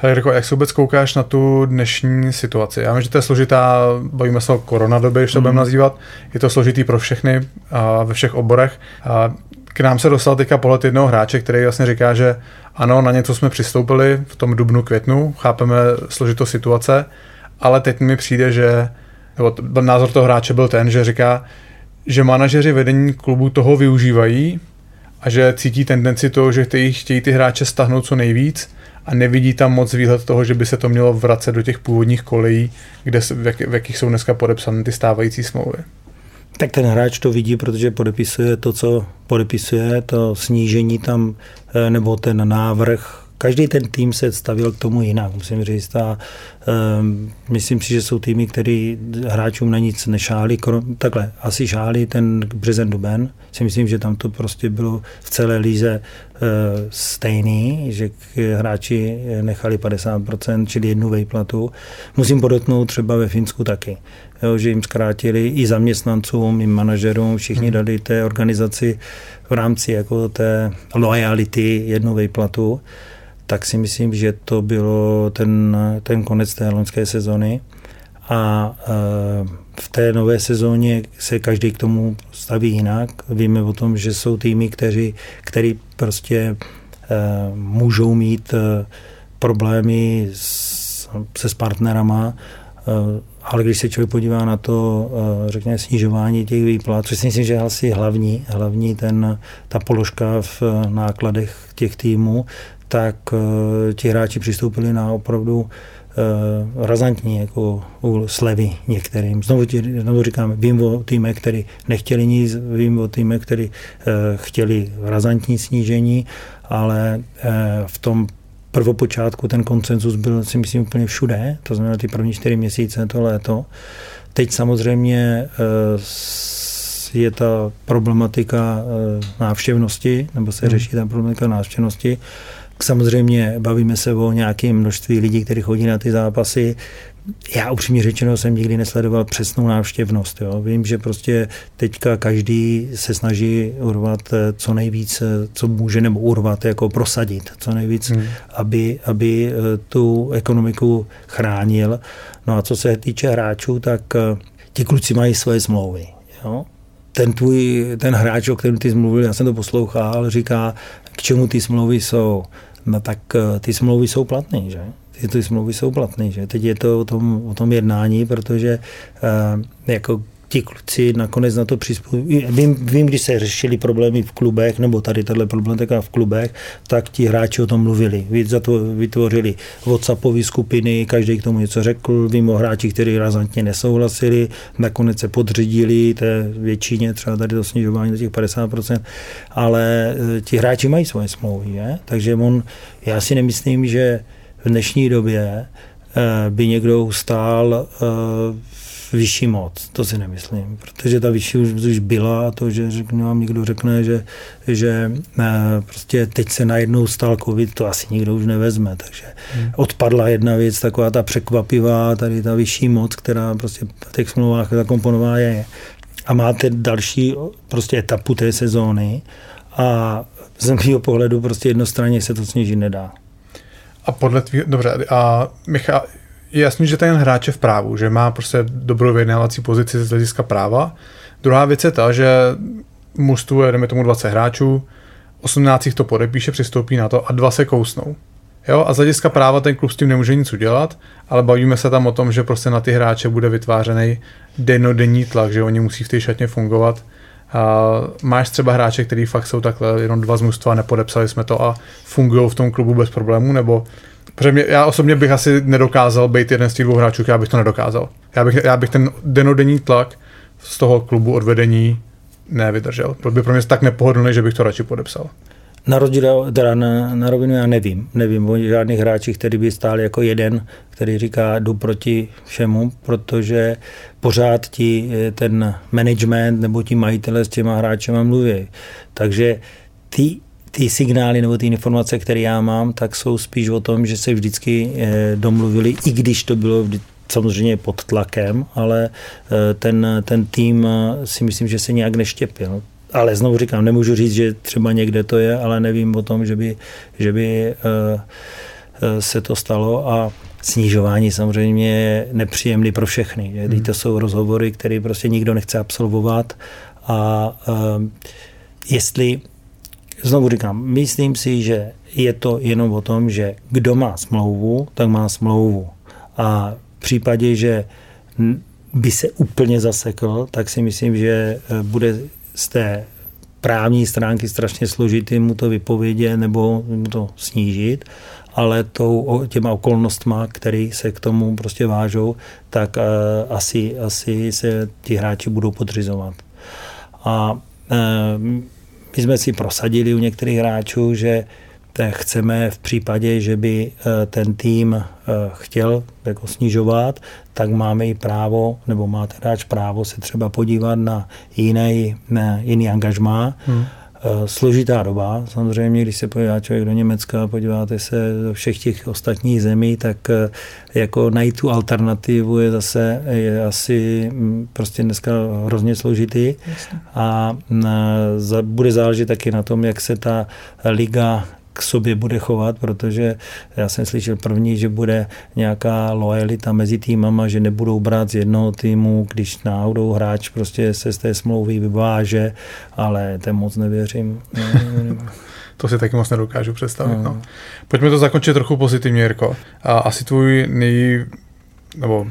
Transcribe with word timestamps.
Hele, 0.01 0.11
Jirko, 0.11 0.31
jak 0.31 0.45
se 0.45 0.55
vůbec 0.55 0.71
koukáš 0.71 1.15
na 1.15 1.23
tu 1.23 1.65
dnešní 1.65 2.33
situaci? 2.33 2.81
Já 2.81 2.93
vím, 2.93 3.01
že 3.01 3.09
to 3.09 3.17
je 3.17 3.21
složitá, 3.21 3.79
bavíme 4.03 4.41
se 4.41 4.53
o 4.53 4.57
koronadobě, 4.57 5.23
když 5.23 5.33
to 5.33 5.39
mm. 5.39 5.43
budeme 5.43 5.57
nazývat. 5.57 5.97
Je 6.33 6.39
to 6.39 6.49
složitý 6.49 6.83
pro 6.83 6.99
všechny 6.99 7.41
a 7.71 8.03
ve 8.03 8.13
všech 8.13 8.35
oborech. 8.35 8.79
A 9.03 9.33
k 9.65 9.79
nám 9.79 9.99
se 9.99 10.09
dostal 10.09 10.35
teďka 10.35 10.57
pohled 10.57 10.83
jednoho 10.83 11.07
hráče, 11.07 11.39
který 11.39 11.63
vlastně 11.63 11.85
říká, 11.85 12.13
že 12.13 12.35
ano, 12.75 13.01
na 13.01 13.11
něco 13.11 13.35
jsme 13.35 13.49
přistoupili 13.49 14.19
v 14.27 14.35
tom 14.35 14.55
dubnu, 14.55 14.83
květnu, 14.83 15.33
chápeme 15.37 15.75
složitost 16.09 16.49
situace, 16.49 17.05
ale 17.59 17.81
teď 17.81 17.99
mi 17.99 18.17
přijde, 18.17 18.51
že, 18.51 18.89
nebo 19.37 19.81
názor 19.81 20.09
toho 20.09 20.25
hráče 20.25 20.53
byl 20.53 20.67
ten, 20.67 20.89
že 20.89 21.03
říká, 21.03 21.43
že 22.05 22.23
manažeři 22.23 22.71
vedení 22.71 23.13
klubu 23.13 23.49
toho 23.49 23.77
využívají 23.77 24.59
a 25.21 25.29
že 25.29 25.53
cítí 25.57 25.85
tendenci 25.85 26.29
toho, 26.29 26.51
že 26.51 26.63
chtějí, 26.63 26.93
chtějí 26.93 27.21
ty 27.21 27.31
hráče 27.31 27.65
stahnout 27.65 28.05
co 28.05 28.15
nejvíc 28.15 28.78
a 29.09 29.15
nevidí 29.15 29.53
tam 29.53 29.73
moc 29.73 29.93
výhled 29.93 30.25
toho, 30.25 30.43
že 30.43 30.53
by 30.53 30.65
se 30.65 30.77
to 30.77 30.89
mělo 30.89 31.13
vracet 31.13 31.51
do 31.51 31.61
těch 31.61 31.79
původních 31.79 32.21
kolejí, 32.21 32.71
kde, 33.03 33.21
v, 33.21 33.45
jak, 33.45 33.59
v 33.59 33.73
jakých 33.73 33.97
jsou 33.97 34.09
dneska 34.09 34.33
podepsány 34.33 34.83
ty 34.83 34.91
stávající 34.91 35.43
smlouvy. 35.43 35.77
Tak 36.57 36.71
ten 36.71 36.85
hráč 36.85 37.19
to 37.19 37.31
vidí, 37.31 37.57
protože 37.57 37.91
podepisuje 37.91 38.57
to, 38.57 38.73
co 38.73 39.05
podepisuje, 39.27 40.01
to 40.01 40.35
snížení 40.35 40.99
tam, 40.99 41.35
eh, 41.73 41.89
nebo 41.89 42.15
ten 42.15 42.47
návrh 42.47 43.28
každý 43.41 43.67
ten 43.67 43.87
tým 43.87 44.13
se 44.13 44.31
stavil 44.31 44.71
k 44.71 44.77
tomu 44.77 45.01
jinak, 45.01 45.33
musím 45.33 45.63
říct. 45.63 45.95
A 45.95 46.17
um, 46.99 47.31
myslím 47.49 47.81
si, 47.81 47.93
že 47.93 48.01
jsou 48.01 48.19
týmy, 48.19 48.47
které 48.47 48.95
hráčům 49.27 49.71
na 49.71 49.77
nic 49.77 50.07
nešáli. 50.07 50.57
Takhle, 50.97 51.31
asi 51.41 51.67
šáli 51.67 52.05
ten 52.05 52.39
březen 52.55 52.89
duben. 52.89 53.29
Si 53.51 53.63
myslím, 53.63 53.87
že 53.87 53.99
tam 53.99 54.15
to 54.15 54.29
prostě 54.29 54.69
bylo 54.69 55.01
v 55.21 55.29
celé 55.29 55.57
líze 55.57 56.01
uh, 56.01 56.47
stejný, 56.89 57.87
že 57.91 58.09
hráči 58.57 59.19
nechali 59.41 59.77
50%, 59.77 60.65
čili 60.65 60.87
jednu 60.87 61.09
vejplatu. 61.09 61.71
Musím 62.17 62.41
podotknout 62.41 62.85
třeba 62.85 63.15
ve 63.15 63.27
Finsku 63.27 63.63
taky. 63.63 63.97
Jo, 64.43 64.57
že 64.57 64.69
jim 64.69 64.83
zkrátili 64.83 65.47
i 65.47 65.67
zaměstnancům, 65.67 66.61
i 66.61 66.67
manažerům, 66.67 67.37
všichni 67.37 67.67
hmm. 67.67 67.73
dali 67.73 67.99
té 67.99 68.23
organizaci 68.23 68.99
v 69.49 69.51
rámci 69.51 69.91
jako 69.91 70.29
té 70.29 70.71
loyalty 70.95 71.83
jednu 71.85 72.13
vejplatu 72.13 72.81
tak 73.49 73.65
si 73.65 73.77
myslím, 73.77 74.13
že 74.13 74.33
to 74.45 74.61
bylo 74.61 75.29
ten, 75.29 75.77
ten 76.03 76.23
konec 76.23 76.53
té 76.53 76.69
loňské 76.69 77.05
sezony. 77.05 77.61
A 78.29 78.71
e, 78.81 78.93
v 79.81 79.89
té 79.89 80.13
nové 80.13 80.39
sezóně 80.39 81.01
se 81.17 81.39
každý 81.39 81.71
k 81.71 81.77
tomu 81.77 82.15
staví 82.31 82.71
jinak. 82.71 83.09
Víme 83.29 83.61
o 83.61 83.73
tom, 83.73 83.97
že 83.97 84.13
jsou 84.13 84.37
týmy, 84.37 84.69
kteří, 84.69 85.15
který 85.41 85.79
prostě 85.95 86.37
e, 86.37 86.55
můžou 87.55 88.13
mít 88.13 88.53
e, 88.53 88.85
problémy 89.39 90.29
s, 90.33 91.09
se 91.37 91.49
s 91.49 91.53
partnerama, 91.53 92.33
ale 93.43 93.63
když 93.63 93.77
se 93.77 93.89
člověk 93.89 94.11
podívá 94.11 94.45
na 94.45 94.57
to, 94.57 95.11
řekněme, 95.47 95.77
snižování 95.77 96.45
těch 96.45 96.63
výplat, 96.63 97.05
což 97.05 97.19
si 97.19 97.27
myslím, 97.27 97.43
že 97.43 97.53
je 97.53 97.61
asi 97.61 97.89
hlavní, 97.89 98.45
hlavní 98.47 98.95
ten, 98.95 99.39
ta 99.67 99.79
položka 99.79 100.41
v 100.41 100.63
nákladech 100.89 101.69
těch 101.75 101.95
týmů, 101.95 102.45
tak 102.89 103.15
eh, 103.33 103.93
ti 103.93 104.09
hráči 104.09 104.39
přistoupili 104.39 104.93
na 104.93 105.11
opravdu 105.11 105.69
eh, 105.69 106.85
razantní 106.87 107.37
jako 107.37 107.83
slevy 108.25 108.71
některým. 108.87 109.43
Znovu, 109.43 109.63
znovu 110.01 110.23
říkám, 110.23 110.53
vím 110.57 110.81
o 110.81 111.03
týme, 111.03 111.33
který 111.33 111.65
nechtěli 111.87 112.27
nic, 112.27 112.55
vím 112.55 112.99
o 112.99 113.07
týme, 113.07 113.39
který 113.39 113.71
eh, 113.71 114.03
chtěli 114.35 114.91
razantní 115.01 115.57
snížení, 115.57 116.25
ale 116.69 117.21
v 117.87 117.97
tom 117.97 118.27
prvopočátku 118.71 119.47
ten 119.47 119.63
koncenzus 119.63 120.15
byl 120.15 120.43
si 120.43 120.57
myslím 120.57 120.81
úplně 120.81 121.05
všude, 121.05 121.57
to 121.63 121.75
znamená 121.75 121.97
ty 121.97 122.07
první 122.07 122.33
čtyři 122.33 122.55
měsíce 122.55 123.05
to 123.05 123.21
léto. 123.21 123.65
Teď 124.33 124.51
samozřejmě 124.51 125.49
je 127.13 127.31
ta 127.31 127.71
problematika 127.85 128.83
návštěvnosti, 129.39 130.27
nebo 130.35 130.51
se 130.51 130.65
hmm. 130.65 130.71
řeší 130.71 130.89
ta 130.89 131.05
problematika 131.05 131.47
návštěvnosti 131.47 132.17
samozřejmě 132.83 133.55
bavíme 133.59 133.97
se 133.97 134.13
o 134.13 134.31
nějakém 134.31 134.79
množství 134.79 135.19
lidí, 135.19 135.45
kteří 135.45 135.61
chodí 135.61 135.85
na 135.85 135.97
ty 135.97 136.11
zápasy. 136.11 136.75
Já 137.55 137.71
upřímně 137.71 138.03
řečeno 138.03 138.37
jsem 138.37 138.55
nikdy 138.55 138.77
nesledoval 138.77 139.25
přesnou 139.25 139.67
návštěvnost. 139.67 140.41
Jo. 140.41 140.61
Vím, 140.61 140.85
že 140.85 140.97
prostě 140.97 141.47
teďka 141.77 142.17
každý 142.17 142.89
se 142.95 143.13
snaží 143.13 143.71
urvat 143.79 144.19
eh, 144.33 144.53
co 144.53 144.73
nejvíc, 144.73 145.21
eh, 145.21 145.47
co 145.53 145.67
může, 145.67 146.01
nebo 146.01 146.19
urvat, 146.19 146.65
jako 146.65 146.89
prosadit 146.89 147.51
co 147.57 147.73
nejvíc, 147.73 148.09
hmm. 148.09 148.23
aby, 148.55 148.99
aby 149.05 149.53
eh, 149.53 149.77
tu 149.89 150.31
ekonomiku 150.31 151.07
chránil. 151.27 151.99
No 152.47 152.57
a 152.57 152.61
co 152.61 152.75
se 152.75 152.97
týče 152.97 153.29
hráčů, 153.29 153.79
tak 153.79 154.01
ti 154.73 154.85
kluci 154.85 155.13
mají 155.13 155.35
svoje 155.35 155.61
smlouvy. 155.61 156.07
Jo 156.45 156.65
ten 157.11 157.33
tvůj, 157.33 157.87
ten 157.99 158.15
hráč, 158.15 158.49
o 158.49 158.55
kterém 158.55 158.77
ty 158.77 158.93
mluvil, 158.93 159.23
já 159.23 159.33
jsem 159.33 159.45
to 159.45 159.53
poslouchal, 159.53 160.29
říká, 160.29 160.73
k 161.11 161.21
čemu 161.21 161.47
ty 161.47 161.61
smlouvy 161.61 162.01
jsou. 162.01 162.43
No 162.89 162.99
tak 162.99 163.19
ty 163.59 163.73
smlouvy 163.73 164.07
jsou 164.07 164.25
platné, 164.25 164.69
že? 164.69 164.81
ty, 165.21 165.27
ty 165.27 165.43
smlouvy 165.43 165.73
jsou 165.73 165.91
platné. 165.91 166.31
Že? 166.31 166.47
Teď 166.47 166.63
je 166.63 166.75
to 166.75 166.99
o 166.99 167.05
tom, 167.05 167.41
o 167.45 167.53
tom 167.53 167.71
jednání, 167.71 168.25
protože 168.25 168.79
uh, 169.23 169.61
jako 169.87 170.23
ti 170.49 170.61
kluci 170.61 171.13
nakonec 171.13 171.55
na 171.55 171.65
to 171.65 171.77
přizpůsobí. 171.77 172.45
Vím, 172.49 172.75
vím, 172.85 173.05
když 173.05 173.21
se 173.21 173.39
řešili 173.39 173.77
problémy 173.77 174.23
v 174.23 174.31
klubech, 174.31 174.79
nebo 174.79 175.01
tady 175.01 175.23
tahle 175.23 175.45
problematika 175.45 176.01
v 176.01 176.09
klubech, 176.09 176.53
tak 176.87 177.09
ti 177.09 177.25
hráči 177.25 177.61
o 177.61 177.67
tom 177.67 177.83
mluvili. 177.83 178.27
Vytvořili 178.95 179.55
WhatsAppové 179.85 180.43
skupiny, 180.43 181.05
každý 181.05 181.37
k 181.37 181.43
tomu 181.43 181.59
něco 181.59 181.83
řekl. 181.83 182.29
Vím 182.29 182.49
o 182.49 182.57
hráči, 182.57 182.89
kteří 182.89 183.17
razantně 183.17 183.63
nesouhlasili, 183.63 184.49
nakonec 184.77 185.19
se 185.19 185.27
podřídili 185.27 186.13
té 186.13 186.49
většině, 186.57 187.13
třeba 187.13 187.37
tady 187.37 187.55
to 187.55 187.63
snižování 187.63 188.11
do 188.11 188.17
těch 188.17 188.29
50%, 188.29 188.99
ale 189.51 190.15
eh, 190.37 190.41
ti 190.41 190.57
hráči 190.57 190.87
mají 190.87 191.05
svoje 191.05 191.27
smlouvy, 191.27 191.71
je? 191.71 191.99
takže 192.05 192.35
on, 192.35 192.63
já 193.05 193.21
si 193.21 193.35
nemyslím, 193.35 193.85
že 193.85 194.23
v 194.65 194.69
dnešní 194.69 195.09
době 195.09 195.65
eh, 196.15 196.49
by 196.49 196.67
někdo 196.67 197.11
stál 197.11 197.87
eh, 198.01 198.79
vyšší 199.13 199.47
moc, 199.47 199.89
to 199.93 200.05
si 200.05 200.17
nemyslím, 200.17 200.77
protože 200.81 201.19
ta 201.19 201.29
vyšší 201.29 201.57
už, 201.57 201.69
už 201.69 201.99
byla 201.99 202.47
a 202.47 202.51
to, 202.51 202.69
že 202.69 202.91
řekne, 202.91 203.23
vám 203.23 203.39
někdo 203.39 203.65
řekne, 203.65 204.03
že, 204.03 204.25
že 204.67 205.11
eh, 205.39 205.45
prostě 205.85 206.25
teď 206.25 206.49
se 206.49 206.65
najednou 206.65 207.07
stal 207.07 207.37
covid, 207.45 207.73
to 207.73 207.87
asi 207.87 208.07
nikdo 208.11 208.35
už 208.35 208.45
nevezme, 208.45 208.95
takže 208.95 209.23
hmm. 209.53 209.71
odpadla 209.75 210.27
jedna 210.27 210.55
věc, 210.55 210.79
taková 210.79 211.11
ta 211.11 211.23
překvapivá, 211.23 212.15
tady 212.15 212.41
ta 212.41 212.55
vyšší 212.55 212.89
moc, 212.89 213.15
která 213.15 213.55
prostě 213.55 213.85
v 213.85 214.11
těch 214.11 214.29
smlouvách 214.29 214.73
zakomponová 214.73 215.37
je. 215.37 215.65
A 216.25 216.33
máte 216.33 216.69
další 216.69 217.35
prostě 217.67 217.97
etapu 217.97 218.35
té 218.35 218.51
sezóny 218.51 219.21
a 219.71 220.25
z 220.59 220.69
mého 220.69 220.99
pohledu 220.99 221.41
prostě 221.41 221.69
jednostranně 221.69 222.21
se 222.21 222.33
to 222.33 222.45
snížit 222.45 222.75
nedá. 222.75 223.11
A 224.05 224.11
podle 224.11 224.41
tvý, 224.41 224.61
dobře, 224.67 225.05
a 225.09 225.47
Michal, 225.67 226.05
je 226.51 226.63
jasný, 226.63 226.87
že 226.87 226.97
ten 226.97 227.15
hráč 227.15 227.47
je 227.47 227.53
v 227.53 227.57
právu, 227.57 227.97
že 227.97 228.09
má 228.09 228.31
prostě 228.31 228.57
dobrou 228.67 229.13
vyjednávací 229.13 229.61
pozici 229.61 230.03
z 230.03 230.09
hlediska 230.09 230.43
práva. 230.43 230.95
Druhá 231.43 231.65
věc 231.65 231.83
je 231.83 231.91
ta, 231.91 232.11
že 232.11 232.27
mužstvu 233.17 233.63
je, 233.63 233.71
jdeme 233.71 233.87
tomu 233.87 234.03
20 234.03 234.29
hráčů, 234.29 234.87
18 235.41 235.89
to 235.93 236.03
podepíše, 236.03 236.51
přistoupí 236.51 236.97
na 236.97 237.09
to 237.09 237.25
a 237.25 237.31
dva 237.31 237.51
se 237.51 237.65
kousnou. 237.65 238.15
Jo, 238.67 238.85
a 238.87 238.93
z 238.93 238.97
hlediska 238.97 239.29
práva 239.29 239.59
ten 239.59 239.75
klub 239.75 239.91
s 239.91 239.95
tím 239.95 240.09
nemůže 240.09 240.35
nic 240.35 240.53
udělat, 240.53 240.97
ale 241.29 241.43
bavíme 241.43 241.77
se 241.77 241.89
tam 241.89 242.07
o 242.07 242.11
tom, 242.11 242.31
že 242.31 242.43
prostě 242.43 242.69
na 242.69 242.81
ty 242.81 242.91
hráče 242.91 243.29
bude 243.29 243.49
vytvářený 243.49 244.19
denodenní 244.57 245.25
tlak, 245.25 245.53
že 245.53 245.63
oni 245.63 245.79
musí 245.79 246.03
v 246.03 246.07
té 246.07 246.21
šatně 246.21 246.47
fungovat 246.47 247.03
Uh, 247.53 248.07
máš 248.23 248.49
třeba 248.49 248.73
hráče, 248.73 249.05
který 249.05 249.25
fakt 249.25 249.47
jsou 249.47 249.61
takhle 249.61 250.01
jenom 250.01 250.21
dva 250.21 250.37
z 250.37 250.41
mužstva, 250.41 250.75
nepodepsali 250.75 251.27
jsme 251.27 251.43
to 251.43 251.61
a 251.61 251.75
fungují 252.03 252.49
v 252.49 252.55
tom 252.55 252.71
klubu 252.71 252.95
bez 252.95 253.09
problémů, 253.09 253.53
nebo 253.53 253.83
Protože 254.35 254.51
mě, 254.51 254.65
já 254.67 254.85
osobně 254.85 255.15
bych 255.15 255.31
asi 255.31 255.61
nedokázal 255.65 256.27
být 256.27 256.51
jeden 256.51 256.69
z 256.69 256.73
těch 256.73 256.85
dvou 256.85 256.95
hráčů, 256.95 257.23
já 257.27 257.37
bych 257.37 257.49
to 257.49 257.57
nedokázal. 257.57 258.09
Já 258.35 258.45
bych, 258.45 258.55
já 258.63 258.77
bych 258.77 258.89
ten 258.89 259.09
denodenní 259.23 259.79
tlak 259.79 260.19
z 260.59 260.77
toho 260.77 261.01
klubu 261.01 261.33
odvedení 261.33 261.99
nevydržel. 262.49 263.15
Byl 263.21 263.31
by 263.31 263.43
pro 263.43 263.53
mě 263.53 263.61
tak 263.61 263.81
nepohodlný, 263.81 264.33
že 264.33 264.41
bych 264.41 264.53
to 264.53 264.63
radši 264.63 264.83
podepsal. 264.83 265.29
Na 265.87 265.99
rozdíl, 265.99 266.51
teda 266.51 266.75
na, 266.75 267.15
na 267.15 267.29
rovinu 267.29 267.55
já 267.55 267.67
nevím. 267.67 268.09
Nevím 268.13 268.49
o 268.49 268.57
žádných 268.57 268.99
hráčích, 268.99 269.37
který 269.37 269.57
by 269.57 269.71
stál 269.71 269.99
jako 269.99 270.21
jeden, 270.21 270.65
který 270.89 271.17
říká, 271.17 271.59
jdu 271.59 271.73
proti 271.73 272.27
všemu, 272.45 272.91
protože 273.01 273.75
pořád 274.19 274.67
ti 274.67 275.09
eh, 275.13 275.31
ten 275.31 275.75
management 275.91 276.61
nebo 276.61 276.83
ti 276.83 276.95
majitele 276.95 277.45
s 277.45 277.47
těma 277.47 277.77
hráčema 277.77 278.23
mluví. 278.23 278.67
Takže 279.13 279.59
ty 280.09 280.39
ty 280.71 280.89
signály 280.89 281.41
nebo 281.41 281.57
ty 281.57 281.67
informace, 281.67 282.19
které 282.19 282.39
já 282.39 282.61
mám, 282.61 282.93
tak 282.93 283.15
jsou 283.15 283.37
spíš 283.37 283.69
o 283.69 283.79
tom, 283.79 284.05
že 284.05 284.17
se 284.17 284.33
vždycky 284.33 284.91
eh, 284.95 285.35
domluvili, 285.35 285.95
i 286.05 286.11
když 286.11 286.43
to 286.43 286.55
bylo 286.55 286.83
vždy, 286.83 286.99
samozřejmě 287.31 287.77
pod 287.77 288.03
tlakem, 288.03 288.65
ale 288.75 289.09
eh, 289.09 289.73
ten, 289.73 290.07
ten 290.25 290.45
tým 290.45 290.87
si 291.25 291.43
myslím, 291.43 291.67
že 291.67 291.79
se 291.79 291.93
nějak 291.93 292.15
neštěpil 292.15 292.81
ale 293.13 293.35
znovu 293.35 293.57
říkám, 293.57 293.85
nemůžu 293.85 294.15
říct, 294.15 294.33
že 294.33 294.53
třeba 294.53 294.91
někde 294.91 295.23
to 295.23 295.37
je, 295.37 295.59
ale 295.59 295.79
nevím 295.79 296.15
o 296.15 296.21
tom, 296.21 296.45
že 296.45 296.55
by, 296.55 296.77
že 297.19 297.33
by 297.33 297.75
se 299.19 299.41
to 299.41 299.55
stalo 299.55 300.09
a 300.09 300.31
snižování 300.61 301.31
samozřejmě 301.31 301.89
je 301.89 302.27
nepříjemný 302.31 302.91
pro 302.91 303.05
všechny. 303.05 303.51
Že? 303.55 303.67
Hmm. 303.67 303.83
To 303.83 303.93
jsou 303.93 304.19
rozhovory, 304.19 304.71
které 304.71 304.99
prostě 305.01 305.27
nikdo 305.27 305.53
nechce 305.53 305.79
absolvovat 305.79 306.53
a 307.07 307.51
jestli, 308.89 309.41
znovu 310.23 310.49
říkám, 310.49 310.83
myslím 310.83 311.35
si, 311.35 311.61
že 311.61 311.91
je 312.13 312.33
to 312.33 312.59
jenom 312.61 312.93
o 312.93 313.01
tom, 313.01 313.29
že 313.29 313.55
kdo 313.69 313.95
má 313.95 314.17
smlouvu, 314.17 314.87
tak 314.93 315.09
má 315.09 315.29
smlouvu. 315.29 315.87
A 316.37 316.73
v 316.97 316.99
případě, 316.99 317.55
že 317.55 317.85
by 318.93 319.11
se 319.11 319.31
úplně 319.31 319.79
zasekl, 319.79 320.47
tak 320.51 320.69
si 320.69 320.81
myslím, 320.81 321.17
že 321.17 321.61
bude 321.83 322.19
z 322.55 322.67
té 322.67 323.05
právní 323.61 324.05
stránky 324.05 324.49
strašně 324.49 324.87
složitý 324.87 325.39
mu 325.39 325.55
to 325.55 325.69
vypovědět 325.69 326.37
nebo 326.37 326.83
mu 326.87 327.03
to 327.03 327.29
snížit, 327.35 328.05
ale 328.53 328.83
tou, 328.83 329.45
těma 329.47 329.71
okolnostma, 329.71 330.47
které 330.47 330.89
se 330.93 331.11
k 331.11 331.19
tomu 331.19 331.55
prostě 331.55 331.87
vážou, 331.87 332.35
tak 332.69 332.97
uh, 332.97 333.55
asi, 333.55 333.99
asi 333.99 334.51
se 334.51 334.89
ti 335.01 335.15
hráči 335.15 335.49
budou 335.49 335.71
podřizovat. 335.71 336.33
A 337.23 337.51
uh, 337.51 337.59
my 339.17 339.23
jsme 339.23 339.37
si 339.37 339.53
prosadili 339.53 340.13
u 340.13 340.17
některých 340.17 340.59
hráčů, 340.59 341.13
že 341.13 341.45
chceme 342.09 342.71
v 342.71 342.79
případě, 342.79 343.41
že 343.41 343.57
by 343.57 343.91
eh, 343.91 344.25
ten 344.25 344.53
tým 344.53 344.93
eh, 344.95 345.05
chtěl 345.53 346.03
jako 346.25 346.47
snižovat, 346.47 347.19
tak 347.53 347.69
máme 347.69 348.07
i 348.07 348.13
právo, 348.13 348.79
nebo 348.87 349.07
má 349.07 349.27
ten 349.27 349.37
hráč 349.41 349.63
právo 349.63 350.05
se 350.05 350.21
třeba 350.21 350.49
podívat 350.49 350.95
na 350.95 351.27
jiný, 351.55 352.15
na 352.29 352.57
jiný 352.57 352.89
angažmá. 352.89 353.57
Hmm. 353.65 353.85
Eh, 354.23 354.47
složitá 354.47 355.03
doba, 355.03 355.43
samozřejmě, 355.47 356.01
když 356.01 356.17
se 356.17 356.27
podívá 356.27 356.59
člověk 356.59 356.85
do 356.85 356.91
Německa 356.91 357.43
a 357.43 357.47
podíváte 357.47 357.99
se 357.99 358.15
do 358.43 358.53
všech 358.53 358.77
těch 358.77 359.07
ostatních 359.07 359.61
zemí, 359.61 359.97
tak 359.97 360.17
jako 360.95 361.29
najít 361.29 361.57
tu 361.57 361.71
alternativu 361.71 362.59
je 362.59 362.71
zase 362.71 363.23
je 363.29 363.65
asi 363.65 364.29
mm, 364.33 364.67
prostě 364.73 365.03
dneska 365.03 365.31
hrozně 365.65 365.95
složitý. 365.95 366.55
A 367.15 367.57
mm, 367.69 367.83
bude 368.61 368.91
záležet 368.91 369.25
taky 369.25 369.51
na 369.51 369.63
tom, 369.63 369.85
jak 369.85 370.01
se 370.01 370.15
ta 370.15 370.47
liga 370.85 371.45
k 371.79 371.81
sobě 371.81 372.15
bude 372.15 372.39
chovat, 372.39 372.79
protože 372.79 373.35
já 373.77 373.89
jsem 373.89 374.05
slyšel 374.05 374.35
první, 374.35 374.77
že 374.77 374.89
bude 374.89 375.27
nějaká 375.55 376.11
lojalita 376.13 376.71
mezi 376.71 376.97
týmama, 376.97 377.47
že 377.47 377.59
nebudou 377.59 377.99
brát 377.99 378.29
z 378.29 378.35
jednoho 378.35 378.71
týmu, 378.71 379.27
když 379.31 379.63
náhodou 379.63 380.13
hráč 380.13 380.49
prostě 380.49 380.93
se 380.93 381.13
z 381.13 381.17
té 381.17 381.33
smlouvy 381.33 381.79
vyváže, 381.79 382.53
ale 382.93 383.39
ten 383.39 383.55
moc 383.55 383.77
nevěřím. 383.77 384.41
to 385.77 385.87
si 385.87 385.97
taky 385.97 386.15
moc 386.15 386.29
nedokážu 386.29 386.73
představit. 386.73 387.17
No. 387.17 387.23
No. 387.23 387.41
Pojďme 387.87 388.09
to 388.09 388.17
zakončit 388.17 388.53
trochu 388.53 388.77
pozitivně, 388.77 389.21
Jirko. 389.21 389.55
A 389.83 389.97
asi 389.97 390.25
tvůj 390.25 390.67
nej... 390.67 391.25
nebo 391.97 392.27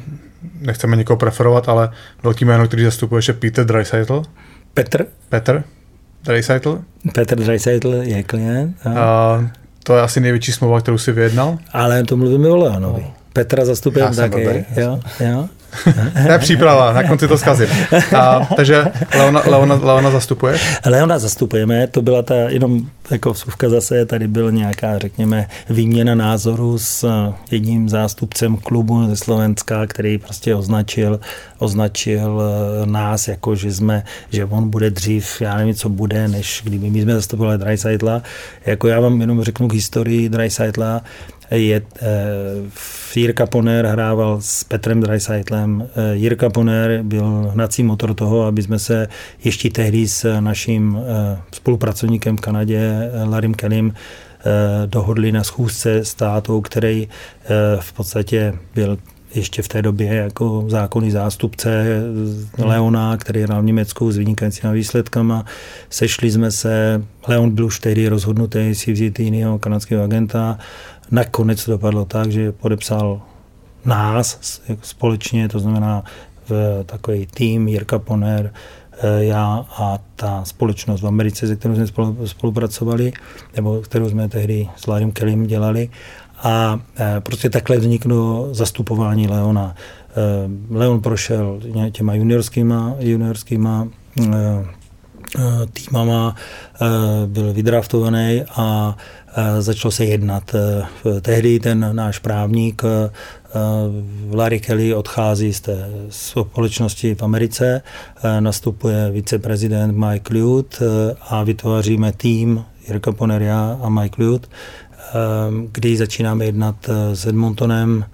nechceme 0.60 0.96
někoho 0.96 1.16
preferovat, 1.16 1.68
ale 1.68 1.90
velký 2.22 2.44
jméno, 2.44 2.66
který 2.66 2.84
zastupuješ, 2.84 3.28
je 3.28 3.34
Peter 3.34 3.64
Dreisaitl. 3.64 4.22
Petr? 4.74 5.06
Petr. 5.28 5.64
Dreisaitl? 6.24 6.80
Petr 7.14 7.36
Dreisaitl 7.36 7.94
je 7.94 8.22
klient. 8.22 8.76
A... 8.84 9.00
a 9.00 9.44
to 9.82 9.96
je 9.96 10.02
asi 10.02 10.20
největší 10.20 10.52
smlouva, 10.52 10.80
kterou 10.80 10.98
si 10.98 11.12
vyjednal? 11.12 11.58
Ale 11.72 12.04
to 12.04 12.16
mluvíme 12.16 12.48
o 12.48 12.56
Leonovi. 12.56 13.02
No. 13.02 13.14
Petra 13.32 13.64
zastupujeme 13.64 14.16
taky. 14.16 14.64
Jo, 14.76 15.00
jo. 15.20 15.48
je 16.32 16.38
příprava, 16.38 16.92
na 16.92 17.02
konci 17.02 17.28
to 17.28 17.38
zkazím. 17.38 17.68
A, 18.16 18.48
takže 18.56 18.84
Leona, 19.18 19.42
Leona, 19.46 19.74
Leona 19.82 20.10
zastupuje? 20.10 20.58
Leona 20.86 21.18
zastupujeme, 21.18 21.86
to 21.86 22.02
byla 22.02 22.22
ta, 22.22 22.34
jenom 22.34 22.80
jako 23.10 23.32
vsuvka 23.32 23.68
zase, 23.68 24.06
tady 24.06 24.28
byla 24.28 24.50
nějaká, 24.50 24.98
řekněme, 24.98 25.46
výměna 25.70 26.14
názoru 26.14 26.78
s 26.78 27.10
jedním 27.50 27.88
zástupcem 27.88 28.56
klubu 28.56 29.06
ze 29.08 29.16
Slovenska, 29.16 29.86
který 29.86 30.18
prostě 30.18 30.54
označil, 30.54 31.20
označil 31.58 32.42
eh, 32.42 32.86
nás, 32.86 33.28
jako 33.28 33.54
že 33.54 33.72
jsme, 33.72 34.04
že 34.30 34.44
on 34.44 34.70
bude 34.70 34.90
dřív, 34.90 35.40
já 35.40 35.56
nevím, 35.56 35.74
co 35.74 35.88
bude, 35.88 36.28
než 36.28 36.60
kdyby 36.64 36.90
my 36.90 37.02
jsme 37.02 37.14
zastupovali 37.14 37.58
Dreisaitla. 37.58 38.22
Jako 38.66 38.88
já 38.88 39.00
vám 39.00 39.20
jenom 39.20 39.42
řeknu 39.42 39.68
k 39.68 39.74
historii 39.74 40.28
Dreisaitla, 40.28 41.02
je, 41.50 41.76
e, 41.76 41.82
Jirka 43.16 43.46
Poner 43.46 43.86
hrával 43.86 44.40
s 44.40 44.64
Petrem 44.64 45.00
Dreisaitlem. 45.00 45.88
E, 45.96 46.16
Jirka 46.16 46.50
Poner 46.50 47.02
byl 47.02 47.50
hnací 47.52 47.82
motor 47.82 48.14
toho, 48.14 48.42
aby 48.42 48.62
jsme 48.62 48.78
se 48.78 49.08
ještě 49.44 49.70
tehdy 49.70 50.08
s 50.08 50.40
naším 50.40 50.98
e, 50.98 51.38
spolupracovníkem 51.54 52.36
v 52.36 52.40
Kanadě, 52.40 53.10
Larrym 53.24 53.54
Kellym, 53.54 53.94
dohodli 54.86 55.32
na 55.32 55.44
schůzce 55.44 56.04
státu, 56.04 56.60
který 56.60 57.08
v 57.80 57.92
podstatě 57.92 58.54
byl 58.74 58.98
ještě 59.34 59.62
v 59.62 59.68
té 59.68 59.82
době 59.82 60.14
jako 60.14 60.64
zákonný 60.68 61.10
zástupce 61.10 62.02
Leona, 62.58 63.16
který 63.16 63.42
hrál 63.42 63.62
v 63.62 63.64
Německu 63.64 64.12
s 64.12 64.16
vynikajícími 64.16 64.72
výsledkama. 64.72 65.44
Sešli 65.90 66.30
jsme 66.30 66.50
se, 66.50 67.02
Leon 67.28 67.50
byl 67.50 67.64
už 67.64 67.80
tehdy 67.80 68.08
rozhodnutý 68.08 68.74
si 68.74 68.92
vzít 68.92 69.20
jiného 69.20 69.58
kanadského 69.58 70.04
agenta 70.04 70.58
Nakonec 71.10 71.64
to 71.64 71.70
dopadlo 71.70 72.04
tak, 72.04 72.32
že 72.32 72.52
podepsal 72.52 73.22
nás 73.84 74.60
společně, 74.82 75.48
to 75.48 75.58
znamená 75.58 76.04
v 76.48 76.84
takový 76.86 77.26
tým 77.26 77.68
Jirka 77.68 77.98
Poner, 77.98 78.52
eh, 78.92 79.24
já 79.24 79.66
a 79.70 79.98
ta 80.16 80.44
společnost 80.44 81.00
v 81.00 81.06
Americe, 81.06 81.46
se 81.46 81.56
kterou 81.56 81.74
jsme 81.74 81.86
spolupracovali, 82.26 83.12
nebo 83.56 83.80
kterou 83.80 84.08
jsme 84.08 84.28
tehdy 84.28 84.68
s 84.76 84.86
Larrym 84.86 85.12
Kellym 85.12 85.46
dělali. 85.46 85.88
A 86.42 86.80
eh, 86.96 87.20
prostě 87.20 87.50
takhle 87.50 87.76
vzniklo 87.76 88.48
zastupování 88.52 89.28
Leona. 89.28 89.74
Eh, 90.10 90.14
Leon 90.70 91.00
prošel 91.00 91.60
těma 91.92 92.14
juniorskýma, 92.14 92.94
juniorskýma 92.98 93.88
týmama, 95.72 96.36
byl 97.26 97.52
vydraftovaný 97.52 98.42
a 98.56 98.96
začalo 99.58 99.92
se 99.92 100.04
jednat. 100.04 100.54
E, 100.54 100.86
tehdy 101.20 101.60
ten 101.60 101.96
náš 101.96 102.18
právník 102.18 102.82
e, 102.84 103.10
Larry 104.36 104.60
Kelly 104.60 104.94
odchází 104.94 105.52
z 105.52 105.60
té 105.60 105.88
společnosti 106.08 107.14
v 107.14 107.22
Americe, 107.22 107.82
e, 108.22 108.40
nastupuje 108.40 109.10
viceprezident 109.10 109.96
Mike 109.96 110.34
Lute 110.34 110.86
a 111.20 111.42
vytváříme 111.42 112.12
tým 112.12 112.64
Jirka 112.88 113.12
Poneria 113.12 113.78
a 113.82 113.88
Mike 113.88 114.22
Lute, 114.22 114.48
kdy 115.72 115.96
začínáme 115.96 116.44
jednat 116.44 116.90
s 117.12 117.26
Edmontonem, 117.26 118.04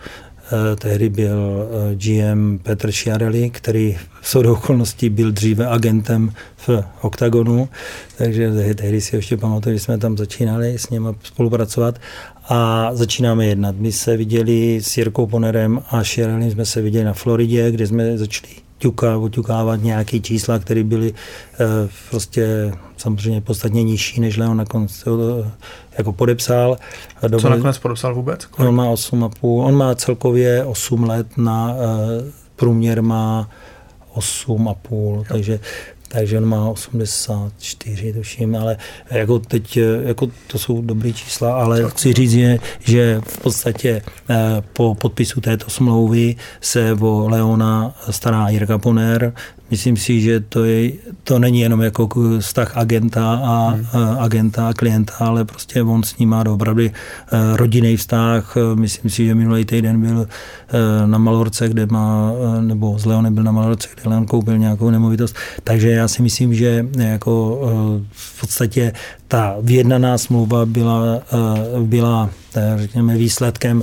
Tehdy 0.78 1.08
byl 1.08 1.68
GM 1.94 2.58
Petr 2.62 2.92
Šiarelli, 2.92 3.50
který 3.50 3.96
v 4.20 4.28
soudou 4.28 4.52
okolností 4.52 5.08
byl 5.08 5.32
dříve 5.32 5.66
agentem 5.66 6.32
v 6.56 6.84
OKTAGONu, 7.00 7.68
takže 8.18 8.74
tehdy 8.74 9.00
si 9.00 9.16
ještě 9.16 9.36
pamatuju, 9.36 9.76
že 9.76 9.84
jsme 9.84 9.98
tam 9.98 10.16
začínali 10.16 10.78
s 10.78 10.90
ním 10.90 11.14
spolupracovat. 11.22 12.00
A 12.48 12.90
začínáme 12.92 13.46
jednat. 13.46 13.76
My 13.78 13.92
se 13.92 14.16
viděli 14.16 14.80
s 14.82 14.96
Jirkou 14.96 15.26
Ponerem 15.26 15.82
a 15.90 16.02
Šiarelli 16.02 16.50
jsme 16.50 16.64
se 16.64 16.82
viděli 16.82 17.04
na 17.04 17.12
Floridě, 17.12 17.70
kde 17.70 17.86
jsme 17.86 18.18
začali 18.18 18.48
oťukávat 19.20 19.82
nějaké 19.82 20.20
čísla, 20.20 20.58
které 20.58 20.84
byly 20.84 21.08
e, 21.08 21.14
prostě 22.10 22.72
samozřejmě 22.96 23.40
podstatně 23.40 23.82
nižší, 23.82 24.20
než 24.20 24.36
Leon 24.36 24.56
nakonec 24.56 25.04
jako 25.98 26.12
podepsal. 26.12 26.78
Co 27.40 27.48
nakonec 27.48 27.78
podepsal 27.78 28.14
vůbec? 28.14 28.44
Kolik? 28.44 28.68
On 28.68 28.74
má 28.74 28.84
8,5, 28.84 29.64
on 29.64 29.76
má 29.76 29.94
celkově 29.94 30.64
8 30.64 31.04
let 31.04 31.26
na 31.36 31.74
e, 31.74 31.76
průměr 32.56 33.02
má 33.02 33.50
8,5, 34.14 35.24
takže 35.28 35.60
takže 36.14 36.38
on 36.38 36.44
má 36.44 36.68
84, 36.68 38.12
tuším, 38.12 38.56
ale 38.56 38.76
jako 39.10 39.38
teď, 39.38 39.78
jako 40.04 40.30
to 40.46 40.58
jsou 40.58 40.82
dobré 40.82 41.12
čísla, 41.12 41.54
ale 41.54 41.90
chci 41.90 42.12
říct, 42.12 42.32
je, 42.32 42.58
že 42.80 43.20
v 43.26 43.38
podstatě 43.38 44.02
eh, 44.30 44.62
po 44.72 44.94
podpisu 44.94 45.40
této 45.40 45.70
smlouvy 45.70 46.36
se 46.60 46.92
o 47.00 47.28
Leona 47.28 47.94
stará 48.10 48.48
Jirka 48.48 48.78
Poner, 48.78 49.32
Myslím 49.70 49.96
si, 49.96 50.20
že 50.20 50.40
to, 50.40 50.64
je, 50.64 50.92
to 51.24 51.38
není 51.38 51.60
jenom 51.60 51.80
jako 51.80 52.08
vztah 52.40 52.76
agenta 52.76 53.40
a, 53.44 53.68
hmm. 53.70 54.18
agenta 54.18 54.68
a 54.68 54.72
klienta, 54.72 55.14
ale 55.18 55.44
prostě 55.44 55.82
on 55.82 56.02
s 56.02 56.18
ním 56.18 56.28
má 56.28 56.44
opravdu 56.48 56.82
eh, 56.82 56.92
rodinný 57.56 57.96
vztah. 57.96 58.56
Myslím 58.74 59.10
si, 59.10 59.26
že 59.26 59.34
minulý 59.34 59.64
týden 59.64 60.00
byl 60.00 60.26
eh, 60.28 61.06
na 61.06 61.18
Malorce, 61.18 61.68
kde 61.68 61.86
má, 61.86 62.32
eh, 62.32 62.62
nebo 62.62 62.98
z 62.98 63.04
Leonem 63.04 63.34
byl 63.34 63.42
na 63.42 63.52
Malorce, 63.52 63.88
kde 63.94 64.10
Leon 64.10 64.26
koupil 64.26 64.58
nějakou 64.58 64.90
nemovitost. 64.90 65.36
Takže 65.64 65.90
já 65.90 66.03
si 66.08 66.22
myslím, 66.22 66.54
že 66.54 66.86
jako 66.98 67.60
v 68.10 68.40
podstatě 68.40 68.92
ta 69.28 69.56
vyjednaná 69.60 70.18
smlouva 70.18 70.66
byla, 70.66 71.22
byla 71.80 72.30
řekněme, 72.76 73.16
výsledkem 73.16 73.82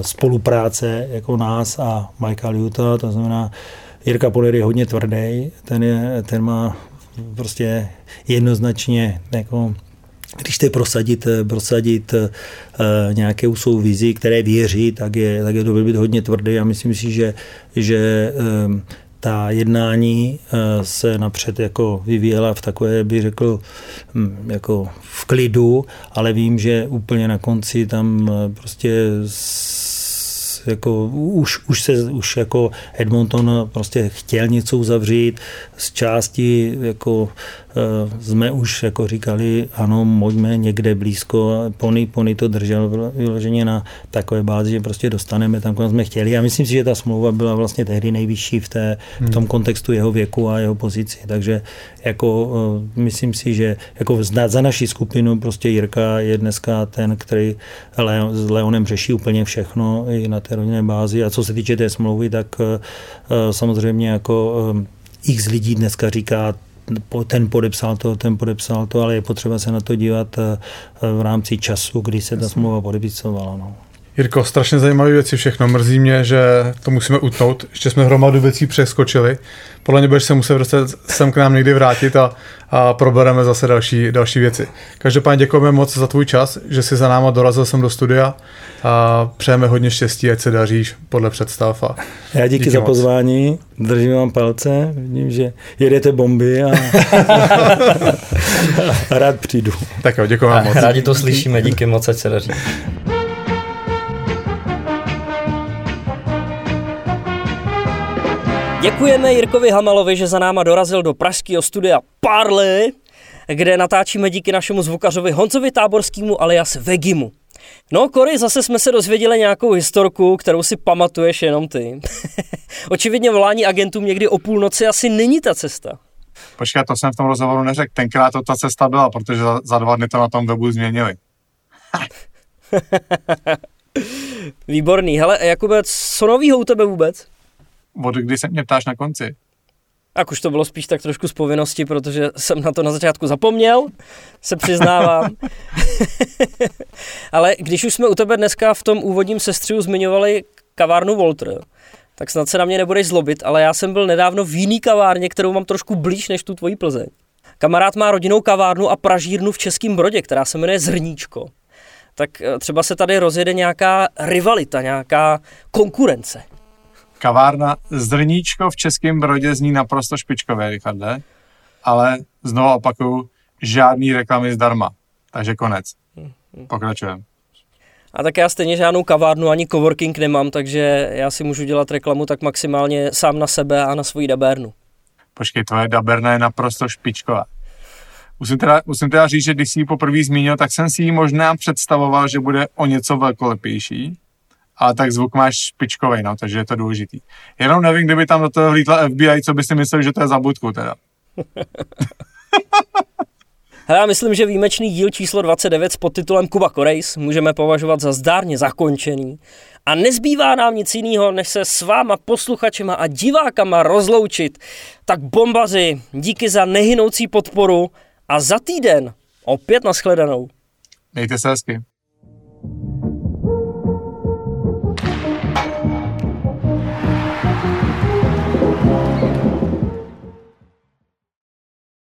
spolupráce 0.00 1.08
jako 1.10 1.36
nás 1.36 1.78
a 1.78 2.10
Michael 2.26 2.56
Utah, 2.56 3.00
to 3.00 3.12
znamená 3.12 3.50
Jirka 4.06 4.30
Poler 4.30 4.54
je 4.54 4.64
hodně 4.64 4.86
tvrdý, 4.86 5.50
ten, 5.64 5.82
je, 5.82 6.22
ten 6.26 6.42
má 6.42 6.76
prostě 7.34 7.88
jednoznačně 8.28 9.20
jako 9.32 9.74
když 10.42 10.54
chce 10.54 10.70
prosadit, 10.70 11.26
prosadit 11.48 12.14
uh, 12.14 12.28
nějaké 13.12 13.46
svou 13.54 13.78
vizi, 13.78 14.14
které 14.14 14.42
věří, 14.42 14.92
tak 14.92 15.16
je, 15.16 15.44
tak 15.44 15.54
je 15.54 15.64
to 15.64 15.74
být 15.74 15.96
hodně 15.96 16.22
tvrdý 16.22 16.58
a 16.58 16.64
myslím 16.64 16.94
si, 16.94 17.12
že, 17.12 17.34
že 17.76 18.32
ta 19.22 19.50
jednání 19.50 20.38
uh, 20.52 20.58
se 20.82 21.18
napřed 21.18 21.60
jako 21.60 22.02
vyvíjela 22.04 22.54
v 22.54 22.60
takové, 22.60 23.04
bych 23.04 23.22
řekl, 23.22 23.60
um, 24.14 24.36
jako 24.46 24.88
v 25.00 25.24
klidu, 25.24 25.84
ale 26.12 26.32
vím, 26.32 26.58
že 26.58 26.86
úplně 26.88 27.28
na 27.28 27.38
konci 27.38 27.86
tam 27.86 28.28
uh, 28.28 28.52
prostě 28.52 29.10
jako 30.66 31.06
už, 31.14 31.58
už 31.68 31.82
se 31.82 32.02
už 32.02 32.36
jako 32.36 32.70
Edmonton 32.98 33.70
prostě 33.72 34.08
chtěl 34.08 34.48
něco 34.48 34.78
uzavřít, 34.78 35.40
z 35.76 35.92
části 35.92 36.78
jako 36.80 37.28
Eh, 37.28 37.61
jsme 38.20 38.50
už 38.50 38.82
jako 38.82 39.06
říkali, 39.06 39.68
ano, 39.74 40.04
můžeme 40.04 40.56
někde 40.56 40.94
blízko, 40.94 41.72
Pony, 41.76 42.06
Pony 42.06 42.34
to 42.34 42.48
držel 42.48 43.12
vyloženě 43.14 43.64
na 43.64 43.84
takové 44.10 44.42
bázi, 44.42 44.70
že 44.70 44.80
prostě 44.80 45.10
dostaneme 45.10 45.60
tam, 45.60 45.74
kam 45.74 45.90
jsme 45.90 46.04
chtěli. 46.04 46.38
A 46.38 46.42
myslím 46.42 46.66
si, 46.66 46.72
že 46.72 46.84
ta 46.84 46.94
smlouva 46.94 47.32
byla 47.32 47.54
vlastně 47.54 47.84
tehdy 47.84 48.12
nejvyšší 48.12 48.60
v, 48.60 48.68
té, 48.68 48.96
v 49.20 49.30
tom 49.30 49.42
hmm. 49.42 49.46
kontextu 49.46 49.92
jeho 49.92 50.12
věku 50.12 50.48
a 50.48 50.58
jeho 50.58 50.74
pozici. 50.74 51.18
Takže 51.26 51.62
jako 52.04 52.52
eh, 52.96 53.00
myslím 53.00 53.34
si, 53.34 53.54
že 53.54 53.76
jako 53.98 54.18
za 54.24 54.60
naši 54.60 54.86
skupinu 54.86 55.40
prostě 55.40 55.68
Jirka 55.68 56.20
je 56.20 56.38
dneska 56.38 56.86
ten, 56.86 57.16
který 57.16 57.56
s 58.32 58.50
Leonem 58.50 58.86
řeší 58.86 59.12
úplně 59.12 59.44
všechno 59.44 60.06
i 60.08 60.28
na 60.28 60.40
té 60.40 60.56
rodinné 60.56 60.82
bázi. 60.82 61.24
A 61.24 61.30
co 61.30 61.44
se 61.44 61.52
týče 61.52 61.76
té 61.76 61.90
smlouvy, 61.90 62.30
tak 62.30 62.46
eh, 62.60 63.52
samozřejmě 63.52 64.08
jako 64.08 64.74
x 65.24 65.46
lidí 65.46 65.74
dneska 65.74 66.10
říká, 66.10 66.54
ten 67.26 67.48
podepsal 67.48 67.96
to, 67.96 68.16
ten 68.16 68.38
podepsal 68.38 68.86
to, 68.86 69.00
ale 69.00 69.14
je 69.14 69.22
potřeba 69.22 69.58
se 69.58 69.72
na 69.72 69.80
to 69.80 69.94
dívat 69.94 70.38
eh, 70.38 70.58
v 71.12 71.20
rámci 71.20 71.58
času, 71.58 72.00
kdy 72.00 72.20
se 72.20 72.36
ta 72.36 72.48
smlouva 72.48 72.80
podepisovala. 72.80 73.56
No. 73.56 73.76
Jirko, 74.16 74.44
strašně 74.44 74.78
zajímavé 74.78 75.10
věci 75.10 75.36
všechno. 75.36 75.68
Mrzí 75.68 76.00
mě, 76.00 76.24
že 76.24 76.38
to 76.82 76.90
musíme 76.90 77.18
utnout. 77.18 77.64
Ještě 77.70 77.90
jsme 77.90 78.04
hromadu 78.04 78.40
věcí 78.40 78.66
přeskočili. 78.66 79.38
Podle 79.82 80.00
mě 80.00 80.08
budeš 80.08 80.24
se 80.24 80.34
muset 80.34 80.54
prostě 80.54 80.76
sem 81.08 81.32
k 81.32 81.36
nám 81.36 81.54
někdy 81.54 81.74
vrátit 81.74 82.16
a, 82.16 82.30
a 82.70 82.94
probereme 82.94 83.44
zase 83.44 83.66
další, 83.66 84.12
další 84.12 84.38
věci. 84.40 84.68
Každopádně 84.98 85.44
děkujeme 85.44 85.72
moc 85.72 85.96
za 85.96 86.06
tvůj 86.06 86.26
čas, 86.26 86.58
že 86.68 86.82
jsi 86.82 86.96
za 86.96 87.08
náma 87.08 87.30
dorazil 87.30 87.64
sem 87.64 87.80
do 87.80 87.90
studia 87.90 88.34
a 88.82 89.30
přejeme 89.36 89.66
hodně 89.66 89.90
štěstí, 89.90 90.30
ať 90.30 90.40
se 90.40 90.50
daříš 90.50 90.94
podle 91.08 91.30
představ. 91.30 91.82
A 91.82 91.96
Já 92.34 92.46
díky, 92.46 92.58
díky 92.58 92.70
za 92.70 92.80
moc. 92.80 92.86
pozvání, 92.86 93.58
držím 93.78 94.14
vám 94.14 94.30
palce, 94.30 94.92
vidím, 94.96 95.30
že 95.30 95.52
jedete 95.78 96.12
bomby 96.12 96.62
a, 96.62 96.68
a 97.28 97.58
rád 99.18 99.40
přijdu. 99.40 99.72
Tak 100.02 100.18
jo, 100.18 100.26
děkujeme 100.26 100.62
moc. 100.64 100.74
Rádi 100.76 101.02
to 101.02 101.14
slyšíme, 101.14 101.62
díky 101.62 101.86
moc, 101.86 102.08
ať 102.08 102.16
se 102.16 102.28
daří. 102.28 102.50
Děkujeme 108.82 109.32
Jirkovi 109.32 109.70
Hamalovi, 109.70 110.16
že 110.16 110.26
za 110.26 110.38
náma 110.38 110.62
dorazil 110.62 111.02
do 111.02 111.14
pražského 111.14 111.62
studia 111.62 112.00
Parle, 112.20 112.86
kde 113.46 113.76
natáčíme 113.76 114.30
díky 114.30 114.52
našemu 114.52 114.82
zvukařovi 114.82 115.30
Honzovi 115.30 115.70
Táborskému 115.70 116.42
alias 116.42 116.74
Vegimu. 116.74 117.32
No, 117.92 118.08
Kory, 118.08 118.38
zase 118.38 118.62
jsme 118.62 118.78
se 118.78 118.92
dozvěděli 118.92 119.38
nějakou 119.38 119.72
historku, 119.72 120.36
kterou 120.36 120.62
si 120.62 120.76
pamatuješ 120.76 121.42
jenom 121.42 121.68
ty. 121.68 122.00
Očividně 122.90 123.30
volání 123.30 123.66
agentům 123.66 124.04
někdy 124.04 124.28
o 124.28 124.38
půlnoci 124.38 124.86
asi 124.86 125.08
není 125.08 125.40
ta 125.40 125.54
cesta. 125.54 125.98
Počkej, 126.56 126.82
to 126.88 126.96
jsem 126.96 127.10
v 127.12 127.16
tom 127.16 127.26
rozhovoru 127.26 127.62
neřekl. 127.62 127.92
Tenkrát 127.94 128.30
to 128.30 128.42
ta 128.42 128.56
cesta 128.56 128.88
byla, 128.88 129.10
protože 129.10 129.40
za, 129.40 129.60
za 129.64 129.78
dva 129.78 129.96
dny 129.96 130.08
to 130.08 130.18
na 130.18 130.28
tom 130.28 130.46
webu 130.46 130.72
změnili. 130.72 131.14
Výborný. 134.68 135.18
Hele, 135.18 135.46
Jakube, 135.46 135.82
co 135.84 136.26
novýho 136.26 136.58
u 136.58 136.64
tebe 136.64 136.84
vůbec? 136.84 137.31
Od 138.04 138.14
kdy 138.14 138.38
se 138.38 138.48
mě 138.48 138.64
ptáš 138.64 138.84
na 138.84 138.94
konci? 138.94 139.36
Tak 140.12 140.30
už 140.32 140.40
to 140.40 140.50
bylo 140.50 140.64
spíš 140.64 140.86
tak 140.86 141.02
trošku 141.02 141.28
z 141.28 141.32
povinnosti, 141.32 141.84
protože 141.84 142.30
jsem 142.36 142.60
na 142.60 142.72
to 142.72 142.82
na 142.82 142.92
začátku 142.92 143.26
zapomněl, 143.26 143.86
se 144.40 144.56
přiznávám. 144.56 145.30
Ale 147.32 147.56
když 147.58 147.84
už 147.84 147.94
jsme 147.94 148.08
u 148.08 148.14
tebe 148.14 148.36
dneska 148.36 148.74
v 148.74 148.82
tom 148.82 148.98
úvodním 148.98 149.40
sestřihu 149.40 149.80
zmiňovali 149.80 150.44
kavárnu 150.74 151.16
Volter, 151.16 151.60
tak 152.14 152.30
snad 152.30 152.48
se 152.48 152.58
na 152.58 152.64
mě 152.64 152.78
nebudeš 152.78 153.06
zlobit, 153.06 153.42
ale 153.44 153.62
já 153.62 153.74
jsem 153.74 153.92
byl 153.92 154.06
nedávno 154.06 154.44
v 154.44 154.54
jiný 154.54 154.80
kavárně, 154.80 155.28
kterou 155.28 155.52
mám 155.52 155.64
trošku 155.64 155.96
blíž 155.96 156.28
než 156.28 156.44
tu 156.44 156.54
tvoji 156.54 156.76
Plzeň. 156.76 157.06
Kamarád 157.58 157.96
má 157.96 158.10
rodinnou 158.10 158.40
kavárnu 158.40 158.90
a 158.90 158.96
pražírnu 158.96 159.52
v 159.52 159.58
Českém 159.58 159.96
Brodě, 159.96 160.22
která 160.22 160.44
se 160.44 160.58
jmenuje 160.58 160.78
Zrníčko. 160.78 161.46
Tak 162.14 162.40
eh, 162.40 162.58
třeba 162.58 162.82
se 162.82 162.96
tady 162.96 163.18
rozjede 163.18 163.52
nějaká 163.52 164.08
rivalita, 164.18 164.82
nějaká 164.82 165.40
konkurence. 165.70 166.42
Kavárna 167.22 167.76
Zdrníčko 167.90 168.70
v 168.70 168.76
Českém 168.76 169.20
Brodě 169.20 169.54
zní 169.54 169.72
naprosto 169.72 170.16
špičkové, 170.16 170.70
Richarde, 170.70 171.22
ale 171.84 172.18
znovu 172.42 172.74
opakuju, 172.74 173.30
žádný 173.62 174.12
reklamy 174.12 174.52
zdarma. 174.52 174.90
Takže 175.30 175.54
konec. 175.54 175.84
Pokračujeme. 176.66 177.22
A 178.14 178.22
tak 178.22 178.36
já 178.36 178.48
stejně 178.48 178.76
žádnou 178.76 179.04
kavárnu 179.04 179.48
ani 179.48 179.66
coworking 179.66 180.18
nemám, 180.18 180.50
takže 180.50 181.10
já 181.12 181.30
si 181.30 181.44
můžu 181.44 181.64
dělat 181.64 181.90
reklamu 181.90 182.26
tak 182.26 182.42
maximálně 182.42 183.12
sám 183.12 183.38
na 183.38 183.46
sebe 183.46 183.84
a 183.84 183.94
na 183.94 184.04
svoji 184.04 184.26
dabérnu. 184.26 184.72
Počkej, 185.34 185.64
tvoje 185.64 185.88
daberna 185.88 186.32
je 186.32 186.38
naprosto 186.38 186.88
špičková. 186.88 187.44
Musím 188.40 188.58
teda, 188.58 188.82
musím 188.86 189.10
teda 189.10 189.26
říct, 189.26 189.44
že 189.44 189.54
když 189.54 189.70
jsi 189.70 189.80
ji 189.80 189.84
poprvé 189.84 190.24
zmínil, 190.24 190.56
tak 190.56 190.72
jsem 190.72 190.90
si 190.90 191.02
ji 191.02 191.12
možná 191.12 191.56
představoval, 191.56 192.28
že 192.28 192.40
bude 192.40 192.66
o 192.74 192.86
něco 192.86 193.16
velkolepější, 193.16 194.18
ale 194.82 194.94
tak 194.94 195.12
zvuk 195.12 195.34
máš 195.34 195.54
špičkový, 195.56 196.22
no, 196.22 196.36
takže 196.36 196.58
je 196.58 196.64
to 196.64 196.76
důležitý. 196.76 197.18
Jenom 197.58 197.82
nevím, 197.82 198.06
kdyby 198.06 198.26
tam 198.26 198.40
do 198.40 198.50
toho 198.50 198.70
hlítla 198.70 199.08
FBI, 199.08 199.42
co 199.44 199.54
by 199.54 199.64
si 199.64 199.74
myslel, 199.74 200.02
že 200.02 200.12
to 200.12 200.20
je 200.20 200.28
za 200.28 200.38
budku 200.40 200.72
teda. 200.72 200.94
Hele, 203.86 204.00
já 204.00 204.06
myslím, 204.06 204.34
že 204.34 204.46
výjimečný 204.46 204.90
díl 204.90 205.10
číslo 205.10 205.42
29 205.42 205.92
s 205.92 205.96
podtitulem 205.96 206.48
Kuba 206.48 206.70
Korejs 206.70 207.16
můžeme 207.16 207.52
považovat 207.52 208.00
za 208.00 208.12
zdárně 208.12 208.58
zakončený 208.58 209.38
a 209.86 209.94
nezbývá 209.94 210.54
nám 210.54 210.74
nic 210.74 210.94
jiného, 210.94 211.32
než 211.32 211.48
se 211.48 211.64
s 211.64 211.82
váma 211.82 212.16
posluchačema 212.16 212.94
a 212.94 213.06
divákama 213.06 213.82
rozloučit. 213.82 214.58
Tak 215.04 215.20
bombaři, 215.20 216.02
díky 216.12 216.48
za 216.48 216.64
nehynoucí 216.64 217.28
podporu 217.28 217.90
a 218.28 218.40
za 218.40 218.58
týden 218.58 219.14
opět 219.44 219.84
nashledanou. 219.84 220.48
Mějte 221.14 221.38
se 221.38 221.48
hezky. 221.48 221.91